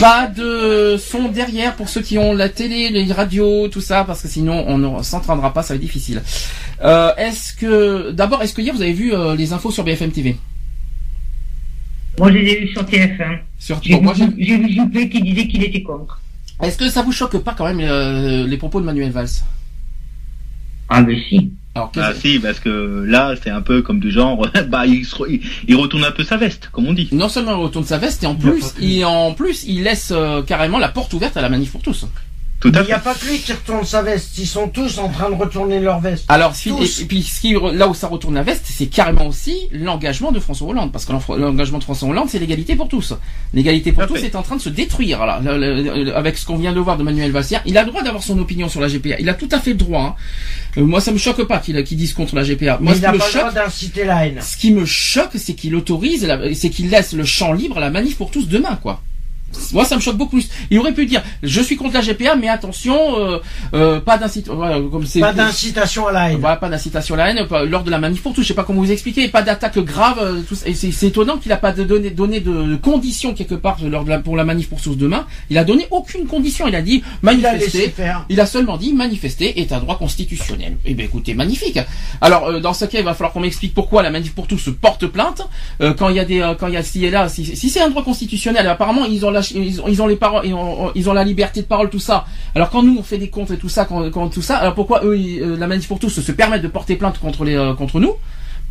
Pas 0.00 0.26
de 0.28 0.96
son 0.98 1.28
derrière 1.28 1.74
pour 1.76 1.88
ceux 1.88 2.00
qui 2.00 2.16
ont 2.18 2.32
la 2.32 2.48
télé, 2.48 2.90
les 2.90 3.12
radios, 3.12 3.68
tout 3.68 3.80
ça, 3.80 4.04
parce 4.04 4.22
que 4.22 4.28
sinon 4.28 4.64
on 4.66 4.78
ne 4.78 5.02
s'entraînera 5.02 5.52
pas, 5.52 5.62
ça 5.62 5.74
va 5.74 5.76
être 5.76 5.80
difficile. 5.82 6.22
Euh, 6.82 7.12
est-ce 7.16 7.54
que, 7.54 8.10
d'abord, 8.12 8.42
est-ce 8.42 8.54
que 8.54 8.62
hier 8.62 8.74
vous 8.74 8.82
avez 8.82 8.92
vu 8.94 9.12
euh, 9.14 9.34
les 9.36 9.52
infos 9.52 9.70
sur 9.70 9.84
BFM 9.84 10.10
TV 10.12 10.36
Moi, 12.18 12.30
je 12.32 12.38
les 12.38 12.50
ai 12.52 12.62
eu 12.62 12.68
sur 12.68 12.82
TF1. 12.82 13.38
Sur 13.58 13.80
J'ai 13.82 13.98
vu, 13.98 14.06
j'ai- 14.16 14.44
j'ai 14.46 14.56
vu 14.56 14.72
Juppé 14.72 15.08
qui 15.10 15.20
disait 15.22 15.46
qu'il 15.48 15.62
était 15.64 15.82
contre. 15.82 16.20
Est-ce 16.62 16.78
que 16.78 16.88
ça 16.88 17.02
vous 17.02 17.12
choque 17.12 17.36
pas 17.38 17.54
quand 17.56 17.64
même 17.66 17.80
euh, 17.80 18.46
les 18.46 18.56
propos 18.56 18.80
de 18.80 18.86
Manuel 18.86 19.10
Valls? 19.10 19.28
Ah, 20.90 21.02
mais 21.02 21.18
si. 21.28 21.52
Alors, 21.74 21.92
qu'est-ce- 21.92 22.04
Ah 22.04 22.14
si, 22.14 22.38
parce 22.40 22.58
que 22.60 23.04
là, 23.06 23.34
c'est 23.42 23.50
un 23.50 23.62
peu 23.62 23.80
comme 23.80 24.00
du 24.00 24.10
genre, 24.10 24.46
bah, 24.68 24.86
il, 24.86 25.04
se 25.06 25.14
re- 25.14 25.26
il, 25.30 25.40
il 25.68 25.76
retourne 25.76 26.04
un 26.04 26.10
peu 26.10 26.24
sa 26.24 26.36
veste, 26.36 26.68
comme 26.72 26.86
on 26.86 26.92
dit. 26.92 27.08
non 27.12 27.28
seulement 27.28 27.52
il 27.52 27.62
retourne 27.62 27.84
sa 27.84 27.96
veste, 27.98 28.24
et 28.24 28.26
en 28.26 28.34
plus, 28.34 28.74
il, 28.80 29.04
en 29.04 29.32
plus, 29.34 29.64
il 29.68 29.84
laisse 29.84 30.10
euh, 30.14 30.42
carrément 30.42 30.78
la 30.78 30.88
porte 30.88 31.12
ouverte 31.14 31.36
à 31.36 31.42
la 31.42 31.48
manif 31.48 31.70
pour 31.72 31.80
tous. 31.82 32.06
Tout 32.60 32.70
Il 32.74 32.82
n'y 32.82 32.92
a 32.92 32.98
pas 32.98 33.14
que 33.14 33.24
lui 33.26 33.38
qui 33.38 33.52
retourne 33.54 33.84
sa 33.86 34.02
veste, 34.02 34.36
ils 34.36 34.46
sont 34.46 34.68
tous 34.68 34.98
en 34.98 35.08
train 35.08 35.30
de 35.30 35.34
retourner 35.34 35.80
leur 35.80 35.98
veste. 36.00 36.26
Alors, 36.28 36.54
si- 36.54 36.68
Tous. 36.68 36.98
et, 37.00 37.02
et 37.02 37.06
puis, 37.06 37.22
ce 37.22 37.40
qui, 37.40 37.54
là 37.72 37.88
où 37.88 37.94
ça 37.94 38.06
retourne 38.06 38.34
la 38.34 38.42
veste, 38.42 38.66
c'est 38.66 38.86
carrément 38.86 39.26
aussi 39.28 39.68
l'engagement 39.72 40.30
de 40.30 40.38
François 40.40 40.68
Hollande, 40.68 40.92
parce 40.92 41.06
que 41.06 41.12
l'engagement 41.38 41.78
de 41.78 41.84
François 41.84 42.08
Hollande, 42.08 42.28
c'est 42.28 42.38
l'égalité 42.38 42.76
pour 42.76 42.88
tous. 42.88 43.14
L'égalité 43.54 43.92
pour 43.92 44.06
tous 44.06 44.16
est 44.16 44.36
en 44.36 44.42
train 44.42 44.56
de 44.56 44.60
se 44.60 44.68
détruire. 44.68 45.24
Là, 45.24 45.40
Le- 45.42 45.56
le- 45.56 46.04
le- 46.04 46.14
avec 46.16 46.36
ce 46.36 46.44
qu'on 46.44 46.56
vient 46.56 46.72
de 46.74 46.80
voir 46.80 46.98
de 46.98 47.02
Manuel 47.02 47.30
Valls 47.32 47.46
hier, 47.50 47.62
il 47.64 47.78
a 47.78 47.82
le 47.82 47.88
droit 47.88 48.02
d'avoir 48.02 48.22
son 48.22 48.38
opinion 48.38 48.68
sur 48.68 48.80
la 48.82 48.88
GPA. 48.88 49.16
Il 49.18 49.28
a 49.30 49.34
tout 49.34 49.48
à 49.52 49.58
fait 49.58 49.70
le 49.70 49.76
droit. 49.78 50.02
hein. 50.02 50.14
Euh, 50.78 50.84
moi, 50.84 51.00
ça 51.00 51.12
me 51.12 51.18
choque 51.18 51.42
pas 51.44 51.58
qu'il 51.60 51.82
qu'il 51.84 51.96
dise 51.96 52.12
contre 52.12 52.34
la 52.36 52.42
GPA. 52.44 52.78
Moi, 52.80 52.92
Mais 52.92 52.92
ce 52.92 52.98
il 52.98 53.02
n'a 53.02 53.08
pas 53.12 53.14
le 53.14 53.20
choque, 53.32 53.40
droit 53.40 53.52
d'inciter 53.52 54.04
la 54.04 54.26
haine. 54.26 54.38
Ce 54.42 54.56
qui 54.58 54.70
me 54.72 54.84
choque, 54.84 55.30
c'est 55.36 55.54
qu'il 55.54 55.74
autorise, 55.74 56.28
c'est 56.54 56.68
qu'il 56.70 56.90
laisse 56.90 57.14
le 57.14 57.24
champ 57.24 57.52
libre 57.54 57.78
à 57.78 57.80
la 57.80 57.90
manif 57.90 58.16
pour 58.18 58.30
tous 58.30 58.46
demain, 58.48 58.78
quoi. 58.82 59.00
Moi, 59.72 59.84
ça 59.84 59.96
me 59.96 60.00
choque 60.00 60.16
beaucoup 60.16 60.36
plus. 60.36 60.48
Il 60.70 60.78
aurait 60.78 60.92
pu 60.94 61.06
dire, 61.06 61.22
je 61.42 61.60
suis 61.60 61.76
contre 61.76 61.94
la 61.94 62.00
GPA, 62.00 62.36
mais 62.36 62.48
attention, 62.48 63.18
euh, 63.18 63.38
euh, 63.74 64.00
pas 64.00 64.16
d'incitation, 64.16 64.54
voilà, 64.56 64.80
comme 64.90 65.06
c'est, 65.06 65.20
Pas 65.20 65.32
d'incitation 65.32 66.06
à 66.06 66.12
la 66.12 66.30
haine. 66.30 66.38
voilà, 66.40 66.56
pas 66.56 66.68
d'incitation 66.68 67.14
à 67.14 67.18
la 67.18 67.30
haine, 67.30 67.46
pas- 67.46 67.64
lors 67.64 67.82
de 67.82 67.90
la 67.90 67.98
manif 67.98 68.22
pour 68.22 68.32
tous, 68.32 68.42
je 68.42 68.48
sais 68.48 68.54
pas 68.54 68.64
comment 68.64 68.80
vous 68.80 68.90
expliquer, 68.92 69.28
pas 69.28 69.42
d'attaque 69.42 69.78
grave, 69.80 70.18
euh, 70.20 70.40
tout 70.48 70.54
ça. 70.54 70.68
Et 70.68 70.74
c'est, 70.74 71.06
étonnant 71.06 71.36
qu'il 71.36 71.50
a 71.52 71.56
pas 71.56 71.72
de 71.72 71.82
donné, 71.84 72.10
donné 72.10 72.40
de, 72.40 72.52
de 72.52 72.76
conditions 72.76 73.34
quelque 73.34 73.54
part 73.56 73.78
lors 73.84 74.04
de 74.04 74.10
la, 74.10 74.18
pour 74.20 74.36
la 74.36 74.44
manif 74.44 74.68
pour 74.68 74.80
tous 74.80 74.96
demain. 74.96 75.26
Il 75.50 75.58
a 75.58 75.64
donné 75.64 75.86
aucune 75.90 76.26
condition. 76.26 76.66
Il 76.68 76.74
a 76.76 76.82
dit 76.82 77.02
Il 77.22 77.28
a 77.28 77.32
manifester. 77.32 77.92
Il 78.28 78.40
a 78.40 78.46
seulement 78.46 78.76
dit 78.76 78.92
manifester 78.92 79.60
est 79.60 79.72
un 79.72 79.80
droit 79.80 79.98
constitutionnel. 79.98 80.76
Eh 80.84 80.94
bien 80.94 81.06
écoutez, 81.06 81.34
magnifique. 81.34 81.78
Alors 82.20 82.46
euh, 82.46 82.60
dans 82.60 82.72
ce 82.74 82.84
cas, 82.84 82.98
il 82.98 83.04
va 83.04 83.14
falloir 83.14 83.32
qu'on 83.32 83.40
m'explique 83.40 83.74
pourquoi 83.74 84.02
la 84.02 84.10
manif 84.10 84.34
pour 84.34 84.46
tous 84.46 84.58
se 84.58 84.70
porte 84.70 85.06
plainte 85.06 85.42
euh, 85.80 85.92
quand 85.94 86.08
il 86.08 86.16
y 86.16 86.20
a 86.20 86.24
des 86.24 86.40
euh, 86.40 86.54
quand 86.54 86.68
il 86.68 86.74
y 86.74 86.76
a 86.76 86.82
ci 86.82 87.04
et 87.04 87.10
là. 87.10 87.28
Si, 87.28 87.44
si 87.44 87.68
c'est 87.70 87.80
un 87.80 87.88
droit 87.90 88.04
constitutionnel, 88.04 88.66
apparemment 88.68 89.04
ils 89.06 89.24
ont 89.26 89.30
la 89.30 89.39
ils 89.54 89.80
ont, 89.80 89.88
ils 89.88 90.00
ont 90.02 90.06
les 90.06 90.16
paroles, 90.16 90.46
ils 90.46 90.54
ont, 90.54 90.92
ils 90.94 91.08
ont 91.08 91.12
la 91.12 91.24
liberté 91.24 91.60
de 91.62 91.66
parole 91.66 91.90
tout 91.90 91.98
ça. 91.98 92.26
Alors 92.54 92.70
quand 92.70 92.82
nous 92.82 92.96
on 92.98 93.02
fait 93.02 93.18
des 93.18 93.28
comptes 93.30 93.50
et 93.50 93.56
tout 93.58 93.68
ça, 93.68 93.84
quand, 93.84 94.10
quand 94.10 94.28
tout 94.28 94.42
ça, 94.42 94.56
alors 94.58 94.74
pourquoi 94.74 95.04
eux 95.04 95.18
ils- 95.18 95.40
euh, 95.42 95.56
la 95.56 95.66
manif 95.66 95.88
pour 95.88 95.98
tous 95.98 96.10
se 96.20 96.32
permettent 96.32 96.62
de 96.62 96.68
porter 96.68 96.96
plainte 96.96 97.18
contre 97.18 97.44
les 97.44 97.54
euh, 97.54 97.74
contre 97.74 98.00
nous? 98.00 98.14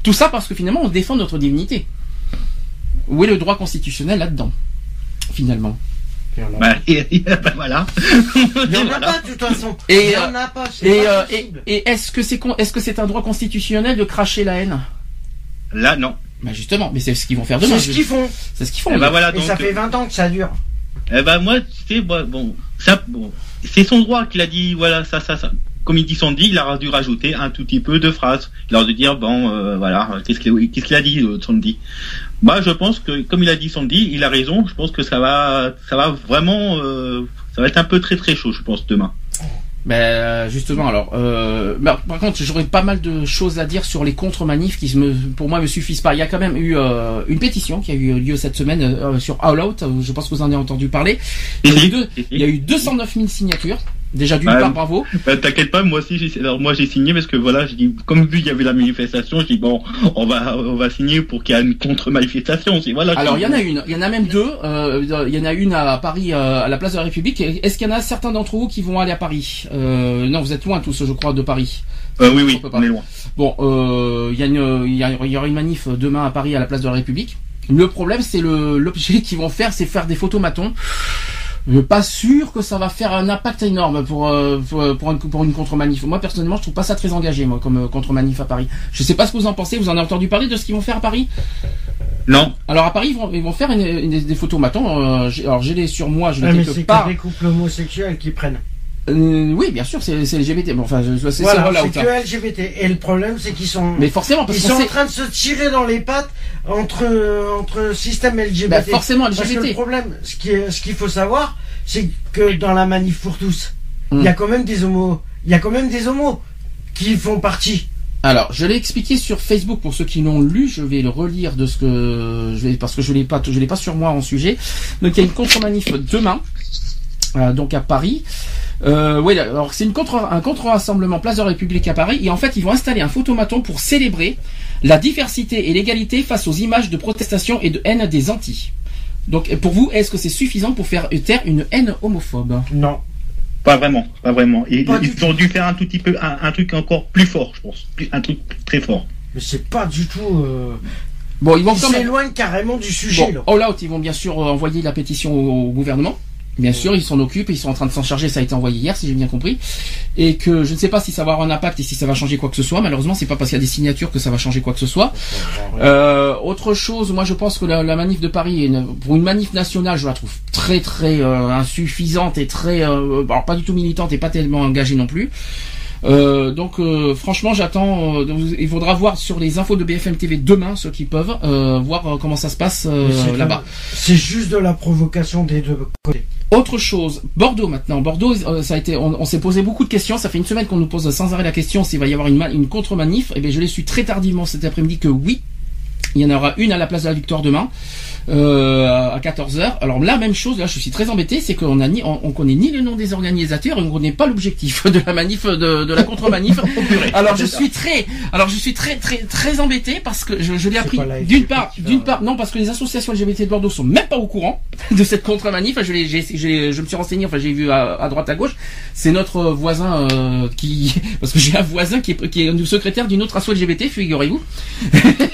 Tout 0.03 0.13
ça 0.13 0.29
parce 0.29 0.47
que 0.47 0.55
finalement 0.55 0.81
on 0.83 0.89
défend 0.89 1.15
notre 1.15 1.37
dignité. 1.37 1.85
Où 3.07 3.23
est 3.23 3.27
le 3.27 3.37
droit 3.37 3.57
constitutionnel 3.57 4.19
là-dedans 4.19 4.51
Finalement? 5.33 5.77
Bah, 6.59 6.75
et- 6.87 7.05
et- 7.11 7.19
bah, 7.19 7.37
voilà. 7.55 7.85
Il 8.35 8.69
n'y 8.69 8.77
en 8.77 8.81
a 8.81 8.85
Voilà. 8.85 9.07
pas 9.07 9.19
de 9.19 9.27
toute 9.31 9.43
façon. 9.43 9.75
Et, 9.89 10.03
Il 10.03 10.07
n'y 10.09 10.15
euh, 10.15 10.29
en 10.29 10.35
a 10.35 10.47
pas. 10.47 10.65
c'est 10.71 10.85
Et, 10.87 11.03
pas 11.03 11.09
euh, 11.11 11.25
et, 11.29 11.35
possible. 11.37 11.63
et 11.67 11.89
est-ce 11.89 12.11
que 12.13 12.21
c'est 12.23 12.39
con- 12.39 12.55
est-ce 12.57 12.71
que 12.71 12.79
c'est 12.79 12.97
un 12.99 13.07
droit 13.07 13.21
constitutionnel 13.23 13.97
de 13.97 14.03
cracher 14.05 14.45
la 14.45 14.53
haine? 14.55 14.79
Là, 15.73 15.97
non. 15.97 16.15
Bah 16.41 16.53
justement, 16.53 16.91
mais 16.93 16.99
c'est 16.99 17.15
ce 17.15 17.27
qu'ils 17.27 17.37
vont 17.37 17.43
faire 17.43 17.59
demain. 17.59 17.77
C'est 17.77 17.91
ce 17.91 17.95
qu'ils 17.95 18.05
font. 18.05 18.29
C'est 18.53 18.65
ce 18.65 18.71
qu'ils 18.71 18.81
font. 18.81 18.91
Eh 18.95 18.97
bah, 18.97 19.09
voilà, 19.09 19.35
Et 19.35 19.41
ça 19.41 19.57
fait 19.57 19.73
20 19.73 19.93
ans 19.93 20.05
que 20.05 20.13
ça 20.13 20.29
dure. 20.29 20.49
Eh 21.11 21.21
ben 21.21 21.39
moi, 21.39 21.59
tu 21.59 21.95
sais, 21.95 22.01
moi, 22.01 22.23
bon, 22.23 22.55
ça, 22.77 23.03
bon, 23.07 23.31
c'est 23.63 23.83
son 23.83 23.99
droit 23.99 24.25
qu'il 24.25 24.41
a 24.41 24.47
dit, 24.47 24.73
voilà, 24.73 25.03
ça, 25.03 25.19
ça, 25.19 25.37
ça. 25.37 25.51
Comme 25.83 25.97
il 25.97 26.05
dit 26.05 26.15
son 26.15 26.31
dit, 26.31 26.49
il 26.49 26.57
a 26.59 26.77
dû 26.77 26.89
rajouter 26.89 27.33
un 27.33 27.49
tout 27.49 27.65
petit 27.65 27.79
peu 27.79 27.99
de 27.99 28.11
phrases. 28.11 28.51
Il 28.69 28.75
a 28.75 28.83
dû 28.83 28.93
dire, 28.93 29.17
bon, 29.17 29.49
euh, 29.49 29.77
voilà, 29.77 30.07
qu'est-ce 30.25 30.39
qu'il 30.39 30.95
a 30.95 31.01
dit, 31.01 31.19
euh, 31.21 31.39
son 31.41 31.53
dit. 31.53 31.79
Moi, 32.43 32.61
je 32.61 32.69
pense 32.69 32.99
que, 32.99 33.21
comme 33.23 33.41
il 33.41 33.49
a 33.49 33.55
dit 33.55 33.69
son 33.69 33.83
dit, 33.83 34.09
il 34.11 34.23
a 34.23 34.29
raison. 34.29 34.67
Je 34.67 34.75
pense 34.75 34.91
que 34.91 35.01
ça 35.01 35.19
va, 35.19 35.73
ça 35.89 35.95
va 35.95 36.09
vraiment, 36.27 36.77
euh, 36.77 37.27
ça 37.55 37.61
va 37.61 37.67
être 37.67 37.77
un 37.77 37.83
peu 37.83 37.99
très 37.99 38.17
très 38.17 38.35
chaud, 38.35 38.51
je 38.51 38.61
pense, 38.61 38.85
demain. 38.85 39.13
Ben 39.85 40.49
justement, 40.49 40.87
alors, 40.87 41.11
euh, 41.13 41.75
bah, 41.79 42.01
par 42.07 42.19
contre, 42.19 42.43
j'aurais 42.43 42.65
pas 42.65 42.83
mal 42.83 42.99
de 43.01 43.25
choses 43.25 43.59
à 43.59 43.65
dire 43.65 43.85
sur 43.85 44.03
les 44.03 44.13
contre-manifs 44.13 44.77
qui, 44.77 44.95
me, 44.97 45.13
pour 45.35 45.47
moi, 45.49 45.59
me 45.61 45.67
suffisent 45.67 46.01
pas. 46.01 46.13
Il 46.13 46.17
y 46.17 46.21
a 46.21 46.27
quand 46.27 46.37
même 46.39 46.57
eu 46.57 46.75
euh, 46.77 47.21
une 47.27 47.39
pétition 47.39 47.79
qui 47.79 47.91
a 47.91 47.95
eu 47.95 48.19
lieu 48.19 48.35
cette 48.35 48.55
semaine 48.55 48.81
euh, 48.81 49.19
sur 49.19 49.37
All 49.43 49.59
Out. 49.61 49.83
Je 50.01 50.11
pense 50.11 50.25
que 50.29 50.35
vous 50.35 50.41
en 50.41 50.47
avez 50.47 50.57
entendu 50.57 50.89
parler. 50.89 51.17
Il 51.63 51.73
y 51.73 51.79
a 51.79 51.85
eu, 51.85 51.89
deux- 51.89 52.09
il 52.29 52.39
y 52.39 52.43
a 52.43 52.47
eu 52.47 52.57
209 52.59 53.13
000 53.13 53.27
signatures. 53.27 53.77
Déjà 54.13 54.39
d'une 54.39 54.49
Ouais. 54.49 54.59
part, 54.59 54.71
bravo. 54.73 55.05
Bah, 55.25 55.37
T'inquiète 55.37 55.69
pas, 55.69 55.83
moi 55.83 55.99
aussi, 55.99 56.17
j'ai, 56.17 56.39
alors 56.39 56.59
moi 56.59 56.73
j'ai 56.73 56.87
signé 56.87 57.13
parce 57.13 57.27
que 57.27 57.37
voilà, 57.37 57.67
j'ai 57.67 57.75
dit, 57.75 57.93
comme 58.07 58.25
vu 58.25 58.39
qu'il 58.39 58.47
y 58.47 58.49
avait 58.49 58.63
la 58.63 58.73
manifestation, 58.73 59.39
j'ai 59.41 59.45
dit 59.45 59.57
bon, 59.59 59.83
on 60.15 60.25
va, 60.25 60.57
on 60.57 60.75
va 60.75 60.89
signer 60.89 61.21
pour 61.21 61.43
qu'il 61.43 61.55
y 61.55 61.59
ait 61.59 61.61
une 61.61 61.75
contre-manifestation. 61.77 62.81
Voilà. 62.95 63.13
Alors 63.19 63.37
il 63.37 63.41
y 63.41 63.45
en 63.45 63.51
a 63.53 63.59
une, 63.61 63.83
il 63.87 63.93
y 63.93 63.95
en 63.95 64.01
a 64.01 64.09
même 64.09 64.25
deux. 64.25 64.49
Euh, 64.63 65.25
il 65.27 65.33
y 65.35 65.39
en 65.39 65.45
a 65.45 65.53
une 65.53 65.73
à 65.73 65.97
Paris, 65.99 66.33
euh, 66.33 66.63
à 66.63 66.67
la 66.67 66.77
place 66.77 66.93
de 66.93 66.97
la 66.97 67.03
République. 67.03 67.39
Est-ce 67.39 67.77
qu'il 67.77 67.87
y 67.87 67.91
en 67.91 67.95
a 67.95 68.01
certains 68.01 68.31
d'entre 68.31 68.55
vous 68.55 68.67
qui 68.67 68.81
vont 68.81 68.99
aller 68.99 69.11
à 69.11 69.15
Paris? 69.15 69.65
Euh, 69.71 70.27
Non, 70.27 70.41
vous 70.41 70.53
êtes 70.53 70.65
loin 70.65 70.79
tous, 70.79 71.05
je 71.05 71.13
crois, 71.13 71.33
de 71.33 71.41
Paris. 71.43 71.83
Euh, 72.21 72.31
oui, 72.35 72.41
oui, 72.45 72.59
On 72.73 72.81
est 72.81 72.87
loin. 72.87 73.01
Bon, 73.37 73.53
euh, 73.59 74.31
il 74.33 74.39
y, 74.39 74.43
a 74.43 74.47
une- 74.47 74.85
il 74.87 74.95
y, 74.95 75.03
a- 75.03 75.11
il 75.23 75.31
y 75.31 75.37
aura 75.37 75.47
une 75.47 75.53
manif 75.53 75.87
demain 75.87 76.25
à 76.25 76.31
Paris 76.31 76.55
à 76.55 76.59
la 76.59 76.65
place 76.65 76.81
de 76.81 76.87
la 76.87 76.93
République. 76.93 77.37
Le 77.69 77.87
problème, 77.87 78.21
c'est 78.21 78.41
le 78.41 78.77
l'objet 78.79 79.21
qu'ils 79.21 79.37
vont 79.37 79.49
faire, 79.49 79.71
c'est 79.71 79.85
faire 79.85 80.07
des 80.07 80.15
photomatons. 80.15 80.73
Je 81.69 81.75
suis 81.75 81.83
pas 81.83 82.01
sûr 82.01 82.51
que 82.51 82.61
ça 82.63 82.79
va 82.79 82.89
faire 82.89 83.13
un 83.13 83.29
impact 83.29 83.61
énorme 83.61 84.03
pour 84.03 84.27
euh, 84.27 84.59
pour, 84.67 84.97
pour 84.97 85.11
une, 85.11 85.19
pour 85.19 85.43
une 85.43 85.53
contre-manif. 85.53 86.03
Moi 86.03 86.19
personnellement, 86.19 86.57
je 86.57 86.63
trouve 86.63 86.73
pas 86.73 86.81
ça 86.83 86.95
très 86.95 87.13
engagé, 87.13 87.45
moi, 87.45 87.59
comme 87.61 87.77
euh, 87.77 87.87
contre-manif 87.87 88.39
à 88.41 88.45
Paris. 88.45 88.67
Je 88.91 89.03
sais 89.03 89.13
pas 89.13 89.27
ce 89.27 89.33
que 89.33 89.37
vous 89.37 89.45
en 89.47 89.53
pensez. 89.53 89.77
Vous 89.77 89.87
en 89.87 89.91
avez 89.91 90.01
entendu 90.01 90.27
parler 90.27 90.47
de 90.47 90.55
ce 90.57 90.65
qu'ils 90.65 90.73
vont 90.75 90.81
faire 90.81 90.97
à 90.97 91.01
Paris? 91.01 91.29
Non. 92.27 92.53
Alors 92.67 92.85
à 92.85 92.91
Paris, 92.93 93.09
ils 93.11 93.17
vont, 93.17 93.29
ils 93.31 93.43
vont 93.43 93.51
faire 93.53 93.71
une- 93.71 93.81
une- 93.81 94.19
des 94.23 94.35
photomatons. 94.35 94.99
Euh, 95.25 95.29
j'ai- 95.29 95.43
alors 95.45 95.61
j'ai 95.61 95.73
les 95.75 95.87
sur 95.87 96.09
moi, 96.09 96.31
je 96.31 96.41
Ouais, 96.43 96.51
les 96.51 96.57
mais 96.59 96.63
c'est 96.63 96.81
que 96.81 96.87
part. 96.87 97.07
des 97.07 97.15
couples 97.15 97.45
homosexuels 97.47 98.17
qui 98.17 98.31
prennent. 98.31 98.59
Euh, 99.09 99.53
oui, 99.53 99.71
bien 99.71 99.83
sûr, 99.83 100.01
c'est 100.03 100.13
LGBT. 100.15 100.73
Bon, 100.73 100.83
enfin, 100.83 101.01
c'est 101.31 101.43
Voilà, 101.43 101.61
voilà, 101.61 101.81
que 101.83 102.23
LGBT. 102.23 102.59
Et 102.81 102.87
le 102.87 102.95
problème, 102.95 103.37
c'est 103.39 103.51
qu'ils 103.51 103.67
sont. 103.67 103.93
Mais 103.99 104.09
forcément, 104.09 104.45
parce 104.45 104.57
ils 104.57 104.61
sont 104.61 104.73
en 104.73 104.85
train 104.85 105.05
de 105.05 105.11
se 105.11 105.23
tirer 105.23 105.69
dans 105.71 105.85
les 105.85 105.99
pattes 105.99 106.29
entre 106.67 107.05
entre 107.59 107.93
système 107.95 108.39
LGBT. 108.39 108.69
Bah, 108.69 108.81
forcément, 108.83 109.25
Parce 109.25 109.39
que 109.39 109.43
LGBT. 109.43 109.67
le 109.67 109.73
problème, 109.73 110.15
ce 110.23 110.35
qui 110.35 110.49
est- 110.51 110.71
ce 110.71 110.81
qu'il 110.81 110.93
faut 110.95 111.07
savoir, 111.09 111.57
c'est 111.85 112.09
que 112.31 112.53
dans 112.53 112.73
la 112.73 112.85
manif 112.85 113.19
pour 113.19 113.37
tous, 113.37 113.73
il 114.11 114.21
y 114.23 114.27
a 114.27 114.33
quand 114.33 114.47
même 114.47 114.63
des 114.63 114.83
homos, 114.83 115.21
Il 115.45 115.51
y 115.51 115.53
a 115.53 115.59
quand 115.59 115.71
même 115.71 115.89
des 115.89 116.07
homos 116.07 116.41
qui 116.93 117.15
font 117.15 117.39
partie. 117.39 117.87
Alors, 118.23 118.51
je 118.51 118.65
l'ai 118.65 118.75
expliqué 118.75 119.15
sur 119.15 119.39
Facebook 119.39 119.79
pour 119.79 119.93
ceux 119.93 120.03
qui 120.03 120.21
l'ont 120.21 120.41
lu. 120.41 120.67
Je 120.67 120.81
vais 120.83 121.01
le 121.01 121.07
relire 121.07 121.53
de 121.53 121.65
ce 121.65 121.77
que 121.77 122.53
je 122.57 122.67
vais 122.67 122.73
parce 122.75 122.93
que 122.93 123.01
je 123.01 123.13
l'ai 123.13 123.23
pas, 123.23 123.41
je 123.41 123.57
l'ai 123.57 123.65
pas 123.67 123.77
sur 123.77 123.95
moi 123.95 124.09
en 124.09 124.21
sujet. 124.21 124.57
Donc, 125.01 125.15
il 125.15 125.21
y 125.21 125.21
a 125.21 125.23
une 125.23 125.31
contre-manif 125.33 125.93
demain, 125.93 126.41
euh, 127.37 127.53
donc 127.53 127.73
à 127.73 127.79
Paris. 127.79 128.23
Euh, 128.85 129.19
oui, 129.19 129.37
alors 129.37 129.73
c'est 129.73 129.85
contre, 129.91 130.15
un 130.31 130.39
contre-rassemblement 130.41 131.19
Place 131.19 131.35
de 131.37 131.41
la 131.41 131.49
République 131.49 131.87
à 131.87 131.93
Paris. 131.93 132.19
Et 132.23 132.29
en 132.29 132.37
fait, 132.37 132.55
ils 132.55 132.63
vont 132.63 132.71
installer 132.71 133.01
un 133.01 133.09
photomaton 133.09 133.61
pour 133.61 133.79
célébrer 133.79 134.37
la 134.83 134.97
diversité 134.97 135.69
et 135.69 135.73
l'égalité 135.73 136.23
face 136.23 136.47
aux 136.47 136.53
images 136.53 136.89
de 136.89 136.97
protestation 136.97 137.59
et 137.61 137.69
de 137.69 137.81
haine 137.83 138.05
des 138.07 138.29
anti. 138.29 138.71
Donc, 139.27 139.53
pour 139.57 139.73
vous, 139.73 139.89
est-ce 139.93 140.09
que 140.09 140.17
c'est 140.17 140.29
suffisant 140.29 140.71
pour 140.71 140.87
faire 140.87 141.09
taire 141.25 141.41
une 141.45 141.65
haine 141.71 141.93
homophobe? 142.01 142.61
Non. 142.73 142.99
Pas 143.63 143.75
vraiment, 143.75 144.07
pas 144.23 144.31
vraiment. 144.31 144.65
Et, 144.69 144.85
Pas 144.85 144.99
ils 145.03 145.25
ont 145.25 145.33
dû 145.33 145.49
faire 145.49 145.67
un 145.67 145.73
tout 145.73 145.85
petit 145.85 145.99
peu, 145.99 146.15
un, 146.21 146.37
un 146.41 146.51
truc 146.53 146.73
encore 146.73 147.05
plus 147.07 147.25
fort, 147.25 147.51
je 147.55 147.61
pense. 147.61 147.87
Un 148.13 148.21
truc 148.21 148.39
très 148.65 148.79
fort. 148.79 149.05
Mais 149.35 149.41
c'est 149.41 149.67
pas 149.69 149.85
du 149.85 150.05
tout. 150.05 150.21
Euh... 150.43 150.75
Bon, 151.41 151.57
ils 151.57 151.63
vont 151.63 151.75
Ils 151.75 151.81
quand 151.81 151.89
même. 151.89 152.01
s'éloignent 152.01 152.31
carrément 152.31 152.77
du 152.77 152.91
sujet, 152.91 153.33
Bon, 153.45 153.53
là. 153.57 153.65
All 153.65 153.69
Out, 153.69 153.81
ils 153.81 153.89
vont 153.89 153.99
bien 153.99 154.13
sûr 154.13 154.37
envoyer 154.37 154.81
la 154.81 154.93
pétition 154.93 155.33
au, 155.33 155.67
au 155.67 155.71
gouvernement. 155.71 156.17
Bien 156.59 156.73
sûr, 156.73 156.93
ils 156.95 157.01
s'en 157.01 157.19
occupent, 157.19 157.49
ils 157.49 157.57
sont 157.57 157.69
en 157.69 157.73
train 157.73 157.85
de 157.85 157.91
s'en 157.91 158.03
charger, 158.03 158.29
ça 158.29 158.39
a 158.41 158.43
été 158.43 158.53
envoyé 158.53 158.77
hier, 158.77 158.95
si 158.95 159.07
j'ai 159.07 159.13
bien 159.13 159.27
compris. 159.27 159.57
Et 160.17 160.35
que 160.35 160.63
je 160.63 160.73
ne 160.73 160.77
sais 160.77 160.89
pas 160.89 160.99
si 160.99 161.11
ça 161.11 161.23
va 161.23 161.31
avoir 161.33 161.47
un 161.47 161.51
impact 161.51 161.79
et 161.79 161.83
si 161.83 161.95
ça 161.95 162.05
va 162.05 162.13
changer 162.13 162.37
quoi 162.37 162.49
que 162.49 162.55
ce 162.55 162.63
soit. 162.63 162.81
Malheureusement, 162.81 163.13
c'est 163.15 163.25
pas 163.25 163.35
parce 163.37 163.49
qu'il 163.49 163.57
y 163.57 163.61
a 163.61 163.61
des 163.61 163.67
signatures 163.67 164.11
que 164.11 164.19
ça 164.19 164.29
va 164.29 164.37
changer 164.37 164.61
quoi 164.61 164.73
que 164.73 164.79
ce 164.79 164.87
soit. 164.87 165.13
Euh, 165.79 166.35
autre 166.43 166.73
chose, 166.73 167.11
moi 167.11 167.23
je 167.23 167.33
pense 167.33 167.57
que 167.57 167.65
la, 167.65 167.81
la 167.83 167.95
manif 167.95 168.19
de 168.19 168.27
Paris, 168.27 168.63
est 168.63 168.67
une- 168.67 168.95
pour 168.97 169.15
une 169.15 169.23
manif 169.23 169.53
nationale, 169.53 169.97
je 169.97 170.05
la 170.07 170.13
trouve 170.13 170.31
très 170.51 170.79
très 170.81 171.21
euh, 171.21 171.47
insuffisante 171.49 172.37
et 172.37 172.47
très, 172.47 172.81
euh, 172.83 173.23
alors 173.29 173.45
pas 173.45 173.55
du 173.55 173.63
tout 173.63 173.73
militante 173.73 174.11
et 174.11 174.17
pas 174.17 174.29
tellement 174.29 174.61
engagée 174.61 174.95
non 174.95 175.07
plus. 175.07 175.29
Euh, 176.05 176.51
donc 176.51 176.79
euh, 176.79 177.13
franchement 177.13 177.53
j'attends, 177.53 178.21
euh, 178.21 178.55
il 178.57 178.69
faudra 178.69 178.93
voir 178.93 179.17
sur 179.17 179.37
les 179.37 179.57
infos 179.59 179.75
de 179.75 179.83
BFM 179.83 180.15
TV 180.15 180.37
demain 180.37 180.77
ceux 180.77 180.91
qui 180.91 181.03
peuvent 181.03 181.35
euh, 181.43 181.79
voir 181.83 182.07
euh, 182.07 182.17
comment 182.17 182.37
ça 182.37 182.47
se 182.47 182.55
passe 182.55 182.87
euh, 182.89 183.09
là-bas. 183.37 183.63
C'est 183.93 184.15
juste 184.15 184.47
de 184.49 184.55
la 184.57 184.73
provocation 184.73 185.43
des 185.43 185.59
deux 185.61 185.77
côtés. 186.03 186.25
Autre 186.51 186.79
chose, 186.79 187.21
Bordeaux 187.35 187.67
maintenant. 187.67 188.01
Bordeaux, 188.01 188.33
euh, 188.47 188.63
ça 188.63 188.73
a 188.73 188.77
été, 188.77 188.97
on, 188.97 189.23
s'est 189.25 189.39
posé 189.39 189.61
beaucoup 189.61 189.83
de 189.83 189.89
questions. 189.89 190.17
Ça 190.17 190.29
fait 190.29 190.39
une 190.39 190.45
semaine 190.45 190.65
qu'on 190.65 190.77
nous 190.77 190.87
pose 190.87 191.09
sans 191.13 191.33
arrêt 191.33 191.43
la 191.43 191.51
question 191.51 191.83
s'il 191.83 191.99
va 191.99 192.07
y 192.07 192.13
avoir 192.13 192.27
une, 192.27 192.41
une 192.53 192.67
contre-manif. 192.67 193.31
Et 193.35 193.39
bien, 193.39 193.51
je 193.51 193.59
l'ai 193.59 193.67
su 193.67 193.83
très 193.83 194.03
tardivement 194.03 194.45
cet 194.45 194.65
après-midi 194.65 194.97
que 194.97 195.07
oui, 195.07 195.41
il 196.15 196.21
y 196.21 196.25
en 196.25 196.35
aura 196.35 196.55
une 196.57 196.71
à 196.71 196.77
la 196.77 196.87
place 196.87 197.03
de 197.03 197.09
la 197.09 197.13
Victoire 197.13 197.43
demain 197.43 197.69
euh, 198.29 198.85
à 198.87 199.19
14h. 199.19 199.77
Alors 199.81 199.99
la 199.99 200.17
même 200.17 200.33
chose, 200.33 200.57
là 200.59 200.65
je 200.67 200.79
suis 200.79 200.91
très 200.91 201.09
embêté, 201.09 201.41
c'est 201.41 201.55
qu'on 201.55 201.79
a 201.79 201.87
ni, 201.87 202.01
on, 202.03 202.19
on 202.23 202.31
connaît 202.31 202.55
ni 202.55 202.71
le 202.71 202.81
nom 202.81 202.95
des 202.95 203.13
organisateurs 203.13 203.77
et 203.77 203.81
on 203.81 203.91
connaît 203.91 204.11
pas 204.11 204.27
l'objectif 204.27 204.85
de 204.87 205.01
la 205.05 205.13
manif, 205.13 205.45
de, 205.45 205.83
de 205.85 205.93
la 205.93 206.03
contre-manif. 206.03 206.59
alors 207.13 207.35
je 207.35 207.45
suis 207.45 207.69
très, 207.69 208.05
alors 208.31 208.49
je 208.49 208.55
suis 208.57 208.73
très 208.73 208.95
très 208.97 209.17
très 209.17 209.59
embêté 209.59 209.99
parce 210.03 210.23
que 210.25 210.41
je, 210.41 210.57
je 210.57 210.69
l'ai 210.69 210.77
appris 210.77 210.97
d'une 211.25 211.45
part, 211.45 211.71
d'une 211.77 212.01
part, 212.01 212.21
non 212.21 212.35
parce 212.35 212.51
que 212.51 212.59
les 212.59 212.69
associations 212.69 213.13
LGBT 213.13 213.41
de 213.41 213.45
Bordeaux 213.45 213.69
sont 213.69 213.83
même 213.83 214.07
pas 214.07 214.17
au 214.17 214.27
courant 214.27 214.61
de 214.91 215.03
cette 215.03 215.23
contre-manif. 215.23 215.77
Enfin, 215.77 215.83
je, 215.85 215.93
j'ai- 215.93 216.71
je 216.73 216.81
me 216.81 216.87
suis 216.87 216.95
renseigné, 216.95 217.25
enfin 217.25 217.37
j'ai 217.39 217.51
vu 217.53 217.71
à, 217.71 217.95
à 217.95 218.09
droite 218.09 218.29
à 218.29 218.35
gauche. 218.35 218.55
C'est 218.93 219.11
notre 219.11 219.43
voisin 219.51 220.07
euh, 220.11 220.47
qui, 220.55 220.93
parce 221.19 221.31
que 221.33 221.39
j'ai 221.39 221.57
un 221.57 221.61
voisin 221.61 221.99
qui 222.01 222.11
est, 222.11 222.29
qui 222.29 222.41
est 222.43 222.65
secrétaire 222.65 223.07
d'une 223.07 223.21
autre 223.23 223.37
asso 223.37 223.49
LGBT, 223.53 223.89
figurez-vous. 223.89 224.41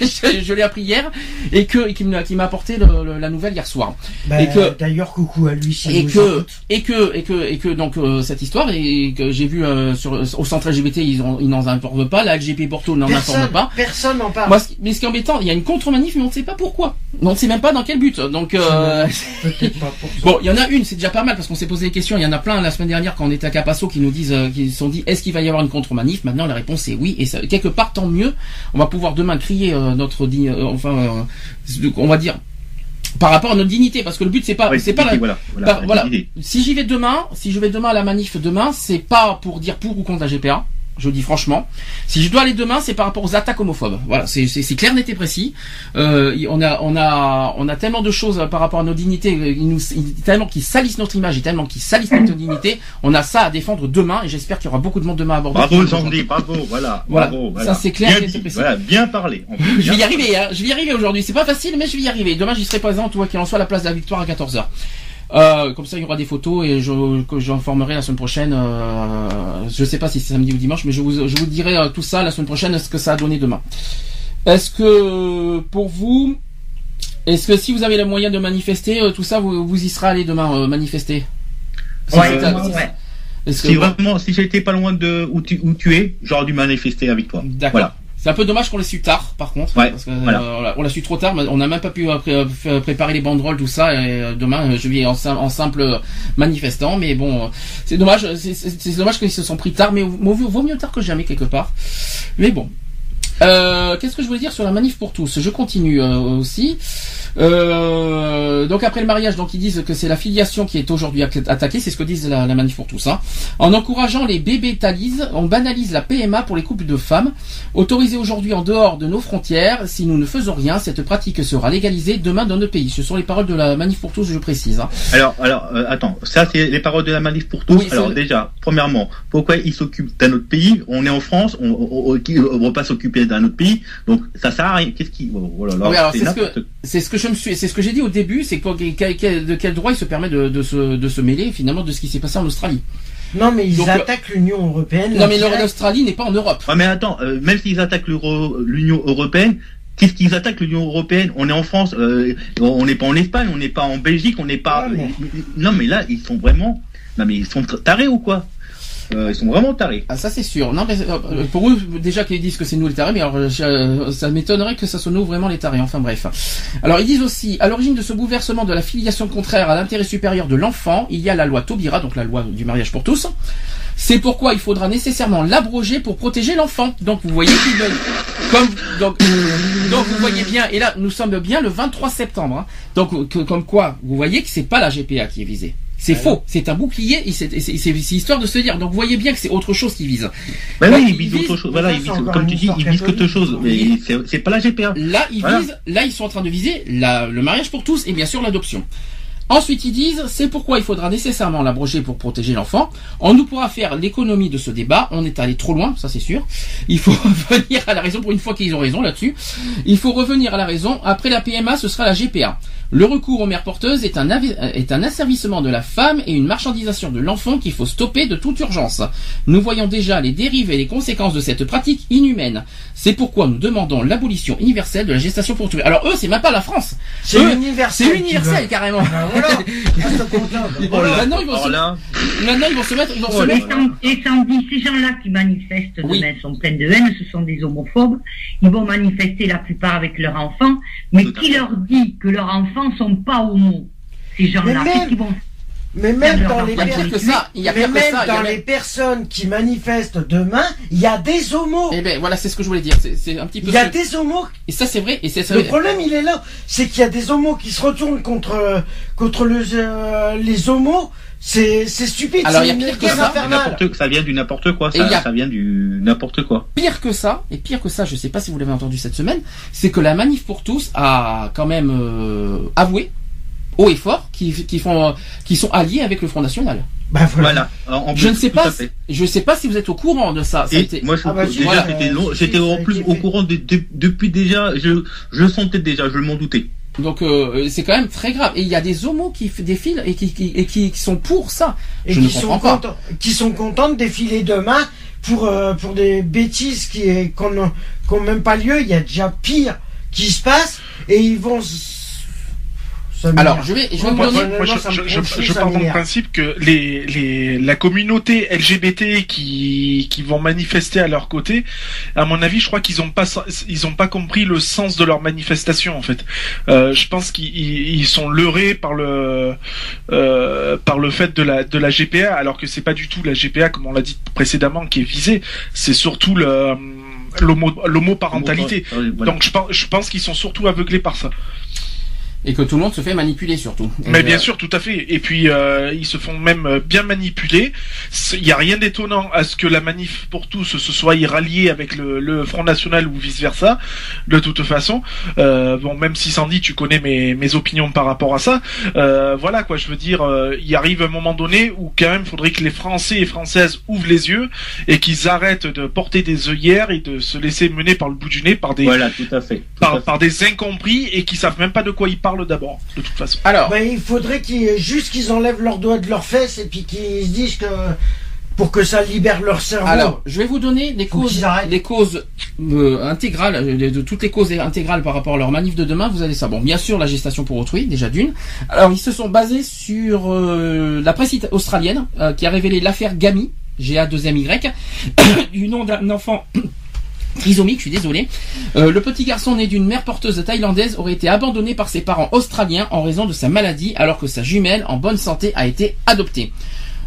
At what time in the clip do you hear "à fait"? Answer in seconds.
334.72-335.06, 359.32-359.58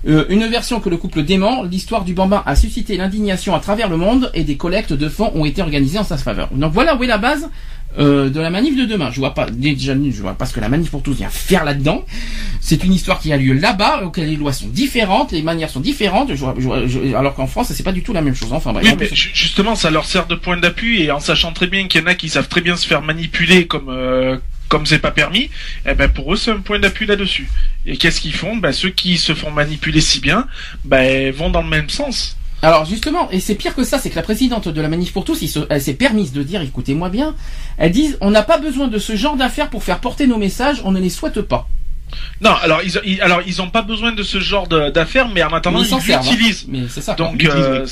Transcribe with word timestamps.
Euh, 0.06 0.24
une 0.28 0.46
version 0.46 0.80
que 0.80 0.88
le 0.88 0.96
couple 0.96 1.22
dément, 1.22 1.62
l'histoire 1.62 2.04
du 2.04 2.14
bambin 2.14 2.42
a 2.46 2.54
suscité 2.54 2.96
l'indignation 2.96 3.54
à 3.54 3.60
travers 3.60 3.88
le 3.88 3.96
monde 3.96 4.30
et 4.34 4.44
des 4.44 4.56
collectes 4.56 4.92
de 4.92 5.08
fonds 5.08 5.32
ont 5.34 5.44
été 5.44 5.60
organisées 5.62 5.98
en 5.98 6.04
sa 6.04 6.16
faveur. 6.16 6.48
Donc 6.52 6.72
voilà 6.72 6.96
où 6.96 7.02
est 7.02 7.08
la 7.08 7.18
base 7.18 7.48
euh, 7.98 8.28
de 8.28 8.38
la 8.38 8.50
manif 8.50 8.76
de 8.76 8.84
demain. 8.84 9.10
Je 9.10 9.18
vois 9.18 9.34
pas 9.34 9.46
déjà 9.50 9.94
je 9.94 10.20
vois 10.20 10.34
pas 10.34 10.46
ce 10.46 10.52
que 10.52 10.60
la 10.60 10.68
manif 10.68 10.90
pour 10.90 11.02
tous 11.02 11.14
vient 11.14 11.30
faire 11.30 11.64
là-dedans. 11.64 12.04
C'est 12.60 12.84
une 12.84 12.92
histoire 12.92 13.18
qui 13.18 13.32
a 13.32 13.36
lieu 13.36 13.54
là-bas, 13.54 14.02
auquel 14.04 14.28
les 14.28 14.36
lois 14.36 14.52
sont 14.52 14.68
différentes, 14.68 15.32
les 15.32 15.42
manières 15.42 15.70
sont 15.70 15.80
différentes, 15.80 16.30
alors 17.16 17.34
qu'en 17.34 17.46
France 17.46 17.72
c'est 17.72 17.82
pas 17.82 17.92
du 17.92 18.02
tout 18.02 18.12
la 18.12 18.20
même 18.20 18.34
chose. 18.34 18.52
Enfin 18.52 18.74
justement, 19.32 19.74
ça 19.74 19.90
leur 19.90 20.04
sert 20.04 20.26
de 20.26 20.34
point 20.34 20.58
d'appui 20.58 21.02
et 21.02 21.10
en 21.10 21.18
sachant 21.18 21.52
très 21.52 21.66
bien 21.66 21.88
qu'il 21.88 22.02
y 22.02 22.04
en 22.04 22.06
a 22.06 22.14
qui 22.14 22.28
savent 22.28 22.48
très 22.48 22.60
bien 22.60 22.76
se 22.76 22.86
faire 22.86 23.02
manipuler 23.02 23.66
comme 23.66 23.88
euh, 23.88 24.36
comme 24.68 24.86
c'est 24.86 24.98
pas 24.98 25.10
permis, 25.10 25.50
eh 25.86 25.94
ben 25.94 26.08
pour 26.08 26.32
eux 26.32 26.36
c'est 26.36 26.50
un 26.50 26.60
point 26.60 26.78
d'appui 26.78 27.06
là-dessus. 27.06 27.48
Et 27.86 27.96
qu'est-ce 27.96 28.20
qu'ils 28.20 28.34
font? 28.34 28.56
Ben 28.56 28.72
ceux 28.72 28.90
qui 28.90 29.18
se 29.18 29.34
font 29.34 29.50
manipuler 29.50 30.00
si 30.00 30.20
bien, 30.20 30.46
ben 30.84 31.32
vont 31.32 31.50
dans 31.50 31.62
le 31.62 31.68
même 31.68 31.90
sens. 31.90 32.36
Alors 32.60 32.84
justement, 32.84 33.30
et 33.30 33.38
c'est 33.38 33.54
pire 33.54 33.74
que 33.74 33.84
ça, 33.84 33.98
c'est 33.98 34.10
que 34.10 34.16
la 34.16 34.22
présidente 34.22 34.66
de 34.68 34.80
la 34.80 34.88
Manif 34.88 35.12
pour 35.12 35.24
tous, 35.24 35.40
elle 35.70 35.80
s'est 35.80 35.94
permise 35.94 36.32
de 36.32 36.42
dire, 36.42 36.60
écoutez-moi 36.60 37.08
bien, 37.08 37.36
elle 37.76 37.92
dit, 37.92 38.16
on 38.20 38.32
n'a 38.32 38.42
pas 38.42 38.58
besoin 38.58 38.88
de 38.88 38.98
ce 38.98 39.14
genre 39.14 39.36
d'affaires 39.36 39.70
pour 39.70 39.84
faire 39.84 40.00
porter 40.00 40.26
nos 40.26 40.38
messages, 40.38 40.80
on 40.84 40.90
ne 40.90 41.00
les 41.00 41.10
souhaite 41.10 41.40
pas. 41.40 41.68
Non, 42.40 42.52
alors 42.62 42.80
ils, 42.84 42.92
ils- 43.04 43.20
alors 43.20 43.40
ils 43.46 43.60
ont 43.62 43.70
pas 43.70 43.82
besoin 43.82 44.12
de 44.12 44.22
ce 44.22 44.38
genre 44.40 44.66
d'affaires, 44.68 45.28
mais 45.28 45.42
en 45.42 45.52
attendant 45.52 45.78
Mais 45.80 45.86
ils 45.86 45.88
s'en 45.90 45.98
ils 45.98 46.02
servent, 46.02 46.26
hein. 46.26 46.30
l'utilisent. 46.30 46.66
Mais 46.68 46.82
c'est 46.88 47.00
ça. 47.00 47.14
Donc 47.14 47.42
euh, 47.44 47.86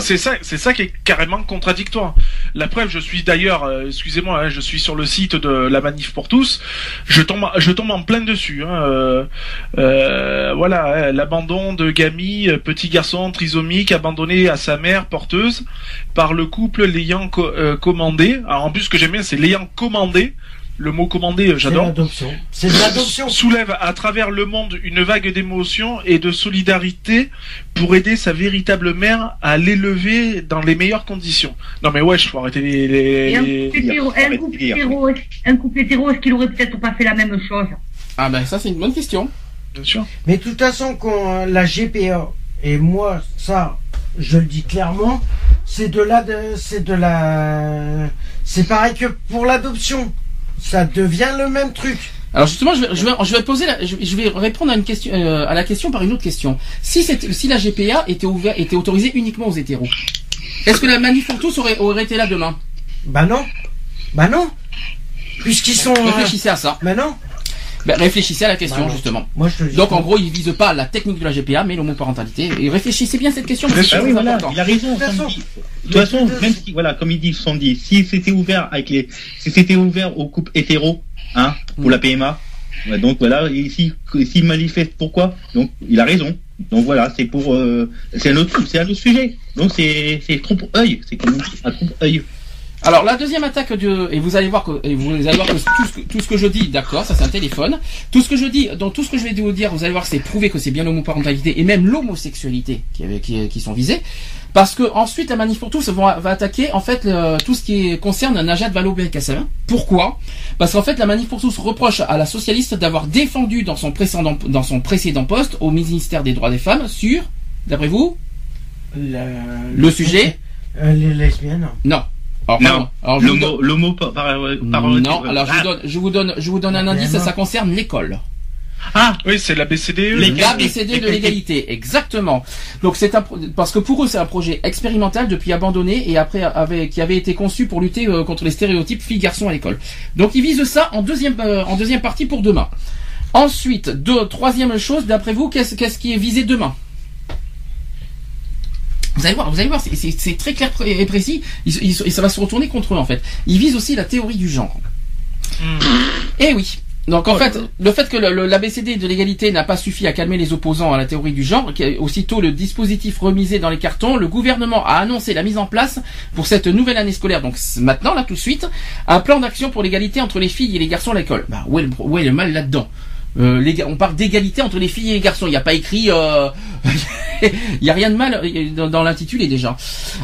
c'est 0.00 0.16
ça, 0.16 0.32
c'est 0.42 0.58
ça 0.58 0.72
qui 0.74 0.82
est 0.82 0.92
carrément 1.04 1.42
contradictoire. 1.42 2.14
La 2.54 2.68
preuve, 2.68 2.88
je 2.90 2.98
suis 2.98 3.22
d'ailleurs, 3.22 3.64
euh, 3.64 3.86
excusez-moi, 3.86 4.40
hein, 4.44 4.48
je 4.48 4.60
suis 4.60 4.80
sur 4.80 4.94
le 4.94 5.04
site 5.06 5.36
de 5.36 5.48
la 5.48 5.80
Manif 5.80 6.12
pour 6.12 6.28
tous. 6.28 6.60
Je 7.06 7.22
tombe, 7.22 7.46
je 7.56 7.72
tombe 7.72 7.90
en 7.90 8.02
plein 8.02 8.20
dessus. 8.20 8.64
Hein, 8.64 8.82
euh, 8.82 9.24
euh, 9.78 10.54
voilà, 10.54 11.08
hein, 11.08 11.12
l'abandon 11.12 11.72
de 11.74 11.90
Gami, 11.90 12.48
euh, 12.48 12.56
petit 12.58 12.88
garçon 12.88 13.30
trisomique 13.32 13.92
abandonné 13.92 14.48
à 14.48 14.56
sa 14.56 14.76
mère 14.76 15.06
porteuse 15.06 15.64
par 16.14 16.32
le 16.32 16.46
couple 16.46 16.84
l'ayant 16.84 17.28
co- 17.28 17.46
euh, 17.46 17.76
commandé. 17.76 18.40
Alors 18.46 18.64
en 18.64 18.70
plus, 18.70 18.82
ce 18.84 18.88
que 18.88 18.98
j'aime 18.98 19.12
bien, 19.12 19.22
c'est 19.22 19.36
l'ayant 19.36 19.68
commandé. 19.76 20.34
Le 20.80 20.92
mot 20.92 21.06
commandé, 21.08 21.48
euh, 21.48 21.54
c'est 21.54 21.58
j'adore 21.58 21.86
l'adoption. 21.86 22.32
C'est 22.52 22.68
de 22.68 22.78
l'adoption. 22.78 23.28
soulève 23.28 23.76
à 23.80 23.92
travers 23.92 24.30
le 24.30 24.46
monde 24.46 24.78
une 24.84 25.02
vague 25.02 25.28
d'émotion 25.32 25.98
et 26.04 26.20
de 26.20 26.30
solidarité 26.30 27.30
pour 27.74 27.96
aider 27.96 28.14
sa 28.14 28.32
véritable 28.32 28.94
mère 28.94 29.36
à 29.42 29.58
l'élever 29.58 30.40
dans 30.40 30.60
les 30.60 30.76
meilleures 30.76 31.04
conditions. 31.04 31.54
Non 31.82 31.90
mais 31.90 32.00
wesh, 32.00 32.28
faut 32.30 32.38
arrêter 32.38 32.60
les... 32.60 32.86
les- 32.86 33.32
Et 33.34 33.40
les- 33.40 33.70
hétéro, 33.74 34.12
un 34.16 34.36
couple 34.36 34.56
hétéro, 34.62 35.08
un 35.46 35.56
couple 35.56 35.78
hétéro, 35.80 36.10
est-ce 36.10 36.20
qu'il 36.20 36.32
aurait 36.34 36.48
peut-être 36.48 36.78
pas 36.78 36.94
fait 36.94 37.04
la 37.04 37.14
même 37.14 37.36
chose? 37.48 37.66
Ah 38.16 38.28
ben 38.30 38.44
ça 38.46 38.60
c'est 38.60 38.68
une 38.68 38.78
bonne 38.78 38.94
question. 38.94 39.28
Bien 39.74 39.82
sûr. 39.84 40.06
Mais 40.28 40.36
de 40.36 40.42
toute 40.44 40.58
façon, 40.60 40.94
quand 40.94 41.44
la 41.46 41.64
GPA, 41.66 42.30
et 42.62 42.78
moi, 42.78 43.20
ça, 43.36 43.78
je 44.18 44.38
le 44.38 44.44
dis 44.44 44.62
clairement, 44.62 45.20
c'est 45.66 45.88
de 45.88 46.00
la, 46.00 46.24
c'est 46.56 46.84
de 46.84 46.94
la, 46.94 48.08
c'est 48.44 48.66
pareil 48.68 48.94
que 48.94 49.06
pour 49.28 49.44
l'adoption. 49.44 50.12
Ça 50.60 50.84
devient 50.84 51.32
le 51.38 51.48
même 51.48 51.72
truc. 51.72 51.98
Alors 52.34 52.46
justement, 52.46 52.74
je 52.74 52.82
vais, 52.82 52.88
je 52.94 53.04
vais, 53.06 53.12
je 53.24 53.36
vais 53.36 53.42
poser, 53.42 53.66
la- 53.66 53.84
je, 53.84 53.96
je 54.00 54.16
vais 54.16 54.28
répondre 54.28 54.70
à 54.70 54.74
une 54.76 54.84
question, 54.84 55.12
euh, 55.14 55.46
à 55.48 55.54
la 55.54 55.64
question 55.64 55.90
par 55.90 56.02
une 56.02 56.12
autre 56.12 56.22
question. 56.22 56.58
Si 56.82 57.06
la 57.48 57.56
GPA 57.58 58.04
était 58.06 58.26
ouvert, 58.26 58.54
était 58.60 58.76
autorisée 58.76 59.12
uniquement 59.14 59.48
aux 59.48 59.54
hétéros, 59.56 59.88
est-ce 60.66 60.78
que 60.80 60.86
la 60.86 60.98
manif 60.98 61.26
pour 61.26 61.38
tous 61.38 61.56
aurait, 61.58 61.78
aurait 61.78 62.04
été 62.04 62.16
là 62.16 62.26
demain? 62.26 62.58
Bah 63.06 63.24
non. 63.24 63.44
Bah 64.12 64.28
non. 64.28 64.50
Puisqu'ils 65.40 65.74
sont. 65.76 65.94
euh, 65.96 66.02
Réfléchissez 66.04 66.48
à 66.50 66.56
ça. 66.56 66.78
Bah 66.82 66.94
non. 66.94 67.14
Ben, 67.88 67.96
réfléchissez 67.98 68.44
à 68.44 68.48
la 68.48 68.56
question 68.56 68.86
Bah 68.86 68.92
justement. 68.92 69.28
Moi, 69.34 69.48
je 69.48 69.64
dis 69.64 69.76
Donc 69.76 69.92
en 69.92 70.00
gros, 70.02 70.18
ils 70.18 70.30
visent 70.30 70.54
pas 70.56 70.74
la 70.74 70.84
technique 70.84 71.18
de 71.18 71.24
la 71.24 71.32
GPA, 71.32 71.64
mais 71.64 71.74
l'homoparentalité. 71.74 72.50
Et 72.60 72.68
réfléchissez 72.68 73.16
bien 73.16 73.30
à 73.30 73.32
cette 73.32 73.46
question. 73.46 73.66
parce 73.68 73.88
que 73.88 73.96
Ah 73.96 74.02
oui, 74.04 74.12
voilà, 74.12 74.36
il 74.52 74.60
a 74.60 74.64
raison. 74.64 74.88
De 74.94 74.98
toute 74.98 75.02
façon, 75.04 75.22
Sandy. 75.30 75.36
De 75.38 75.90
toute 75.92 75.94
façon, 76.00 76.28
même 76.42 76.52
si, 76.52 76.72
voilà, 76.72 76.92
comme 76.94 77.10
il 77.10 77.18
dit, 77.18 77.32
Sandy, 77.32 77.76
si 77.76 78.04
c'était 78.04 78.30
ouvert 78.30 78.68
avec 78.70 78.90
les, 78.90 79.08
si 79.40 79.50
c'était 79.50 79.76
ouvert 79.76 80.16
aux 80.18 80.28
couples 80.28 80.52
hétéros, 80.54 81.02
hein, 81.34 81.54
pour 81.76 81.86
Mm. 81.86 81.90
la 81.90 81.98
PMA, 81.98 82.40
donc 83.00 83.18
voilà, 83.18 83.48
et 83.50 83.68
si, 83.70 83.92
s'il 84.30 84.44
manifeste 84.44 84.92
pourquoi, 84.98 85.34
donc 85.54 85.70
il 85.88 85.98
a 85.98 86.04
raison. 86.04 86.36
Donc 86.70 86.84
voilà, 86.84 87.12
c'est 87.16 87.24
pour, 87.24 87.54
euh, 87.54 87.90
c'est 88.16 88.30
un 88.30 88.36
autre, 88.36 88.60
c'est 88.66 88.80
un 88.80 88.84
autre 88.84 88.94
sujet. 89.00 89.36
Donc 89.56 89.72
c'est, 89.74 90.20
c'est 90.26 90.42
trompe-œil, 90.42 91.00
c'est 91.08 91.16
comme 91.16 91.38
un 91.64 91.70
trompe-œil. 91.70 92.22
Alors 92.82 93.02
la 93.04 93.16
deuxième 93.16 93.42
attaque 93.44 93.72
de 93.72 94.08
et 94.12 94.20
vous 94.20 94.36
allez 94.36 94.48
voir 94.48 94.62
que 94.62 94.80
et 94.84 94.94
vous 94.94 95.10
allez 95.12 95.36
voir 95.36 95.48
que 95.48 95.52
tout 95.54 95.58
ce 95.86 95.92
que, 95.94 96.00
tout 96.02 96.20
ce 96.20 96.28
que 96.28 96.36
je 96.36 96.46
dis, 96.46 96.68
d'accord, 96.68 97.04
ça 97.04 97.14
c'est 97.14 97.24
un 97.24 97.28
téléphone. 97.28 97.78
Tout 98.12 98.22
ce 98.22 98.28
que 98.28 98.36
je 98.36 98.46
dis, 98.46 98.68
dans 98.78 98.90
tout 98.90 99.02
ce 99.02 99.10
que 99.10 99.18
je 99.18 99.24
vais 99.24 99.32
vous 99.32 99.52
dire, 99.52 99.72
vous 99.72 99.82
allez 99.82 99.92
voir 99.92 100.06
c'est 100.06 100.20
prouvé 100.20 100.48
que 100.48 100.58
c'est 100.58 100.70
bien 100.70 100.84
l'homoparentalité 100.84 101.60
et 101.60 101.64
même 101.64 101.86
l'homosexualité 101.86 102.82
qui, 102.94 103.02
qui, 103.20 103.48
qui 103.48 103.60
sont 103.60 103.72
visés. 103.72 104.00
Parce 104.54 104.74
que 104.74 104.84
ensuite 104.94 105.28
la 105.28 105.36
manif 105.36 105.58
pour 105.58 105.70
tous 105.70 105.88
vont, 105.90 106.02
va 106.06 106.30
attaquer 106.30 106.72
en 106.72 106.80
fait 106.80 107.04
le- 107.04 107.36
tout 107.44 107.54
ce 107.54 107.62
qui 107.64 107.98
concerne 107.98 108.40
Najat 108.40 108.70
Vallaud-Belkacem. 108.70 109.44
Pourquoi? 109.66 110.18
Parce 110.56 110.72
qu'en 110.72 110.82
fait 110.82 110.98
la 110.98 111.06
manif 111.06 111.28
pour 111.28 111.40
tous 111.40 111.58
reproche 111.58 112.00
à 112.00 112.16
la 112.16 112.26
socialiste 112.26 112.74
d'avoir 112.74 113.06
défendu 113.08 113.64
dans 113.64 113.76
son 113.76 113.90
précédent 113.92 114.38
dans 114.46 114.62
son 114.62 114.80
précédent 114.80 115.24
poste 115.24 115.56
au 115.60 115.70
ministère 115.72 116.22
des 116.22 116.32
droits 116.32 116.50
des 116.50 116.58
femmes 116.58 116.86
sur, 116.88 117.22
d'après 117.66 117.88
vous, 117.88 118.16
Le, 118.96 119.18
le 119.76 119.90
sujet? 119.90 120.38
Euh, 120.80 120.92
les 120.94 121.12
lesbiennes. 121.12 121.68
Non. 121.84 122.02
Alors, 122.48 122.88
Non, 123.02 123.18
l'homo, 123.20 123.60
l'homo 123.60 123.92
par, 123.92 124.12
par, 124.12 124.24
par- 124.72 124.82
non, 124.82 125.22
alors 125.24 125.46
je 125.46 125.52
vous 125.52 125.58
Ah, 125.60 125.62
donne, 125.64 125.80
je 125.84 125.98
vous 125.98 126.10
donne, 126.10 126.34
je 126.38 126.50
vous 126.50 126.58
donne 126.60 126.76
un 126.76 126.86
Ah, 126.88 126.92
indice, 126.92 127.16
ça 127.18 127.32
concerne 127.32 127.72
l'école. 127.74 128.18
Ah, 128.94 129.18
Oui, 129.26 129.38
c'est 129.38 129.54
la 129.56 129.64
BCDE. 129.66 130.16
Les- 130.18 130.30
La 130.30 130.54
BCD 130.54 131.00
de 131.00 131.08
l'égalité, 131.08 131.72
exactement. 131.72 132.44
Donc 132.82 132.96
c'est 132.96 133.14
un 133.14 133.22
pro- 133.22 133.36
parce 133.54 133.70
que 133.72 133.80
pour 133.80 134.02
eux 134.02 134.06
c'est 134.06 134.18
un 134.18 134.24
projet 134.24 134.60
expérimental 134.62 135.28
depuis 135.28 135.52
abandonné 135.52 136.08
et 136.08 136.16
après 136.16 136.42
avait, 136.42 136.88
qui 136.88 137.00
avait 137.02 137.16
été 137.16 137.34
conçu 137.34 137.66
pour 137.66 137.80
lutter 137.80 138.06
euh, 138.08 138.24
contre 138.24 138.44
les 138.44 138.50
stéréotypes 138.52 139.02
filles-garçons 139.02 139.48
à 139.48 139.52
l'école. 139.52 139.78
Donc 140.16 140.30
ils 140.34 140.42
visent 140.42 140.64
ça 140.64 140.88
en 140.92 141.02
deuxième 141.02 141.34
euh, 141.40 141.64
en 141.64 141.76
deuxième 141.76 142.00
partie 142.00 142.24
pour 142.26 142.40
demain. 142.40 142.68
Ensuite, 143.34 143.90
deux, 143.90 144.26
troisième 144.26 144.78
chose, 144.78 145.04
d'après 145.06 145.34
vous, 145.34 145.50
qu'est-ce 145.50 145.74
qu'est-ce 145.74 145.98
qui 145.98 146.14
est 146.14 146.16
visé 146.16 146.44
demain? 146.44 146.74
Vous 149.18 149.26
allez 149.26 149.34
voir, 149.34 149.50
vous 149.50 149.58
allez 149.60 149.68
voir, 149.68 149.80
c'est- 149.80 150.38
très 150.38 150.54
clair 150.54 150.70
et 150.86 151.04
précis, 151.06 151.42
et 151.66 151.92
ça 152.10 152.22
va 152.22 152.28
se 152.28 152.40
retourner 152.40 152.68
contre 152.68 152.94
eux 152.94 152.98
en 152.98 153.04
fait. 153.04 153.20
Ils 153.46 153.58
visent 153.58 153.76
aussi 153.76 153.94
la 153.96 154.04
théorie 154.04 154.36
du 154.36 154.48
genre. 154.48 154.74
Eh 156.38 156.54
oui. 156.54 156.78
Donc 157.08 157.26
en 157.26 157.36
fait, 157.38 157.58
le 157.80 157.90
fait 157.92 158.06
que 158.10 158.18
l'ABCD 158.18 158.96
de 158.96 159.06
l'égalité 159.08 159.50
n'a 159.50 159.64
pas 159.64 159.78
suffi 159.78 160.06
à 160.06 160.12
calmer 160.12 160.36
les 160.36 160.52
opposants 160.52 160.92
à 160.92 160.98
la 160.98 161.06
théorie 161.06 161.32
du 161.32 161.42
genre, 161.42 161.72
qui 161.72 161.96
aussitôt 161.96 162.42
le 162.42 162.52
dispositif 162.52 163.18
remisé 163.18 163.58
dans 163.58 163.70
les 163.70 163.78
cartons, 163.78 164.16
le 164.18 164.28
gouvernement 164.28 164.84
a 164.84 164.96
annoncé 164.96 165.32
la 165.32 165.42
mise 165.42 165.56
en 165.56 165.64
place 165.64 166.00
pour 166.34 166.46
cette 166.46 166.66
nouvelle 166.66 166.98
année 166.98 167.12
scolaire, 167.12 167.40
donc 167.40 167.56
maintenant 167.78 168.12
là 168.12 168.24
tout 168.24 168.34
de 168.34 168.38
suite, 168.38 168.68
un 169.06 169.20
plan 169.20 169.40
d'action 169.40 169.70
pour 169.70 169.82
l'égalité 169.82 170.20
entre 170.20 170.38
les 170.38 170.48
filles 170.50 170.76
et 170.76 170.78
les 170.78 170.86
garçons 170.86 171.12
à 171.12 171.14
l'école. 171.14 171.46
Bah 171.48 171.64
où 171.66 171.78
est 171.78 171.82
le, 171.84 171.90
où 171.98 172.18
est 172.18 172.24
le 172.24 172.32
mal 172.32 172.52
là-dedans? 172.52 172.88
Euh, 173.38 173.74
on 173.86 173.96
parle 173.96 174.14
d'égalité 174.16 174.62
entre 174.62 174.78
les 174.78 174.88
filles 174.88 175.10
et 175.10 175.14
les 175.14 175.20
garçons. 175.20 175.46
Il 175.46 175.50
n'y 175.50 175.56
a 175.56 175.60
pas 175.60 175.74
écrit, 175.74 176.10
euh, 176.10 176.48
il 177.42 177.82
n'y 177.82 177.90
a 177.90 177.94
rien 177.94 178.10
de 178.10 178.16
mal 178.16 178.40
euh, 178.44 178.88
dans, 178.88 179.02
l'intitulé 179.02 179.46
déjà. 179.46 179.76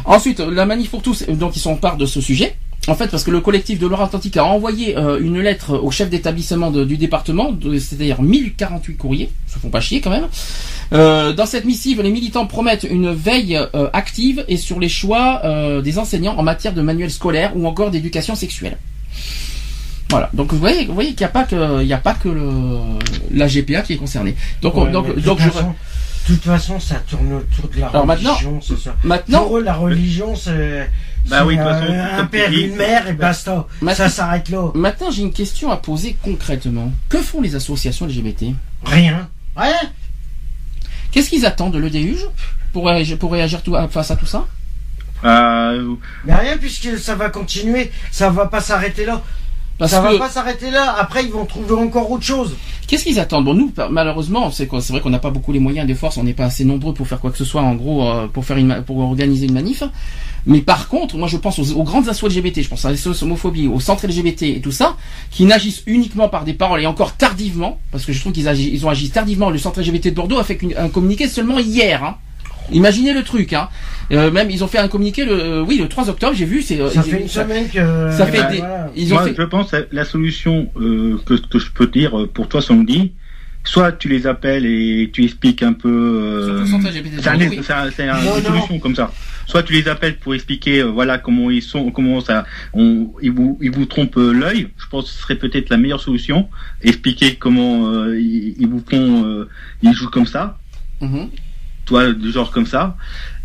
Ensuite, 0.05 0.39
la 0.39 0.65
manif 0.65 0.89
pour 0.89 1.01
tous, 1.01 1.23
donc 1.27 1.55
ils 1.55 1.59
sont 1.61 1.75
part 1.75 1.97
de 1.97 2.05
ce 2.05 2.21
sujet. 2.21 2.55
En 2.87 2.93
fait, 2.93 3.07
parce 3.07 3.23
que 3.23 3.31
le 3.31 3.41
collectif 3.41 3.79
de 3.79 3.87
Loire-Atlantique 3.87 4.37
a 4.37 4.45
envoyé 4.45 4.95
euh, 4.95 5.19
une 5.19 5.39
lettre 5.39 5.75
au 5.75 5.89
chef 5.89 6.09
d'établissement 6.09 6.69
du 6.69 6.97
département, 6.97 7.51
c'est-à-dire 7.79 8.21
1048 8.21 8.95
courriers, 8.95 9.31
se 9.47 9.57
font 9.57 9.69
pas 9.69 9.81
chier 9.81 10.01
quand 10.01 10.11
même. 10.11 10.27
Euh, 10.93 11.33
dans 11.33 11.45
cette 11.45 11.65
missive, 11.65 12.01
les 12.01 12.11
militants 12.11 12.45
promettent 12.45 12.85
une 12.89 13.11
veille 13.11 13.57
euh, 13.57 13.89
active 13.93 14.45
et 14.47 14.57
sur 14.57 14.79
les 14.79 14.89
choix 14.89 15.41
euh, 15.43 15.81
des 15.81 15.97
enseignants 15.97 16.35
en 16.37 16.43
matière 16.43 16.73
de 16.73 16.81
manuels 16.81 17.11
scolaires 17.11 17.53
ou 17.55 17.65
encore 17.65 17.89
d'éducation 17.89 18.35
sexuelle. 18.35 18.77
Voilà. 20.09 20.29
Donc 20.33 20.51
vous 20.53 20.59
voyez, 20.59 20.85
vous 20.85 20.93
voyez 20.93 21.09
qu'il 21.09 21.19
n'y 21.21 21.25
a 21.25 21.29
pas 21.29 21.43
que, 21.45 21.81
il 21.81 21.87
n'y 21.87 21.93
a 21.93 21.97
pas 21.97 22.13
que 22.13 22.29
le, 22.29 22.49
la 23.31 23.47
GPA 23.47 23.81
qui 23.81 23.93
est 23.93 23.97
concernée. 23.97 24.35
Donc, 24.61 24.75
Ouais, 24.75 24.91
donc, 24.91 25.07
donc 25.19 25.37
toute 25.37 25.45
je, 25.45 25.49
façon, 25.49 25.69
de 25.69 26.33
toute 26.35 26.43
façon, 26.43 26.79
ça 26.79 26.95
tourne 27.07 27.33
autour 27.33 27.69
de 27.69 27.79
la 27.79 27.87
Alors 27.87 28.05
religion, 28.07 28.59
c'est 28.61 28.77
ça. 28.79 28.95
maintenant, 29.03 29.43
Pour 29.45 29.57
eux, 29.57 29.63
la 29.63 29.73
religion, 29.73 30.35
c'est 30.35 30.89
Bah 31.27 31.43
oui, 31.45 31.57
un 31.57 32.25
père, 32.27 32.51
une 32.51 32.75
mère 32.75 33.07
et 33.07 33.13
basta. 33.13 33.65
Maintenant- 33.81 33.95
Ça 34.05 34.09
s'arrête 34.09 34.49
là. 34.49 34.69
maintenant 34.75 35.09
j'ai 35.09 35.23
une 35.23 35.33
question 35.33 35.71
à 35.71 35.77
poser 35.77 36.15
concrètement. 36.23 36.91
Que 37.09 37.17
font 37.17 37.41
les 37.41 37.55
associations 37.55 38.05
LGBT 38.05 38.53
Rien. 38.83 39.27
Rien. 39.55 39.73
Qu'est-ce 41.11 41.29
qu'ils 41.29 41.45
attendent 41.47 41.73
de 41.73 41.79
l'EDUG 41.79 42.17
pour 42.73 42.85
réagir, 42.87 43.17
pour 43.17 43.31
réagir 43.31 43.63
tout- 43.63 43.75
face 43.89 44.11
à 44.11 44.15
tout 44.15 44.25
ça? 44.27 44.45
Euh, 45.23 45.95
Mais 46.25 46.35
rien 46.35 46.57
puisque 46.57 46.99
ça 46.99 47.15
va 47.15 47.29
continuer. 47.29 47.89
Ça 48.11 48.29
va 48.29 48.45
pas 48.47 48.59
s'arrêter 48.61 49.05
là. 49.05 49.23
Parce 49.77 49.91
ça 49.91 49.99
que 49.99 50.13
va 50.13 50.19
pas 50.19 50.29
s'arrêter 50.29 50.71
là. 50.71 50.95
Après, 50.97 51.23
ils 51.23 51.31
vont 51.31 51.45
trouver 51.45 51.73
encore 51.75 52.09
autre 52.09 52.23
chose. 52.23 52.55
qu'est-ce 52.87 53.03
qu'ils 53.03 53.19
attendent? 53.19 53.45
Bon, 53.45 53.53
nous 53.53 53.73
malheureusement, 53.89 54.49
c'est 54.51 54.69
vrai 54.69 55.01
qu'on 55.01 55.09
n'a 55.09 55.19
pas 55.19 55.31
beaucoup 55.31 55.51
les 55.51 55.59
moyens 55.59 55.85
des 55.85 55.95
forces, 55.95 56.17
on 56.17 56.23
n'est 56.23 56.33
pas 56.33 56.45
assez 56.45 56.63
nombreux 56.63 56.93
pour 56.93 57.07
faire 57.07 57.19
quoi 57.19 57.31
que 57.31 57.37
ce 57.37 57.45
soit. 57.45 57.61
En 57.61 57.75
gros, 57.75 58.07
euh, 58.07 58.27
pour 58.27 58.45
faire 58.45 58.57
une, 58.57 58.83
pour 58.85 58.99
organiser 58.99 59.47
une 59.47 59.53
manif. 59.53 59.83
Mais 60.45 60.61
par 60.61 60.87
contre, 60.87 61.17
moi 61.17 61.27
je 61.27 61.37
pense 61.37 61.57
aux, 61.59 61.73
aux 61.73 61.83
grandes 61.83 62.07
assauts 62.07 62.27
LGBT, 62.27 62.61
je 62.61 62.69
pense 62.69 62.85
à 62.85 62.91
la 62.91 62.97
homophobie, 63.21 63.67
aux 63.67 63.79
centres 63.79 64.05
LGBT 64.07 64.43
et 64.43 64.61
tout 64.61 64.71
ça, 64.71 64.95
qui 65.31 65.43
n'agissent 65.45 65.81
uniquement 65.87 66.29
par 66.29 66.45
des 66.45 66.53
paroles 66.53 66.81
et 66.81 66.85
encore 66.85 67.13
tardivement, 67.13 67.79
parce 67.91 68.05
que 68.05 68.13
je 68.13 68.19
trouve 68.19 68.31
qu'ils 68.31 68.47
ils 68.47 68.85
ont 68.85 68.89
agi 68.89 69.09
tardivement. 69.09 69.49
Le 69.49 69.57
centre 69.57 69.81
LGBT 69.81 70.05
de 70.05 70.11
Bordeaux 70.11 70.37
a 70.37 70.43
fait 70.43 70.59
un 70.77 70.89
communiqué 70.89 71.27
seulement 71.27 71.59
hier. 71.59 72.03
Hein. 72.03 72.15
Imaginez 72.71 73.13
le 73.13 73.23
truc. 73.23 73.53
Hein. 73.53 73.69
Euh, 74.11 74.31
même 74.31 74.49
ils 74.51 74.63
ont 74.63 74.67
fait 74.67 74.77
un 74.77 74.87
communiqué 74.87 75.25
le, 75.25 75.31
euh, 75.33 75.61
oui, 75.63 75.77
le 75.77 75.87
3 75.87 76.09
octobre, 76.09 76.35
j'ai 76.35 76.45
vu. 76.45 76.61
C'est 76.61 76.79
euh, 76.79 76.89
Ça 76.89 77.03
fait 77.03 77.21
une 77.21 77.27
semaine 77.27 77.67
que. 77.69 78.11
ça 78.11 78.25
fait 78.27 78.37
bah, 78.37 78.51
des- 78.51 78.57
voilà. 78.57 78.91
Ils 78.95 79.13
ont 79.13 79.17
Moi, 79.17 79.25
fait. 79.25 79.35
je 79.37 79.43
pense 79.43 79.71
que 79.71 79.87
la 79.91 80.05
solution 80.05 80.69
euh, 80.79 81.17
que, 81.25 81.33
que 81.35 81.59
je 81.59 81.71
peux 81.71 81.87
te 81.87 81.97
dire 81.97 82.19
euh, 82.19 82.27
pour 82.31 82.47
toi, 82.47 82.61
Sandy, 82.61 83.13
soit 83.63 83.91
tu 83.93 84.07
les 84.09 84.27
appelles 84.27 84.65
et 84.65 85.09
tu 85.11 85.23
expliques 85.23 85.63
un 85.63 85.73
peu. 85.73 85.89
euh, 85.89 86.65
c'est 86.65 87.29
un- 87.29 87.37
oui. 87.37 88.37
une 88.37 88.43
solution 88.45 88.79
comme 88.79 88.95
ça. 88.95 89.11
Soit 89.47 89.61
tu 89.61 89.73
les 89.73 89.87
appelles 89.87 90.17
pour 90.17 90.33
expliquer, 90.33 90.79
euh, 90.81 90.85
voilà 90.85 91.19
comment 91.19 91.51
ils 91.51 91.61
sont, 91.61 91.91
comment 91.91 92.19
ça, 92.19 92.45
on, 92.73 93.11
ils 93.21 93.31
vous, 93.31 93.59
ils 93.61 93.69
vous 93.71 93.85
trompent 93.85 94.17
euh, 94.17 94.31
l'œil. 94.31 94.69
Je 94.77 94.87
pense 94.87 95.05
que 95.05 95.11
ce 95.11 95.21
serait 95.21 95.35
peut-être 95.35 95.69
la 95.69 95.77
meilleure 95.77 96.01
solution. 96.01 96.49
Expliquer 96.81 97.35
comment 97.35 97.87
euh, 97.91 98.19
ils, 98.19 98.55
ils 98.59 98.67
vous 98.67 98.83
font, 98.89 99.23
euh, 99.25 99.47
ils 99.83 99.93
jouent 99.93 100.09
comme 100.09 100.25
ça 100.27 100.57
Mhm. 101.01 101.29
Toi 101.85 102.11
du 102.11 102.31
genre 102.31 102.51
comme 102.51 102.65
ça 102.65 102.95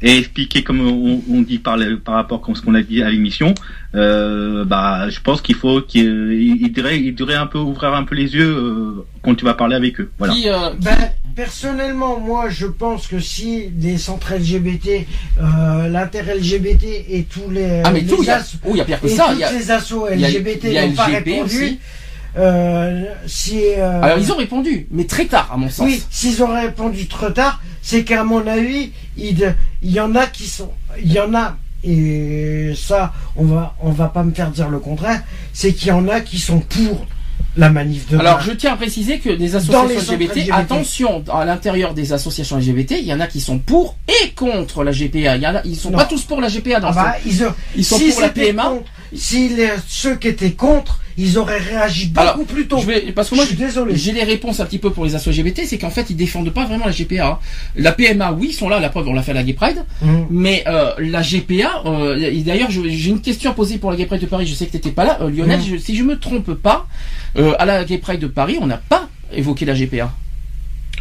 et 0.03 0.17
expliquer 0.19 0.63
comme 0.63 0.81
on, 0.81 1.23
on 1.31 1.43
dit 1.43 1.59
par, 1.59 1.77
le- 1.77 1.99
par 1.99 2.15
rapport 2.15 2.43
à 2.49 2.55
ce 2.55 2.63
qu'on 2.63 2.75
a 2.75 2.83
dit 2.83 3.03
à 3.03 3.11
l'émission 3.11 3.55
euh, 3.95 4.65
bah 4.65 5.09
je 5.11 5.21
pense 5.21 5.43
qu'il 5.43 5.57
faut 5.57 5.83
qu'il 5.83 6.33
il 6.63 6.73
devrait 6.73 6.99
il 7.01 7.15
devrait 7.15 7.35
un 7.35 7.47
peu 7.47 7.59
ouvrir 7.59 7.93
un 7.95 8.05
peu 8.05 8.15
les 8.15 8.35
yeux 8.35 8.49
euh, 8.57 9.05
quand 9.23 9.35
tu 9.35 9.45
vas 9.45 9.55
parler 9.55 9.77
avec 9.77 10.01
eux 10.01 10.11
voilà 10.19 10.33
Qui, 10.35 10.49
euh, 10.49 10.71
Ben, 10.81 10.97
personnellement, 11.37 12.19
moi, 12.19 12.49
je 12.51 12.67
pense 12.67 13.07
que 13.07 13.21
si 13.21 13.71
les 13.81 13.99
centres 13.99 14.35
LGBT, 14.35 15.07
euh, 15.41 15.89
l'inter-LGBT 15.89 16.85
et 17.09 17.25
tous 17.33 17.49
les, 17.51 17.83
Ah 17.85 17.91
mais 17.93 18.01
les 18.01 18.07
tout, 18.07 18.17
il 18.21 18.27
y 18.27 18.31
a, 18.31 18.37
as- 18.37 18.57
oh, 18.67 18.71
il 18.73 18.77
y 18.79 18.81
a 18.81 18.85
pire 18.85 19.01
que 19.01 19.07
et 19.07 19.11
ça. 19.11 19.27
toutes 19.29 19.37
il 19.37 19.41
y 19.41 19.45
a- 19.45 19.53
les 19.53 19.71
assos 19.71 20.07
il 20.13 20.21
y 20.21 20.25
a- 20.25 20.29
LGBT 20.29 20.65
il 20.65 20.73
y 20.73 20.79
a 20.79 20.87
n'ont 20.87 20.93
pas 20.95 21.05
répondu, 21.05 21.43
aussi. 21.45 21.79
euh, 22.37 23.05
si, 23.27 23.61
euh, 23.77 24.03
Alors 24.03 24.19
ils 24.19 24.31
ont 24.33 24.37
répondu, 24.37 24.87
mais 24.91 25.05
très 25.05 25.27
tard 25.27 25.51
à 25.53 25.57
mon 25.57 25.69
sens. 25.69 25.87
oui, 25.87 26.03
s'ils 26.11 26.43
ont 26.43 26.53
répondu 26.55 27.07
trop 27.07 27.31
tard, 27.31 27.63
c'est 27.83 28.05
qu'à 28.05 28.25
mon 28.25 28.47
avis, 28.47 28.93
il, 29.17 29.55
il 29.83 29.91
y 29.91 30.01
en 30.01 30.15
a 30.15 30.27
qui 30.27 30.47
sont, 30.47 30.71
il 31.03 31.13
y 31.13 31.21
en 31.21 31.35
a, 31.35 31.57
et 31.85 32.73
ça, 32.77 33.13
on 33.37 33.45
va, 33.45 33.75
on 33.81 33.91
va 33.91 34.09
pas 34.09 34.23
me 34.23 34.33
faire 34.33 34.51
dire 34.51 34.69
le 34.69 34.79
contraire, 34.79 35.23
c'est 35.53 35.73
qu'il 35.73 35.89
y 35.89 35.93
en 35.93 36.09
a 36.09 36.21
qui 36.21 36.39
sont 36.39 36.61
pour 36.61 37.07
la 37.57 37.69
manif 37.71 38.09
de 38.09 38.19
Alors 38.19 38.41
je 38.43 38.53
tiens 38.53 38.75
à 38.75 38.77
préciser 38.77 39.19
que 39.19 39.31
des 39.31 39.57
associations 39.57 40.15
LGBT, 40.15 40.37
LGBT. 40.37 40.53
attention, 40.53 41.25
à 41.33 41.45
l'intérieur 41.45 41.95
des 41.95 42.13
associations 42.13 42.59
LGBT, 42.59 42.93
il 43.01 43.07
y 43.07 43.13
en 43.15 43.19
a 43.21 43.27
qui 43.27 43.41
sont 43.41 43.59
pour 43.59 43.97
et 44.07 44.31
contre 44.31 44.85
la 44.85 44.93
GPA. 44.93 45.37
Il 45.37 45.43
y 45.43 45.47
en 45.47 45.57
a, 45.57 45.63
ils 45.65 45.75
sont 45.77 45.91
Non. 45.91 45.99
pas 45.99 46.05
tous 46.05 46.23
pour 46.23 46.41
la 46.41 46.49
GPA 46.49 46.79
dans 46.81 46.89
Ah 46.89 46.93
bah, 46.93 47.15
ce- 47.25 47.29
ils, 47.29 47.45
Ils 47.77 47.85
sont 47.85 47.97
si 47.97 48.11
pour 48.13 48.21
la 48.21 48.29
PMA. 48.29 48.63
contre- 48.63 48.85
si 49.15 49.49
les- 49.51 49.69
ceux 49.89 50.17
qui 50.17 50.29
étaient 50.29 50.53
contre, 50.53 50.99
ils 51.19 51.37
auraient 51.39 51.59
réagi 51.59 52.07
beaucoup 52.09 52.21
Alors, 52.21 52.45
plus 52.47 52.67
tôt. 52.67 52.79
Je 52.79 52.87
vais, 52.87 53.01
parce 53.13 53.29
que 53.29 53.35
moi, 53.35 53.45
Je 53.45 53.49
suis 53.51 53.59
désolé. 53.59 53.95
J'ai 53.97 54.13
les 54.13 54.23
réponses 54.25 54.61
un 54.61 54.65
petit 54.67 54.79
peu 54.79 54.91
pour 54.91 55.05
les 55.05 55.15
assos 55.15 55.31
LGBT, 55.31 55.63
c'est 55.67 55.77
qu'en 55.79 55.91
fait, 55.91 56.07
ils 56.09 56.17
défendent 56.17 56.51
pas 56.51 56.65
vraiment 56.65 56.87
la 56.87 56.93
GPA. 56.93 57.41
La 57.77 57.93
PMA, 57.93 58.33
oui, 58.33 58.49
ils 58.51 58.55
sont 58.55 58.69
là, 58.69 58.81
la 58.81 58.89
preuve, 58.89 59.09
on 59.09 59.13
l'a 59.15 59.23
fait 59.23 59.33
à 59.33 59.35
la 59.35 59.43
Gay 59.43 59.53
Pride. 59.53 59.85
Mhm. 60.03 60.27
Mais 60.31 60.65
euh, 60.67 60.93
la 60.99 61.23
GPA, 61.23 61.83
euh, 61.87 62.43
d'ailleurs, 62.45 62.71
j'ai 62.71 63.09
une 63.09 63.21
question 63.21 63.51
à 63.51 63.55
poser 63.55 63.79
pour 63.79 63.91
la 63.91 63.97
Gay 63.97 64.07
Pride 64.07 64.21
de 64.23 64.27
Paris. 64.27 64.47
Je 64.47 64.55
sais 64.55 64.67
que 64.67 64.73
t'étais 64.73 64.93
pas 64.93 65.05
là, 65.05 65.19
euh, 65.21 65.31
Lionel. 65.31 65.59
Mhm. 65.61 65.67
je- 65.73 65.77
si 65.77 65.97
je 65.97 66.03
me 66.05 66.19
trompe 66.19 66.55
pas, 66.55 66.87
euh, 67.37 67.53
à 67.59 67.67
la 67.67 67.85
Gay 67.85 67.99
Pride 67.99 68.21
de 68.21 68.27
Paris, 68.29 68.57
on 68.61 68.67
n'a 68.67 68.79
pas 68.79 69.09
évoqué 69.35 69.65
la 69.67 69.75
GPA. 69.75 70.13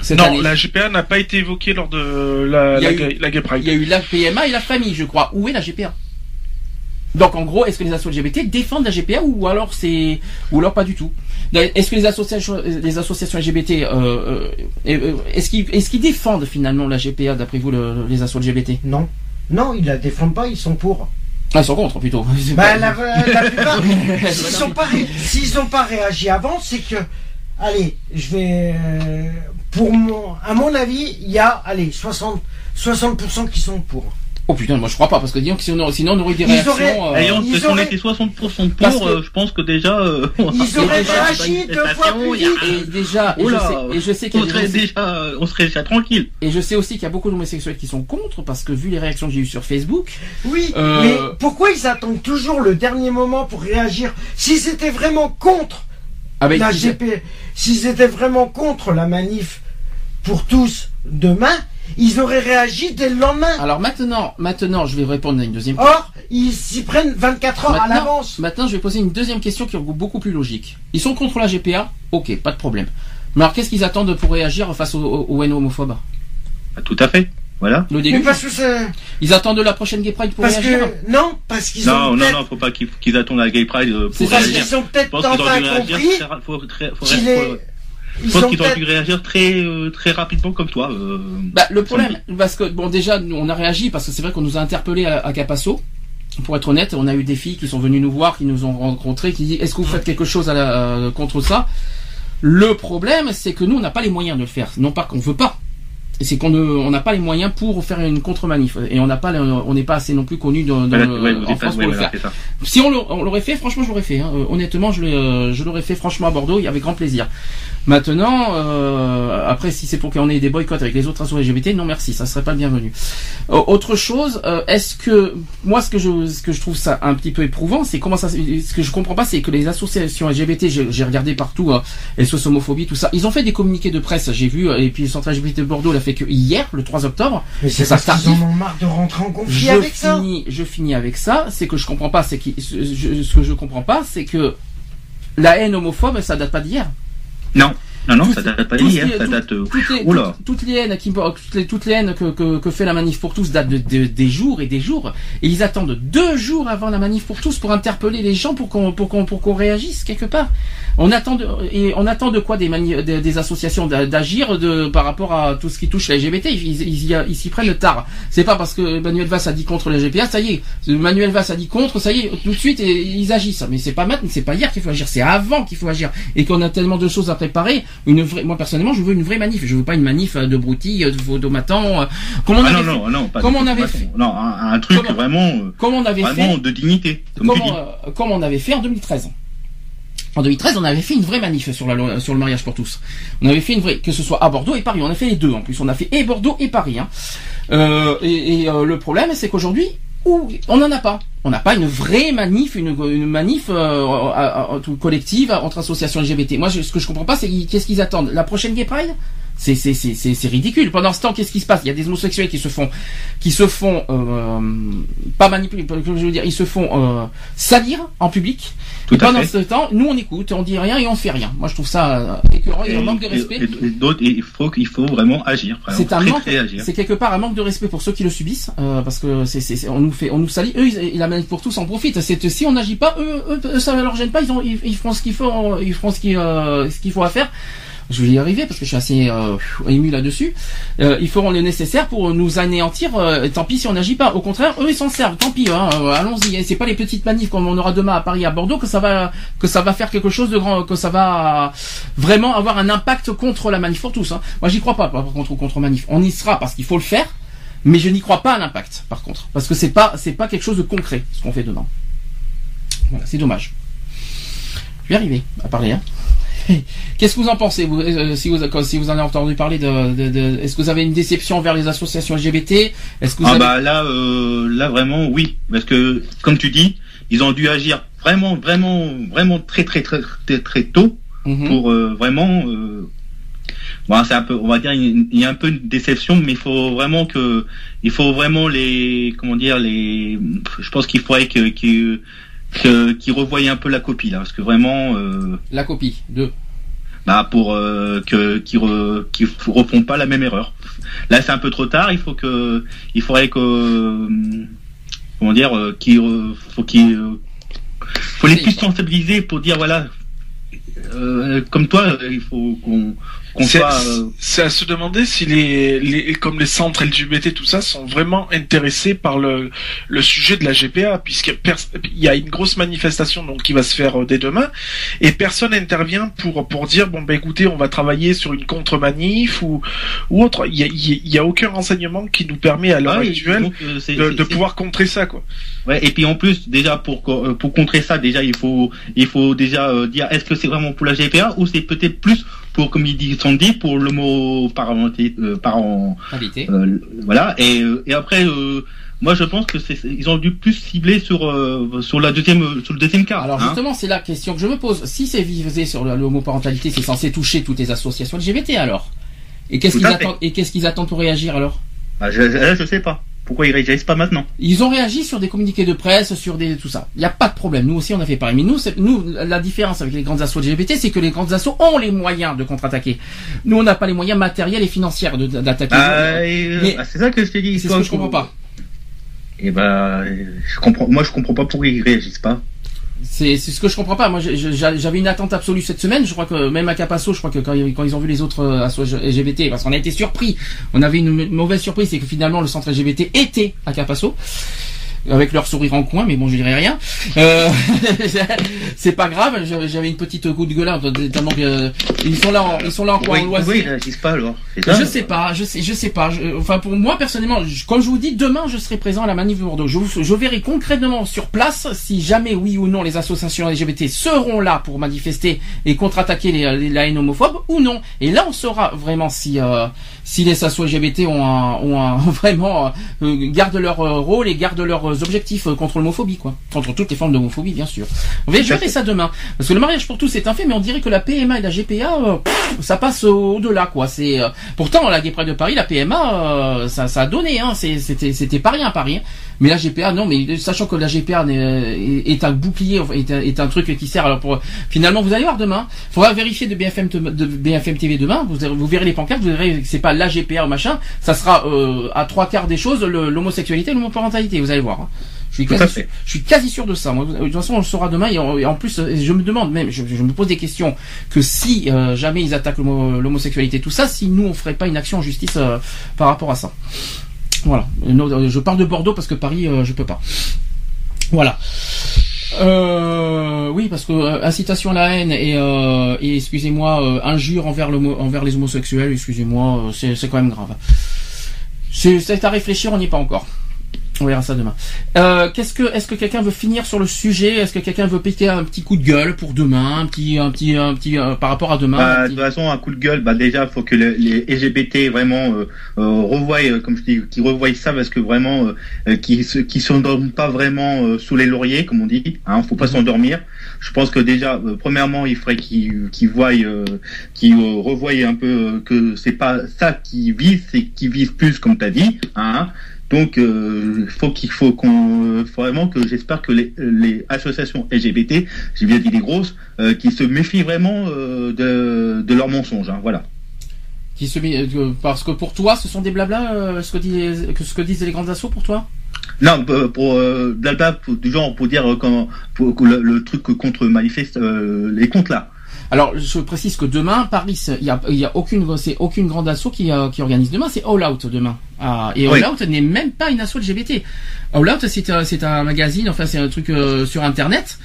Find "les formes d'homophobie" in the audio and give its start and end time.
427.11-427.73